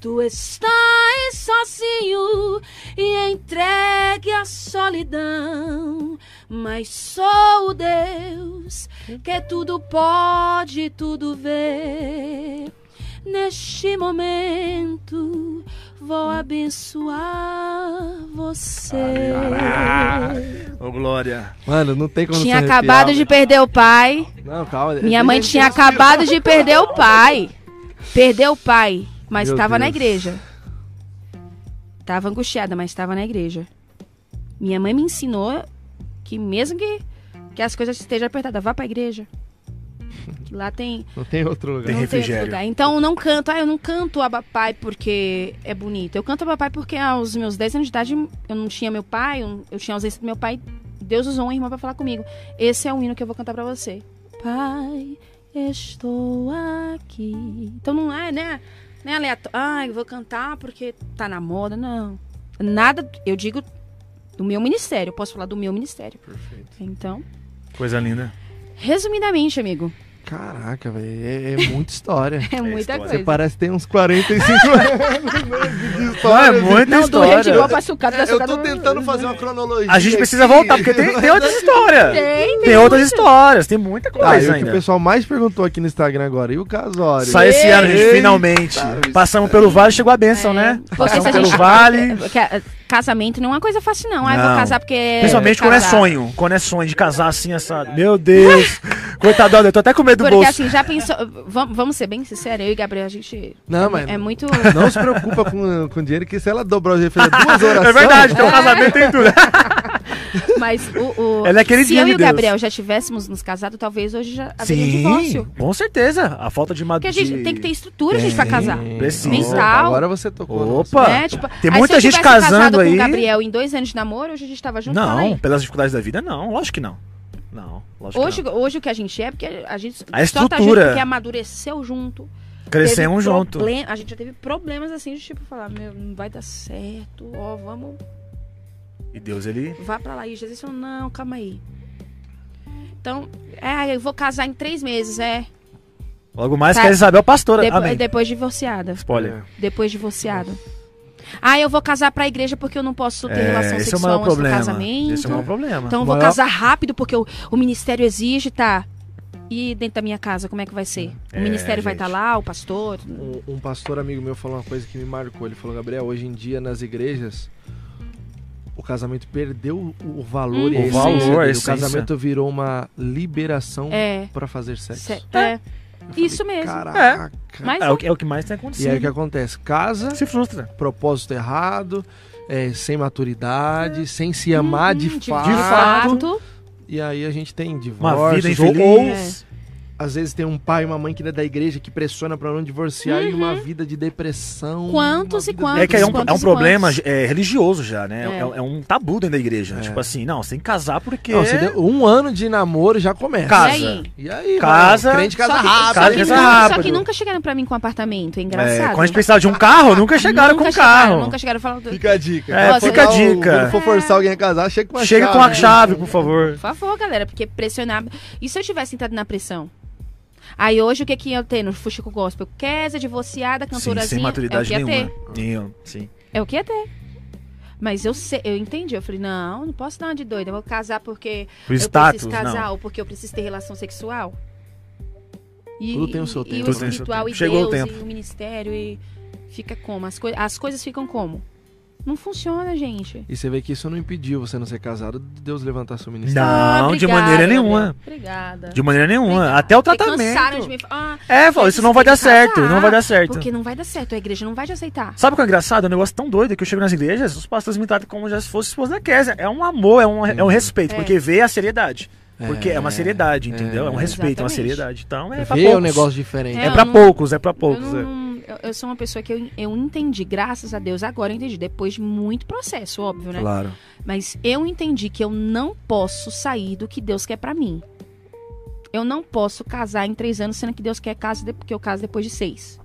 [0.03, 2.59] Tu estás sozinho
[2.97, 6.19] e entregue à solidão.
[6.49, 8.89] Mas sou o Deus
[9.23, 12.69] que tudo pode, tudo vê.
[13.25, 15.63] Neste momento
[16.01, 18.01] vou abençoar
[18.35, 19.31] você.
[20.81, 21.55] Ô, Glória.
[21.65, 24.27] Mano, não tem como Tinha se arrepiar, acabado de perder o pai.
[24.43, 24.95] Não, calma.
[24.95, 27.49] Minha mãe tinha acabado de perder o pai.
[28.13, 30.39] Perdeu o pai, mas estava na igreja.
[32.05, 33.65] Tava angustiada, mas estava na igreja.
[34.59, 35.63] Minha mãe me ensinou
[36.23, 36.99] que mesmo que,
[37.55, 39.27] que as coisas estejam apertadas, vá pra igreja.
[40.45, 41.85] Que lá tem, Não tem outro lugar.
[41.85, 42.45] Tem não tem outro refrigério.
[42.45, 42.65] lugar.
[42.65, 46.15] Então eu não canto, ah, eu não canto Abapai porque é bonito.
[46.15, 49.41] Eu canto Abapai porque aos meus 10 anos de idade eu não tinha meu pai,
[49.41, 50.59] eu, eu tinha ausência do meu pai.
[51.01, 52.23] Deus usou uma irmã pra falar comigo.
[52.59, 54.01] Esse é o hino que eu vou cantar pra você.
[54.41, 55.17] Pai,
[55.53, 56.51] estou
[56.93, 57.33] aqui.
[57.75, 58.61] Então não é, né?
[59.03, 59.49] Não é aleatório.
[59.57, 61.75] Ah, eu vou cantar porque tá na moda.
[61.75, 62.17] Não.
[62.59, 63.61] Nada, eu digo
[64.37, 65.09] do meu ministério.
[65.11, 66.19] Eu posso falar do meu ministério.
[66.19, 66.71] Perfeito.
[66.79, 67.23] Então,
[67.77, 68.31] Coisa linda.
[68.75, 69.91] resumidamente, amigo,
[70.25, 71.05] Caraca, velho.
[71.25, 72.41] É, é muita história.
[72.51, 73.01] é muita história.
[73.03, 73.23] Você coisa.
[73.23, 76.57] parece que tem uns 45 anos de Não, história.
[76.57, 77.53] é muita Não, do história.
[77.53, 79.91] Boa pra sucata, da Eu sucata tô do- tentando fazer uma cronologia.
[79.91, 80.53] A gente precisa aqui.
[80.53, 82.13] voltar, porque tem, tem outras histórias.
[82.13, 84.71] Tem, Tem outras histórias, tem muita Ah, e coisa o que o ainda.
[84.71, 86.53] pessoal mais perguntou aqui no Instagram agora.
[86.53, 87.27] E o casório?
[87.27, 88.79] Só esse ano, gente, finalmente.
[89.13, 90.79] Passamos pelo vale, chegou a benção, né?
[90.83, 90.95] É.
[90.95, 92.17] Porque se Passamos pelo gente- vale.
[92.93, 94.27] Porque, é, casamento não é uma coisa fácil, não.
[94.27, 94.57] Ah, eu vou Não.
[94.57, 95.17] casar porque.
[95.21, 96.33] Principalmente quando é sonho.
[96.35, 97.83] Quando é sonho de casar assim, essa.
[97.85, 98.79] Meu Deus.
[99.19, 100.49] Coitado, eu tô até com medo do Porque bolso.
[100.49, 101.15] assim, já pensou.
[101.47, 103.55] Vamos, ser bem sinceros, eu e Gabriel, a gente.
[103.67, 104.45] Não, é, mas- é muito.
[104.75, 107.87] Não se preocupa com, com dinheiro, que se ela dobrar o jeito fazer duas orações...
[107.87, 109.23] É verdade, teu casamento tem tudo.
[110.63, 111.21] Mas o.
[111.21, 112.29] o Ela é se eu de e o Deus.
[112.29, 115.47] Gabriel já tivéssemos nos casado, talvez hoje já haveria um divórcio.
[115.57, 116.37] com certeza.
[116.39, 118.77] A falta de Porque a gente tem que ter estrutura, gente, pra casar.
[118.97, 119.29] Precisa.
[119.29, 119.85] Mental.
[119.87, 120.79] Agora você tocou.
[120.79, 121.07] Opa.
[121.09, 121.27] Né?
[121.27, 122.89] Tipo, Tem aí muita se eu gente casando casado aí.
[122.89, 125.35] com o Gabriel em dois anos de namoro, hoje a gente tava junto Não, aí.
[125.37, 126.51] pelas dificuldades da vida, não.
[126.51, 126.95] Lógico que não.
[127.51, 130.39] Não, lógico Hoje, que hoje o que a gente é, porque a gente A só
[130.39, 130.85] tá junto estrutura.
[130.87, 132.23] porque amadureceu junto.
[132.23, 132.71] não.
[132.71, 133.59] Crescemos junto.
[133.87, 137.55] A gente já teve problemas assim de tipo falar, meu, não vai dar certo, ó,
[137.57, 137.95] vamos,
[139.13, 139.73] E Deus, ele.
[139.85, 140.27] vá pra lá.
[140.27, 141.59] E Jesus falou, não, calma aí.
[142.99, 143.27] Então,
[143.61, 145.45] é, eu vou casar em três meses, é.
[146.35, 146.83] Logo mais Tá.
[146.83, 147.61] quer Isabel pastora.
[147.61, 147.95] Depo- Amém.
[147.95, 148.93] depois divorciada.
[148.93, 149.43] Spoiler.
[149.59, 150.51] Depois divorciada.
[151.41, 153.99] Ah, eu vou casar pra igreja porque eu não posso ter relação esse é o
[153.99, 154.57] sexual maior antes do problema.
[154.57, 155.13] casamento.
[155.13, 155.87] Esse é o maior problema.
[155.87, 158.85] Então eu vou Maior- casar rápido porque o, o ministério exige, tá?
[159.49, 161.09] E dentro da minha casa, como é que vai ser?
[161.31, 162.01] O É, ministério vai gente.
[162.03, 162.99] estar lá, o pastor?
[163.07, 165.45] Um, um pastor amigo meu falou uma coisa que me marcou.
[165.47, 167.49] Ele falou, Gabriel, hoje em dia nas igrejas
[168.75, 170.85] o casamento perdeu o valor e a Uhum.
[170.85, 171.57] O essência valor, a dele.
[171.57, 174.27] O casamento virou uma liberação É.
[174.33, 175.11] pra fazer sexo.
[175.13, 175.21] Eu é.
[175.31, 175.59] falei,
[176.17, 176.65] Isso mesmo.
[176.65, 177.31] Caraca.
[177.61, 178.91] Mas É o, que, é o que mais tem E acontecido.
[178.91, 179.57] aí o que acontece?
[179.59, 180.63] Casa, Se frustra.
[180.77, 182.03] propósito errado,
[182.49, 185.49] é, sem maturidade, sem se amar de, Hum, fato.
[185.49, 186.41] de fato.
[186.87, 188.43] E aí a gente tem Uma divórcios.
[188.45, 189.45] vida ou- infeliz.
[189.49, 189.52] ou,
[190.03, 192.51] às vezes tem um pai e uma mãe que é da igreja que pressiona pra
[192.51, 194.85] não divorciar e uma vida de depressão.
[194.85, 194.91] Uhum.
[194.91, 195.81] Quantos e quantos?
[195.81, 198.25] É que é um, é um problema é, religioso já, né?
[198.25, 198.37] É.
[198.37, 198.57] É.
[198.57, 199.75] é um tabu dentro da igreja.
[199.77, 199.81] É.
[199.81, 201.31] Tipo assim, não, você tem que casar porque.
[201.33, 203.47] Não, você deu um ano de namoro já começa.
[203.47, 203.77] Casa.
[203.77, 204.03] E aí?
[204.17, 205.19] E aí, Casa- mano?
[205.19, 205.93] Crente casa Só que- rápido.
[205.93, 206.75] casa só, que casa nunca, rápido.
[206.75, 208.89] só que nunca chegaram pra mim com apartamento, é É, engraçado.
[208.91, 211.19] quando a gente precisava de um carro, nunca chegaram nunca com um carro.
[211.21, 211.89] Nunca chegaram falando.
[211.89, 212.53] Fica a dica.
[212.59, 213.51] É, fica a dica.
[213.51, 215.37] Quando for forçar alguém a casar, chega com a Chega chave.
[215.37, 216.51] com a chave, por favor.
[216.51, 218.03] Por favor, galera, porque pressionar.
[218.41, 219.69] E se eu tivesse entrado na pressão?
[220.57, 222.47] Aí hoje o que que ia ter no Fuxico Gospel?
[222.57, 224.07] Kézia, divorciada, Sim, cantorazinha.
[224.07, 225.11] sem é o maturidade que ia nenhuma.
[225.35, 226.09] Nenhuma, Sim.
[226.33, 226.89] É o que ia ter.
[227.79, 228.95] Mas eu sei, eu entendi.
[228.95, 230.49] Eu falei, não, não posso dar uma de doida.
[230.49, 232.71] Eu vou casar porque Pro eu status, preciso casar não.
[232.71, 234.33] ou porque eu preciso ter relação sexual.
[235.81, 236.55] E, Tudo tem o seu tempo.
[236.55, 237.99] E o o espiritual e Chegou o Deus tempo.
[237.99, 238.97] e o ministério e
[239.49, 240.05] fica como?
[240.05, 241.41] As, coi as coisas ficam como?
[242.05, 243.23] Não funciona, gente.
[243.29, 246.11] E você vê que isso não impediu você não ser casado de Deus levantar seu
[246.11, 246.45] ministério.
[246.47, 247.95] Não, Ah, de obrigada, maneira nenhuma.
[248.05, 248.69] Obrigada.
[248.69, 249.31] De maneira nenhuma.
[249.35, 249.57] Obrigada.
[249.57, 250.67] Até o tratamento.
[250.67, 253.31] me ah, É, falou, isso não vai dar certo, não vai dar certo.
[253.31, 255.13] Porque não vai dar certo, a igreja não vai te aceitar.
[255.15, 255.85] Sabe o que é engraçado?
[255.85, 258.27] É um negócio tão doido que eu chego nas igrejas, os pastores me tratam como
[258.29, 259.35] já se fosse esposa da Kézia.
[259.37, 260.95] É um amor, é um, é um respeito, É.
[260.97, 262.09] porque vê a seriedade.
[262.37, 263.53] Porque é, É, uma seriedade, é.
[263.53, 263.87] entendeu?
[263.87, 264.55] É um respeito, é uma Exatamente.
[264.75, 265.03] seriedade.
[265.07, 265.79] Então é pra Vê poucos.
[265.79, 266.59] um negócio diferente.
[266.59, 267.85] É É, pra não- poucos, é pra Eu, poucos.
[268.61, 271.57] Eu- eu sou uma pessoa que eu, eu entendi, graças a Deus, agora eu entendi,
[271.57, 273.39] depois de muito processo, óbvio, né?
[273.39, 273.71] Claro.
[274.05, 277.81] Mas eu entendi que eu não posso sair do que Deus quer pra mim.
[278.91, 282.01] Eu não posso casar em três anos, sendo que Deus quer casa que eu case
[282.01, 282.79] depois de seis.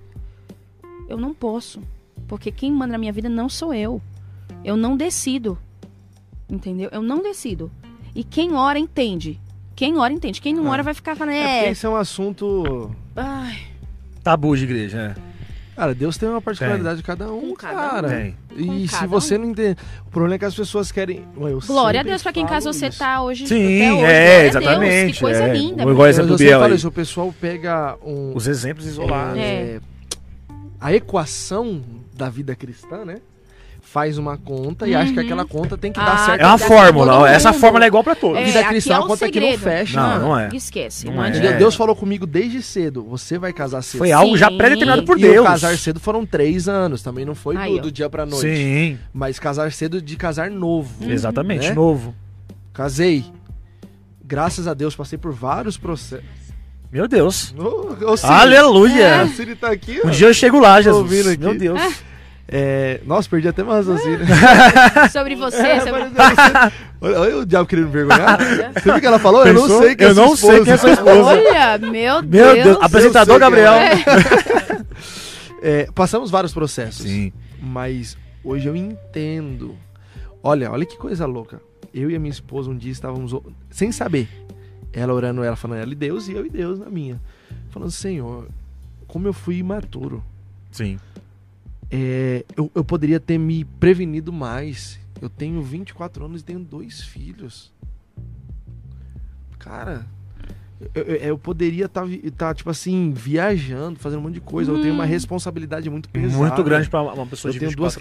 [1.07, 1.81] Eu não posso.
[2.27, 4.01] Porque quem manda na minha vida não sou eu.
[4.63, 5.57] Eu não decido.
[6.49, 6.89] Entendeu?
[6.91, 7.71] Eu não decido.
[8.15, 9.39] E quem ora entende.
[9.75, 10.41] Quem ora entende.
[10.41, 10.71] Quem não Ah.
[10.71, 11.71] ora vai ficar falando, É porque é.
[11.71, 12.91] isso é um assunto.
[13.15, 13.59] Ai,
[14.23, 15.15] Tabu de igreja,
[15.79, 17.77] Cara, Deus tem uma particularidade de cada um, Com cada um.
[17.85, 17.89] é.
[17.89, 18.09] cara.
[18.09, 18.35] Tem.
[18.57, 19.39] E se você um.
[19.39, 19.77] não entende.
[20.05, 21.25] O problema é que as pessoas querem.
[21.39, 23.47] Eu glória a Deus pra quem casou você tá hoje.
[23.47, 24.03] Sim, até hoje.
[24.03, 25.13] é, a Deus, exatamente.
[25.13, 25.53] Que coisa é.
[25.53, 25.81] linda.
[25.83, 26.77] Igual o Mas exemplo do Biel falo aí.
[26.77, 28.33] isso, o pessoal pega um.
[28.35, 29.39] Os exemplos isolados.
[29.39, 29.79] É.
[30.81, 31.81] a equação
[32.13, 33.19] da vida cristã, né?
[33.91, 35.25] Faz uma conta e acha que Uhum.
[35.25, 36.41] aquela conta tem que Ah, dar certo.
[36.41, 38.37] É uma fórmula, essa fórmula é igual pra todos.
[38.37, 39.63] É, vida cristã é uma o conta que não segredo.
[39.63, 39.99] fecha.
[39.99, 40.49] Não, não é.
[40.53, 41.07] Esquece.
[41.07, 41.53] Não Não, é.
[41.57, 43.97] Deus falou comigo desde cedo: você vai casar cedo.
[43.97, 44.57] Foi algo já Sim.
[44.57, 45.43] pré-determinado por e Deus.
[45.45, 48.41] casar cedo foram três anos, também não foi Aí, do, dia pra noite.
[48.47, 51.09] Sim, Mas casar cedo de casar novo.
[51.09, 51.73] exatamente, Né?
[51.73, 52.13] novo.
[52.71, 53.25] Casei.
[54.23, 56.25] Graças a Deus, passei por vários processos.
[56.91, 57.55] Meu Deus.
[58.17, 59.21] Cine, Aleluia.
[59.23, 59.99] A Cine tá aqui.
[60.05, 61.37] Um dia eu chego lá, Jesus.
[61.37, 61.79] Meu Deus.
[61.79, 61.91] É,
[63.05, 64.19] Nossa, perdi até meu raciocínio.
[65.11, 66.03] Sobre você, É, sobre...
[66.05, 68.37] você- Olha, olha o diabo querendo me vergonhar.
[68.73, 69.45] Você viu que ela falou?
[69.45, 69.81] eu não Pensou?
[69.83, 71.11] sei quem Eu é sua não sei quem é sua esposa.
[71.19, 71.29] esposa.
[71.49, 72.63] Olha, meu, Meu Deus.
[72.63, 72.77] Deus.
[72.81, 73.73] Apresentador Eu quem Gabriel.
[73.73, 74.79] É.
[75.61, 77.05] É, passamos vários processos.
[77.05, 77.31] Sim.
[77.61, 79.75] Mas hoje eu entendo.
[80.41, 81.61] Olha, olha que coisa louca.
[81.93, 84.27] Eu e a minha esposa um dia estávamos, o- sem saber,
[84.93, 87.19] ela orando, ela falando ela e Deus, e eu e Deus na minha.
[87.69, 88.47] Falando, Senhor,
[89.07, 90.23] como eu fui imaturo.
[90.71, 90.99] Sim.
[91.91, 94.99] É, eu, eu poderia ter me prevenido mais.
[95.21, 97.71] Eu tenho 24 anos e tenho dois filhos.
[99.57, 100.05] Cara,
[100.95, 104.71] eu, eu- eu poderia estar, tipo assim, viajando, fazendo um monte de coisa.
[104.71, 105.07] Eu tenho uma Hum.
[105.07, 106.37] responsabilidade muito pesada.
[106.37, 107.97] Muito grande pra uma pessoa Eu de tenho 24 duas anos.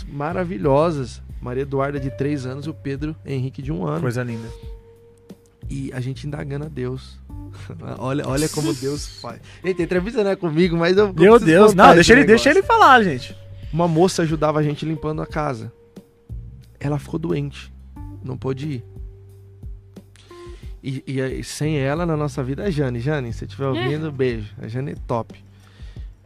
[0.00, 1.22] crianças maravilhosas.
[1.40, 4.00] Maria Eduarda, de 3 anos, e o Pedro Henrique, de 1 ano.
[4.00, 4.48] Coisa linda.
[5.68, 7.18] E a gente indagando a Deus.
[7.98, 9.40] olha, olha como Deus faz.
[9.64, 11.06] Eita, a entrevista não é comigo, mas eu.
[11.06, 11.74] eu Meu Deus.
[11.74, 13.36] Não, deixa ele, deixa ele falar, gente.
[13.72, 15.72] Uma moça ajudava a gente limpando a casa.
[16.78, 17.72] Ela ficou doente.
[18.22, 18.84] Não pôde ir.
[20.82, 23.00] E, e aí, sem ela na nossa vida é a Jane.
[23.00, 24.54] Jane, se você estiver ouvindo, beijo.
[24.60, 25.34] A Jane é top.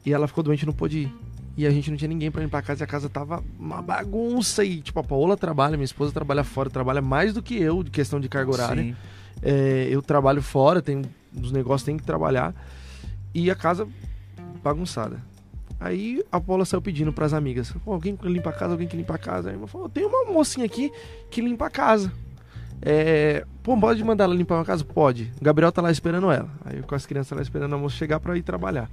[0.05, 1.15] E ela ficou doente e não pôde ir.
[1.57, 3.83] E a gente não tinha ninguém pra limpar a casa e a casa tava uma
[3.83, 4.65] bagunça.
[4.65, 7.91] E, tipo, a Paola trabalha, minha esposa trabalha fora, trabalha mais do que eu, de
[7.91, 8.83] questão de carga horária.
[8.83, 8.97] Sim.
[9.43, 11.03] É, eu trabalho fora, tem
[11.35, 12.55] os negócios tem que trabalhar.
[13.35, 13.87] E a casa
[14.63, 15.23] bagunçada.
[15.79, 18.97] Aí a Paula saiu pedindo pras amigas: Pô, alguém que limpa a casa, alguém que
[18.97, 19.49] limpa a casa.
[19.49, 20.93] Aí a irmã falou: tem uma mocinha aqui
[21.31, 22.13] que limpa a casa.
[22.83, 24.85] É, pô, pode mandar ela limpar uma casa?
[24.85, 25.33] Pode.
[25.41, 26.51] O Gabriel tá lá esperando ela.
[26.65, 28.91] Aí com as crianças lá esperando a moça chegar pra ir trabalhar.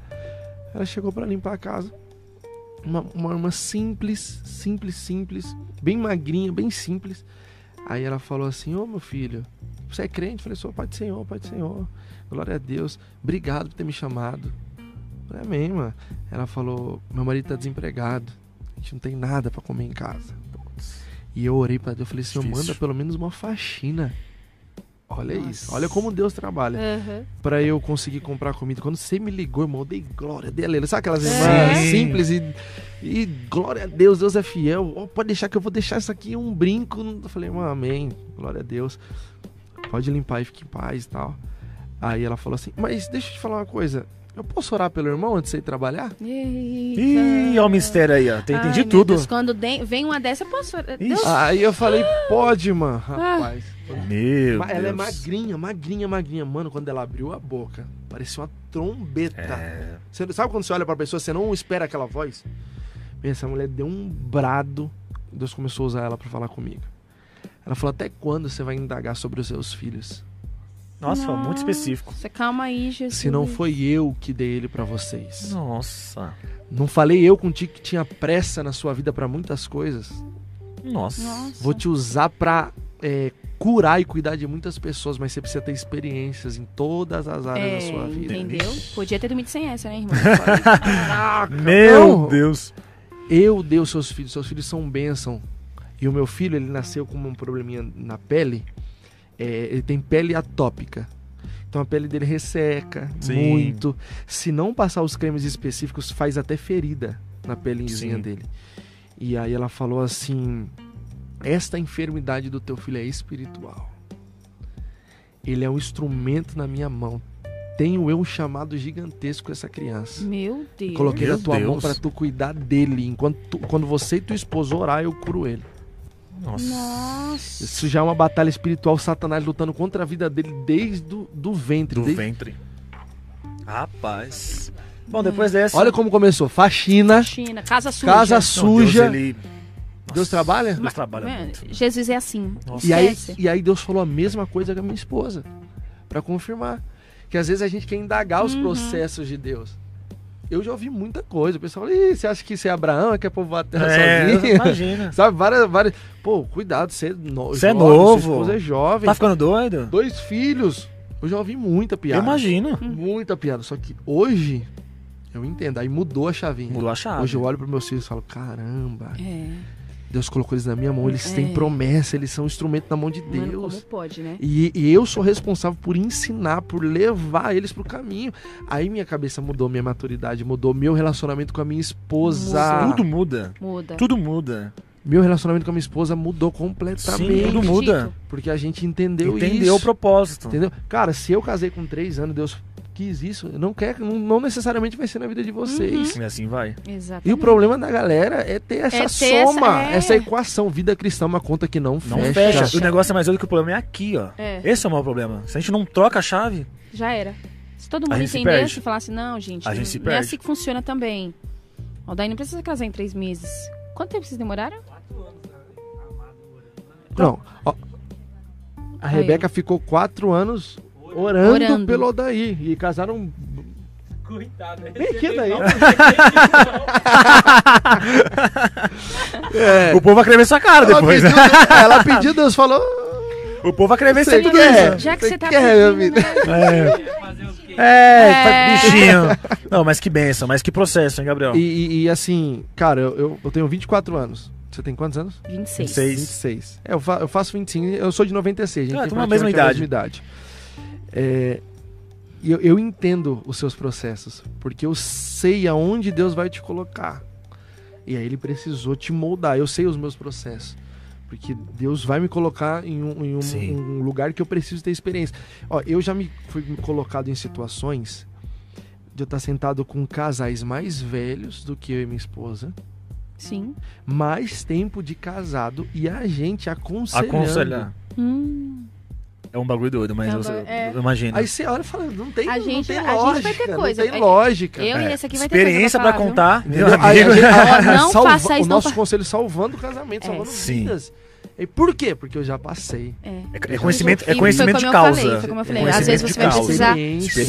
[0.74, 1.94] Ela chegou pra limpar a casa.
[2.86, 7.26] Uma, uma irmã simples, simples, simples, bem magrinha, bem simples.
[7.90, 9.46] Aí ela falou assim: Ô meu filho,
[9.90, 10.40] você é crente?
[10.40, 11.88] Eu falei: Sou Pai do Senhor, Pai do Senhor.
[12.30, 13.00] Glória a Deus.
[13.24, 14.52] Obrigado por ter me chamado.
[15.34, 15.94] É mesmo.
[16.30, 18.32] Ela falou: Meu marido tá desempregado.
[18.76, 20.36] A gente não tem nada para comer em casa.
[21.34, 22.02] E eu orei para Deus.
[22.02, 22.66] Eu falei: Senhor, Difícil.
[22.66, 24.14] manda pelo menos uma faxina.
[25.10, 25.50] Olha Nossa.
[25.50, 25.74] isso.
[25.74, 26.78] Olha como Deus trabalha.
[26.80, 27.26] Uhum.
[27.42, 28.82] para eu conseguir comprar comida.
[28.82, 30.86] Quando você me ligou, irmão, eu dei glória dele.
[30.86, 31.30] Sabe aquelas é.
[31.30, 32.44] irmãs simples e,
[33.02, 34.94] e glória a Deus, Deus é fiel.
[34.96, 37.02] Oh, pode deixar que eu vou deixar isso aqui um brinco.
[37.24, 38.12] Eu falei, amém.
[38.36, 39.00] Glória a Deus.
[39.90, 41.36] Pode limpar e fique em paz e tal.
[42.02, 44.06] Aí ela falou assim: Mas deixa eu te falar uma coisa.
[44.36, 46.12] Eu posso orar pelo irmão antes de ir trabalhar?
[46.22, 47.02] Eita.
[47.02, 48.38] Ih, olha o mistério aí, ó.
[48.38, 49.16] Entendi tudo.
[49.16, 50.98] Deus, quando vem uma dessa, eu posso orar.
[51.26, 53.04] Aí eu falei: Pode, mano.
[53.10, 53.56] Ah.
[54.08, 54.86] Meu Ela é Deus.
[54.86, 56.46] é magrinha, magrinha, magrinha.
[56.46, 59.42] Mano, quando ela abriu a boca, parecia uma trombeta.
[59.42, 59.98] É.
[60.12, 62.44] Você, sabe quando você olha pra pessoa, você não espera aquela voz?
[63.24, 64.92] Essa mulher deu um brado.
[65.32, 66.82] Deus começou a usar ela para falar comigo.
[67.66, 70.24] Ela falou: Até quando você vai indagar sobre os seus filhos?
[71.00, 72.12] Nossa, Nossa, muito específico.
[72.14, 73.16] Você calma aí, Jesus.
[73.20, 75.52] Se não foi eu que dei ele para vocês.
[75.52, 76.34] Nossa.
[76.72, 80.12] Não falei eu contigo que tinha pressa na sua vida para muitas coisas.
[80.84, 81.22] Nossa.
[81.22, 81.64] Nossa.
[81.64, 85.72] Vou te usar para é, curar e cuidar de muitas pessoas, mas você precisa ter
[85.72, 88.36] experiências em todas as áreas é, da sua vida.
[88.36, 88.74] Entendeu?
[88.94, 90.16] Podia ter dormido sem essa, né, irmão?
[90.18, 92.28] Caraca, Meu não.
[92.28, 92.74] Deus.
[93.30, 95.42] Eu dei os seus filhos, seus filhos são bênção.
[96.00, 98.64] E o meu filho, ele nasceu com um probleminha na pele
[99.38, 101.08] é, ele tem pele atópica.
[101.70, 103.36] Então a pele dele resseca Sim.
[103.36, 103.96] muito.
[104.26, 108.44] Se não passar os cremes específicos, faz até ferida na pelezinha dele.
[109.20, 110.68] E aí ela falou assim:
[111.44, 113.92] Esta enfermidade do teu filho é espiritual.
[115.46, 117.22] Ele é um instrumento na minha mão.
[117.78, 120.24] Tenho eu um chamado gigantesco essa criança.
[120.24, 120.96] Meu Deus.
[120.96, 121.68] Coloquei Meu na tua Deus.
[121.70, 123.06] mão para tu cuidar dele.
[123.06, 125.64] Enquanto tu, quando você e tua esposa orar, eu curo ele.
[126.42, 126.66] Nossa.
[126.66, 127.64] Nossa.
[127.64, 131.54] Isso já é uma batalha espiritual, Satanás lutando contra a vida dele desde do, do
[131.54, 132.00] ventre.
[132.00, 132.22] Do desde...
[132.22, 132.56] ventre.
[133.66, 134.72] Rapaz.
[135.08, 135.78] Bom, depois dessa.
[135.78, 137.18] Olha como começou: faxina.
[137.18, 138.12] Faxina, casa suja.
[138.12, 139.10] Casa suja.
[139.10, 139.36] Deus, ele...
[140.18, 140.74] Deus trabalha?
[140.74, 141.62] Deus trabalha muito.
[141.72, 142.56] Jesus é assim.
[142.84, 145.44] E aí, e aí Deus falou a mesma coisa com a minha esposa.
[146.10, 146.84] para confirmar.
[147.30, 148.62] Que às vezes a gente quer indagar os uhum.
[148.62, 149.78] processos de Deus
[150.50, 151.58] eu já ouvi muita coisa.
[151.58, 153.92] O pessoal fala, você acha que isso é Abraão, é que é povoar a terra
[153.92, 154.56] é, sozinho?
[154.56, 155.12] Imagina.
[155.14, 155.94] Sabe, várias, várias.
[156.24, 157.48] Pô, cuidado, você é, no...
[157.50, 158.46] você é novo.
[158.46, 159.06] Você é jovem.
[159.06, 159.86] Tá ficando doido?
[159.88, 160.88] Dois filhos.
[161.22, 162.22] Eu já ouvi muita piada.
[162.22, 162.78] Eu imagino.
[162.82, 163.64] Muita piada.
[163.64, 164.66] Só que hoje,
[165.34, 165.80] eu entendo.
[165.80, 166.72] Aí mudou a chavinha.
[166.72, 167.24] Mudou a chave.
[167.24, 169.14] Hoje eu olho para meus filhos e falo, caramba.
[169.20, 169.50] É.
[170.10, 171.36] Deus colocou eles na minha mão, eles é.
[171.36, 173.46] têm promessa, eles são um instrumento na mão de Deus.
[173.46, 174.38] Mano, como pode, né?
[174.40, 178.32] E, e, eu sou responsável por ensinar, por levar eles pro caminho.
[178.68, 182.86] Aí minha cabeça mudou, minha maturidade mudou, meu relacionamento com a minha esposa.
[182.86, 182.96] Muda.
[182.96, 183.54] Tudo muda.
[183.60, 183.96] Muda.
[183.96, 184.74] Tudo muda.
[185.04, 187.34] Meu relacionamento com a minha esposa mudou completamente.
[187.34, 188.12] Sim, tudo muda.
[188.28, 189.56] Porque a gente entendeu, entendeu isso.
[189.56, 190.48] Entendeu o propósito.
[190.48, 190.72] Entendeu?
[190.90, 192.58] Cara, se eu casei com três anos, Deus
[192.98, 196.16] quis isso, não quer, não, não necessariamente vai ser na vida de vocês.
[196.16, 196.22] Uhum.
[196.24, 196.76] E assim vai.
[196.88, 197.30] Exatamente.
[197.30, 199.96] E o problema da galera é ter essa é ter soma, essa, é.
[199.98, 200.68] essa, equação.
[200.68, 202.66] Vida cristã é uma conta que não, não fecha.
[202.66, 202.78] fecha.
[202.78, 204.30] O negócio é mais doido que o problema é aqui, ó.
[204.36, 204.62] É.
[204.64, 205.44] Esse é o maior problema.
[205.46, 206.66] Se a gente não troca a chave.
[206.92, 207.36] Já era.
[207.78, 210.10] Se todo mundo entendesse e falasse, não, gente, a gente se perde.
[210.10, 211.32] não é assim que funciona também.
[212.08, 213.52] O Daí não precisa casar em três meses.
[213.94, 214.82] Quanto tempo vocês demoraram?
[214.82, 215.42] Quatro anos.
[217.16, 217.76] Não, ó,
[219.00, 220.80] a Rebeca ficou quatro anos
[221.16, 221.86] orando, orando.
[221.86, 222.58] pelo Odaí.
[222.62, 223.32] E casaram
[224.28, 225.54] Coitado, Vem aqui daí.
[229.56, 229.96] é.
[229.96, 231.22] O povo vai escrever sua cara ela depois.
[231.22, 231.38] Pediu,
[231.70, 232.82] ela pediu, Deus falou.
[233.64, 236.26] O povo vai escrever você tudo quer, Já que você, tá quer, pedindo, né?
[237.78, 237.82] É.
[237.82, 238.74] É, é.
[238.74, 239.38] bichinho.
[239.72, 241.56] Não, mas que benção, mas que processo, hein, Gabriel?
[241.56, 244.52] E, e, e assim, cara, eu, eu, eu, tenho 24 anos.
[244.72, 245.40] Você tem quantos anos?
[245.48, 245.90] 26.
[245.90, 246.20] 26.
[246.20, 246.80] 26.
[246.84, 248.88] É, eu, fa eu faço 25, eu sou de 96.
[248.88, 249.80] A gente ah, tem a mesma idade.
[249.80, 250.24] mesma idade.
[251.12, 251.62] É,
[252.44, 257.24] eu, eu entendo os seus processos, porque eu sei aonde Deus vai te colocar.
[258.06, 259.58] E aí ele precisou te moldar.
[259.58, 260.78] Eu sei os meus processos.
[261.28, 264.92] Porque Deus vai me colocar em um, em um, um lugar que eu preciso ter
[264.92, 265.36] experiência.
[265.70, 268.26] Ó, eu já me fui colocado em situações
[269.14, 272.74] de eu estar sentado com casais mais velhos do que eu e minha esposa.
[273.38, 273.76] Sim.
[274.06, 277.36] Mais tempo de casado e a gente aconselhando.
[277.36, 277.94] Aconselhar.
[278.18, 278.86] Hum.
[279.52, 280.92] É um bagulho doido, mas eu, é.
[280.94, 281.38] eu, imagino.
[281.38, 283.36] Aí você olha e fala, não tem, a gente, não tem a lógica.
[283.36, 284.04] Gente vai ter coisa.
[284.04, 284.84] Não tem lógica.
[284.84, 285.10] Eu é.
[285.10, 286.66] e esse aqui vai ter Experiência pra, pra contar.
[287.02, 287.42] Aí, a gente,
[287.98, 288.66] não salva, faça isso.
[288.66, 290.28] O nosso conselho salvando o casamento, é.
[290.28, 290.82] salvando Sim.
[290.82, 291.14] vidas.
[291.60, 292.14] E por quê?
[292.14, 293.16] Porque eu já passei.
[293.24, 295.22] É, é conhecimento, é conhecimento de causa.
[295.22, 295.90] Falei, foi como eu falei.
[295.90, 296.96] Às vezes você vai precisar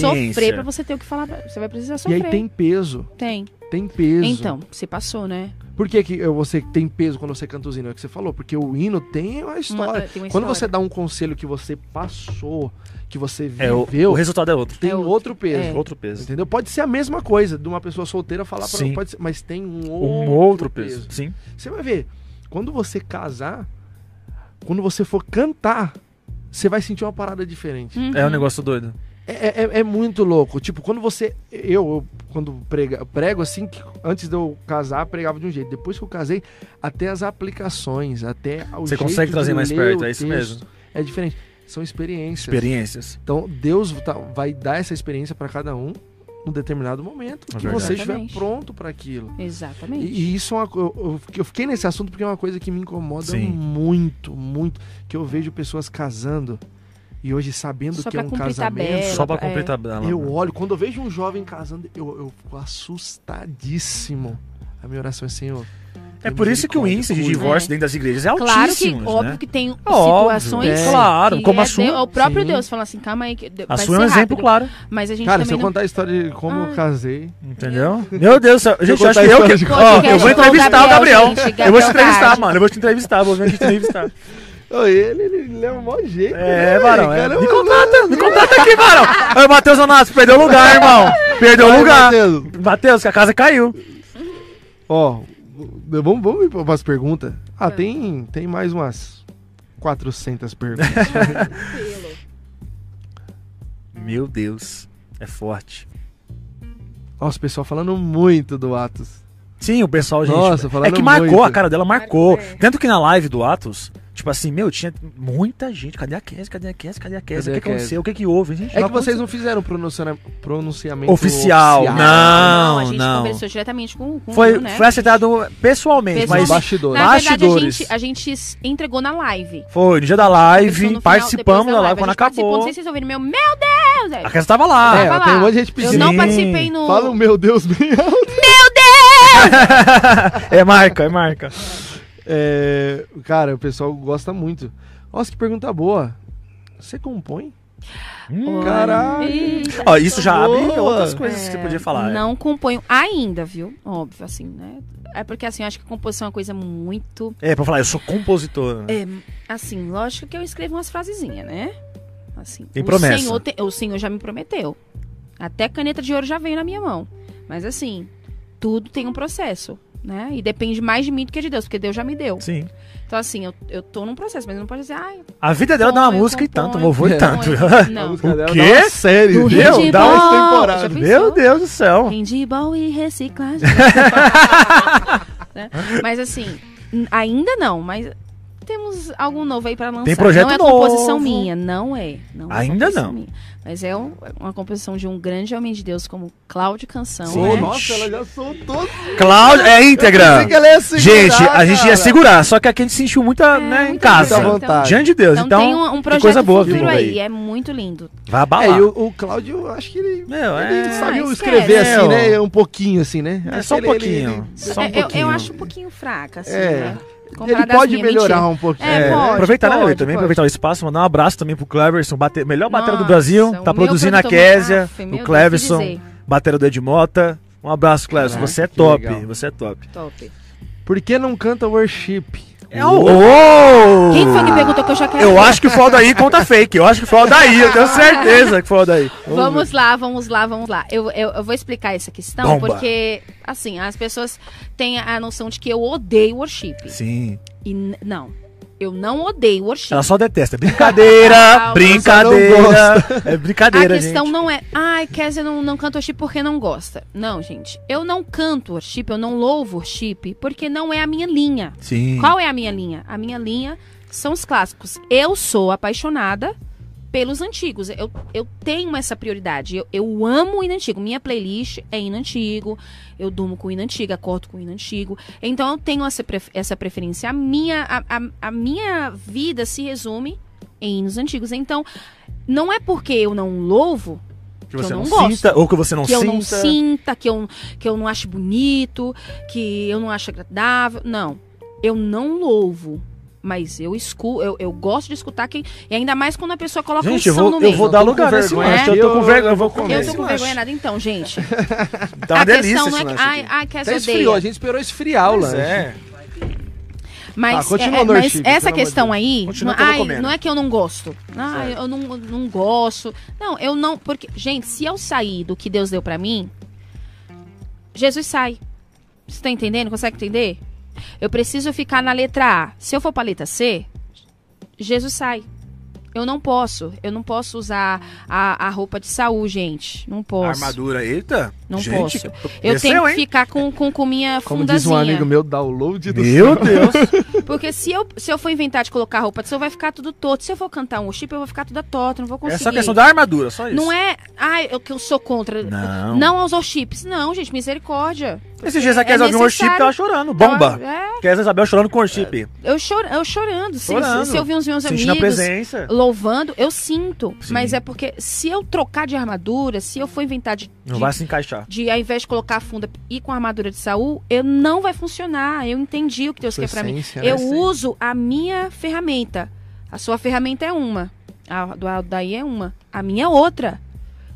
[0.01, 1.27] sofrer pra você ter o que falar.
[1.47, 2.21] Você vai precisar sofrer.
[2.21, 3.07] E aí tem peso.
[3.19, 3.45] Tem.
[3.71, 4.25] tem peso.
[4.25, 5.51] Então, você passou, né?
[5.79, 7.91] Por que, que você tem peso quando você canta os hinos?
[7.91, 9.93] É o que você falou, porque o hino tem uma história.
[9.93, 10.55] Uma- tem uma Quando história.
[10.57, 12.73] você dá um conselho que você passou,
[13.09, 14.77] que você É, o, viveu, o resultado é outro.
[14.77, 15.09] tem É outro.
[15.11, 15.63] outro peso.
[15.63, 15.73] É.
[15.73, 16.25] Outro peso.
[16.25, 16.45] Entendeu?
[16.45, 19.65] Pode ser a mesma coisa de uma pessoa solteira falar para pode ser, mas tem
[19.65, 21.07] um outro, Um outro peso.
[21.11, 21.33] Sim.
[21.57, 22.09] Você vai ver,
[22.51, 23.65] quando você casar,
[24.67, 25.95] quando você for cantar,
[26.51, 27.97] você vai sentir uma parada diferente.
[27.97, 28.17] Uhum.
[28.17, 28.93] É um negócio doido.
[29.31, 30.59] É, é- é muito louco.
[30.61, 31.35] Tipo, quando você.
[31.53, 35.69] Eu, eu, quando prega, prego assim, que antes de eu casar, pregava de um jeito.
[35.71, 36.43] Depois que eu casei,
[36.83, 40.67] até as aplicações, até o Você jeito consegue trazer mais perto, é isso mesmo.
[40.95, 41.37] É diferente.
[41.67, 42.49] São experiências.
[42.49, 43.19] Experiências.
[43.23, 45.93] Então, Deus tá- vai dar essa experiência para cada um
[46.47, 47.83] num determinado momento É que verdade.
[47.85, 48.33] você estiver Exatamente.
[48.35, 49.31] pronto para aquilo.
[49.39, 50.07] Exatamente.
[50.07, 52.71] E, e isso é uma, eu, eu fiquei nesse assunto porque é uma coisa que
[52.71, 53.49] me incomoda Sim.
[53.49, 54.81] muito, muito.
[55.07, 56.59] Que eu vejo pessoas casando
[57.23, 58.89] e hoje sabendo Só que é um casamento.
[58.89, 59.15] tabela.
[59.15, 59.39] Só pra é.
[59.39, 60.05] cumprir tabela.
[60.05, 64.39] Eu olho, quando eu vejo um jovem casando, eu, eu fico assustadíssimo.
[64.83, 65.65] A minha oração é Senhor.
[66.23, 67.71] É por isso que o índice de divórcio É.
[67.71, 68.51] dentro das igrejas é Claro que,
[68.89, 69.09] altíssimo.
[69.09, 69.37] óbvio né?
[69.39, 70.81] que tem Óbvio, situações.
[70.81, 70.91] é.
[70.91, 71.85] Claro, que como a é sua.
[71.85, 72.47] de- O próprio Sim.
[72.49, 73.37] Deus fala assim, calma aí.
[73.37, 74.41] Que A sua é um ser exemplo, rápido.
[74.41, 74.69] claro.
[74.91, 75.65] Mas a gente Cara, se eu não...
[75.65, 76.67] contar a história de como Ah.
[76.71, 77.31] eu casei.
[77.41, 78.05] Entendeu?
[78.11, 78.77] Meu Deus do céu.
[78.81, 79.73] Gente, eu acho que eu que.
[79.73, 81.47] Ó, eu vou entrevistar o Gabriel, Gabriel.
[81.47, 82.41] gente, Eu vou te Gabriel entrevistar, Card.
[82.41, 82.57] mano.
[82.57, 84.11] Eu vou te entrevistar, vou vir aqui te entrevistar.
[84.71, 86.35] Ele, ele, ele leva o maior jeito.
[86.37, 87.09] É, né, varão.
[87.09, 87.35] velho?
[87.35, 87.41] É.
[87.41, 89.05] Me contrata, me contrata aqui, varão.
[89.45, 91.13] Ô, Matheus Onato, perdeu o lugar, irmão.
[91.39, 92.13] Perdeu o lugar.
[92.63, 93.03] Matheus.
[93.03, 93.75] Que a casa caiu.
[94.89, 95.21] Ó,
[95.89, 97.33] vamos, vamos ir para as perguntas.
[97.59, 99.25] Ah, tem, tem mais umas
[99.81, 100.87] 400 perguntas.
[103.95, 104.89] Meu Deus.
[105.19, 105.89] É forte.
[107.21, 109.28] Nossa, o pessoal falando muito do Atos.
[109.59, 110.37] Sim, o pessoal, gente.
[110.37, 111.43] Nossa, é que marcou, muito.
[111.43, 112.37] a cara dela marcou.
[112.37, 112.57] Marcou, é.
[112.59, 115.99] Tanto que na live do Atos, tipo assim, meu, tinha muita gente.
[115.99, 116.49] Cadê a Cassie?
[116.51, 117.01] Cadê a Cassie?
[117.01, 117.21] Cadê a?
[117.21, 117.59] Cadê O a que Cassie?
[117.73, 118.01] aconteceu?
[118.01, 118.55] O que que houve?
[118.55, 121.97] Gente, É não que vocês não fizeram pronunciamento, pronunciamento Oficial, oficial.
[121.99, 122.79] não.
[122.79, 123.17] a gente não.
[123.23, 124.77] conversou diretamente com, com Foi, o né?
[124.77, 126.29] foi acertado pessoalmente, Pessoalmente.
[126.29, 127.03] mas Bastidores.
[127.03, 127.75] Na verdade, a bastidores.
[127.77, 129.65] gente, a gente entregou na live.
[129.71, 132.53] foi no dia da live, participamos depois da live A quando gente acabou.
[132.59, 134.25] Não sei se vocês ouviram meu, meu Deus!
[134.25, 134.99] A Cassie tava lá.
[135.01, 135.43] É, Tava tem um lá.
[135.43, 135.99] monte de gente Eu pedindo.
[135.99, 136.17] não Sim.
[136.17, 136.87] participei no...
[136.87, 138.38] Fala o meu Deus bem alto.
[140.51, 141.51] é marca, é marca.
[142.27, 144.71] É, cara, o pessoal gosta muito.
[145.13, 146.15] Nossa, que pergunta boa.
[146.79, 147.53] Você compõe?
[148.31, 149.63] Hum, Caralho.
[149.87, 150.81] Ó, isso já abre Boa.
[150.81, 152.11] outras coisas que você É, podia falar.
[152.11, 153.75] Não componho ainda, viu?
[153.85, 154.79] Óbvio, assim, né?
[155.15, 157.35] É porque, assim, eu acho que composição é uma coisa muito...
[157.41, 158.85] É, pra falar, eu sou compositor.
[158.89, 159.07] É,
[159.49, 161.73] assim, lógico que eu escrevo umas frasezinhas, né?
[162.37, 163.19] Assim, Tem o promessa.
[163.19, 164.77] Senhor te- o Senhor já me prometeu.
[165.39, 167.09] Até caneta de ouro já veio na minha mão.
[167.49, 168.07] Mas, assim,
[168.61, 170.29] tudo tem um processo, né?
[170.33, 172.41] E depende mais de mim do que de Deus, porque Deus já me deu.
[172.41, 172.67] Sim.
[173.07, 175.91] Então, assim, eu, eu tô num processo, mas não pode dizer, ai, A vida dela
[175.91, 177.17] dá uma Compõe, música e tanto, compõe, louvor e É.
[177.17, 177.51] tanto.
[177.51, 177.79] compõe.
[177.79, 178.15] A Não.
[178.15, 178.29] O quê?
[178.29, 179.91] dá uma série, Do handball.
[179.91, 180.83] Dá temporadas.
[180.93, 181.01] pensou?
[181.01, 182.09] Meu Deus do céu.
[182.09, 183.61] Handball e reciclagem.
[185.55, 185.71] Né?
[186.03, 186.59] Mas assim,
[187.11, 188.09] ainda não, mas
[188.69, 190.05] temos algo novo aí pra lançar.
[190.05, 190.71] Tem projeto não é novo.
[190.73, 192.17] composição minha, não é.
[192.35, 193.13] Não é Ainda composição não.
[193.13, 193.27] minha.
[193.65, 197.27] Mas é um- uma composição de um grande homem de Deus como Cláudio Canção.
[197.27, 197.43] Sim.
[197.43, 197.57] Né?
[197.61, 198.89] nossa, ela já soltou.
[199.19, 200.25] Cláudio, é íntegra.
[200.33, 202.95] Pensei que ela ia segurar, Gente, a gente ia segurar, só que aqui a gente
[202.95, 204.37] sentiu muita, né, em casa.
[204.37, 204.89] Muita vontade.
[204.89, 205.39] Diante de Deus.
[205.39, 206.97] Então, Então, tem um, um projeto coisa boa futuro aí.
[207.11, 207.19] aí.
[207.19, 208.11] É muito lindo.
[208.29, 208.79] Vai É, abalar.
[208.79, 210.93] e o, o Cláudio, eu acho que ele, Meu, ele é...
[210.93, 212.29] sabe Ah, escrever assim, né?
[212.31, 212.45] Meu.
[212.45, 213.43] Um pouquinho assim, né?
[213.53, 214.31] É só um ele- pouquinho.
[214.31, 215.23] ele- Só um É, eu, pouquinho.
[215.23, 216.95] eu acho um pouquinho fraca, assim, É.
[217.39, 217.47] né?
[217.47, 218.49] Ele pode minhas, melhorar mentira.
[218.49, 218.89] um pouquinho.
[218.89, 219.33] É, pode.
[219.33, 220.25] aproveitar, né, pode, Lê, também pode.
[220.25, 222.45] aproveitar o espaço, mandar um abraço também pro Cleverson, bate...
[222.45, 227.39] melhor batera do Brasil, tá produzindo a Késia, o Cleverson, batera do Edmota.
[227.63, 229.21] Um abraço, Cleverson, Caraca, você é top, legal.
[229.27, 229.89] você é top.
[229.89, 230.33] Top.
[230.85, 232.48] Por que não canta worship?
[232.71, 233.01] É o...
[233.01, 234.13] Oh!
[234.13, 235.23] Quem foi que perguntou que eu já quero?
[235.25, 237.73] Eu acho que foi o daí conta fake, eu acho que foi o daí, eu
[237.73, 239.11] tenho certeza que foi o daí.
[239.27, 240.85] Vamos lá, vamos lá, vamos lá.
[240.91, 242.67] Eu, eu, eu vou explicar essa questão Bomba.
[242.67, 244.39] porque, assim, as pessoas
[244.77, 246.77] têm a noção de que eu odeio worship.
[246.87, 248.31] Sim, E não,
[248.81, 249.93] eu não odeio worship.
[249.93, 254.33] ela só detesta, é brincadeira, Calma, brincadeira, é A brincadeira, questão gente.
[254.33, 257.05] não é, ai, Kézia não, não canta worship porque não gosta.
[257.13, 257.81] Não, gente.
[257.89, 261.73] Eu não canto worship, eu não louvo worship porque não é a minha linha.
[261.81, 263.05] Sim, Qual é a minha linha?
[263.09, 263.79] A minha linha
[264.11, 264.99] são os clássicos.
[265.11, 266.55] Eu sou apaixonada
[267.11, 267.89] pelos antigos.
[267.91, 269.77] Eu, eu tenho essa prioridade.
[269.77, 271.01] Eu, eu amo o hino antigo.
[271.01, 272.79] Minha playlist é hino antigo.
[273.19, 275.17] Eu durmo com hino antigo, acordo com hino antigo.
[275.43, 277.31] Então eu tenho essa, essa preferência.
[277.31, 280.39] A minha, a, a, a minha vida se resume
[280.81, 281.53] em hinos antigos.
[281.53, 281.85] Então,
[282.47, 284.21] não é porque eu não louvo
[284.69, 285.37] que você eu não, não gosto.
[285.37, 286.33] sinta, ou que você não que eu sinta.
[286.33, 287.49] não sinta, que eu,
[287.79, 289.15] que eu não acho bonito,
[289.51, 291.01] que eu não acho agradável.
[291.05, 291.39] Não.
[291.83, 293.01] Eu não louvo.
[293.41, 295.63] Mas eu escuto, eu, eu gosto de escutar quem.
[295.89, 297.77] E ainda mais quando a pessoa coloca Gente, um eu som vou, no eu meio.
[297.77, 298.91] vou dar lugar nesse vergonha lanche.
[298.91, 299.95] Eu tô com eu- vergonha, eu eu vou comer.
[300.03, 301.41] Eu tô com vergonha nada, então, gente.
[302.27, 303.23] Tá uma a delícia questão esse não é que.
[303.23, 305.57] Ai, ai, que essa Até esfriou, a gente esperou esfriar o Pois lanche.
[305.63, 305.95] é.
[307.37, 310.37] Mas, Ah, é- é- mas Chico, essa questão aí, Continua não, eu ai, não é
[310.39, 311.17] que eu não gosto.
[311.37, 313.15] Ah, eu não, não gosto.
[313.39, 313.97] Não, eu não.
[313.97, 316.51] Porque, gente, se eu sair do que Deus deu pra mim,
[317.95, 318.59] Jesus sai.
[319.29, 319.89] Você tá entendendo?
[319.91, 320.59] Consegue entender?
[321.21, 322.73] Eu preciso ficar na letra A.
[322.79, 323.85] Se eu for pra letra C,
[324.79, 325.43] Jesus sai.
[326.15, 326.93] Eu não posso.
[327.03, 330.09] Eu não posso usar a, a roupa de Saul, gente.
[330.11, 330.65] Não posso.
[330.65, 331.53] Armadura, eita.
[331.69, 332.27] Não Gente, posso.
[332.63, 333.15] Eu desceu, tenho que hein?
[333.17, 335.13] ficar com, com, com minha Como diz um fundazinha.
[335.15, 336.91] amigo meu, download do Meu Deus.
[337.45, 340.11] Porque se eu, se eu for inventar de colocar roupa de Saul, vai ficar tudo
[340.13, 340.43] torto.
[340.45, 342.65] Se eu for cantar um worship, eu vou ficar toda torta, não vou É conseguir.
[342.65, 343.77] só questão da armadura, só isso.
[343.77, 345.63] Não é, ai, eu que eu sou contra.
[345.63, 346.17] Não.
[346.17, 347.05] Não aos worships.
[347.05, 348.41] Não, gente, misericórdia.
[348.63, 350.35] Esses dias a É Kézia ouviu um worship tava chorando.
[350.35, 350.81] Bomba.
[350.83, 352.49] É, Kézia Isabel chorando com worship.
[352.65, 353.79] eu, chor, eu chorando.
[353.79, 354.25] Se, Chorando.
[354.27, 355.87] se eu vi os meus Sentindo amigos presença.
[355.91, 357.35] louvando, eu sinto.
[357.41, 357.53] Sim.
[357.53, 361.01] Mas é porque se eu trocar de armadura, se eu for inventar de, Não de
[361.01, 361.65] vai se encaixar.
[361.69, 364.83] de ao invés de colocar a funda e com a armadura de Saul, eu não
[364.83, 365.67] vai funcionar.
[365.69, 366.95] Eu entendi o que Deus Sua quer pra mim.
[366.95, 367.03] né?
[367.23, 369.51] Eu uso a minha ferramenta.
[369.91, 371.11] A sua ferramenta é uma.
[371.49, 372.75] A do daí é uma.
[372.93, 373.81] A minha é outra.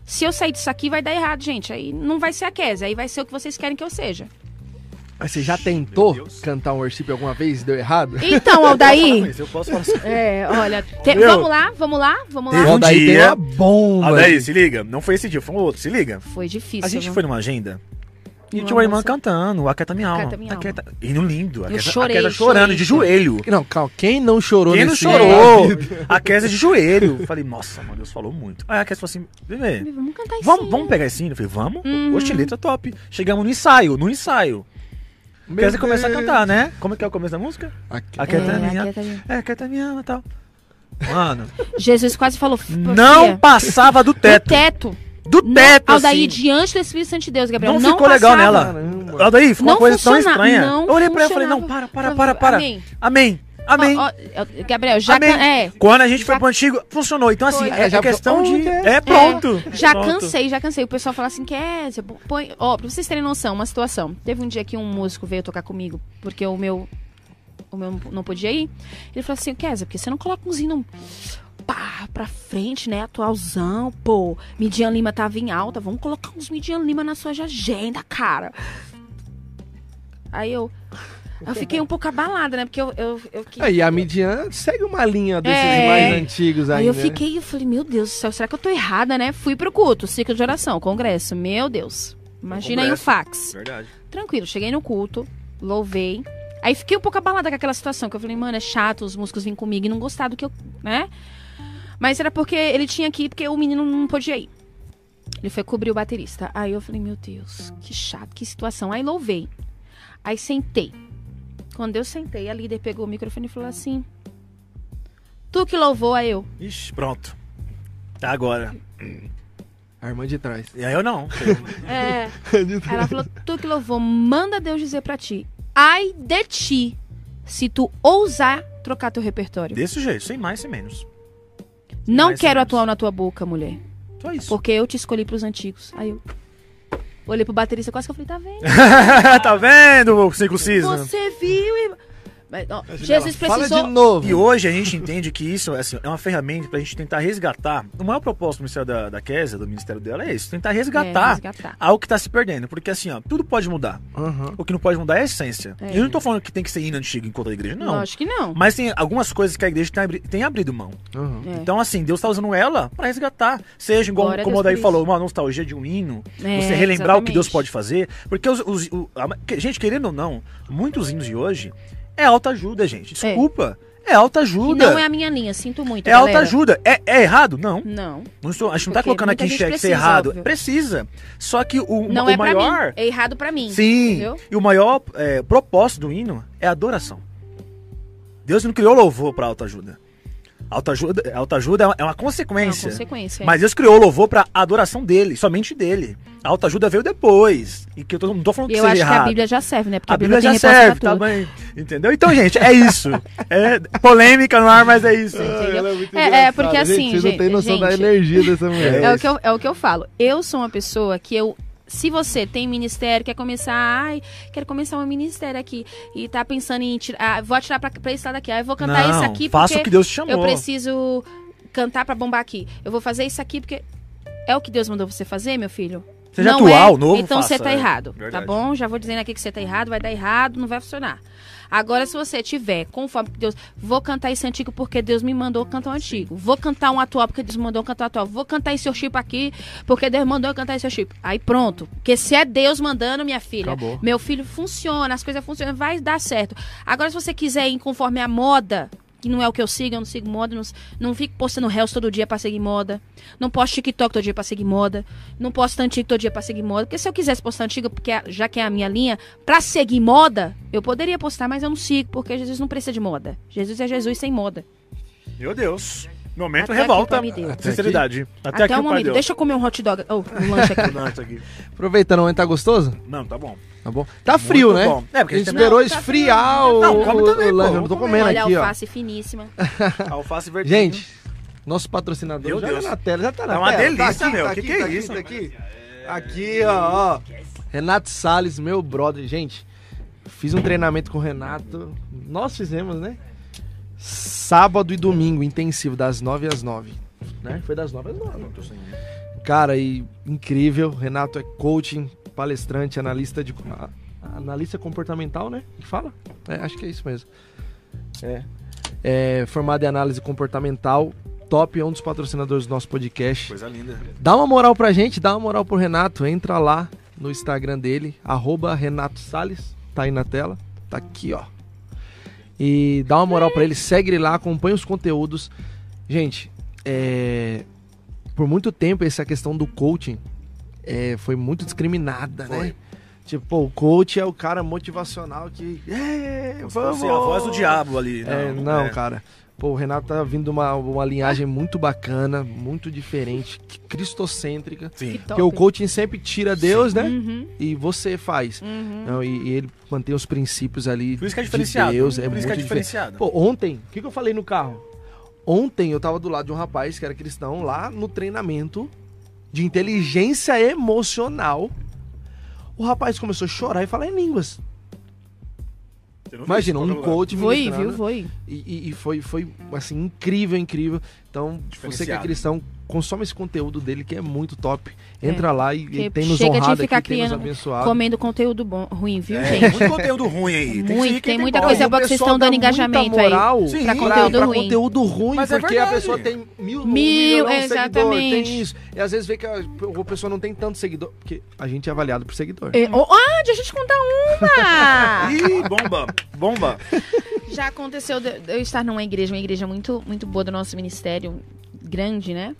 [0.04, 1.72] Se eu sair disso aqui, vai dar errado, gente.
[1.72, 2.86] Aí não vai ser a Kézia.
[2.86, 4.26] Aí vai ser o que vocês querem que eu seja.
[5.18, 8.18] Mas você já tentou cantar um worship alguma vez e deu errado?
[8.20, 9.20] Então, Aldaí.
[9.20, 9.92] Mas eu posso falar assim.
[10.04, 10.82] é, olha.
[10.82, 12.68] te- vamos lá, vamos lá, vamos Teve lá.
[12.68, 14.18] um Aldaí tem dia- uma bomba.
[14.20, 14.82] Aí, se liga.
[14.82, 15.80] Não foi esse dia, foi um outro.
[15.80, 16.18] Se liga.
[16.18, 16.84] Foi difícil.
[16.84, 17.14] A gente viu?
[17.14, 17.80] foi numa agenda
[18.52, 20.22] e tinha uma irmã cantando, Aquieta Minha Alma.
[20.24, 20.84] Aquieta Minha Aquieta...
[21.00, 21.64] Hino lindo.
[21.64, 23.38] A Eu chorei, a chorando chorei, de joelho.
[23.46, 25.68] Não, calma, quem não chorou Quem não chorou?
[26.08, 27.24] A Kézia de joelho.
[27.26, 28.64] Falei, nossa, mano, Deus falou muito.
[28.68, 30.44] Aí a Kézia falou assim, bebê, Vamos cantar isso.
[30.44, 31.32] vamos, vamos pegar esse hino?
[31.32, 31.84] Eu falei, vamos?
[31.84, 32.14] Uhum.
[32.14, 32.94] Oxe, letra top.
[33.10, 34.66] Chegamos no ensaio, no ensaio.
[35.56, 36.72] Kézia começa a cantar, né?
[36.80, 37.72] Como é que é o começo da música?
[37.90, 38.82] A Kézia É, minha...
[38.82, 40.24] Aquieta É, Aquieta Minha Alma e tal.
[41.12, 41.46] Mano,
[41.78, 42.58] Jesus quase falou.
[42.68, 44.96] não passava do do teto.
[45.22, 45.30] Teto.
[45.30, 46.42] Do Não, teto, Aldaí, assim.
[46.42, 47.74] diante do Espírito Santo de Deus, Gabriel.
[47.74, 48.42] Não Não, ficou legal passava.
[48.52, 48.64] nela.
[48.72, 49.24] Caramba.
[49.24, 50.66] Aldaí, ficou Não uma coisa tão estranha.
[50.66, 52.56] não eu olhei pra ela e falei, não, para, para, para, para.
[52.56, 52.82] Amém.
[53.00, 53.40] Amém.
[53.64, 53.96] Amém.
[53.96, 55.32] Ó, ó, Gabriel, já Amém.
[55.32, 57.30] can- é, Quando a gente foi Já- pro antigo, funcionou.
[57.30, 57.70] Então, assim, Foi.
[57.70, 58.60] é, Já é questão foi.
[58.60, 58.68] de.
[58.68, 59.62] Oh, É pronto.
[59.72, 60.06] já Pronto.
[60.20, 60.82] cansei, já cansei.
[60.82, 64.16] O pessoal fala assim, quer, você põe, ó, pra vocês terem noção, uma situação.
[64.24, 66.88] Teve um dia que um músico veio tocar comigo, porque o meu
[67.70, 68.68] o meu não podia ir.
[69.14, 70.84] Ele falou assim, Kézia, porque você não coloca uns hinos
[71.62, 74.36] pá, pra frente, né, atualzão, pô.
[74.58, 78.52] Midian Lima tava em alta, vamos colocar uns Midian Lima na sua agenda, cara.
[80.30, 80.70] Aí eu
[81.44, 84.84] eu fiquei um pouco abalada, né, porque eu eu, eu quis- Aí a Midian segue
[84.84, 85.88] uma linha desses É.
[85.88, 87.02] mais antigos aí, Aí eu né?
[87.02, 89.32] fiquei, eu falei, meu Deus do céu, será que eu tô errada, né?
[89.32, 91.34] Fui pro culto, ciclo de oração, congresso.
[91.34, 92.16] Meu Deus.
[92.42, 93.52] Imagina aí o fax.
[93.54, 93.88] Verdade.
[94.10, 95.26] Tranquilo, cheguei no culto,
[95.60, 96.22] louvei.
[96.62, 99.16] Aí fiquei um pouco abalada com aquela situação, que eu falei, mano, é chato os
[99.16, 100.52] músicos virem comigo e não gostar do que eu,
[100.82, 101.08] né?
[102.02, 104.50] Mas era porque ele tinha que ir, porque o menino não podia ir.
[105.38, 106.50] Ele foi cobrir o baterista.
[106.52, 108.90] Aí eu falei, meu Deus, que chato, que situação.
[108.90, 109.48] Aí louvei.
[110.24, 110.92] Aí sentei.
[111.76, 114.04] Quando eu sentei, a líder pegou o microfone e falou assim:
[115.52, 116.44] Tu que louvou, aí eu.
[116.58, 117.36] Ixi, pronto.
[118.18, 118.74] Tá agora.
[120.00, 120.66] A irmã de trás.
[120.74, 121.28] E aí eu não.
[121.88, 122.28] É.
[122.92, 125.46] Ela falou: Tu que louvou, manda Deus dizer pra ti.
[125.72, 126.98] Ai de ti,
[127.46, 129.76] se tu ousar trocar teu repertório.
[129.76, 131.06] Desse jeito, sem mais, sem menos.
[132.06, 133.78] Não mais quero atuar na tua boca, mulher.
[134.20, 134.48] Só isso.
[134.48, 135.92] Porque eu te escolhi pros antigos.
[135.96, 136.22] Aí eu.
[137.26, 138.62] Olhei pro baterista quase que eu falei: Tá vendo?
[139.42, 140.96] tá vendo, Cinco Season?
[140.98, 142.01] Você viu e.
[142.52, 143.82] Mas, ó, Jesus Fala precisou.
[143.84, 144.28] de novo.
[144.28, 147.86] E hoje a gente entende que isso assim, é uma ferramenta pra gente tentar resgatar.
[147.98, 150.72] O maior propósito do Ministério da, da Kézia, do Ministério dela, é isso: tentar É,
[150.74, 151.74] resgatar resgatar.
[151.80, 152.68] algo que tá se perdendo.
[152.68, 153.98] Porque assim, ó, tudo pode mudar.
[154.14, 154.52] Aham.
[154.58, 155.74] O que não pode mudar é a essência.
[155.80, 155.96] É.
[155.96, 157.94] Eu não tô falando que tem que ser hino antigo enquanto a igreja, não.
[158.00, 158.52] Acho que não.
[158.54, 160.90] Mas tem algumas coisas que a igreja tem, abri- tem abrido mão.
[161.16, 161.40] aham.
[161.46, 161.54] É.
[161.54, 163.62] Então, assim, Deus tá usando ela pra resgatar.
[163.78, 166.22] Seja, igual, Glória a como o Daí falou, uma nostalgia de um hino.
[166.44, 167.52] É, você relembrar o que Deus exatamente.
[167.52, 168.08] pode fazer.
[168.28, 171.72] Porque, os, os- o- a- gente, querendo ou não, muitos hinos de hoje
[172.16, 173.14] é autoajuda, gente.
[173.14, 173.78] Desculpa.
[174.04, 174.90] É, E autoajuda.
[174.90, 176.08] não é a minha linha, sinto muito.
[176.08, 176.28] É galera.
[176.38, 176.80] autoajuda.
[176.84, 177.56] É, é errado?
[177.56, 177.80] Não.
[177.84, 178.24] Não.
[178.42, 180.28] Não estou, a gente não tá Porque colocando aqui em xeque ser errado.
[180.28, 180.42] óbvio.
[180.42, 181.06] Precisa.
[181.38, 182.88] Só que o, Não o é maior.
[182.88, 182.92] mim.
[182.96, 183.70] É errado pra mim.
[183.70, 184.10] Sim.
[184.14, 184.36] Entendeu?
[184.50, 187.20] E o maior é, propósito do hino é adoração.
[188.44, 189.98] Deus não criou louvor pra autoajuda.
[190.72, 192.90] Autoajuda, autoajuda é uma- é uma É uma consequência.
[192.90, 193.44] consequência.
[193.46, 196.16] Mas Deus criou o louvor pra adoração dele, somente dele.
[196.42, 197.86] A autoajuda veio depois.
[197.96, 199.20] E que eu tô- não tô falando que eu seja acho que errado.
[199.22, 200.00] a Bíblia já serve, né?
[200.00, 201.48] Porque A Bíblia já tem resposta serve, pra tá bem.
[201.76, 202.12] Entendeu?
[202.12, 203.10] Então, gente, é isso.
[203.50, 205.36] É polêmica no ar, mas é isso.
[206.12, 209.02] É, é, porque Gente, assim, Vocês não têm gente, noção da gente, energia dessa mulher.
[209.02, 210.06] É o, que eu, é o que eu falo.
[210.18, 211.56] Eu sou uma pessoa que eu
[211.92, 216.82] se você tem ministério, quer começar, ai, quero começar um ministério aqui e tá pensando
[216.82, 219.10] em tirar, ah, vou atirar pra, pra esse lado aqui, aí eu vou cantar Não,
[219.10, 220.34] isso aqui faça porque o que Deus te chamou.
[220.34, 221.22] eu preciso
[221.72, 222.66] cantar pra bombar aqui.
[222.84, 223.82] Eu vou fazer isso aqui porque
[224.46, 226.02] é o que Deus mandou você fazer, meu filho?
[226.32, 227.74] Seja não atual, é, novo, Então faça, você tá é.
[227.74, 228.46] errado, Verdade.
[228.46, 228.74] tá bom?
[228.74, 231.20] Já vou dizendo aqui que você tá errado, vai dar errado, não vai funcionar.
[231.72, 233.56] Agora, se você tiver conforme que Deus.
[233.74, 236.36] Vou cantar esse antigo porque Deus me mandou cantar um antigo.
[236.36, 238.26] Vou cantar um atual porque Deus me mandou cantar um atual.
[238.26, 239.54] Vou cantar esse worship aqui
[239.86, 241.08] porque Deus mandou eu cantar esse worship.
[241.22, 241.86] Aí pronto.
[241.94, 243.98] Porque se é Deus mandando, minha filha, Acabou.
[244.02, 246.54] meu filho funciona, as coisas funcionam, vai dar certo.
[246.84, 248.90] Agora, se você quiser ir conforme a moda,
[249.22, 250.62] que não é o que eu sigo, eu não sigo moda, não,
[250.98, 253.00] não fico postando réus todo dia pra seguir moda.
[253.38, 255.06] Não posto TikTok todo dia pra seguir moda.
[255.38, 256.86] Não posto antigo todo dia pra seguir moda.
[256.86, 259.16] Porque se eu quisesse postar antigo, porque é- já que é a minha linha,
[259.46, 262.98] pra seguir moda, eu poderia postar, mas eu não sigo, porque Jesus não precisa de
[263.00, 263.38] moda.
[263.48, 264.64] Jesus é Jesus sem moda.
[265.38, 266.08] Meu Deus.
[266.34, 267.02] Momento Até revolta.
[267.02, 267.54] o pai me deu.
[267.60, 268.26] Sinceridade.
[268.42, 269.04] Até, Até, aqui o o pai momento.
[269.04, 269.12] deu.
[269.14, 270.04] Deixa eu comer um hot dog.
[270.08, 270.90] Oh, um lanche aqui.
[270.94, 271.42] Não, isso aqui.
[271.72, 272.96] Aproveitando, o momento tá gostoso?
[273.06, 273.56] Não, tá bom.
[273.84, 274.06] Tá bom?
[274.24, 274.86] Tá frio, Muito né?
[274.86, 275.04] bom.
[275.12, 276.76] É, porque a gente esperou Não, tá esfriar frio.
[276.76, 277.76] o, Não, come também, o pô, lanche.
[277.76, 278.60] Eu tô comendo Olha a aqui, ó.
[278.60, 279.46] alface finíssima.
[280.10, 280.70] Alface verde.
[280.70, 281.08] Gente,
[281.66, 282.84] nosso patrocinador Meu já Deus.
[282.84, 283.82] tá na tela, já tá na Tá uma tela.
[283.96, 284.44] delícia, aqui, meu.
[284.46, 285.52] Tá Que aqui, que é tá isso, tá aqui.
[286.08, 287.20] Aqui, ó, ó.
[287.70, 289.26] Renato Salles, meu brother.
[289.26, 289.66] Gente,
[290.26, 291.92] fiz um treinamento com o Renato.
[292.26, 293.16] Nós fizemos, né?
[294.02, 296.92] Sábado e domingo, intensivo, das 9 às 9.
[297.40, 297.62] Né?
[297.64, 298.46] Foi das 9 às 9.
[299.44, 300.90] Cara, e incrível.
[300.90, 303.54] Renato é coaching, palestrante, analista de.
[304.36, 305.62] Analista comportamental, né?
[305.78, 306.12] Que fala?
[306.48, 307.30] É, acho que é isso mesmo.
[308.22, 308.42] É.
[309.04, 311.12] É, formado em análise comportamental.
[311.48, 313.48] Top, é um dos patrocinadores do nosso podcast.
[313.48, 314.00] Coisa linda.
[314.18, 316.26] Dá uma moral pra gente, dá uma moral pro Renato.
[316.26, 319.76] Entra lá no Instagram dele, arroba Renato Salles.
[319.94, 320.58] Tá aí na tela.
[320.90, 321.44] Tá aqui, ó.
[322.64, 325.50] E dá uma moral pra ele, segue ele lá, acompanha os conteúdos.
[326.08, 326.48] Gente,
[326.84, 327.64] é,
[328.36, 330.16] por muito tempo essa questão do coaching
[330.84, 332.56] é, foi muito discriminada, né?
[332.56, 332.74] Foi.
[333.24, 335.82] Tipo, pô, o coach é o cara motivacional que.
[335.88, 336.98] É, vamos!
[337.00, 338.22] fosse a voz do diabo ali.
[338.22, 339.24] É, não, cara.
[339.62, 344.90] Pô, o Renato tá vindo uma, uma linhagem muito bacana, muito diferente, que- cristocêntrica.
[344.96, 345.12] Sim.
[345.12, 345.18] Que.
[345.18, 347.04] Porque o coaching sempre tira Deus, né?
[347.04, 348.60] Uhum, E você faz.
[348.60, 349.04] uhum.
[349.06, 351.92] Não, e, e ele mantém os princípios ali Por isso que é de diferenciado.
[351.92, 352.18] Deus.
[352.18, 352.84] É Por muito isso que é diferente.
[352.86, 353.18] diferenciado.
[353.18, 354.82] Pô, ontem, o que, que eu falei no carro?
[355.46, 358.90] Ontem eu tava do lado de um rapaz que era cristão lá no treinamento
[359.52, 361.70] de inteligência emocional.
[362.76, 364.58] O rapaz começou a chorar e falar em línguas.
[366.32, 367.92] Imagina, um coach Foi, viu?
[367.92, 368.26] Foi.
[368.48, 371.00] E, e- foi, foi, assim, incrível, incrível.
[371.30, 372.62] Então, você que é cristão,
[372.92, 374.90] consome esse conteúdo dele que é muito top.
[375.22, 377.84] Entra lá e, e tem nos chega de honrado ficar aqui, criando- abençoado.
[377.84, 379.70] Comendo conteúdo bom, ruim, viu, É, gente?
[379.78, 380.82] muito conteúdo ruim aí.
[380.84, 381.66] Tem, Muito, tem muita bom.
[381.68, 383.30] coisa boa que vocês estão dando engajamento aí.
[383.30, 384.62] moral Sim, pra pra, conteúdo pra ruim.
[384.64, 385.94] conteúdo ruim, Mas é porque a verdade.
[386.00, 388.44] pessoa tem mil, Mil, milhão de seguidor, exatamente.
[388.44, 388.74] tem isso.
[388.94, 391.88] E às vezes vê que a, a pessoa não tem tanto seguidor, porque a gente
[391.88, 392.70] é avaliado por seguidor.
[392.74, 395.32] É, oh, ah, deixa eu te contar uma!
[395.32, 396.06] Ih, bomba.
[396.36, 396.78] Bomba.
[397.52, 400.74] Já aconteceu de de eu estar numa igreja, uma igreja muito, muito boa do nosso
[400.76, 401.40] ministério,
[401.82, 402.54] grande, né?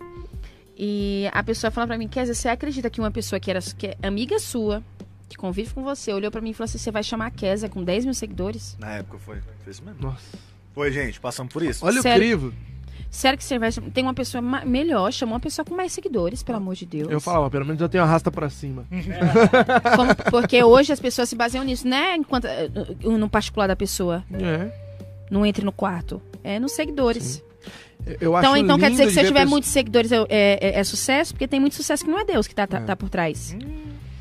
[0.77, 3.87] E a pessoa falou pra mim, Kézia, você acredita que uma pessoa que era que
[3.87, 4.83] é amiga sua,
[5.29, 7.69] que convive com você, olhou pra mim e falou assim, você vai chamar a Kézia
[7.69, 8.75] com 10 mil seguidores?
[8.79, 9.39] Na época foi.
[9.63, 10.01] Foi isso mesmo.
[10.01, 10.37] Nossa.
[10.73, 11.19] Foi, gente.
[11.19, 11.85] Passamos por isso.
[11.85, 12.17] Olha Sério?
[12.17, 12.53] o crivo.
[13.11, 13.91] Sério que você vai chamar?
[13.91, 17.11] Tem uma pessoa ma- melhor, chamou uma pessoa com mais seguidores, pelo amor de Deus.
[17.11, 18.87] Eu falava, pelo menos eu tenho arrasta pra cima.
[19.95, 22.15] Como- porque hoje as pessoas se baseiam nisso, né?
[22.15, 22.69] Enquanto, eh,
[23.03, 24.23] no particular da pessoa.
[24.33, 24.71] É.
[25.29, 26.19] Não entre no quarto.
[26.43, 27.43] É nos seguidores.
[28.19, 30.25] Eu acho Então, então quer dizer que se eu ver tiver pessoas- muitos seguidores é,
[30.29, 31.33] é- é sucesso?
[31.33, 32.81] Porque tem muito sucesso que não é Deus que tá, tá, É.
[32.81, 33.55] tá por trás.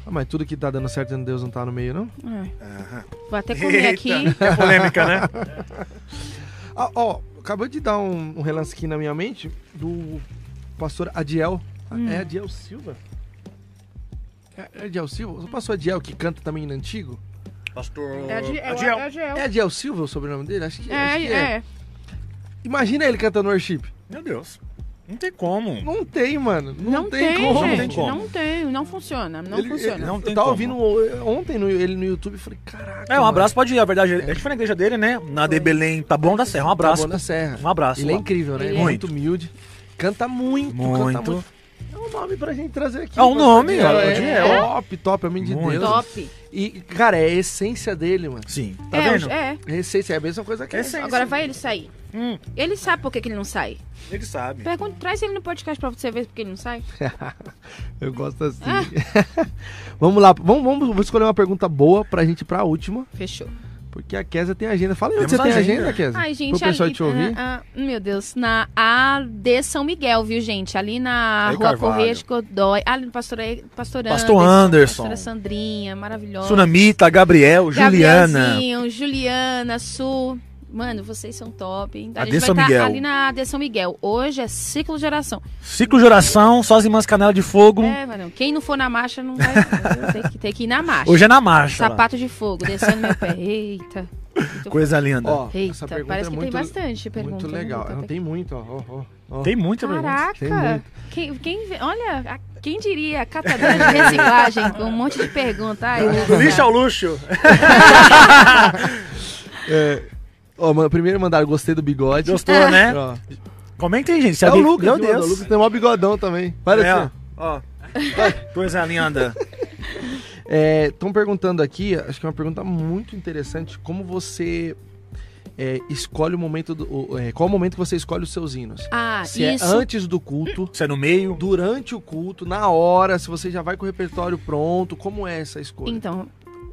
[0.06, 2.10] Ah, mas tudo que tá dando certo em Deus não tá no meio, não?
[2.44, 3.04] É.
[3.30, 4.12] Vou até comer aqui.
[4.40, 5.20] É polêmica, né?
[6.74, 10.18] Ah, ó, acabou de dar um, um relance aqui na minha mente do
[10.78, 11.60] pastor Adiel.
[11.90, 12.08] Hum.
[12.08, 12.96] É Adiel Silva?
[14.56, 15.42] É, é Adiel Silva?
[15.44, 17.20] O pastor Adiel que canta também no antigo?
[17.74, 18.10] Pastor.
[18.28, 18.64] É Adiel.
[18.64, 18.98] Adiel.
[18.98, 19.36] É Adiel.
[19.36, 20.64] É Adiel Silva o sobrenome dele?
[20.64, 21.62] Acho que É, acho que é.
[22.64, 23.80] Imagina ele cantando worship.
[24.08, 24.60] Meu Deus.
[25.08, 25.82] Não tem como.
[25.82, 26.74] Não tem, mano.
[26.78, 27.54] Não, Não, tem, como.
[27.54, 27.94] não tem gente.
[27.96, 28.08] como.
[28.18, 28.64] Não tem.
[28.64, 29.42] Não funciona.
[29.42, 29.94] Não Ele- funciona.
[29.96, 30.74] ele- Não tem eu tava como.
[30.76, 33.04] ouvindo ontem no- ele no YouTube e falei, caraca.
[33.12, 33.78] É, um mano, abraço pode ir.
[33.80, 35.20] A verdade, a gente foi na igreja dele, né?
[35.30, 36.64] Na de Belém, tá bom da Serra.
[36.64, 37.02] Um tá abraço.
[37.02, 37.58] bom na serra.
[37.62, 38.00] Um abraço.
[38.00, 38.20] Ele é lá.
[38.20, 38.66] incrível, né?
[38.66, 38.80] Ele é.
[38.80, 39.50] é muito humilde.
[39.98, 41.32] Canta muito, canta Muito.
[41.32, 41.44] muito.
[41.92, 43.18] É um nome pra gente trazer aqui.
[43.18, 44.12] É um nome, é, é,
[44.42, 44.62] Adiel.
[44.66, 45.78] top, top, homem de Muito.
[45.80, 45.90] Deus.
[45.90, 46.30] Top.
[46.52, 48.42] E, cara, é a essência dele, mano.
[48.46, 48.76] Sim.
[48.90, 49.30] Tá é, vendo?
[49.30, 49.58] é.
[49.66, 51.04] A essência é a mesma coisa que Essência.
[51.04, 51.90] Agora vai ele sair.
[52.14, 53.78] Hum, Ele sabe por que, que ele não sai.
[54.10, 54.62] ele sabe.
[54.62, 56.82] Pergunta, traz ele no podcast pra você ver por que ele não sai.
[58.00, 58.60] Eu gosto assim.
[58.66, 59.46] Ah.
[59.98, 63.06] vamos lá, vamos, vamos vou escolher uma pergunta boa pra gente ir pra última.
[63.14, 63.48] Fechou.
[63.90, 64.94] Porque a Kézia tem agenda.
[64.94, 65.72] Fala aí onde você tem agenda.
[65.72, 66.18] agenda, Kézia.
[66.18, 67.34] Ai, gente, Pro pessoal ali, te ouvir.
[67.36, 70.78] ah, ah, meu Deus, na AD São Miguel, viu, gente?
[70.78, 71.92] Ali na Aí, Rua Carvalho.
[71.94, 72.82] Correia de Codói.
[72.86, 73.38] Ali no Pastor,
[73.76, 75.02] Pastor, Pastor Anderson.
[75.02, 76.46] Pastora Sandrinha, maravilhosa.
[76.46, 78.58] Tsunamita, Gabriel, Juliana.
[78.88, 80.38] Juliana, Su.
[80.72, 81.98] Mano, vocês são top.
[81.98, 82.12] hein?
[82.14, 82.84] A AD gente vai São estar Miguel.
[82.86, 83.98] ali na AD São Miguel.
[84.00, 85.42] Hoje é ciclo de oração.
[85.60, 87.82] Ciclo de oração, só as irmãs Canela de Fogo.
[87.82, 88.30] É, mano.
[88.34, 89.52] Quem não for na marcha não vai.
[90.12, 91.10] tem, que, tem que ir na marcha.
[91.10, 91.82] Hoje é na marcha.
[91.82, 91.88] lá.
[91.90, 93.34] Sapato de fogo, descendo meu pé.
[93.38, 94.08] Eita.
[94.34, 95.30] Muito Coisa linda.
[95.30, 97.34] Ó, Eita, essa pergunta parece é que muito, tem bastante pergunta.
[97.34, 97.58] muito né?
[97.58, 97.86] legal.
[97.90, 99.04] Não tem muito, ó.
[99.30, 99.42] ó.
[99.42, 100.32] Tem muita pergunta.
[100.38, 100.84] Tem Caraca!
[101.10, 105.82] Quem, quem, olha, a- quem diria, catadora de reciclagem, com um monte de perguntas.
[105.82, 107.18] Ai, Do lixo ao luxo.
[109.68, 110.02] É,
[110.62, 112.30] ó, mano, primeiro mandaram gostei do bigode.
[112.30, 112.94] Gostou, né?
[112.94, 113.16] Ó.
[113.78, 114.36] Comentem, gente.
[114.36, 114.98] Se É o Lucas, Meu.
[114.98, 115.26] Deus.
[115.26, 116.54] O Lucas tem mó bigodão também.
[116.64, 116.88] Parece.
[116.88, 117.10] É, ó.
[117.36, 117.60] ó.
[118.54, 119.34] Coisa linda.
[120.88, 124.76] Estão perguntando aqui, acho que é uma pergunta muito interessante, como você
[125.56, 126.84] é, escolhe o momento do.
[127.12, 128.86] o- é, qual o momento que você escolhe os seus hinos?
[128.90, 129.64] Ah, Se isso.
[129.64, 131.34] é antes do culto, Você é no meio.
[131.38, 135.40] durante o culto, na hora, se você já vai com o repertório pronto, como é
[135.40, 135.90] essa escolha?
[135.90, 136.26] Então,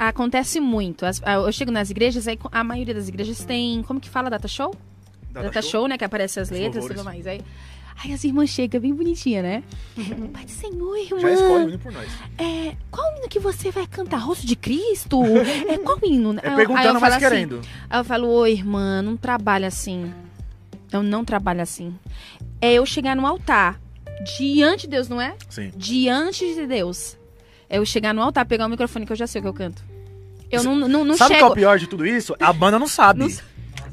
[0.08, 1.06] acontece muito.
[1.06, 3.84] As- eu chego nas igrejas, aí a maioria das igrejas tem.
[3.84, 4.30] Como que fala?
[4.30, 4.74] Data show?
[5.32, 5.88] Data, show?
[5.88, 5.98] né?
[5.98, 7.28] Que aparece as letras e tudo mais.
[7.28, 7.42] Aí,
[8.04, 9.64] aí as irmãs chegam bem bonitinha, né?
[10.34, 11.20] Pai do Senhor, irmã.
[11.20, 12.10] Já escolhe um hino por nós.
[12.38, 14.18] É, qual hino que você vai cantar?
[14.18, 15.22] Rosto de Cristo?
[15.68, 16.36] É, qual hino?
[16.42, 17.62] É perguntando, mas assim, querendo.
[17.90, 20.12] Aí eu falo, ô irmã, não trabalha assim.
[20.92, 21.94] Eu não trabalho assim.
[22.60, 23.80] É eu chegar no altar,
[24.38, 25.36] diante de Deus, não é?
[25.48, 25.72] Sim.
[25.76, 27.16] Diante de Deus.
[27.70, 29.54] É eu chegar no altar, pegar o microfone, que eu já sei o que eu
[29.54, 29.84] canto.
[30.52, 32.36] Eu não, não, não sabe o que é o pior de tudo isso?
[32.40, 33.20] A banda não sabe.
[33.20, 33.30] Não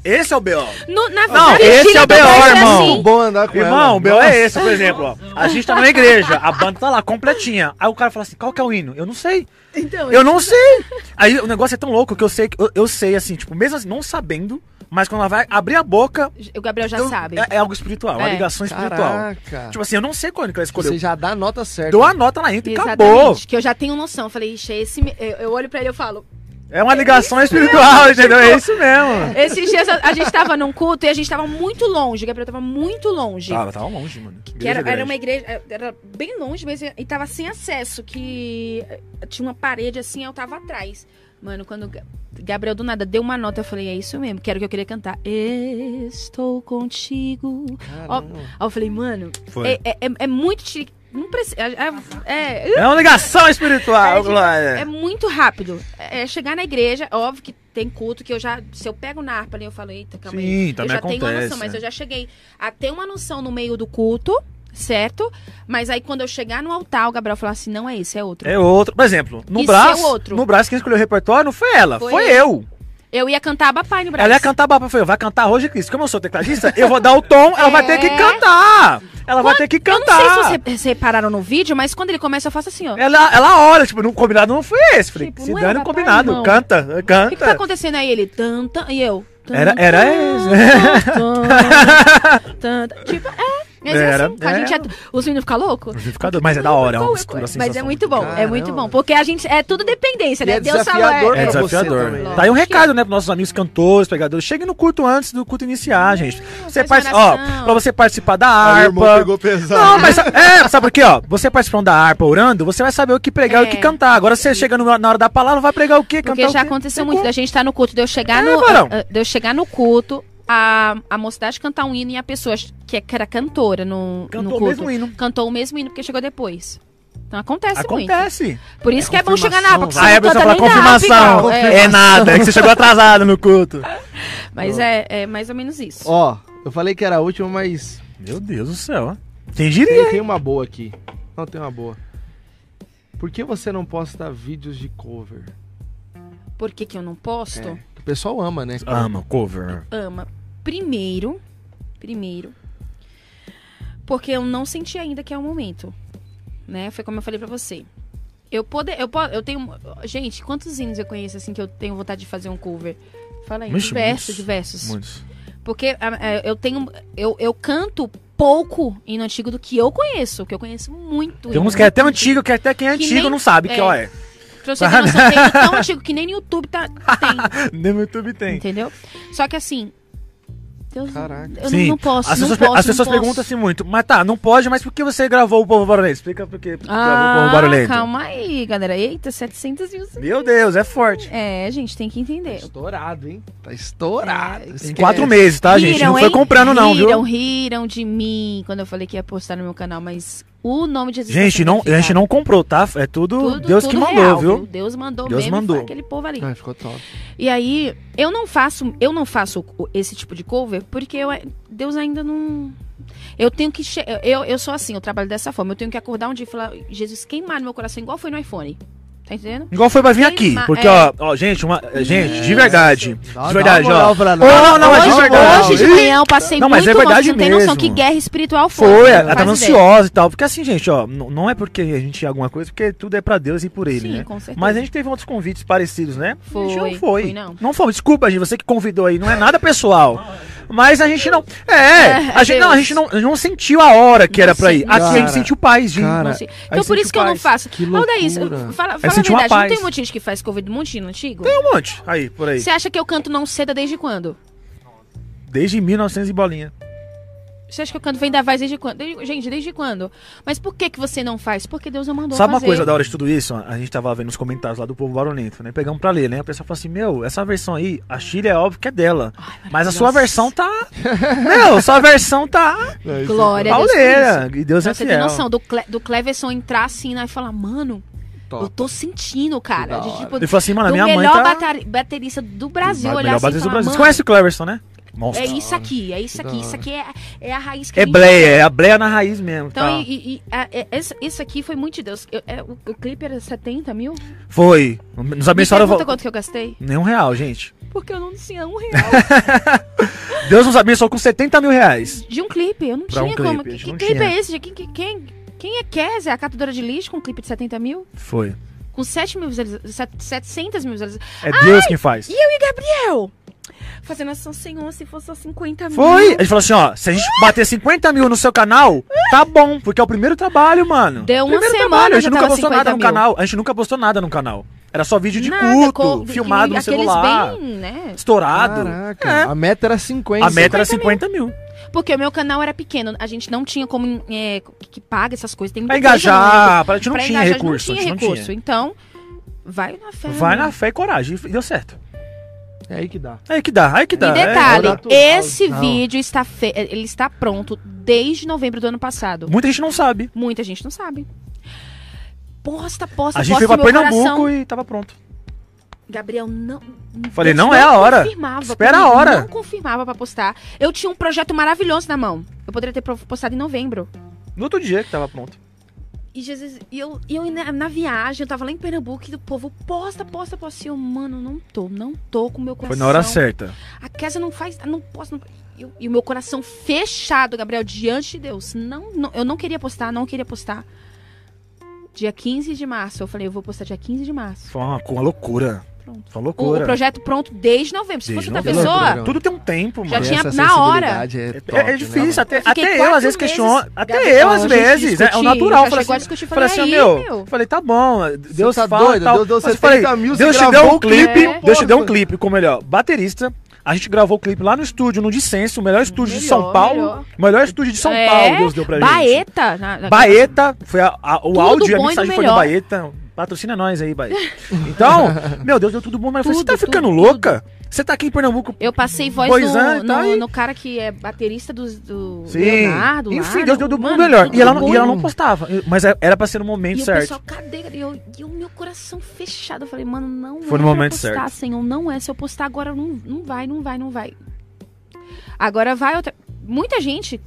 [0.03, 0.61] Esse é o B.O.
[0.87, 2.83] No- na Não, verdade, esse é o B.O., Deus irmão.
[2.93, 3.01] assim.
[3.01, 3.67] bom andar com ela.
[3.67, 4.21] Irmão, o B.O.
[4.21, 5.03] É esse, por exemplo.
[5.03, 5.15] Ó.
[5.35, 7.73] A gente tá numa igreja, a banda tá lá, completinha.
[7.79, 8.93] Aí o cara fala assim, qual que é o hino?
[8.95, 9.45] Eu não sei.
[9.75, 10.83] Então, Eu não sei.
[11.15, 13.53] Aí o negócio é tão louco que eu sei, que- eu, eu sei assim, tipo,
[13.53, 17.09] mesmo assim, não sabendo, mas quando ela vai abrir a boca, o Gabriel já eu-
[17.09, 17.37] sabe.
[17.39, 18.33] É, é algo espiritual, é uma É.
[18.33, 18.99] ligação espiritual.
[19.11, 19.67] Caraca.
[19.71, 20.91] Tipo assim, eu não sei quando que ela escolheu.
[20.93, 21.91] você já dá a nota certa.
[21.91, 23.35] Dou a nota lá entra e acabou.
[23.35, 24.25] Que eu já tenho noção.
[24.27, 25.01] Eu falei, ixi, é esse.
[25.19, 26.25] Eu, eu olho pra ele e eu falo.
[26.69, 28.37] É uma ligação espiritual, entendeu?
[28.39, 29.37] É isso mesmo.
[29.37, 32.23] Esses dias a, a gente tava num culto e a gente tava muito longe.
[32.23, 33.51] O Gabriel tava muito longe.
[33.53, 34.37] Tava, tava longe, mano.
[34.43, 38.83] Que era, era uma igreja, é, era bem longe, mas e tava sem acesso, que
[38.89, 41.07] eh, tinha uma parede assim, eu tava atrás.
[41.41, 41.89] Mano, quando
[42.33, 44.65] Gabriel do nada deu uma nota, eu falei, é isso mesmo, que era o que
[44.65, 45.17] eu queria cantar.
[46.07, 47.65] Estou contigo.
[48.09, 48.17] Ó.
[48.19, 48.25] Aí
[48.59, 49.31] eu falei, mano,
[49.67, 50.91] é, é, é- é muito chique.
[51.17, 51.55] Não precisa.
[51.59, 51.91] É,
[52.25, 54.79] é, É uma ligação espiritual, É, Glória.
[54.79, 55.79] é muito rápido.
[55.97, 58.61] É chegar na igreja, óbvio que tem culto que eu já.
[58.71, 60.69] Se eu pego na harpa ali, eu falo, eita, calma Sim, aí.
[60.69, 61.77] Eu também já tenho uma acontece, noção, mas né?
[61.77, 62.29] eu já cheguei
[62.59, 64.31] a ter uma noção no meio do culto,
[64.73, 65.31] certo?
[65.67, 68.23] Mas aí quando eu chegar no altar, o Gabriel falou assim: não é esse, é
[68.23, 68.47] outro.
[68.47, 68.95] É outro.
[68.95, 70.03] Por exemplo, no Isso é braço.
[70.05, 70.35] outro.
[70.35, 72.29] No braço, quem escolheu o repertório não foi ela, Foi foi, eu.
[72.35, 72.65] eu.
[73.09, 74.25] Eu ia cantar Abapai no Brasil.
[74.25, 75.89] Ela ia cantar baba, foi eu, vai cantar hoje, Cristo.
[75.91, 78.17] Como eu sou tecladista, eu vou dar o tom, ela vai ter que É.
[78.17, 79.01] cantar.
[79.27, 80.17] Ela vai ter que Eu não cantar.
[80.17, 82.95] sei se vocês repararam no vídeo, mas quando ele começa, eu faço assim, ó.
[82.97, 85.11] Ela, ela olha, tipo, no combinado não foi esse.
[85.11, 86.43] Falei, Tipo, se não dane combinado, irmão.
[86.43, 87.51] canta, O que, que tá canta.
[87.51, 88.09] acontecendo aí?
[88.09, 89.23] Ele, tan, tan, e eu.
[89.49, 90.47] Era- era esse.
[93.05, 93.56] Tipo, é.
[93.83, 94.79] Mas é Era, assim, a gente é,
[95.13, 95.95] os meninos ficam loucos?
[96.41, 98.47] Mas é da hora, é uma Qual mistura Mas é muito bom, é Caramba.
[98.47, 98.89] muito bom.
[98.89, 99.47] Porque a gente.
[99.47, 100.53] É tudo dependência, E né?
[100.53, 102.05] é Deus desafiador É pra você desafiador.
[102.11, 102.35] também.
[102.35, 104.43] Tá aí um recado, né, pros nossos amigos cantores, pregadores.
[104.45, 106.41] Cheguem no culto antes do culto iniciar, gente.
[106.67, 109.19] Você faz partici- ó, pra você participar da Aí o irmão harpa.
[109.19, 109.81] pegou pesado.
[109.81, 111.21] Não, mas é, sabe por quê, ó?
[111.27, 113.79] Você participando da harpa orando, você vai saber o que pregar e o que É.
[113.79, 114.13] cantar.
[114.15, 116.21] Agora você chega no- na hora da palavra, vai pregar o quê?
[116.21, 116.67] Porque cantar já o quê?
[116.67, 118.59] aconteceu muito da gente estar no culto, de eu chegar É, no.
[118.65, 122.55] ah, de eu chegar no culto, a, a mocidade cantar um hino e a pessoa
[122.87, 124.65] que, é- que era cantora no, Cantou no o culto.
[124.83, 125.11] mesmo hino.
[125.15, 126.79] Cantou o mesmo hino porque chegou depois.
[127.27, 128.09] Então acontece, muito.
[128.09, 128.57] Acontece.
[128.81, 130.55] Por isso É que é bom chegar na confirmação, porque Aí você a não pessoa
[130.55, 131.51] canta confirmação.
[131.51, 131.75] é.
[131.81, 133.81] É nada, é que você chegou atrasado no culto.
[134.55, 136.03] Mas é, é mais ou menos isso.
[136.09, 139.15] Ó, eu falei que era a última, mas Meu Deus do céu.
[139.53, 140.09] Tem, diria?
[140.09, 140.91] tem uma boa aqui.
[141.35, 141.95] Não, tem uma boa.
[143.19, 145.43] Por que você não posta vídeos de cover?
[146.57, 147.67] Por que, que eu não posto?
[147.67, 148.77] É, o pessoal ama, né?
[148.87, 149.83] Ama, cover.
[149.91, 150.27] ama.
[150.63, 151.39] Primeiro,
[151.99, 152.51] primeiro,
[154.07, 155.93] porque eu não senti ainda que é o momento,
[156.67, 156.89] né?
[156.89, 157.85] Foi como eu falei pra você.
[158.49, 159.69] Eu poder, eu posso, eu tenho,
[160.05, 162.95] gente, quantos hinos eu conheço assim que eu tenho vontade de fazer um cover?
[163.45, 164.35] Fala aí, diversos, muitos.
[164.35, 164.87] diversos.
[164.87, 165.23] Muitos.
[165.63, 165.97] Porque
[166.45, 170.91] eu tenho, eu, eu canto pouco hino antigo do que eu conheço, que eu conheço
[170.93, 171.49] muito.
[171.49, 173.67] Tem uns que é até antigo, que até quem é Que antigo nem- não sabe
[173.67, 173.83] que é.
[173.83, 174.09] ó é.
[174.63, 177.71] Pra você ter noção, tem tão antigo que nem no YouTube tá, tem.
[177.79, 178.55] Nem no YouTube tem.
[178.55, 178.91] Entendeu?
[179.33, 179.91] Só que assim,
[180.97, 181.51] Deus, Caraca.
[181.61, 181.81] eu Sim.
[181.81, 184.23] não, não posso, As não pessoas, posso, as pessoas não perguntam assim muito, mas tá,
[184.23, 186.13] não pode, mas por que você gravou o Povo Barulhento?
[186.13, 187.87] Explica por que gravou o Povo Ah, Barulhento.
[187.89, 188.97] calma aí, galera.
[188.97, 190.05] Eita, 700 mil.
[190.17, 191.29] Meu Deus, é forte.
[191.31, 192.55] É, gente, tem que entender.
[192.57, 193.43] Estourado, hein?
[193.63, 194.63] Tá estourado.
[194.65, 196.03] É, Em quatro meses, tá, gente?
[196.03, 196.31] Não foi hein?
[196.31, 197.21] comprando, não, riram, viu?
[197.21, 201.11] Riram de mim quando eu falei que ia postar no meu canal, mas o nome
[201.11, 202.87] de Jesus Gente, não, a gente não comprou, tá?
[202.95, 204.65] É tudo, Tudo- Deus tudo que mandou, real, viu?
[204.65, 205.79] Deus mandou Deus mesmo, mandou.
[205.81, 206.39] aquele povo ali.
[206.43, 206.95] Ah, ficou top.
[207.37, 209.63] E aí, eu não faço, eu não faço
[209.93, 211.29] esse tipo de cover porque eu,
[211.69, 212.71] Deus ainda não.
[213.37, 213.83] Eu tenho que.
[214.23, 215.71] Eu, eu sou assim, eu trabalho dessa forma.
[215.71, 218.31] Eu tenho que acordar um dia e falar, Jesus, queimar no meu coração, igual foi
[218.31, 218.77] no iPhone.
[219.27, 219.67] Tá entendendo?
[219.69, 220.55] Igual foi pra vir aqui.
[220.65, 220.89] Porque, é.
[220.89, 223.19] ó, ó, gente, uma, gente, de verdade.
[223.35, 224.15] Dá- De verdade, ó.
[224.15, 225.73] não, não, mas de hoje, verdade.
[225.73, 227.75] hoje de manhã eu passei Não, mas muito é mal, verdade vocês não tem noção
[227.75, 227.79] mesmo.
[227.81, 228.87] que guerra espiritual foi.
[228.87, 229.51] Foi, não ela tava ideia.
[229.51, 230.29] ansiosa e tal.
[230.29, 233.21] Porque assim, gente, ó, não é porque a gente tinha alguma coisa, porque tudo é
[233.21, 234.23] pra Deus e por ele, Sim, né?
[234.23, 234.57] com certeza.
[234.59, 236.37] Mas a gente teve outros convites parecidos, né?
[236.49, 237.23] Foi, a gente não foi.
[237.23, 237.55] foi não.
[237.59, 237.91] Não foi.
[237.91, 240.25] Desculpa, gente, você que convidou aí, não é nada pessoal.
[240.69, 241.43] Mas a gente não.
[241.67, 244.55] É, É, a gente, não, a gente não, não sentiu a hora que Não era
[244.55, 244.83] pra ir.
[244.87, 246.49] Aqui a gente sentiu paz, gente.
[246.71, 247.69] Então por isso que eu não faço.
[247.69, 248.69] Que Aldaís, loucura.
[248.73, 249.71] fala, fala a sentiu uma verdade, não paz.
[249.73, 251.43] tem um monte de gente que faz cover montinho antigo?
[251.43, 252.59] Tem um monte aí, por aí.
[252.59, 254.35] Você acha que eu canto não seda desde quando?
[255.49, 256.73] Desde 1900 e bolinha.
[257.69, 258.97] Você acha que eu canto Vem da Voz desde quando?
[258.99, 260.09] Desde- gente, desde quando?
[260.45, 261.65] Mas por que que você não faz?
[261.65, 262.65] Porque Deus não mandou Sabe uma fazer.
[262.67, 263.53] coisa da hora de tudo isso?
[263.55, 265.73] A gente tava vendo os comentários lá do povo barulhento, né?
[265.73, 266.39] Pegamos pra ler, né?
[266.39, 269.33] A pessoa falou assim: Meu, essa versão aí, a Chile é óbvio que é dela.
[269.37, 270.87] Ai, Mas a sua versão tá.
[271.43, 272.95] Meu, sua versão tá.
[273.25, 274.49] Glória a Deus Pauleira.
[274.55, 275.23] E Deus Pra é você ter fiel.
[275.23, 278.01] noção, do, Cle do Cleverson entrar assim né, e falar, mano,
[278.49, 278.63] Top.
[278.63, 279.99] eu tô sentindo, cara.
[279.99, 281.43] De, tipo, Ele falou assim, mano, a minha mãe melhor tá.
[281.43, 283.91] bateri- baterista do Brasil, Melhor olhar assim baterista do Brasil.
[283.91, 284.79] Você conhece o Cleverson, né?
[285.15, 285.43] Monstro.
[285.43, 287.03] é isso aqui, é isso aqui, isso aqui é,
[287.41, 289.69] é a raiz que É bleia, é a bleia na raiz mesmo.
[289.69, 290.03] Então, tá?
[290.07, 290.87] e, e- a- é-
[291.19, 292.27] isso aqui foi muito de Deus.
[292.31, 294.13] Eu- é, o, o clipe era 70 mil?
[294.47, 294.99] Foi.
[295.17, 295.87] Nos abençoaram.
[295.87, 296.77] pergunta quanto que eu gastei?
[296.79, 297.73] Nenhum real, gente.
[297.89, 298.91] Porque eu não tinha um real
[300.49, 302.23] Deus nos abençoou com 70 mil reais.
[302.29, 302.87] de um clipe.
[302.87, 303.63] Eu não Pra um tinha clipe, como.
[303.63, 304.23] Que, que clipe tinha.
[304.23, 304.59] é esse?
[304.59, 305.25] Quem, quem,
[305.57, 308.05] quem é Kézia, a catadora de lixo, com um clipe de 70 mil?
[308.13, 308.53] Foi.
[308.93, 311.29] Com 7 mil visualizações, 700 mil visualizações.
[311.43, 312.27] É Deus quem faz.
[312.29, 313.31] E eu e Gabriel?
[314.01, 315.95] Fazendo ação, Senhor, se fosse só 50 mil.
[315.95, 316.27] Foi!
[316.27, 319.43] A gente falou assim, ó, se a gente bater 50 mil no seu canal, tá
[319.43, 321.23] bom, porque é o primeiro trabalho, mano.
[321.23, 323.05] Deu uma primeiro semana, trabalho, a já gente nunca postou 50 nada no mil.
[323.05, 323.35] canal.
[323.37, 324.65] A gente nunca postou nada no canal.
[324.93, 328.13] Era só vídeo de Nada, culto, filmado no celular, bem, né?
[328.15, 328.83] estourado.
[328.85, 329.43] Caraca, É.
[329.43, 330.45] a meta era 50.
[330.45, 331.53] A meta era 50 50 mil.
[331.91, 335.33] Porque o meu canal era pequeno, a gente não tinha como é, que, que paga
[335.33, 335.73] essas coisas.
[335.73, 337.91] Tem Pra engajar, pra gente não pra tinha engajar, recurso.
[337.91, 338.51] Não a tinha gente não recurso.
[338.51, 338.95] Então,
[339.65, 340.29] vai na fé.
[340.29, 340.63] Vai né?
[340.63, 341.37] na fé e coragem.
[341.43, 341.97] E deu certo.
[342.89, 343.37] É aí que dá.
[343.49, 344.35] Aí que dá, aí que dá.
[344.35, 345.79] E É, detalhe, é esse não.
[345.81, 346.71] vídeo está fe...
[346.75, 349.49] ele está pronto desde novembro do ano passado.
[349.49, 350.29] muita gente não sabe.
[350.33, 351.27] Muita gente não sabe.
[352.63, 354.49] Posta, posta, A gente posta foi pra Pernambuco coração.
[354.49, 355.13] e tava pronto.
[356.09, 356.81] Gabriel não.
[357.31, 358.25] Falei, não é a hora.
[358.61, 359.41] Espera a hora.
[359.41, 360.55] Não confirmava pra postar.
[360.79, 362.45] Eu tinha um projeto maravilhoso na mão.
[362.65, 364.07] Eu poderia ter postado em novembro.
[364.55, 365.57] No outro dia que tava pronto.
[366.33, 369.33] E Jesus, e eu, e eu na, na viagem, eu tava lá em Pernambuco e
[369.33, 370.83] o povo posta, posta, posta.
[370.85, 372.99] E eu, mano, não tô, não tô com o meu Foi coração.
[372.99, 373.73] na hora certa.
[373.99, 375.33] A Kézia não faz, não posso.
[375.33, 375.41] Não,
[375.77, 378.75] e eu- e o meu coração fechado, Gabriel, diante de Deus.
[378.75, 380.85] Não, não, eu não queria postar, não queria postar.
[382.13, 383.21] Dia 15 de março.
[383.23, 384.69] Eu falei, eu vou postar dia 15 de março.
[384.69, 385.83] Foi uma, uma loucura.
[386.07, 386.23] Pronto.
[386.33, 386.85] Uma O, o loucura.
[386.85, 388.21] projeto pronto desde novembro.
[388.21, 388.81] Se Desde fosse outra novembro.
[388.91, 389.23] pessoa, Loucura.
[389.25, 390.25] Tudo tem um tempo, Já mano.
[390.25, 391.07] tinha Essa na hora.
[391.07, 392.33] É, É, top, é difícil, né?
[392.41, 393.85] até, Eu até eu às vezes questiono.
[393.95, 395.19] Até Gabriel, eu às vezes.
[395.19, 395.83] É, é o natural.
[395.83, 397.45] já Falei chegou a assim, discutir, falei falei, assim, aí, meu, meu.
[397.45, 398.21] Falei, tá bom.
[398.51, 399.07] Deus tá fala.
[399.09, 399.23] doido?
[399.23, 399.35] tal.
[399.35, 401.59] Deus deu Mas 70 falei, mil, você Deus te deu um clipe.
[401.63, 403.53] Deus te deu um clipe com o melhor baterista.
[403.83, 406.61] A gente gravou o clipe lá no estúdio, no Dissenso, o melhor estúdio de Melhor,
[406.61, 406.95] São Paulo.
[407.01, 407.23] melhor.
[407.37, 409.09] Melhor estúdio de São É, Paulo, Deus deu pra gente.
[409.09, 409.77] Baeta.
[409.77, 412.55] na- na- Baeta, foi a- a- o Tudo áudio e a do mensagem foi melhor.
[412.55, 413.09] Baeta.
[413.37, 414.35] Patrocina nós aí, Baeta.
[414.89, 415.27] Então,
[415.63, 417.63] meu Deus, deu tudo bom, mas eu falei, você tá Tudo, ficando tudo, louca?
[417.87, 418.75] Você tá aqui em Pernambuco.
[418.79, 420.35] Eu passei voz no, anos, tá no, aí.
[420.35, 422.59] no cara que é baterista do, do Sim.
[422.59, 423.31] Leonardo.
[423.31, 424.45] Enfim, Deus deu tudo mano, melhor.
[424.45, 424.91] tudo E ela, bom.
[424.91, 425.69] e ela não postava.
[425.85, 427.19] Mas era pra ser no momento E certo.
[427.19, 427.83] pessoal, cadê?
[427.93, 429.83] E, eu, e o meu coração fechado.
[429.83, 431.49] Eu falei, mano, não Foi é no momento postar, certo.
[431.51, 431.83] Senhor.
[431.83, 432.19] Não é.
[432.19, 434.33] Se eu postar agora, não, não vai, não vai, não vai.
[435.59, 436.33] Agora vai outra...
[436.63, 437.39] Muita gente...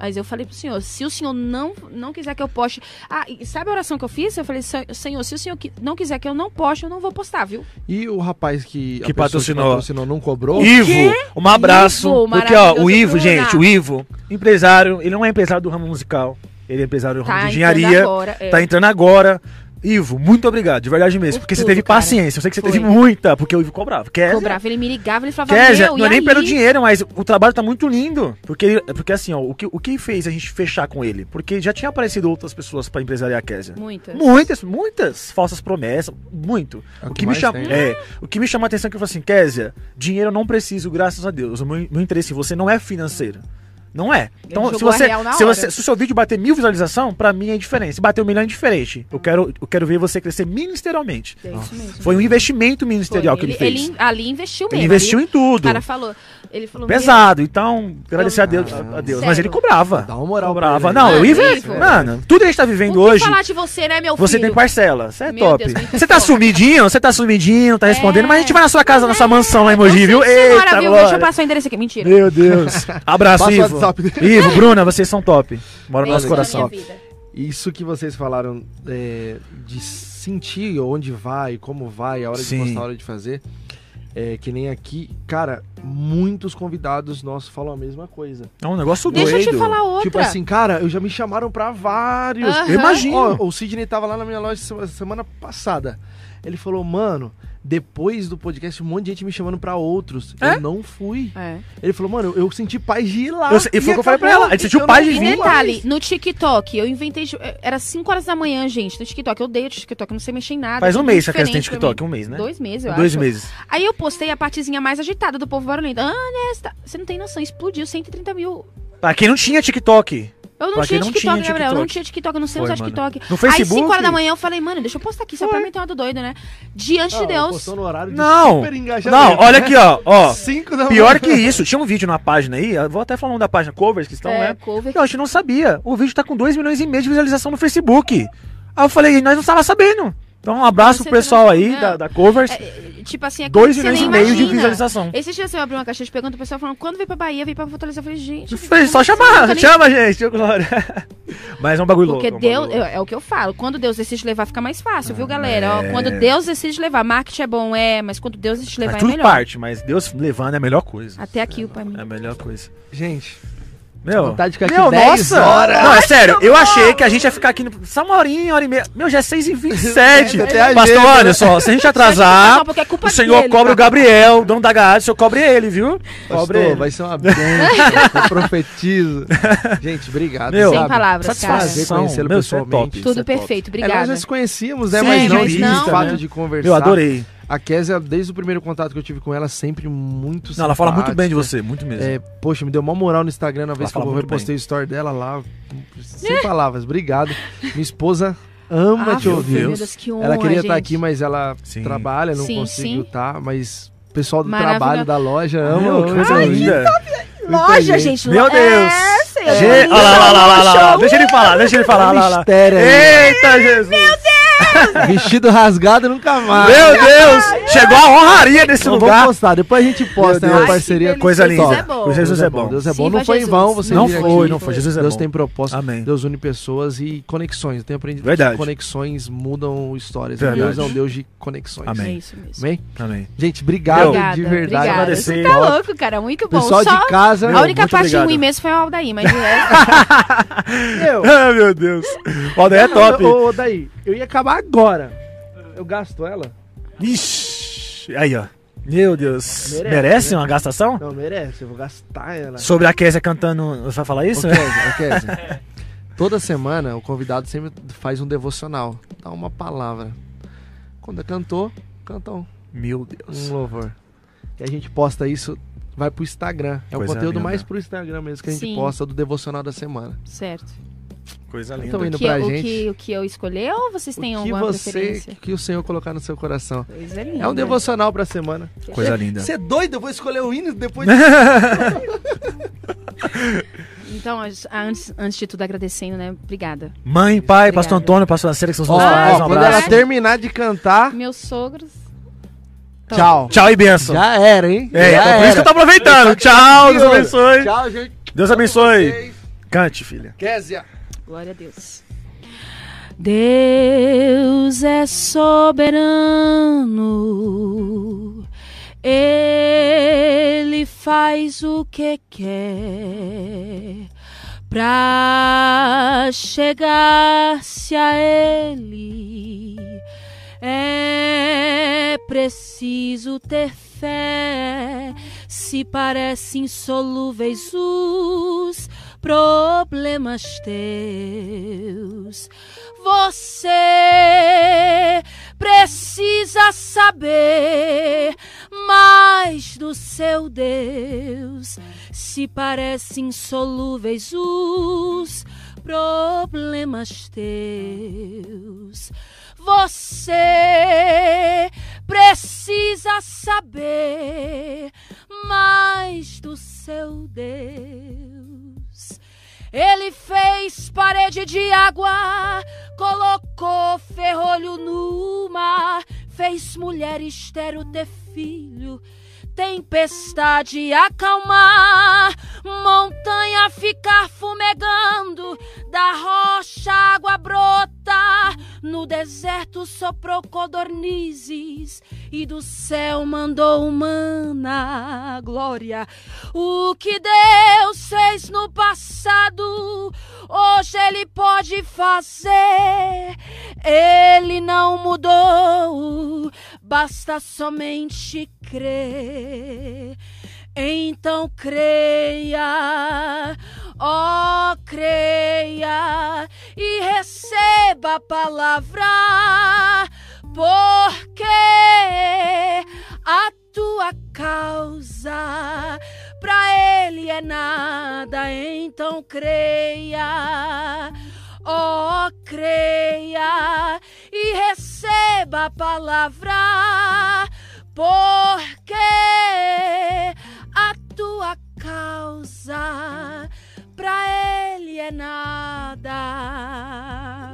[0.00, 2.80] Mas eu falei pro senhor, se o senhor não, não quiser que eu poste...
[3.08, 4.36] Ah, e sabe a oração que eu fiz?
[4.36, 7.00] Eu falei, "Sen- senhor, se o senhor não quiser que eu não poste, eu não
[7.00, 7.64] vou postar, viu?
[7.86, 9.66] E o rapaz que, Que patrocinou.
[9.68, 10.64] patrocinou não cobrou?
[10.64, 10.90] Ivo,
[11.36, 12.08] um abraço.
[12.08, 15.86] Ivo, porque, ó, o Ivo, gente, o Ivo, empresário, ele não é empresário do ramo
[15.86, 16.38] musical.
[16.68, 18.02] Ele é empresário do ramo Tá de entrando engenharia.
[18.02, 18.48] agora, é.
[18.48, 19.42] Tá entrando agora.
[19.82, 21.40] Ivo, muito obrigado, de verdade mesmo.
[21.40, 21.98] Por porque você tudo, teve cara.
[21.98, 22.38] paciência.
[22.38, 22.72] Eu sei que você Foi.
[22.72, 24.10] teve muita, porque o Ivo cobrava.
[24.10, 26.24] Kézia, Cobrava, ele me ligava, ele falava, Kézia, meu, não é nem aí?
[26.24, 28.36] pelo dinheiro, mas o trabalho tá muito lindo.
[28.42, 31.24] Porque, porque assim, ó, o que, o que fez a gente fechar com ele?
[31.24, 33.74] Porque já tinha aparecido outras pessoas pra empresariar a Kézia.
[33.78, 34.14] Muitas.
[34.14, 36.84] Muitas, muitas falsas promessas, muito.
[37.02, 37.72] É o que que me chama, tem.
[37.72, 40.32] é, o que me chama a atenção é que eu falo assim, Kézia, dinheiro eu
[40.32, 41.60] não preciso, graças a Deus.
[41.60, 43.40] O meu, meu interesse em você não é financeiro.
[43.92, 44.30] Não é.
[44.46, 47.58] Então, se você, se você, se o seu vídeo bater mil visualização, pra mim é
[47.58, 47.94] diferente.
[47.94, 49.06] Se bater um milhão é diferente.
[49.10, 51.36] Eu quero, eu quero ver você crescer ministerialmente.
[51.44, 52.02] É isso mesmo.
[52.02, 52.94] Foi um investimento Foi.
[52.94, 53.88] ministerial que ele, fez.
[53.88, 54.78] Ele, ali investiu mesmo.
[54.78, 55.60] Ele investiu ali, em tudo.
[55.60, 56.14] O cara falou,
[56.52, 57.40] ele falou, Pesado.
[57.42, 59.22] Então, agradecer a Deus, a Deus.
[59.24, 60.02] Mas ele cobrava.
[60.02, 60.92] Dá uma moral pra Cobrava.
[60.92, 61.58] Não, eu ia ver.
[61.58, 61.78] Ivo.
[61.78, 63.24] Mano, tudo que a gente tá vivendo Vamos hoje.
[63.24, 64.48] falar de você, né, meu Você filho?
[64.48, 65.64] tem parcela, você é Meu top.
[65.64, 68.84] Deus, Você tá sumidinho, você tá sumidinho, tá respondendo, mas a gente vai na sua
[68.84, 70.18] casa, na sua mansão lá em Mogi, viu?
[70.18, 70.92] Você Eita, viu?
[70.92, 71.76] Deixa eu passar o endereço aqui.
[71.76, 72.08] Mentira.
[72.08, 72.86] Meu Deus.
[73.06, 73.78] Abraço, o Ivo.
[74.20, 75.58] Ivo, Bruna, vocês são top.
[75.88, 76.70] Mora no nosso coração.
[77.32, 82.58] Isso que vocês falaram é, de sentir onde vai, como vai, a hora Sim.
[82.58, 83.40] de postar, a hora de fazer.
[84.14, 88.44] É, que nem aqui, cara, muitos convidados nossos falam a mesma coisa.
[88.62, 89.50] É um negócio Deixa eu doido.
[89.50, 90.02] te falar outra.
[90.02, 92.54] Tipo assim, cara, eu já me chamaram pra vários.
[92.68, 93.16] Imagino.
[93.38, 95.98] Ó, o Sidney tava lá na minha loja sema- semana passada.
[96.44, 100.34] Ele falou, mano, depois do podcast, um monte de gente me chamando pra outros.
[100.40, 100.54] É?
[100.54, 101.30] Eu não fui.
[101.36, 101.58] É.
[101.82, 103.52] Ele falou, mano, eu, eu senti paz de ir lá.
[103.52, 105.36] Eu e foi o que eu falei pra ela, ele sentiu paz de vir.
[105.36, 107.24] detalhe, no TikTok, eu inventei.
[107.24, 109.40] de- Era 5 horas da manhã, gente, no TikTok.
[109.40, 110.80] Eu odeio o TikTok, eu não sei mexer em nada.
[110.80, 112.36] Faz é um tudo mês que a tem TikTok, um mês, né?
[112.36, 113.20] Dois meses, eu Dois acho.
[113.20, 113.50] meses.
[113.68, 116.00] Aí eu postei a partezinha mais agitada do povo barulhento.
[116.00, 116.12] Ah,
[116.48, 118.64] Nesta, você não tem noção, explodiu 130 mil.
[119.00, 120.30] Pra quem não tinha TikTok.
[120.60, 121.70] Eu não tinha não TikTok, tinha Gabriel.
[121.72, 122.90] Eu não tinha TikTok, eu não sei Foi, usar mano.
[122.90, 123.18] TikTok.
[123.30, 123.80] No Aí, Facebook?
[123.80, 125.64] 5 horas da manhã, eu falei, mano, deixa eu postar aqui, só pra Foi.
[125.64, 126.34] meter uma do doido, né?
[126.74, 127.66] Diante Ah, de Deus.
[127.66, 128.62] no horário de Não,
[129.10, 129.58] não, olha né?
[129.58, 130.32] aqui, ó, ó.
[130.34, 131.18] Cinco da Pior manhã.
[131.18, 133.72] que isso, tinha um vídeo na página aí, eu vou até falar nome da página,
[133.72, 134.56] covers que estão, é, né?
[134.60, 134.92] cover.
[134.94, 135.80] Não, a gente não sabia.
[135.82, 138.26] O vídeo tá com 2 milhões e meio de visualização no Facebook.
[138.76, 140.14] Aí eu falei, nós não tava sabendo.
[140.40, 142.50] Então um abraço Você pro pessoal aí da, da Covers.
[142.50, 144.52] É, tipo assim, é 2 você milhões nem e meio de imagina.
[144.54, 145.10] visualização.
[145.12, 147.44] Esses dias eu abri uma caixa de pergunta, o pessoal falando, quando vem pra Bahia,
[147.44, 148.00] vem pra Fortaleza.
[148.00, 148.52] Eu falei, gente.
[148.52, 149.06] Eu falei, só assim?
[149.12, 150.66] chamar, nem- chama, gente, Glória.
[151.60, 152.46] Mas é um bagulho Porque louco.
[152.46, 154.80] é um Deus, é, é o que eu falo, quando Deus decide levar, fica mais
[154.80, 155.74] fácil, viu, galera?
[155.76, 155.90] Ó, é.
[155.90, 159.04] quando Deus decide levar, marketing é bom, é, mas quando Deus decide levar Mas é
[159.04, 159.22] tudo melhor.
[159.22, 161.20] parte, mas Deus levando é a melhor coisa.
[161.22, 161.94] Até aqui, pra mim.
[161.98, 162.70] É a melhor coisa.
[162.90, 163.36] Gente,
[164.02, 165.44] Meu, vontade de ficar aqui meu, 10 nossa.
[165.44, 165.82] horas.
[165.84, 168.54] Não, é sério, eu achei que a gente ia ficar aqui no- só uma horinha,
[168.54, 168.82] hora e meia.
[168.94, 171.32] Meu, já é 6 e 27 É, a Pastor, olha né?
[171.34, 173.48] só, se a gente atrasar, porque é culpa o senhor dele.
[173.50, 176.00] cobra o Gabriel, dono da garagem, o senhor cobre ele, viu?
[176.28, 176.74] Cobre pastor, ele.
[176.76, 177.42] vai ser uma bênção.
[178.14, 179.26] eu profetizo.
[179.82, 180.52] Gente, obrigado.
[180.52, 180.88] Meu, Sem sabe?
[180.88, 182.70] palavras, Satisfazer conhecê-lo é pessoalmente.
[182.72, 183.00] top.
[183.02, 185.00] Tudo é perfeito, É, nós se conhecíamos, né?
[185.00, 186.16] Sim, mas não mas não, fato né?
[186.16, 186.68] de conversar.
[186.68, 187.24] Eu adorei.
[187.50, 190.74] A Kézia, desde o primeiro contato que eu tive com ela, sempre muito Não, ela
[190.76, 192.04] fala muito bem de você, muito mesmo.
[192.04, 194.86] É, poxa, me deu uma moral no Instagram na vez que eu repostei o story
[194.86, 195.42] dela lá.
[196.00, 197.34] Sem palavras, obrigado.
[197.60, 198.36] Minha esposa
[198.70, 199.66] ama Ah, te meu ouvir.
[199.66, 200.78] Deus, que honra, ela queria estar gente.
[200.86, 201.82] aqui, mas ela Sim.
[201.82, 203.00] trabalha, não Sim, conseguiu sim.
[203.00, 205.80] estar, mas o pessoal do trabalho da loja ama.
[205.80, 206.84] Meu, que ama coisa.
[207.48, 208.28] Loja, gente.
[208.28, 208.92] Meu Deus.
[208.92, 209.56] É, senhor.
[209.56, 210.96] Gente, olha lá, olha lá, olha lá, lá.
[210.98, 212.44] Deixa ele falar, deixa ele falar, lá, lá.
[212.46, 214.20] Eita, Jesus!
[215.06, 216.76] Vestido rasgado nunca mais.
[216.76, 217.70] Meu Deus!
[217.72, 219.08] Chegou a honraria nesse Não lugar.
[219.10, 221.62] vamos postar, depois a gente posta, Meu é uma parceria Coisa linda.
[221.66, 222.08] Deus é bom.
[222.08, 222.68] O Jesus é bom.
[222.68, 223.04] Deus é bom.
[223.04, 223.50] Viva não foi em Jesus.
[223.50, 224.50] vão você Não vir foi, aqui.
[224.50, 224.74] não foi.
[224.74, 225.18] Jesus é Deus bom.
[225.18, 225.76] tem propósito.
[225.78, 226.02] Amém.
[226.02, 227.78] Deus une pessoas e conexões.
[227.78, 228.52] Eu tenho aprendido Verdade.
[228.52, 230.40] que conexões mudam histórias.
[230.40, 230.60] Verdade.
[230.62, 231.88] Deus é um Deus de conexões.
[231.88, 232.06] Amém.
[232.06, 232.64] É isso mesmo.
[232.64, 232.80] Amém?
[232.98, 233.28] Amém.
[233.38, 234.64] Gente, obrigado Obrigada, de verdade.
[234.64, 234.90] obrigada.
[234.92, 235.42] agradecer.
[235.42, 236.20] Você tá louco, cara.
[236.20, 236.60] Muito bom.
[236.60, 237.48] Pessoal Só de casa.
[237.48, 238.26] a Meu, única muito parte obrigado.
[238.26, 239.74] ruim mesmo foi o Aldair, mas de resto,
[241.02, 242.06] Meu, Ah, meu Deus.
[242.56, 243.24] O Aldair é top.
[243.24, 245.12] Ô, ô, daí, eu ia acabar agora.
[245.76, 246.50] Eu gasto ela?
[247.00, 248.16] Ixi.
[248.16, 248.46] Aí, ó.
[248.84, 249.72] Meu Deus.
[249.72, 250.36] Merece, Merece, né?
[250.38, 250.98] uma gastação?
[250.98, 251.62] Não, merece.
[251.62, 252.58] Eu vou gastar ela.
[252.58, 253.82] Sobre a Kézia cantando.
[253.84, 254.48] Você vai falar isso?
[254.48, 255.60] Ô, Kézia, Kézia,
[256.16, 258.98] Toda semana o convidado sempre faz um devocional.
[259.22, 260.10] Dá uma palavra.
[261.00, 261.70] Quando cantou,
[262.04, 263.48] cantou Meu Deus.
[263.48, 263.92] um louvor.
[264.58, 265.56] E a gente posta isso,
[265.96, 266.80] vai pro Instagram.
[266.90, 267.40] É o conteúdo linda.
[267.40, 268.74] mais pro Instagram mesmo que a gente Sim.
[268.74, 270.18] posta do devocional da semana.
[270.24, 270.70] certo.
[271.50, 271.88] Coisa linda.
[271.88, 272.62] Então, indo O que, pra o, gente.
[272.62, 275.36] que, o que eu escolher ou vocês têm o que alguma você, preferência?
[275.40, 276.84] que o Senhor colocar no seu coração.
[276.84, 277.44] Coisa linda.
[277.44, 278.70] É um devocional pra semana.
[278.92, 279.40] Coisa linda.
[279.40, 279.94] Você é doido?
[279.94, 281.08] Eu vou escolher o hino depois
[284.12, 286.30] Então, as- antes, antes de tudo, agradecendo, né?
[286.42, 286.92] Obrigada.
[287.04, 288.12] Mãe, pai, pastor Obrigada.
[288.12, 289.40] Antônio, pastor Laceira, que são os ó, pais.
[289.40, 291.90] Um quando ela terminar de cantar, Meus sogros.
[293.06, 293.48] Então, tchau.
[293.50, 294.14] Tchau e benção.
[294.14, 294.90] Já era, hein?
[294.92, 296.36] É, Já então por isso que eu tô aproveitando.
[296.36, 297.62] Tchau, Deus abençoe.
[297.64, 298.12] Tchau, gente.
[298.34, 299.32] Deus abençoe.
[299.70, 300.34] Cante, filha.
[300.36, 300.84] Kézia.
[301.30, 302.02] Glória a Deus.
[303.16, 305.68] Deus é soberano,
[309.00, 314.08] Ele faz o que quer,
[314.68, 319.78] Pra chegar-se a Ele
[320.60, 325.14] é preciso ter fé.
[325.46, 328.88] Se parecem insolúveis os
[329.20, 332.48] problemas teus,
[333.02, 335.22] você
[335.58, 338.34] precisa saber
[338.86, 341.78] mais do seu Deus.
[342.12, 345.44] Se parecem insolúveis os
[345.82, 349.12] problemas teus,
[349.58, 351.70] você
[352.06, 354.90] precisa saber
[355.46, 358.39] mais do seu Deus.
[359.72, 362.10] Ele fez parede de água,
[362.98, 369.00] colocou ferrolho no mar, fez mulher estéreo ter filho
[369.60, 375.54] tempestade acalmar, montanha ficar fumegando,
[375.90, 386.06] da rocha água brota, no deserto soprou codornizes e do céu mandou humana glória.
[386.54, 390.10] O que Deus fez no passado,
[390.48, 393.36] hoje Ele pode fazer.
[393.84, 400.16] Ele não mudou, basta somente crer.
[400.76, 402.62] Então creia,
[403.98, 409.02] ó creia e receba a palavra,
[410.54, 411.44] porque
[413.26, 415.98] a tua causa
[416.40, 421.10] para ele é nada, então creia.
[421.62, 424.00] Oh, creia
[424.32, 427.46] e receba a palavra,
[428.00, 428.94] porque
[430.74, 433.46] a tua causa
[433.94, 436.08] para ele é nada.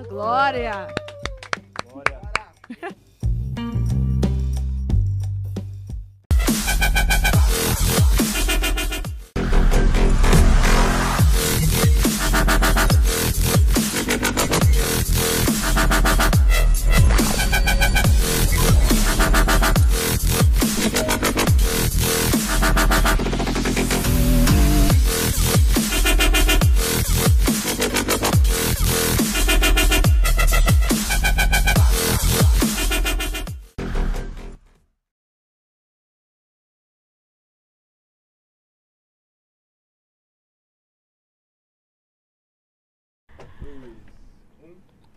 [0.09, 0.87] Glória!
[1.91, 2.21] Glória.